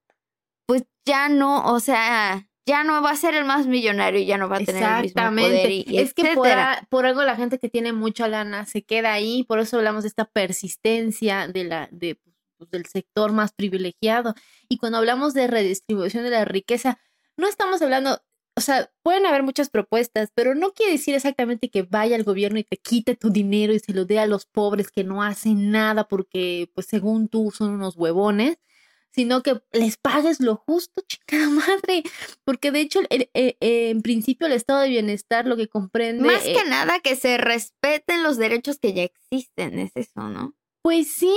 pues 0.66 0.84
ya 1.04 1.28
no, 1.28 1.66
o 1.66 1.80
sea, 1.80 2.48
ya 2.66 2.82
no 2.82 3.00
va 3.00 3.10
a 3.10 3.16
ser 3.16 3.34
el 3.34 3.44
más 3.44 3.66
millonario 3.66 4.20
y 4.20 4.26
ya 4.26 4.38
no 4.38 4.48
va 4.48 4.56
a 4.56 4.64
tener 4.64 4.82
el 4.82 5.02
mismo 5.02 5.22
poder. 5.22 5.70
Y, 5.70 5.98
es 5.98 6.14
que 6.14 6.34
por, 6.34 7.06
algo 7.06 7.22
la 7.22 7.36
gente 7.36 7.58
que 7.58 7.68
tiene 7.68 7.92
mucha 7.92 8.26
lana 8.26 8.66
se 8.66 8.82
queda 8.82 9.12
ahí, 9.12 9.44
por 9.44 9.60
eso 9.60 9.76
hablamos 9.76 10.02
de 10.02 10.08
esta 10.08 10.24
persistencia 10.24 11.46
de 11.46 11.64
la, 11.64 11.88
de, 11.92 12.18
pues, 12.58 12.70
del 12.70 12.86
sector 12.86 13.32
más 13.32 13.52
privilegiado. 13.52 14.34
Y 14.68 14.78
cuando 14.78 14.98
hablamos 14.98 15.32
de 15.32 15.46
redistribución 15.46 16.24
de 16.24 16.30
la 16.30 16.44
riqueza, 16.44 16.98
no 17.36 17.48
estamos 17.48 17.80
hablando 17.82 18.20
o 18.56 18.62
sea, 18.62 18.90
pueden 19.02 19.26
haber 19.26 19.42
muchas 19.42 19.68
propuestas, 19.68 20.30
pero 20.34 20.54
no 20.54 20.72
quiere 20.72 20.92
decir 20.92 21.14
exactamente 21.14 21.68
que 21.68 21.82
vaya 21.82 22.16
al 22.16 22.24
gobierno 22.24 22.58
y 22.58 22.64
te 22.64 22.78
quite 22.78 23.14
tu 23.14 23.28
dinero 23.30 23.74
y 23.74 23.80
se 23.80 23.92
lo 23.92 24.06
dé 24.06 24.18
a 24.18 24.26
los 24.26 24.46
pobres 24.46 24.90
que 24.90 25.04
no 25.04 25.22
hacen 25.22 25.70
nada 25.70 26.08
porque, 26.08 26.70
pues, 26.74 26.86
según 26.86 27.28
tú 27.28 27.52
son 27.54 27.70
unos 27.70 27.96
huevones, 27.96 28.56
sino 29.12 29.42
que 29.42 29.60
les 29.72 29.98
pagues 29.98 30.40
lo 30.40 30.56
justo, 30.56 31.02
chica 31.06 31.36
madre. 31.50 32.02
Porque 32.44 32.70
de 32.70 32.80
hecho, 32.80 33.00
eh, 33.10 33.56
en 33.60 34.00
principio, 34.00 34.46
el 34.46 34.54
estado 34.54 34.80
de 34.80 34.88
bienestar 34.88 35.46
lo 35.46 35.56
que 35.56 35.68
comprende. 35.68 36.26
Más 36.26 36.42
que 36.42 36.64
nada 36.66 37.00
que 37.00 37.14
se 37.16 37.36
respeten 37.36 38.22
los 38.22 38.38
derechos 38.38 38.78
que 38.78 38.94
ya 38.94 39.02
existen, 39.02 39.78
es 39.78 39.92
eso, 39.94 40.28
¿no? 40.28 40.54
Pues 40.82 41.12
sí. 41.12 41.34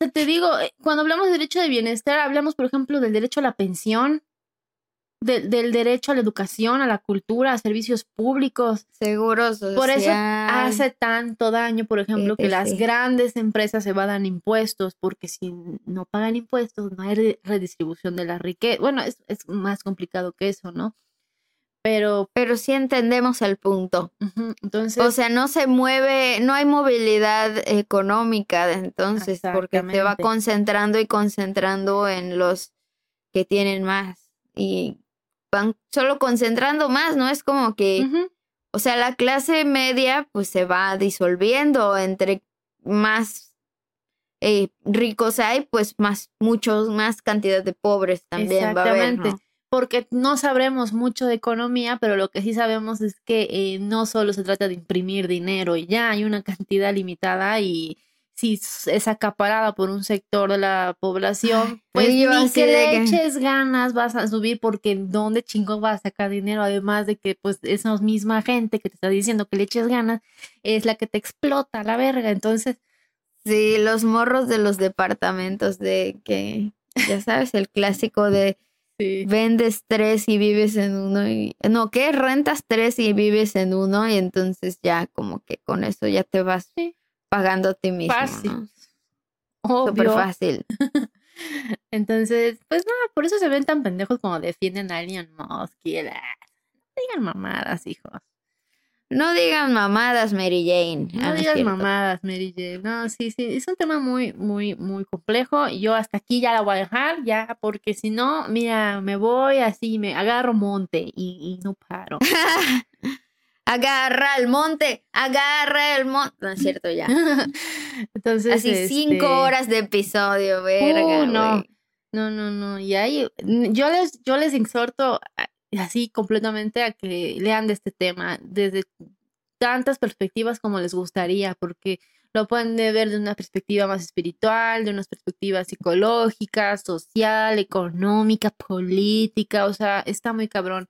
O 0.00 0.04
sea, 0.04 0.10
te 0.10 0.26
digo, 0.26 0.58
eh, 0.60 0.72
cuando 0.82 1.02
hablamos 1.02 1.26
de 1.26 1.32
derecho 1.32 1.60
de 1.60 1.68
bienestar, 1.68 2.20
hablamos, 2.20 2.54
por 2.54 2.66
ejemplo, 2.66 3.00
del 3.00 3.14
derecho 3.14 3.40
a 3.40 3.44
la 3.44 3.56
pensión 3.56 4.22
del 5.20 5.72
derecho 5.72 6.12
a 6.12 6.14
la 6.14 6.20
educación, 6.20 6.80
a 6.80 6.86
la 6.86 6.98
cultura, 6.98 7.52
a 7.52 7.58
servicios 7.58 8.04
públicos. 8.04 8.86
Seguros. 8.90 9.58
Por 9.58 9.90
eso 9.90 10.10
hace 10.12 10.90
tanto 10.90 11.50
daño, 11.50 11.84
por 11.84 11.98
ejemplo, 11.98 12.36
que 12.36 12.48
las 12.48 12.76
grandes 12.78 13.36
empresas 13.36 13.84
se 13.84 13.90
evadan 13.90 14.26
impuestos, 14.26 14.94
porque 14.98 15.28
si 15.28 15.52
no 15.84 16.04
pagan 16.04 16.36
impuestos, 16.36 16.92
no 16.92 17.02
hay 17.02 17.38
redistribución 17.42 18.16
de 18.16 18.24
la 18.24 18.38
riqueza. 18.38 18.80
Bueno, 18.80 19.02
es, 19.02 19.24
es 19.26 19.48
más 19.48 19.82
complicado 19.82 20.32
que 20.32 20.48
eso, 20.48 20.72
¿no? 20.72 20.94
Pero, 21.82 22.28
pero 22.32 22.56
sí 22.56 22.72
entendemos 22.72 23.40
el 23.42 23.56
punto. 23.56 24.12
entonces, 24.62 25.02
o 25.02 25.10
sea, 25.10 25.28
no 25.28 25.48
se 25.48 25.66
mueve, 25.66 26.40
no 26.40 26.52
hay 26.52 26.64
movilidad 26.64 27.56
económica, 27.66 28.72
entonces, 28.72 29.40
porque 29.52 29.82
se 29.90 30.02
va 30.02 30.16
concentrando 30.16 30.98
y 30.98 31.06
concentrando 31.06 32.08
en 32.08 32.38
los 32.38 32.72
que 33.32 33.44
tienen 33.44 33.84
más. 33.84 34.30
Y 34.54 34.98
van 35.50 35.76
solo 35.92 36.18
concentrando 36.18 36.88
más, 36.88 37.16
¿no? 37.16 37.28
Es 37.28 37.42
como 37.42 37.74
que, 37.74 38.06
o 38.72 38.78
sea, 38.78 38.96
la 38.96 39.14
clase 39.14 39.64
media 39.64 40.28
pues 40.32 40.48
se 40.48 40.64
va 40.64 40.96
disolviendo 40.96 41.96
entre 41.96 42.42
más 42.82 43.48
eh, 44.40 44.68
ricos 44.84 45.40
hay, 45.40 45.62
pues 45.62 45.94
más, 45.98 46.30
muchos 46.38 46.88
más 46.90 47.22
cantidad 47.22 47.62
de 47.62 47.72
pobres 47.72 48.24
también 48.28 48.76
va 48.76 48.84
a 48.84 48.90
haber, 48.90 49.18
Porque 49.68 50.06
no 50.10 50.36
sabremos 50.36 50.92
mucho 50.92 51.26
de 51.26 51.34
economía, 51.34 51.98
pero 52.00 52.16
lo 52.16 52.28
que 52.28 52.40
sí 52.42 52.54
sabemos 52.54 53.00
es 53.00 53.20
que 53.20 53.48
eh, 53.50 53.78
no 53.80 54.06
solo 54.06 54.32
se 54.32 54.44
trata 54.44 54.68
de 54.68 54.74
imprimir 54.74 55.26
dinero 55.26 55.76
y 55.76 55.86
ya 55.86 56.10
hay 56.10 56.24
una 56.24 56.42
cantidad 56.42 56.94
limitada 56.94 57.60
y 57.60 57.98
si 58.38 58.60
es 58.86 59.08
acaparada 59.08 59.74
por 59.74 59.90
un 59.90 60.04
sector 60.04 60.52
de 60.52 60.58
la 60.58 60.96
población, 61.00 61.82
pues 61.90 62.08
ni 62.08 62.50
que 62.50 62.66
le 62.66 63.02
eches 63.02 63.38
ganas 63.38 63.94
vas 63.94 64.14
a 64.14 64.28
subir 64.28 64.60
porque 64.60 64.94
¿dónde 64.94 65.42
chingo 65.42 65.80
vas 65.80 65.96
a 65.96 66.02
sacar 66.02 66.30
dinero? 66.30 66.62
Además 66.62 67.06
de 67.06 67.16
que 67.16 67.34
pues 67.34 67.58
esa 67.62 67.96
misma 67.96 68.42
gente 68.42 68.78
que 68.78 68.90
te 68.90 68.94
está 68.94 69.08
diciendo 69.08 69.48
que 69.48 69.56
le 69.56 69.64
eches 69.64 69.88
ganas 69.88 70.20
es 70.62 70.84
la 70.84 70.94
que 70.94 71.08
te 71.08 71.18
explota 71.18 71.82
la 71.82 71.96
verga. 71.96 72.30
Entonces... 72.30 72.76
Sí, 73.44 73.76
los 73.78 74.04
morros 74.04 74.46
de 74.46 74.58
los 74.58 74.76
departamentos 74.76 75.78
de 75.78 76.20
que, 76.22 76.70
ya 77.08 77.20
sabes, 77.20 77.54
el 77.54 77.68
clásico 77.68 78.30
de... 78.30 78.56
Vendes 79.00 79.84
tres 79.86 80.28
y 80.28 80.38
vives 80.38 80.74
en 80.74 80.96
uno 80.96 81.28
y 81.28 81.54
no, 81.68 81.88
¿qué? 81.88 82.10
Rentas 82.10 82.64
tres 82.66 82.98
y 82.98 83.12
vives 83.12 83.54
en 83.54 83.72
uno 83.72 84.08
y 84.08 84.14
entonces 84.14 84.80
ya 84.82 85.06
como 85.06 85.38
que 85.44 85.58
con 85.58 85.84
eso 85.84 86.08
ya 86.08 86.24
te 86.24 86.42
vas 86.42 86.72
pagando 87.28 87.70
a 87.70 87.74
ti 87.74 87.92
mismo. 87.92 88.14
Fácil. 88.14 88.68
Súper 89.66 90.10
fácil. 90.10 90.66
Entonces, 91.90 92.58
pues 92.68 92.84
no, 92.86 92.92
por 93.14 93.24
eso 93.24 93.38
se 93.38 93.48
ven 93.48 93.64
tan 93.64 93.82
pendejos 93.82 94.18
como 94.18 94.40
defienden 94.40 94.90
a 94.90 95.02
Elon 95.02 95.28
Musk 95.36 95.78
y 95.84 95.94
No 96.02 96.10
digan 96.96 97.22
mamadas, 97.22 97.86
hijos. 97.86 98.20
No 99.10 99.32
digan 99.32 99.72
mamadas, 99.72 100.34
Mary 100.34 100.66
Jane. 100.66 101.08
No 101.14 101.28
ah, 101.28 101.32
digan 101.32 101.64
mamadas, 101.64 102.22
Mary 102.22 102.52
Jane. 102.54 102.80
No, 102.80 103.08
sí, 103.08 103.30
sí, 103.30 103.56
es 103.56 103.66
un 103.66 103.76
tema 103.76 103.98
muy, 103.98 104.34
muy, 104.34 104.74
muy 104.74 105.06
complejo. 105.06 105.68
Yo 105.68 105.94
hasta 105.94 106.18
aquí 106.18 106.42
ya 106.42 106.52
la 106.52 106.60
voy 106.60 106.76
a 106.76 106.80
dejar, 106.80 107.24
ya, 107.24 107.56
porque 107.60 107.94
si 107.94 108.10
no, 108.10 108.46
mira, 108.48 109.00
me 109.00 109.16
voy 109.16 109.58
así, 109.58 109.98
me 109.98 110.14
agarro 110.14 110.52
monte 110.52 111.10
y, 111.14 111.56
y 111.56 111.60
no 111.64 111.72
paro. 111.74 112.18
agarra 113.68 114.36
el 114.38 114.48
monte, 114.48 115.04
agarra 115.12 115.96
el 115.96 116.06
monte. 116.06 116.34
No 116.40 116.50
es 116.50 116.60
cierto 116.60 116.90
ya. 116.90 117.06
Entonces. 118.14 118.54
Así 118.54 118.88
cinco 118.88 119.12
este 119.12 119.26
horas 119.26 119.68
de 119.68 119.78
episodio, 119.78 120.62
verga. 120.62 121.22
Uh, 121.22 121.26
no. 121.26 121.64
No, 122.10 122.30
no, 122.30 122.50
no. 122.50 122.78
Y 122.78 122.94
ahí 122.94 123.28
yo 123.44 123.90
les, 123.90 124.22
yo 124.24 124.38
les 124.38 124.54
exhorto 124.54 125.20
así 125.78 126.08
completamente 126.08 126.82
a 126.82 126.92
que 126.92 127.36
lean 127.38 127.66
de 127.66 127.74
este 127.74 127.90
tema 127.90 128.38
desde 128.40 128.84
tantas 129.58 129.98
perspectivas 129.98 130.58
como 130.58 130.80
les 130.80 130.94
gustaría, 130.94 131.54
porque 131.54 132.00
lo 132.32 132.48
pueden 132.48 132.76
ver 132.76 133.10
de 133.10 133.18
una 133.18 133.34
perspectiva 133.34 133.86
más 133.86 134.02
espiritual, 134.02 134.86
de 134.86 134.92
una 134.92 135.02
perspectiva 135.02 135.64
psicológica, 135.64 136.78
social, 136.78 137.58
económica, 137.58 138.50
política, 138.50 139.66
o 139.66 139.74
sea, 139.74 140.00
está 140.00 140.32
muy 140.32 140.48
cabrón. 140.48 140.88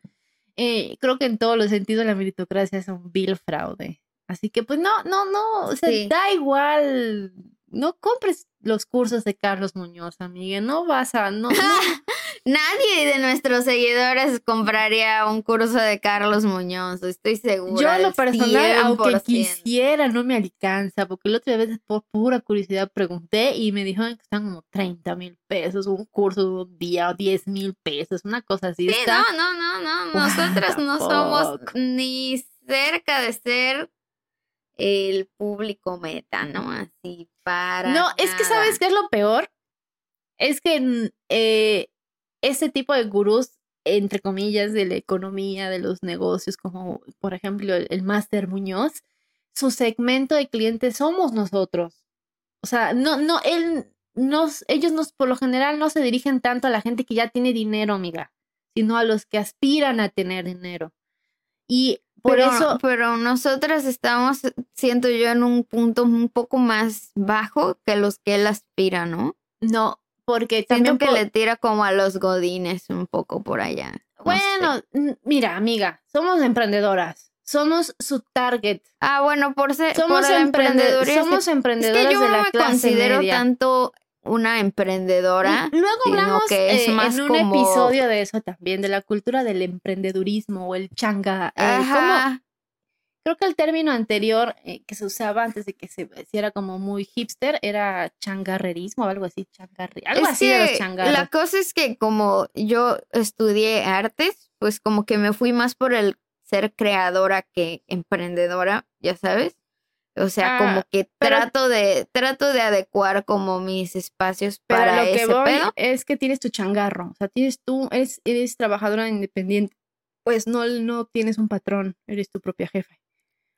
Eh, 0.60 0.96
creo 0.98 1.18
que 1.18 1.24
en 1.26 1.38
todos 1.38 1.56
los 1.56 1.70
sentidos 1.70 2.04
la 2.04 2.16
meritocracia 2.16 2.80
es 2.80 2.88
un 2.88 3.12
vil 3.12 3.36
fraude. 3.36 4.02
Así 4.26 4.50
que 4.50 4.64
pues 4.64 4.80
no, 4.80 5.04
no, 5.04 5.24
no, 5.24 5.66
o 5.66 5.76
sea, 5.76 5.88
da 6.08 6.32
igual, 6.32 7.32
no 7.68 7.96
compres 7.98 8.48
los 8.60 8.84
cursos 8.84 9.22
de 9.22 9.36
Carlos 9.36 9.76
Muñoz, 9.76 10.16
amiga, 10.18 10.60
no 10.60 10.84
vas 10.84 11.14
a, 11.14 11.30
no, 11.30 11.48
Nadie 12.48 13.04
de 13.04 13.18
nuestros 13.18 13.66
seguidores 13.66 14.40
compraría 14.40 15.26
un 15.26 15.42
curso 15.42 15.76
de 15.76 16.00
Carlos 16.00 16.46
Muñoz, 16.46 17.02
estoy 17.02 17.36
segura. 17.36 17.98
Yo 17.98 18.08
lo 18.08 18.14
personal, 18.14 18.74
aunque 18.84 19.20
quisiera, 19.20 20.08
no 20.08 20.24
me 20.24 20.34
alcanza, 20.34 21.04
porque 21.04 21.28
la 21.28 21.36
otra 21.36 21.58
vez 21.58 21.78
por 21.86 22.04
pura 22.10 22.40
curiosidad 22.40 22.90
pregunté 22.90 23.54
y 23.54 23.70
me 23.72 23.84
dijeron 23.84 24.16
que 24.16 24.22
están 24.22 24.44
como 24.44 24.64
30 24.70 25.14
mil 25.16 25.36
pesos, 25.46 25.86
un 25.86 26.06
curso 26.06 26.40
de 26.40 26.48
un 26.48 26.78
día, 26.78 27.12
10 27.12 27.48
mil 27.48 27.74
pesos, 27.82 28.22
una 28.24 28.40
cosa 28.40 28.68
así. 28.68 28.88
Sí, 28.88 28.96
no, 29.06 29.30
no, 29.36 29.52
no, 29.52 29.82
no, 29.82 30.14
nosotras 30.14 30.78
no 30.78 30.98
somos 31.00 31.60
ni 31.74 32.42
cerca 32.66 33.20
de 33.20 33.34
ser 33.34 33.90
el 34.78 35.28
público 35.36 35.98
meta, 35.98 36.46
¿no? 36.46 36.70
Así 36.70 37.28
para. 37.42 37.92
No, 37.92 38.08
es 38.16 38.34
que 38.34 38.44
sabes 38.44 38.78
qué 38.78 38.86
es 38.86 38.92
lo 38.92 39.06
peor. 39.10 39.50
Es 40.38 40.62
que 40.62 41.10
eh, 41.28 41.90
ese 42.42 42.68
tipo 42.68 42.94
de 42.94 43.04
gurús, 43.04 43.58
entre 43.84 44.20
comillas, 44.20 44.72
de 44.72 44.86
la 44.86 44.94
economía, 44.94 45.70
de 45.70 45.78
los 45.78 46.02
negocios, 46.02 46.56
como 46.56 47.00
por 47.20 47.34
ejemplo 47.34 47.74
el, 47.74 48.02
Máster 48.02 48.48
Muñoz, 48.48 49.02
su 49.54 49.70
segmento 49.70 50.34
de 50.34 50.48
clientes 50.48 50.96
somos 50.96 51.32
nosotros. 51.32 52.04
O 52.62 52.66
sea, 52.66 52.92
no, 52.92 53.18
no, 53.18 53.40
él, 53.44 53.86
nos, 54.14 54.64
ellos 54.68 54.92
nos, 54.92 55.12
por 55.12 55.28
lo 55.28 55.36
general 55.36 55.78
no 55.78 55.90
se 55.90 56.00
dirigen 56.00 56.40
tanto 56.40 56.66
a 56.66 56.70
la 56.70 56.80
gente 56.80 57.04
que 57.04 57.14
ya 57.14 57.28
tiene 57.28 57.52
dinero, 57.52 57.94
amiga, 57.94 58.32
sino 58.74 58.96
a 58.96 59.04
los 59.04 59.26
que 59.26 59.38
aspiran 59.38 60.00
a 60.00 60.08
tener 60.08 60.44
dinero. 60.44 60.92
Y 61.68 62.00
por 62.22 62.36
pero, 62.36 62.50
eso. 62.50 62.78
Pero 62.80 63.16
nosotras 63.16 63.84
estamos, 63.84 64.40
siento 64.74 65.08
yo, 65.08 65.28
en 65.30 65.42
un 65.42 65.64
punto 65.64 66.02
un 66.02 66.28
poco 66.28 66.58
más 66.58 67.12
bajo 67.14 67.78
que 67.84 67.96
los 67.96 68.18
que 68.18 68.36
él 68.36 68.46
aspira, 68.46 69.06
¿no? 69.06 69.36
No, 69.60 70.00
porque 70.28 70.62
también 70.62 70.98
que 70.98 71.10
le 71.10 71.24
tira 71.24 71.56
como 71.56 71.84
a 71.84 71.92
los 71.92 72.18
godines 72.18 72.90
un 72.90 73.06
poco 73.06 73.42
por 73.42 73.62
allá. 73.62 73.92
no 74.18 74.24
Bueno, 74.24 74.74
sé. 74.92 75.16
mira, 75.24 75.56
amiga, 75.56 76.02
somos 76.12 76.42
emprendedoras. 76.42 77.32
Somos 77.44 77.94
su 77.98 78.20
target. 78.34 78.82
Ah, 79.00 79.22
bueno, 79.22 79.54
por 79.54 79.74
ser 79.74 79.96
Somos, 79.96 80.20
por 80.26 80.30
el 80.30 80.42
emprende- 80.48 80.82
emprendeduría, 80.82 81.24
somos 81.24 81.38
Es 81.38 81.48
emprendedoras 81.48 82.06
que 82.08 82.12
yo 82.12 82.20
de 82.20 82.26
no 82.28 82.36
la 82.36 82.42
me 82.42 82.50
clase 82.50 82.68
considero 82.72 83.18
media. 83.20 83.32
tanto 83.38 83.92
una 84.22 84.60
emprendedora. 84.60 85.70
Luego 85.72 85.88
hablamos 86.04 86.42
que 86.46 86.72
es 86.76 86.88
eh, 86.88 86.90
más 86.90 87.14
en 87.16 87.22
un 87.22 87.28
como- 87.28 87.54
episodio 87.54 88.06
de 88.06 88.20
eso 88.20 88.42
también, 88.42 88.82
de 88.82 88.88
la 88.88 89.00
cultura 89.00 89.44
del 89.44 89.62
emprendedurismo 89.62 90.68
o 90.68 90.74
el 90.74 90.90
changa. 90.90 91.54
eh. 91.56 91.62
Creo 93.24 93.36
que 93.36 93.44
el 93.46 93.56
término 93.56 93.92
anterior 93.92 94.54
eh, 94.64 94.82
que 94.86 94.94
se 94.94 95.04
usaba 95.04 95.44
antes 95.44 95.66
de 95.66 95.74
que 95.74 95.86
se 95.88 96.08
hiciera 96.22 96.50
como 96.50 96.78
muy 96.78 97.04
hipster 97.04 97.58
era 97.62 98.12
changarrerismo 98.20 99.04
o 99.04 99.08
algo 99.08 99.26
así, 99.26 99.44
changarri, 99.52 100.02
algo 100.06 100.24
Es 100.24 100.32
así 100.32 100.48
de 100.48 100.58
los 100.60 100.78
changarros. 100.78 101.12
la 101.12 101.26
cosa 101.26 101.58
es 101.58 101.74
que 101.74 101.98
como 101.98 102.46
yo 102.54 102.98
estudié 103.12 103.84
artes, 103.84 104.50
pues 104.58 104.80
como 104.80 105.04
que 105.04 105.18
me 105.18 105.32
fui 105.34 105.52
más 105.52 105.74
por 105.74 105.92
el 105.92 106.16
ser 106.42 106.74
creadora 106.74 107.42
que 107.42 107.82
emprendedora, 107.86 108.86
ya 109.00 109.14
sabes. 109.16 109.56
O 110.16 110.30
sea, 110.30 110.56
Ah, 110.56 110.58
como 110.58 110.82
que 110.90 111.08
pero- 111.18 111.36
trato 111.36 111.68
de 111.68 112.08
trato 112.10 112.52
de 112.52 112.60
adecuar 112.62 113.24
como 113.24 113.60
mis 113.60 113.94
espacios 113.94 114.60
Pero 114.66 114.80
para 114.80 114.96
lo 114.96 115.12
que 115.12 115.14
ese 115.22 115.26
voy 115.26 115.44
pedo. 115.44 115.72
es 115.76 116.04
que 116.04 116.16
tienes 116.16 116.40
tu 116.40 116.48
changarro, 116.48 117.10
o 117.10 117.14
sea, 117.14 117.28
tienes 117.28 117.60
tú, 117.62 117.88
eres, 117.92 118.20
eres 118.24 118.56
trabajadora 118.56 119.08
independiente, 119.08 119.76
pues 120.24 120.46
no, 120.48 120.66
no 120.66 121.04
tienes 121.04 121.38
un 121.38 121.46
patrón, 121.48 121.96
eres 122.08 122.30
tu 122.30 122.40
propia 122.40 122.66
jefa. 122.68 122.96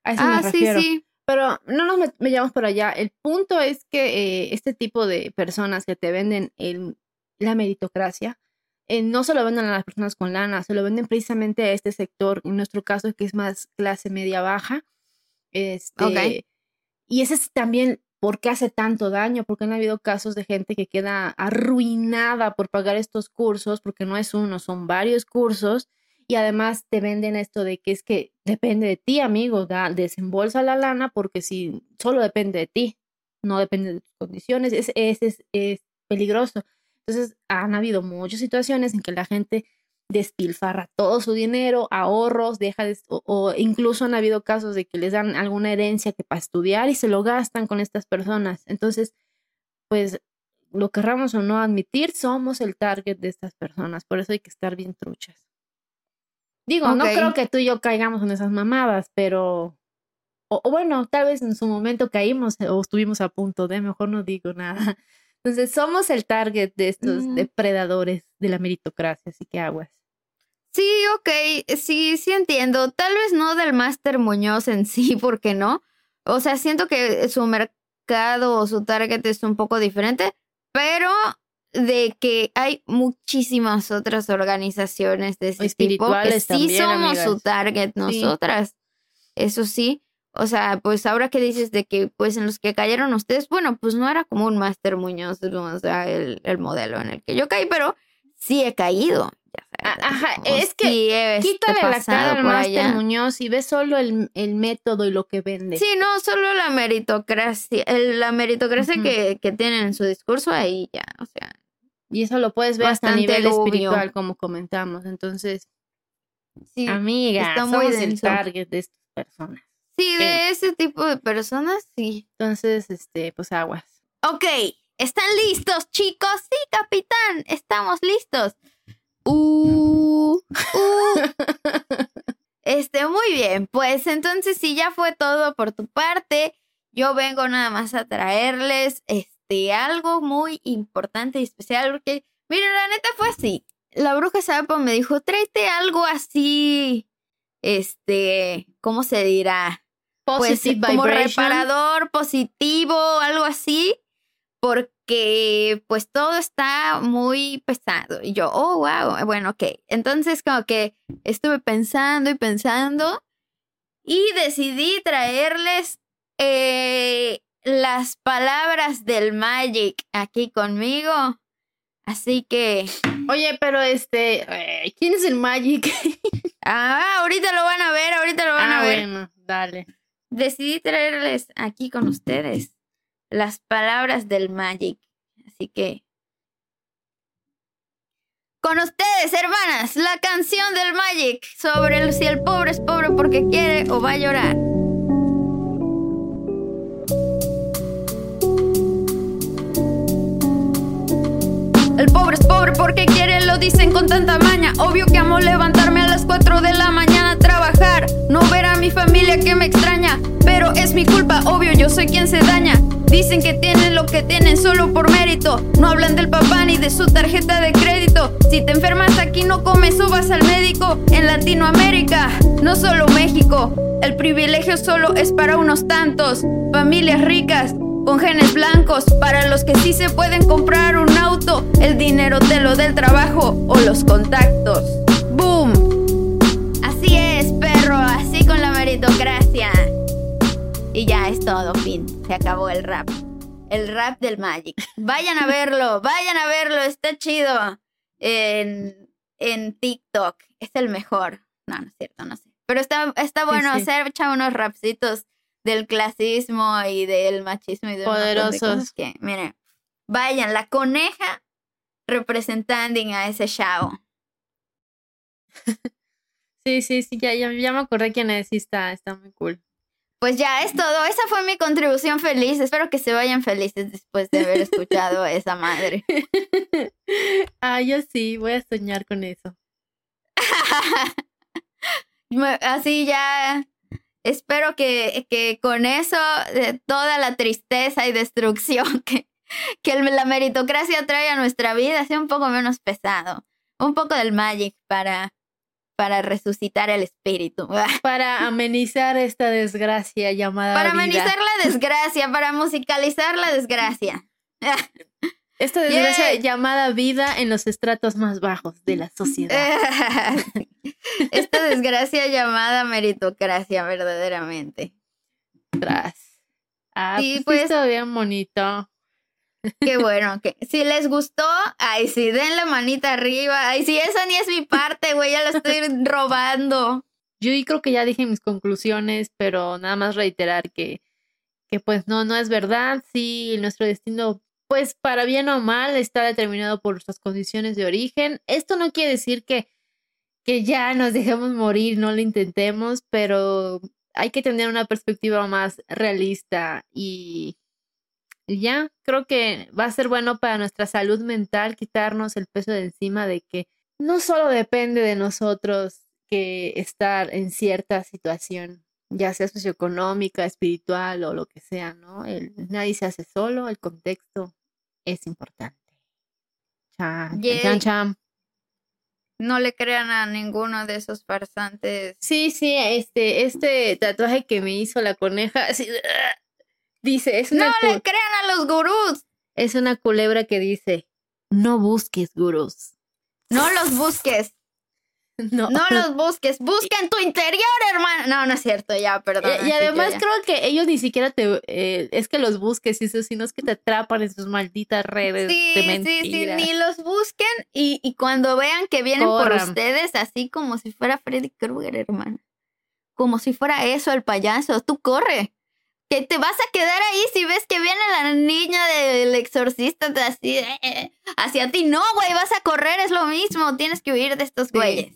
A 0.04 0.12
eso 0.14 0.22
me 0.24 0.28
Ah, 0.36 0.42
sí, 0.42 0.50
refiero. 0.52 0.80
sí. 0.80 1.06
Pero 1.26 1.60
no 1.66 1.84
nos 1.96 2.10
vayamos 2.18 2.52
por 2.52 2.64
allá. 2.64 2.90
El 2.90 3.10
punto 3.22 3.60
es 3.60 3.84
que 3.84 4.44
eh, 4.46 4.54
este 4.54 4.74
tipo 4.74 5.06
de 5.06 5.30
personas 5.36 5.84
que 5.86 5.94
te 5.96 6.10
venden 6.10 6.52
el- 6.56 6.96
la 7.38 7.54
meritocracia, 7.54 8.40
eh, 8.88 9.02
no 9.02 9.22
se 9.22 9.34
lo 9.34 9.44
venden 9.44 9.66
a 9.66 9.70
las 9.70 9.84
personas 9.84 10.16
con 10.16 10.32
lana, 10.32 10.62
se 10.64 10.74
lo 10.74 10.82
venden 10.82 11.06
precisamente 11.06 11.62
a 11.62 11.72
este 11.72 11.92
sector, 11.92 12.40
en 12.44 12.56
nuestro 12.56 12.82
caso 12.82 13.12
que 13.14 13.24
es 13.24 13.34
más 13.34 13.68
clase 13.76 14.10
media 14.10 14.42
baja. 14.42 14.84
Este, 15.52 16.04
Ok. 16.04 16.44
Y 17.08 17.22
ese 17.22 17.34
es 17.34 17.52
también 17.52 18.02
por 18.20 18.40
qué 18.40 18.50
hace 18.50 18.70
tanto 18.70 19.10
daño, 19.10 19.44
porque 19.44 19.64
han 19.64 19.72
habido 19.72 19.98
casos 20.00 20.34
de 20.34 20.44
gente 20.44 20.74
que 20.76 20.86
queda 20.86 21.28
arruinada 21.30 22.54
por 22.54 22.68
pagar 22.68 22.96
estos 22.96 23.28
cursos, 23.28 23.80
porque 23.80 24.04
no 24.04 24.16
es 24.16 24.34
uno, 24.34 24.58
son 24.58 24.86
varios 24.86 25.24
cursos, 25.24 25.88
y 26.30 26.36
además 26.36 26.86
te 26.88 27.00
venden 27.00 27.34
esto 27.34 27.64
de 27.64 27.78
que 27.78 27.90
es 27.90 28.04
que 28.04 28.32
depende 28.44 28.86
de 28.86 28.96
ti, 28.96 29.18
amigo, 29.18 29.66
da, 29.66 29.90
desembolsa 29.90 30.62
la 30.62 30.76
lana, 30.76 31.08
porque 31.08 31.42
si 31.42 31.82
solo 31.98 32.22
depende 32.22 32.60
de 32.60 32.66
ti, 32.68 32.98
no 33.42 33.58
depende 33.58 33.94
de 33.94 34.00
tus 34.00 34.14
condiciones, 34.16 34.72
es, 34.72 34.92
es, 34.94 35.42
es, 35.52 35.80
peligroso. 36.08 36.62
Entonces, 37.04 37.36
han 37.48 37.74
habido 37.74 38.02
muchas 38.02 38.38
situaciones 38.38 38.94
en 38.94 39.00
que 39.00 39.10
la 39.10 39.24
gente 39.24 39.64
despilfarra 40.08 40.88
todo 40.94 41.20
su 41.20 41.32
dinero, 41.32 41.88
ahorros, 41.90 42.60
deja 42.60 42.84
de, 42.84 42.96
o, 43.08 43.22
o 43.26 43.52
incluso 43.56 44.04
han 44.04 44.14
habido 44.14 44.44
casos 44.44 44.76
de 44.76 44.84
que 44.84 44.98
les 44.98 45.12
dan 45.12 45.34
alguna 45.34 45.72
herencia 45.72 46.12
que 46.12 46.22
para 46.22 46.38
estudiar 46.38 46.90
y 46.90 46.94
se 46.94 47.08
lo 47.08 47.24
gastan 47.24 47.66
con 47.66 47.80
estas 47.80 48.06
personas. 48.06 48.62
Entonces, 48.66 49.14
pues 49.88 50.20
lo 50.70 50.90
querramos 50.90 51.34
o 51.34 51.42
no 51.42 51.58
admitir, 51.58 52.12
somos 52.12 52.60
el 52.60 52.76
target 52.76 53.18
de 53.18 53.30
estas 53.30 53.56
personas, 53.56 54.04
por 54.04 54.20
eso 54.20 54.30
hay 54.30 54.38
que 54.38 54.50
estar 54.50 54.76
bien 54.76 54.94
truchas. 54.94 55.49
Digo, 56.70 56.94
no 56.94 57.04
creo 57.04 57.34
que 57.34 57.48
tú 57.48 57.58
y 57.58 57.64
yo 57.64 57.80
caigamos 57.80 58.22
en 58.22 58.30
esas 58.30 58.50
mamadas, 58.52 59.10
pero 59.14 59.76
o, 60.48 60.60
o 60.62 60.70
bueno, 60.70 61.06
tal 61.06 61.26
vez 61.26 61.42
en 61.42 61.56
su 61.56 61.66
momento 61.66 62.10
caímos 62.10 62.54
eh, 62.60 62.68
o 62.68 62.80
estuvimos 62.80 63.20
a 63.20 63.28
punto 63.28 63.66
de, 63.66 63.80
mejor 63.80 64.08
no 64.08 64.22
digo 64.22 64.52
nada. 64.52 64.74
Entonces, 65.44 65.72
somos 65.72 66.10
el 66.10 66.26
target 66.26 66.72
de 66.76 66.88
estos 66.88 67.24
Mm. 67.24 67.34
depredadores 67.34 68.24
de 68.38 68.48
la 68.50 68.58
meritocracia, 68.60 69.30
así 69.30 69.46
que 69.46 69.58
aguas. 69.58 69.88
Sí, 70.72 70.88
ok, 71.16 71.28
sí, 71.76 72.16
sí 72.16 72.30
entiendo. 72.32 72.92
Tal 72.92 73.12
vez 73.14 73.32
no 73.32 73.56
del 73.56 73.72
Máster 73.72 74.18
Muñoz 74.20 74.68
en 74.68 74.86
sí, 74.86 75.16
porque 75.20 75.54
no. 75.54 75.82
O 76.24 76.38
sea, 76.38 76.56
siento 76.56 76.86
que 76.86 77.28
su 77.28 77.44
mercado 77.46 78.58
o 78.58 78.66
su 78.68 78.84
target 78.84 79.24
es 79.26 79.42
un 79.42 79.56
poco 79.56 79.80
diferente, 79.80 80.36
pero 80.72 81.08
de 81.72 82.16
que 82.18 82.50
hay 82.54 82.82
muchísimas 82.86 83.90
otras 83.90 84.28
organizaciones 84.28 85.38
de 85.38 85.50
ese 85.50 85.68
tipo 85.70 86.12
que 86.22 86.40
sí 86.40 86.46
también, 86.46 86.84
somos 86.84 87.18
su 87.18 87.40
target 87.40 87.92
nosotras. 87.94 88.74
Eso 89.34 89.64
sí. 89.64 90.02
O 90.32 90.46
sea, 90.46 90.78
pues 90.82 91.06
ahora 91.06 91.28
que 91.28 91.40
dices 91.40 91.70
de 91.72 91.84
que 91.84 92.08
pues 92.16 92.36
en 92.36 92.46
los 92.46 92.58
que 92.58 92.74
cayeron 92.74 93.12
ustedes, 93.14 93.48
bueno, 93.48 93.76
pues 93.76 93.94
no 93.94 94.08
era 94.08 94.24
como 94.24 94.46
un 94.46 94.58
Máster 94.58 94.96
Muñoz, 94.96 95.42
o 95.42 95.78
sea, 95.80 96.08
el, 96.08 96.40
el 96.44 96.58
modelo 96.58 97.00
en 97.00 97.10
el 97.10 97.22
que 97.24 97.34
yo 97.34 97.48
caí, 97.48 97.66
pero 97.66 97.96
sí 98.36 98.62
he 98.62 98.74
caído. 98.74 99.30
Ya 99.82 99.90
sabes, 99.94 100.04
A- 100.04 100.08
ajá, 100.08 100.42
es 100.46 100.74
que 100.74 101.38
sí 101.42 101.48
Quítale 101.52 101.80
la 101.82 102.02
cara 102.02 102.32
al 102.32 102.46
allá. 102.50 102.88
Muñoz 102.88 103.40
y 103.40 103.48
ve 103.48 103.62
solo 103.62 103.96
el, 103.98 104.30
el 104.34 104.54
método 104.54 105.06
y 105.06 105.10
lo 105.10 105.26
que 105.26 105.40
vende. 105.40 105.76
Sí, 105.78 105.94
no, 105.98 106.20
solo 106.20 106.52
la 106.54 106.70
meritocracia, 106.70 107.82
el- 107.84 108.20
la 108.20 108.32
meritocracia 108.32 109.02
que, 109.02 109.38
que 109.40 109.52
tienen 109.52 109.86
en 109.86 109.94
su 109.94 110.04
discurso 110.04 110.50
ahí 110.50 110.88
ya, 110.92 111.04
o 111.20 111.26
sea, 111.26 111.50
Y 112.10 112.22
eso 112.24 112.38
lo 112.38 112.52
puedes 112.52 112.76
ver 112.78 112.88
hasta 112.88 113.12
a 113.12 113.16
nivel 113.16 113.46
obvio. 113.46 113.64
espiritual, 113.64 114.12
como 114.12 114.34
comentamos. 114.36 115.04
Entonces, 115.06 115.68
sí, 116.74 116.86
amiga, 116.88 117.42
está 117.42 117.66
muy 117.66 117.86
somos 117.86 118.02
el 118.02 118.20
target 118.20 118.68
de 118.68 118.78
estas 118.80 118.96
personas. 119.14 119.60
sí, 119.98 120.16
de 120.16 120.50
ese 120.50 120.72
tipo 120.74 121.04
de 121.04 121.16
personas, 121.18 121.86
sí. 121.96 122.28
Entonces, 122.38 122.90
este, 122.90 123.32
pues 123.32 123.52
aguas. 123.52 123.84
Ok, 124.28 124.44
¿están 124.98 125.24
listos, 125.48 125.90
chicos? 125.90 126.28
Sí, 126.50 126.56
capitán, 126.70 127.44
estamos 127.46 128.00
listos. 128.02 128.54
Uh, 129.24 130.34
uh. 130.34 130.40
Este, 132.62 133.06
muy 133.08 133.32
bien, 133.32 133.66
pues 133.66 134.06
entonces 134.06 134.58
si 134.58 134.74
ya 134.76 134.90
fue 134.92 135.12
todo 135.12 135.54
por 135.54 135.72
tu 135.72 135.88
parte, 135.88 136.54
yo 136.92 137.14
vengo 137.14 137.48
nada 137.48 137.70
más 137.70 137.94
a 137.94 138.04
traerles 138.06 139.02
este 139.06 139.72
algo 139.72 140.20
muy 140.20 140.60
importante 140.62 141.40
y 141.40 141.44
especial 141.44 141.90
porque 141.90 142.24
miren, 142.48 142.72
la 142.72 142.88
neta 142.88 143.08
fue 143.16 143.28
así. 143.30 143.66
La 143.92 144.14
bruja 144.14 144.42
sapo 144.42 144.76
me 144.76 144.92
dijo, 144.92 145.20
"Tráete 145.20 145.68
algo 145.68 146.04
así 146.04 147.08
este, 147.62 148.66
¿cómo 148.80 149.02
se 149.02 149.24
dirá? 149.24 149.84
Pues 150.24 150.50
Positive 150.52 150.86
como 150.86 151.04
vibration. 151.04 151.28
reparador 151.28 152.10
positivo, 152.10 152.94
algo 153.20 153.44
así, 153.44 153.96
porque 154.60 155.82
pues 155.86 156.08
todo 156.10 156.36
está 156.36 157.00
muy 157.00 157.62
pesado. 157.66 158.20
Y 158.22 158.32
yo, 158.32 158.50
oh, 158.52 158.78
wow, 158.78 159.24
bueno, 159.24 159.50
ok. 159.50 159.64
Entonces 159.88 160.42
como 160.42 160.64
que 160.64 160.94
estuve 161.24 161.58
pensando 161.58 162.30
y 162.30 162.34
pensando 162.34 163.22
y 164.04 164.20
decidí 164.34 165.00
traerles 165.02 165.98
eh, 166.38 167.40
las 167.64 168.16
palabras 168.22 169.04
del 169.04 169.32
Magic 169.32 170.02
aquí 170.12 170.50
conmigo. 170.50 171.12
Así 172.04 172.44
que, 172.48 172.86
Oye, 173.28 173.56
pero 173.60 173.80
este, 173.80 174.42
eh, 174.48 174.92
¿quién 174.98 175.14
es 175.14 175.24
el 175.24 175.36
Magic? 175.36 175.86
ah, 176.64 177.20
ahorita 177.20 177.52
lo 177.52 177.62
van 177.62 177.80
a 177.80 177.92
ver, 177.92 178.14
ahorita 178.14 178.46
lo 178.46 178.54
van 178.54 178.72
ah, 178.72 178.80
a 178.80 178.84
ver. 178.84 179.06
bueno, 179.06 179.30
dale. 179.36 179.86
decidí 180.30 180.80
traerles 180.80 181.48
aquí 181.54 181.90
con 181.90 182.08
ustedes 182.08 182.72
las 183.30 183.60
palabras 183.60 184.28
del 184.28 184.50
Magic. 184.50 184.98
Así 185.46 185.68
que. 185.68 186.04
Con 188.60 188.78
ustedes, 188.78 189.32
hermanas, 189.32 189.96
la 189.96 190.18
canción 190.20 190.74
del 190.74 190.92
Magic 190.92 191.46
sobre 191.56 192.12
si 192.12 192.24
el 192.26 192.42
pobre 192.42 192.72
es 192.72 192.80
pobre 192.80 193.10
porque 193.10 193.46
quiere 193.48 193.90
o 193.90 194.02
va 194.02 194.12
a 194.12 194.18
llorar. 194.18 194.56
El 201.98 202.06
pobre 202.12 202.36
es 202.38 202.46
pobre 202.46 202.72
porque 202.72 203.06
quiere, 203.06 203.44
lo 203.46 203.58
dicen 203.58 203.92
con 203.92 204.06
tanta 204.06 204.38
maña. 204.38 204.72
Obvio 204.78 205.06
que 205.06 205.18
amo 205.18 205.38
levantarme 205.38 206.02
a 206.02 206.08
las 206.08 206.24
4 206.26 206.60
de 206.60 206.72
la 206.74 206.90
mañana. 206.90 207.19
No 208.30 208.38
ver 208.42 208.64
a 208.64 208.76
mi 208.76 208.92
familia 208.92 209.40
que 209.40 209.56
me 209.56 209.64
extraña. 209.64 210.20
Pero 210.44 210.70
es 210.76 210.94
mi 210.94 211.04
culpa, 211.04 211.40
obvio, 211.46 211.72
yo 211.72 211.88
soy 211.88 212.06
quien 212.06 212.28
se 212.28 212.38
daña. 212.38 212.80
Dicen 213.10 213.42
que 213.42 213.54
tienen 213.54 213.96
lo 213.96 214.06
que 214.06 214.22
tienen 214.22 214.56
solo 214.56 214.92
por 214.92 215.10
mérito. 215.10 215.60
No 215.80 215.88
hablan 215.88 216.14
del 216.14 216.30
papá 216.30 216.64
ni 216.64 216.76
de 216.76 216.90
su 216.90 217.06
tarjeta 217.06 217.60
de 217.60 217.72
crédito. 217.72 218.32
Si 218.48 218.64
te 218.64 218.70
enfermas 218.70 219.18
aquí 219.18 219.42
no 219.42 219.64
comes 219.64 219.98
o 219.98 220.08
vas 220.08 220.30
al 220.30 220.44
médico. 220.44 220.96
En 221.10 221.26
Latinoamérica, 221.26 222.30
no 222.62 222.76
solo 222.76 223.08
México, 223.08 223.74
el 224.00 224.14
privilegio 224.14 224.76
solo 224.76 225.12
es 225.16 225.32
para 225.32 225.58
unos 225.58 225.88
tantos. 225.88 226.44
Familias 226.72 227.22
ricas, 227.22 227.74
con 228.06 228.20
genes 228.20 228.54
blancos, 228.54 229.06
para 229.18 229.48
los 229.48 229.64
que 229.64 229.74
sí 229.74 229.92
se 229.92 230.08
pueden 230.08 230.46
comprar 230.46 230.96
un 230.98 231.18
auto, 231.18 231.64
el 231.80 231.98
dinero 231.98 232.38
te 232.38 232.60
lo 232.60 232.76
del 232.76 232.94
trabajo 232.94 233.56
o 233.66 233.74
los 233.80 234.04
contactos. 234.04 234.84
Meritocracia. 238.90 239.70
Y 240.92 241.06
ya 241.06 241.28
es 241.28 241.38
todo, 241.44 241.72
fin. 241.76 242.04
Se 242.26 242.34
acabó 242.34 242.68
el 242.68 242.82
rap. 242.82 243.08
El 243.70 243.86
rap 243.86 244.18
del 244.18 244.36
Magic. 244.36 244.74
Vayan 244.96 245.38
a 245.38 245.46
verlo, 245.46 246.00
vayan 246.02 246.36
a 246.36 246.46
verlo, 246.46 246.78
está 246.78 247.16
chido. 247.16 247.78
En, 248.18 249.14
en 249.38 249.78
TikTok. 249.78 250.42
Es 250.58 250.70
el 250.74 250.88
mejor. 250.88 251.46
No, 251.68 251.78
no 251.78 251.86
es 251.86 251.94
cierto, 251.98 252.24
no 252.24 252.36
sé. 252.36 252.50
Pero 252.66 252.80
está, 252.80 253.12
está 253.16 253.44
bueno 253.44 253.72
sí. 253.76 253.84
echa 254.06 254.32
unos 254.32 254.52
rapsitos 254.52 255.26
del 255.64 255.86
clasismo 255.86 256.82
y 256.88 257.06
del 257.06 257.44
machismo 257.44 257.90
y 257.90 257.96
de 257.96 258.04
Poderosos. 258.04 258.92
que, 258.92 259.14
miren, 259.20 259.56
vayan, 260.08 260.52
la 260.52 260.66
coneja 260.66 261.44
representando 262.08 262.98
a 263.14 263.28
ese 263.28 263.46
chavo. 263.46 263.92
Sí, 266.64 266.82
sí, 266.82 267.02
sí, 267.02 267.18
ya, 267.18 267.34
ya, 267.34 267.52
ya 267.52 267.72
me 267.72 267.78
acordé 267.78 268.12
quién 268.12 268.30
es. 268.30 268.48
Sí, 268.48 268.56
está, 268.56 268.92
está 268.92 269.14
muy 269.14 269.32
cool. 269.32 269.62
Pues 270.20 270.36
ya 270.36 270.62
es 270.62 270.74
todo. 270.74 271.04
Esa 271.06 271.22
fue 271.28 271.42
mi 271.44 271.56
contribución 271.56 272.20
feliz. 272.20 272.60
Espero 272.60 272.90
que 272.90 272.98
se 272.98 273.14
vayan 273.14 273.42
felices 273.42 273.90
después 273.90 274.30
de 274.30 274.40
haber 274.40 274.60
escuchado 274.60 275.22
a 275.22 275.32
esa 275.32 275.56
madre. 275.56 276.04
ah, 277.62 277.80
yo 277.80 278.02
sí, 278.02 278.36
voy 278.36 278.52
a 278.52 278.62
soñar 278.62 279.06
con 279.06 279.24
eso. 279.24 279.56
Así 282.60 283.06
ya. 283.06 283.66
Espero 284.22 284.76
que, 284.76 285.26
que 285.30 285.58
con 285.62 285.86
eso, 285.86 286.18
de 286.52 286.78
toda 286.84 287.16
la 287.16 287.36
tristeza 287.36 288.06
y 288.06 288.12
destrucción 288.12 289.00
que, 289.06 289.26
que 289.82 290.02
la 290.02 290.26
meritocracia 290.26 291.06
trae 291.06 291.30
a 291.30 291.36
nuestra 291.36 291.72
vida, 291.72 292.04
sea 292.04 292.20
un 292.20 292.28
poco 292.28 292.48
menos 292.48 292.80
pesado. 292.80 293.46
Un 293.78 293.94
poco 293.94 294.14
del 294.14 294.32
magic 294.32 294.76
para, 294.86 295.32
para 296.00 296.22
resucitar 296.22 296.88
el 296.88 297.02
espíritu. 297.02 297.68
Para 298.02 298.46
amenizar 298.46 299.18
esta 299.18 299.50
desgracia 299.50 300.32
llamada 300.32 300.72
Para 300.74 300.92
vida. 300.92 301.02
amenizar 301.02 301.36
la 301.38 301.64
desgracia, 301.68 302.32
para 302.32 302.52
musicalizar 302.52 303.36
la 303.36 303.52
desgracia. 303.52 304.26
Esta 305.58 305.82
desgracia 305.82 306.34
llamada 306.36 306.90
vida 306.92 307.38
en 307.38 307.50
los 307.50 307.66
estratos 307.66 308.16
más 308.16 308.40
bajos 308.40 308.82
de 308.86 308.96
la 308.96 309.10
sociedad. 309.10 309.54
Esta 311.32 311.62
desgracia 311.64 312.28
llamada 312.28 312.84
meritocracia, 312.84 313.84
verdaderamente. 313.84 314.94
Tras. 315.78 316.14
Ah, 316.94 317.18
Sí, 317.20 317.42
pues, 317.44 317.68
pues- 317.68 317.88
bien 317.88 318.12
bonito. 318.14 318.90
Qué 319.80 319.98
bueno, 319.98 320.40
que 320.40 320.56
si 320.66 320.84
les 320.84 321.08
gustó, 321.08 321.44
ay, 321.78 322.08
sí, 322.08 322.30
den 322.30 322.56
la 322.56 322.64
manita 322.66 323.12
arriba. 323.12 323.68
Ay, 323.68 323.84
sí, 323.84 323.98
esa 323.98 324.24
ni 324.26 324.36
es 324.36 324.48
mi 324.48 324.62
parte, 324.62 325.14
güey, 325.14 325.32
ya 325.32 325.42
la 325.42 325.50
estoy 325.50 325.80
robando. 326.04 327.04
Yo 327.40 327.52
creo 327.64 327.82
que 327.82 327.92
ya 327.92 328.04
dije 328.04 328.26
mis 328.26 328.40
conclusiones, 328.40 329.30
pero 329.36 329.78
nada 329.78 329.96
más 329.96 330.14
reiterar 330.14 330.70
que, 330.70 331.02
que 331.68 331.80
pues 331.80 332.06
no, 332.08 332.24
no 332.24 332.36
es 332.36 332.48
verdad. 332.48 333.02
Sí, 333.12 333.56
nuestro 333.60 333.86
destino, 333.86 334.42
pues 334.68 334.94
para 334.94 335.24
bien 335.24 335.48
o 335.48 335.60
mal, 335.60 335.96
está 335.96 336.22
determinado 336.24 336.80
por 336.80 336.94
nuestras 336.94 337.18
condiciones 337.18 337.76
de 337.76 337.86
origen. 337.86 338.40
Esto 338.46 338.76
no 338.76 338.92
quiere 338.92 339.10
decir 339.12 339.44
que, 339.44 339.68
que 340.44 340.64
ya 340.64 340.94
nos 340.94 341.12
dejemos 341.12 341.52
morir, 341.52 341.98
no 341.98 342.12
lo 342.12 342.20
intentemos, 342.20 343.02
pero 343.10 343.80
hay 344.14 344.30
que 344.30 344.42
tener 344.42 344.68
una 344.68 344.86
perspectiva 344.86 345.46
más 345.46 345.82
realista 345.88 346.84
y, 346.92 347.56
y 348.50 348.60
ya, 348.60 348.90
creo 349.02 349.26
que 349.26 349.68
va 349.78 349.84
a 349.84 349.92
ser 349.92 350.08
bueno 350.08 350.38
para 350.38 350.58
nuestra 350.58 350.86
salud 350.86 351.20
mental 351.20 351.76
quitarnos 351.76 352.36
el 352.36 352.46
peso 352.46 352.72
de 352.72 352.84
encima 352.84 353.26
de 353.26 353.42
que 353.42 353.68
no 353.98 354.18
solo 354.18 354.48
depende 354.48 355.00
de 355.02 355.14
nosotros 355.14 356.00
que 356.26 356.72
estar 356.76 357.32
en 357.34 357.50
cierta 357.50 358.02
situación, 358.02 358.84
ya 359.08 359.34
sea 359.34 359.46
socioeconómica, 359.48 360.44
espiritual 360.44 361.22
o 361.24 361.34
lo 361.34 361.46
que 361.46 361.60
sea, 361.60 361.94
¿no? 361.94 362.24
El- 362.24 362.52
nadie 362.70 362.94
se 362.94 363.06
hace 363.06 363.24
solo, 363.24 363.68
el 363.68 363.78
contexto 363.78 364.52
es 365.04 365.26
importante. 365.26 365.78
Chan, 366.96 367.30
chan, 367.30 367.40
Yay. 367.42 367.60
chan, 367.62 367.80
chan. 367.80 368.16
No 369.38 369.58
le 369.58 369.74
crean 369.74 370.10
a 370.10 370.26
ninguno 370.26 370.86
de 370.86 370.96
esos 370.96 371.24
farsantes. 371.24 372.16
Sí, 372.20 372.50
sí, 372.50 372.74
este, 372.76 373.44
este 373.44 373.96
tatuaje 373.96 374.44
que 374.44 374.60
me 374.60 374.74
hizo 374.74 375.00
la 375.00 375.14
coneja, 375.14 375.66
así, 375.66 375.88
dice, 377.02 377.40
es 377.40 377.52
una, 377.52 377.66
No 377.68 377.74
le 377.92 378.00
crean 378.00 378.32
a 378.44 378.56
los 378.56 378.66
gurús. 378.66 379.24
es 379.56 379.74
una 379.74 379.96
culebra 379.96 380.44
que 380.44 380.58
dice, 380.58 381.06
no 381.50 381.78
busques 381.78 382.30
gurús. 382.34 382.94
No 383.50 383.68
los 383.70 383.96
busques. 383.96 384.54
No. 385.52 385.70
No 385.70 385.80
los 385.88 386.14
busques. 386.16 386.58
Busca 386.58 386.98
en 387.00 387.08
tu 387.08 387.18
interior, 387.18 387.62
hermano. 387.94 388.26
No, 388.26 388.44
no 388.44 388.52
es 388.52 388.60
cierto, 388.60 388.94
ya, 388.94 389.22
perdón. 389.22 389.50
Y, 389.64 389.68
y 389.68 389.72
además 389.72 390.12
creo 390.18 390.28
que 390.44 390.66
ellos 390.66 390.86
ni 390.86 390.98
siquiera 390.98 391.30
te 391.30 391.62
eh, 391.66 392.10
es 392.12 392.28
que 392.28 392.38
los 392.38 392.60
busques 392.60 393.00
y 393.00 393.06
eso, 393.06 393.22
sino 393.22 393.44
es 393.46 393.54
que 393.54 393.62
te 393.62 393.70
atrapan 393.70 394.20
en 394.20 394.30
sus 394.34 394.48
malditas 394.48 395.02
redes 395.02 395.50
Sí, 395.50 395.72
de 395.76 395.80
sí, 395.80 395.80
sí, 395.80 395.86
mentiras. 395.88 396.60
ni 396.60 396.74
los 396.74 396.98
busquen 396.98 397.46
y, 397.72 398.00
y 398.02 398.16
cuando 398.16 398.54
vean 398.58 398.86
que 398.88 399.02
vienen 399.02 399.26
por 399.28 399.50
ustedes, 399.52 400.14
así 400.14 400.50
como 400.50 400.76
si 400.76 400.92
fuera 400.92 401.16
Freddy 401.16 401.48
Krueger, 401.48 401.96
hermano. 401.96 402.36
Como 403.14 403.38
si 403.38 403.54
fuera 403.54 403.86
eso, 403.86 404.12
el 404.12 404.22
payaso. 404.22 404.82
Tú 404.82 404.98
corre. 404.98 405.54
Que 406.10 406.22
te 406.22 406.38
vas 406.38 406.52
a 406.52 406.70
quedar 406.72 407.00
ahí 407.12 407.20
si 407.32 407.44
ves 407.44 407.64
que 407.68 407.78
viene 407.80 408.00
la 408.20 408.34
niña 408.34 408.84
del 408.88 409.34
exorcista 409.36 410.12
te 410.12 410.20
así 410.20 410.58
eh, 410.58 411.12
hacia 411.36 411.70
ti. 411.70 411.84
No, 411.84 412.02
güey, 412.14 412.34
vas 412.34 412.50
a 412.52 412.60
correr, 412.62 412.98
es 413.00 413.12
lo 413.12 413.26
mismo. 413.26 413.76
Tienes 413.76 414.02
que 414.02 414.12
huir 414.12 414.36
de 414.36 414.42
estos 414.44 414.68
Sí. 414.68 414.72
güeyes. 414.74 415.12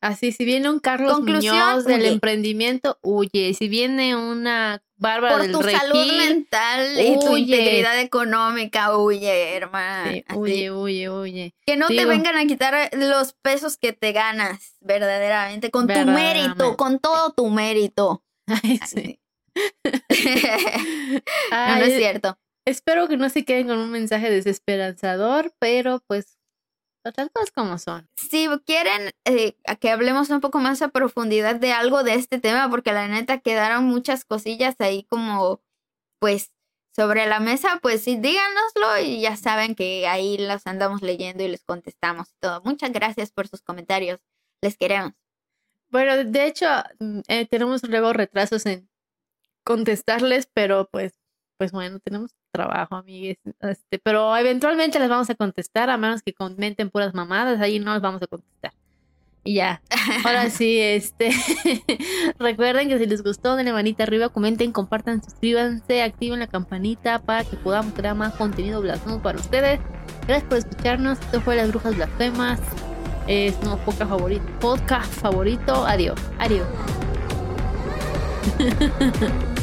Así, 0.00 0.30
si 0.30 0.44
viene 0.44 0.70
un 0.70 0.78
Carlos 0.78 1.12
Conclusión, 1.12 1.56
Muñoz 1.56 1.84
del 1.84 2.02
huye. 2.02 2.08
emprendimiento, 2.12 2.98
huye. 3.02 3.52
Si 3.54 3.66
viene 3.66 4.14
una 4.14 4.80
Bárbara 4.94 5.34
Por 5.34 5.42
del 5.42 5.52
tu 5.52 5.60
salud 5.62 6.12
mental 6.12 7.00
y 7.00 7.18
tu 7.18 7.32
huye. 7.32 7.40
integridad 7.56 7.98
económica, 7.98 8.96
huye, 8.96 9.60
sí, 9.60 10.24
Así. 10.28 10.38
huye, 10.38 10.70
huye, 10.70 11.10
huye. 11.10 11.54
Que 11.66 11.76
no 11.76 11.88
te 11.88 12.04
vengan 12.04 12.36
a 12.36 12.46
quitar 12.46 12.90
los 12.96 13.32
pesos 13.42 13.76
que 13.76 13.92
te 13.92 14.12
ganas, 14.12 14.76
verdaderamente, 14.80 15.72
con 15.72 15.88
tu 15.88 15.98
mérito, 16.06 16.76
con 16.76 17.00
todo 17.00 17.32
tu 17.32 17.48
mérito. 17.50 18.22
Ay, 18.46 18.78
sí. 18.86 19.18
no, 19.84 21.20
Ay, 21.50 21.80
no 21.80 21.86
es 21.86 21.96
cierto. 21.96 22.38
Espero 22.66 23.08
que 23.08 23.16
no 23.16 23.28
se 23.30 23.44
queden 23.44 23.68
con 23.68 23.78
un 23.78 23.90
mensaje 23.90 24.30
desesperanzador, 24.30 25.52
pero 25.58 26.02
pues 26.06 26.38
las 27.16 27.30
cosas 27.30 27.50
como 27.52 27.78
son. 27.78 28.08
Si 28.16 28.48
quieren 28.66 29.12
eh, 29.24 29.56
que 29.80 29.90
hablemos 29.90 30.30
un 30.30 30.40
poco 30.40 30.58
más 30.58 30.82
a 30.82 30.88
profundidad 30.88 31.56
de 31.56 31.72
algo 31.72 32.02
de 32.02 32.14
este 32.14 32.38
tema, 32.38 32.68
porque 32.70 32.92
la 32.92 33.08
neta 33.08 33.38
quedaron 33.38 33.84
muchas 33.84 34.24
cosillas 34.24 34.76
ahí 34.80 35.04
como, 35.04 35.62
pues, 36.20 36.52
sobre 36.94 37.26
la 37.26 37.40
mesa, 37.40 37.78
pues 37.80 38.02
sí, 38.02 38.16
díganoslo 38.16 38.98
y 39.04 39.20
ya 39.20 39.36
saben 39.36 39.74
que 39.74 40.08
ahí 40.08 40.36
las 40.36 40.66
andamos 40.66 41.02
leyendo 41.02 41.44
y 41.44 41.48
les 41.48 41.62
contestamos 41.64 42.28
y 42.30 42.38
todo. 42.40 42.60
Muchas 42.64 42.92
gracias 42.92 43.30
por 43.30 43.46
sus 43.46 43.62
comentarios. 43.62 44.18
Les 44.62 44.76
queremos. 44.76 45.12
Bueno, 45.90 46.24
de 46.24 46.46
hecho, 46.46 46.66
mm, 46.98 47.20
eh, 47.28 47.46
tenemos 47.46 47.82
luego 47.88 48.12
retrasos 48.12 48.66
en 48.66 48.87
contestarles, 49.68 50.48
pero 50.54 50.88
pues, 50.90 51.12
pues 51.58 51.72
bueno, 51.72 52.00
tenemos 52.00 52.34
trabajo, 52.52 52.96
amigues. 52.96 53.36
Este, 53.60 53.98
pero 53.98 54.34
eventualmente 54.34 54.98
les 54.98 55.10
vamos 55.10 55.28
a 55.28 55.34
contestar, 55.34 55.90
a 55.90 55.98
menos 55.98 56.22
que 56.22 56.32
comenten 56.32 56.88
puras 56.88 57.12
mamadas, 57.12 57.60
ahí 57.60 57.78
no 57.78 57.92
les 57.92 58.00
vamos 58.00 58.22
a 58.22 58.26
contestar. 58.26 58.72
Y 59.44 59.56
ya. 59.56 59.82
Ahora 60.24 60.48
sí, 60.58 60.80
este. 60.80 61.32
recuerden 62.38 62.88
que 62.88 62.98
si 62.98 63.04
les 63.04 63.22
gustó, 63.22 63.56
denle 63.56 63.74
manita 63.74 64.04
arriba, 64.04 64.30
comenten, 64.30 64.72
compartan, 64.72 65.22
suscríbanse, 65.22 66.02
activen 66.02 66.38
la 66.38 66.46
campanita 66.46 67.18
para 67.18 67.44
que 67.44 67.58
podamos 67.58 67.92
crear 67.92 68.14
más 68.14 68.34
contenido 68.36 68.80
blasfemo 68.80 69.20
para 69.20 69.38
ustedes. 69.38 69.80
Gracias 70.26 70.48
por 70.48 70.58
escucharnos. 70.58 71.20
Esto 71.20 71.42
fue 71.42 71.56
Las 71.56 71.68
Brujas 71.68 71.94
Blasfemas. 71.94 72.58
Es 73.26 73.62
nuevo 73.62 73.76
podcast 73.84 74.10
favorito. 74.10 74.44
Podcast 74.60 75.12
favorito. 75.12 75.86
Adiós. 75.86 76.18
Adiós. 76.38 76.66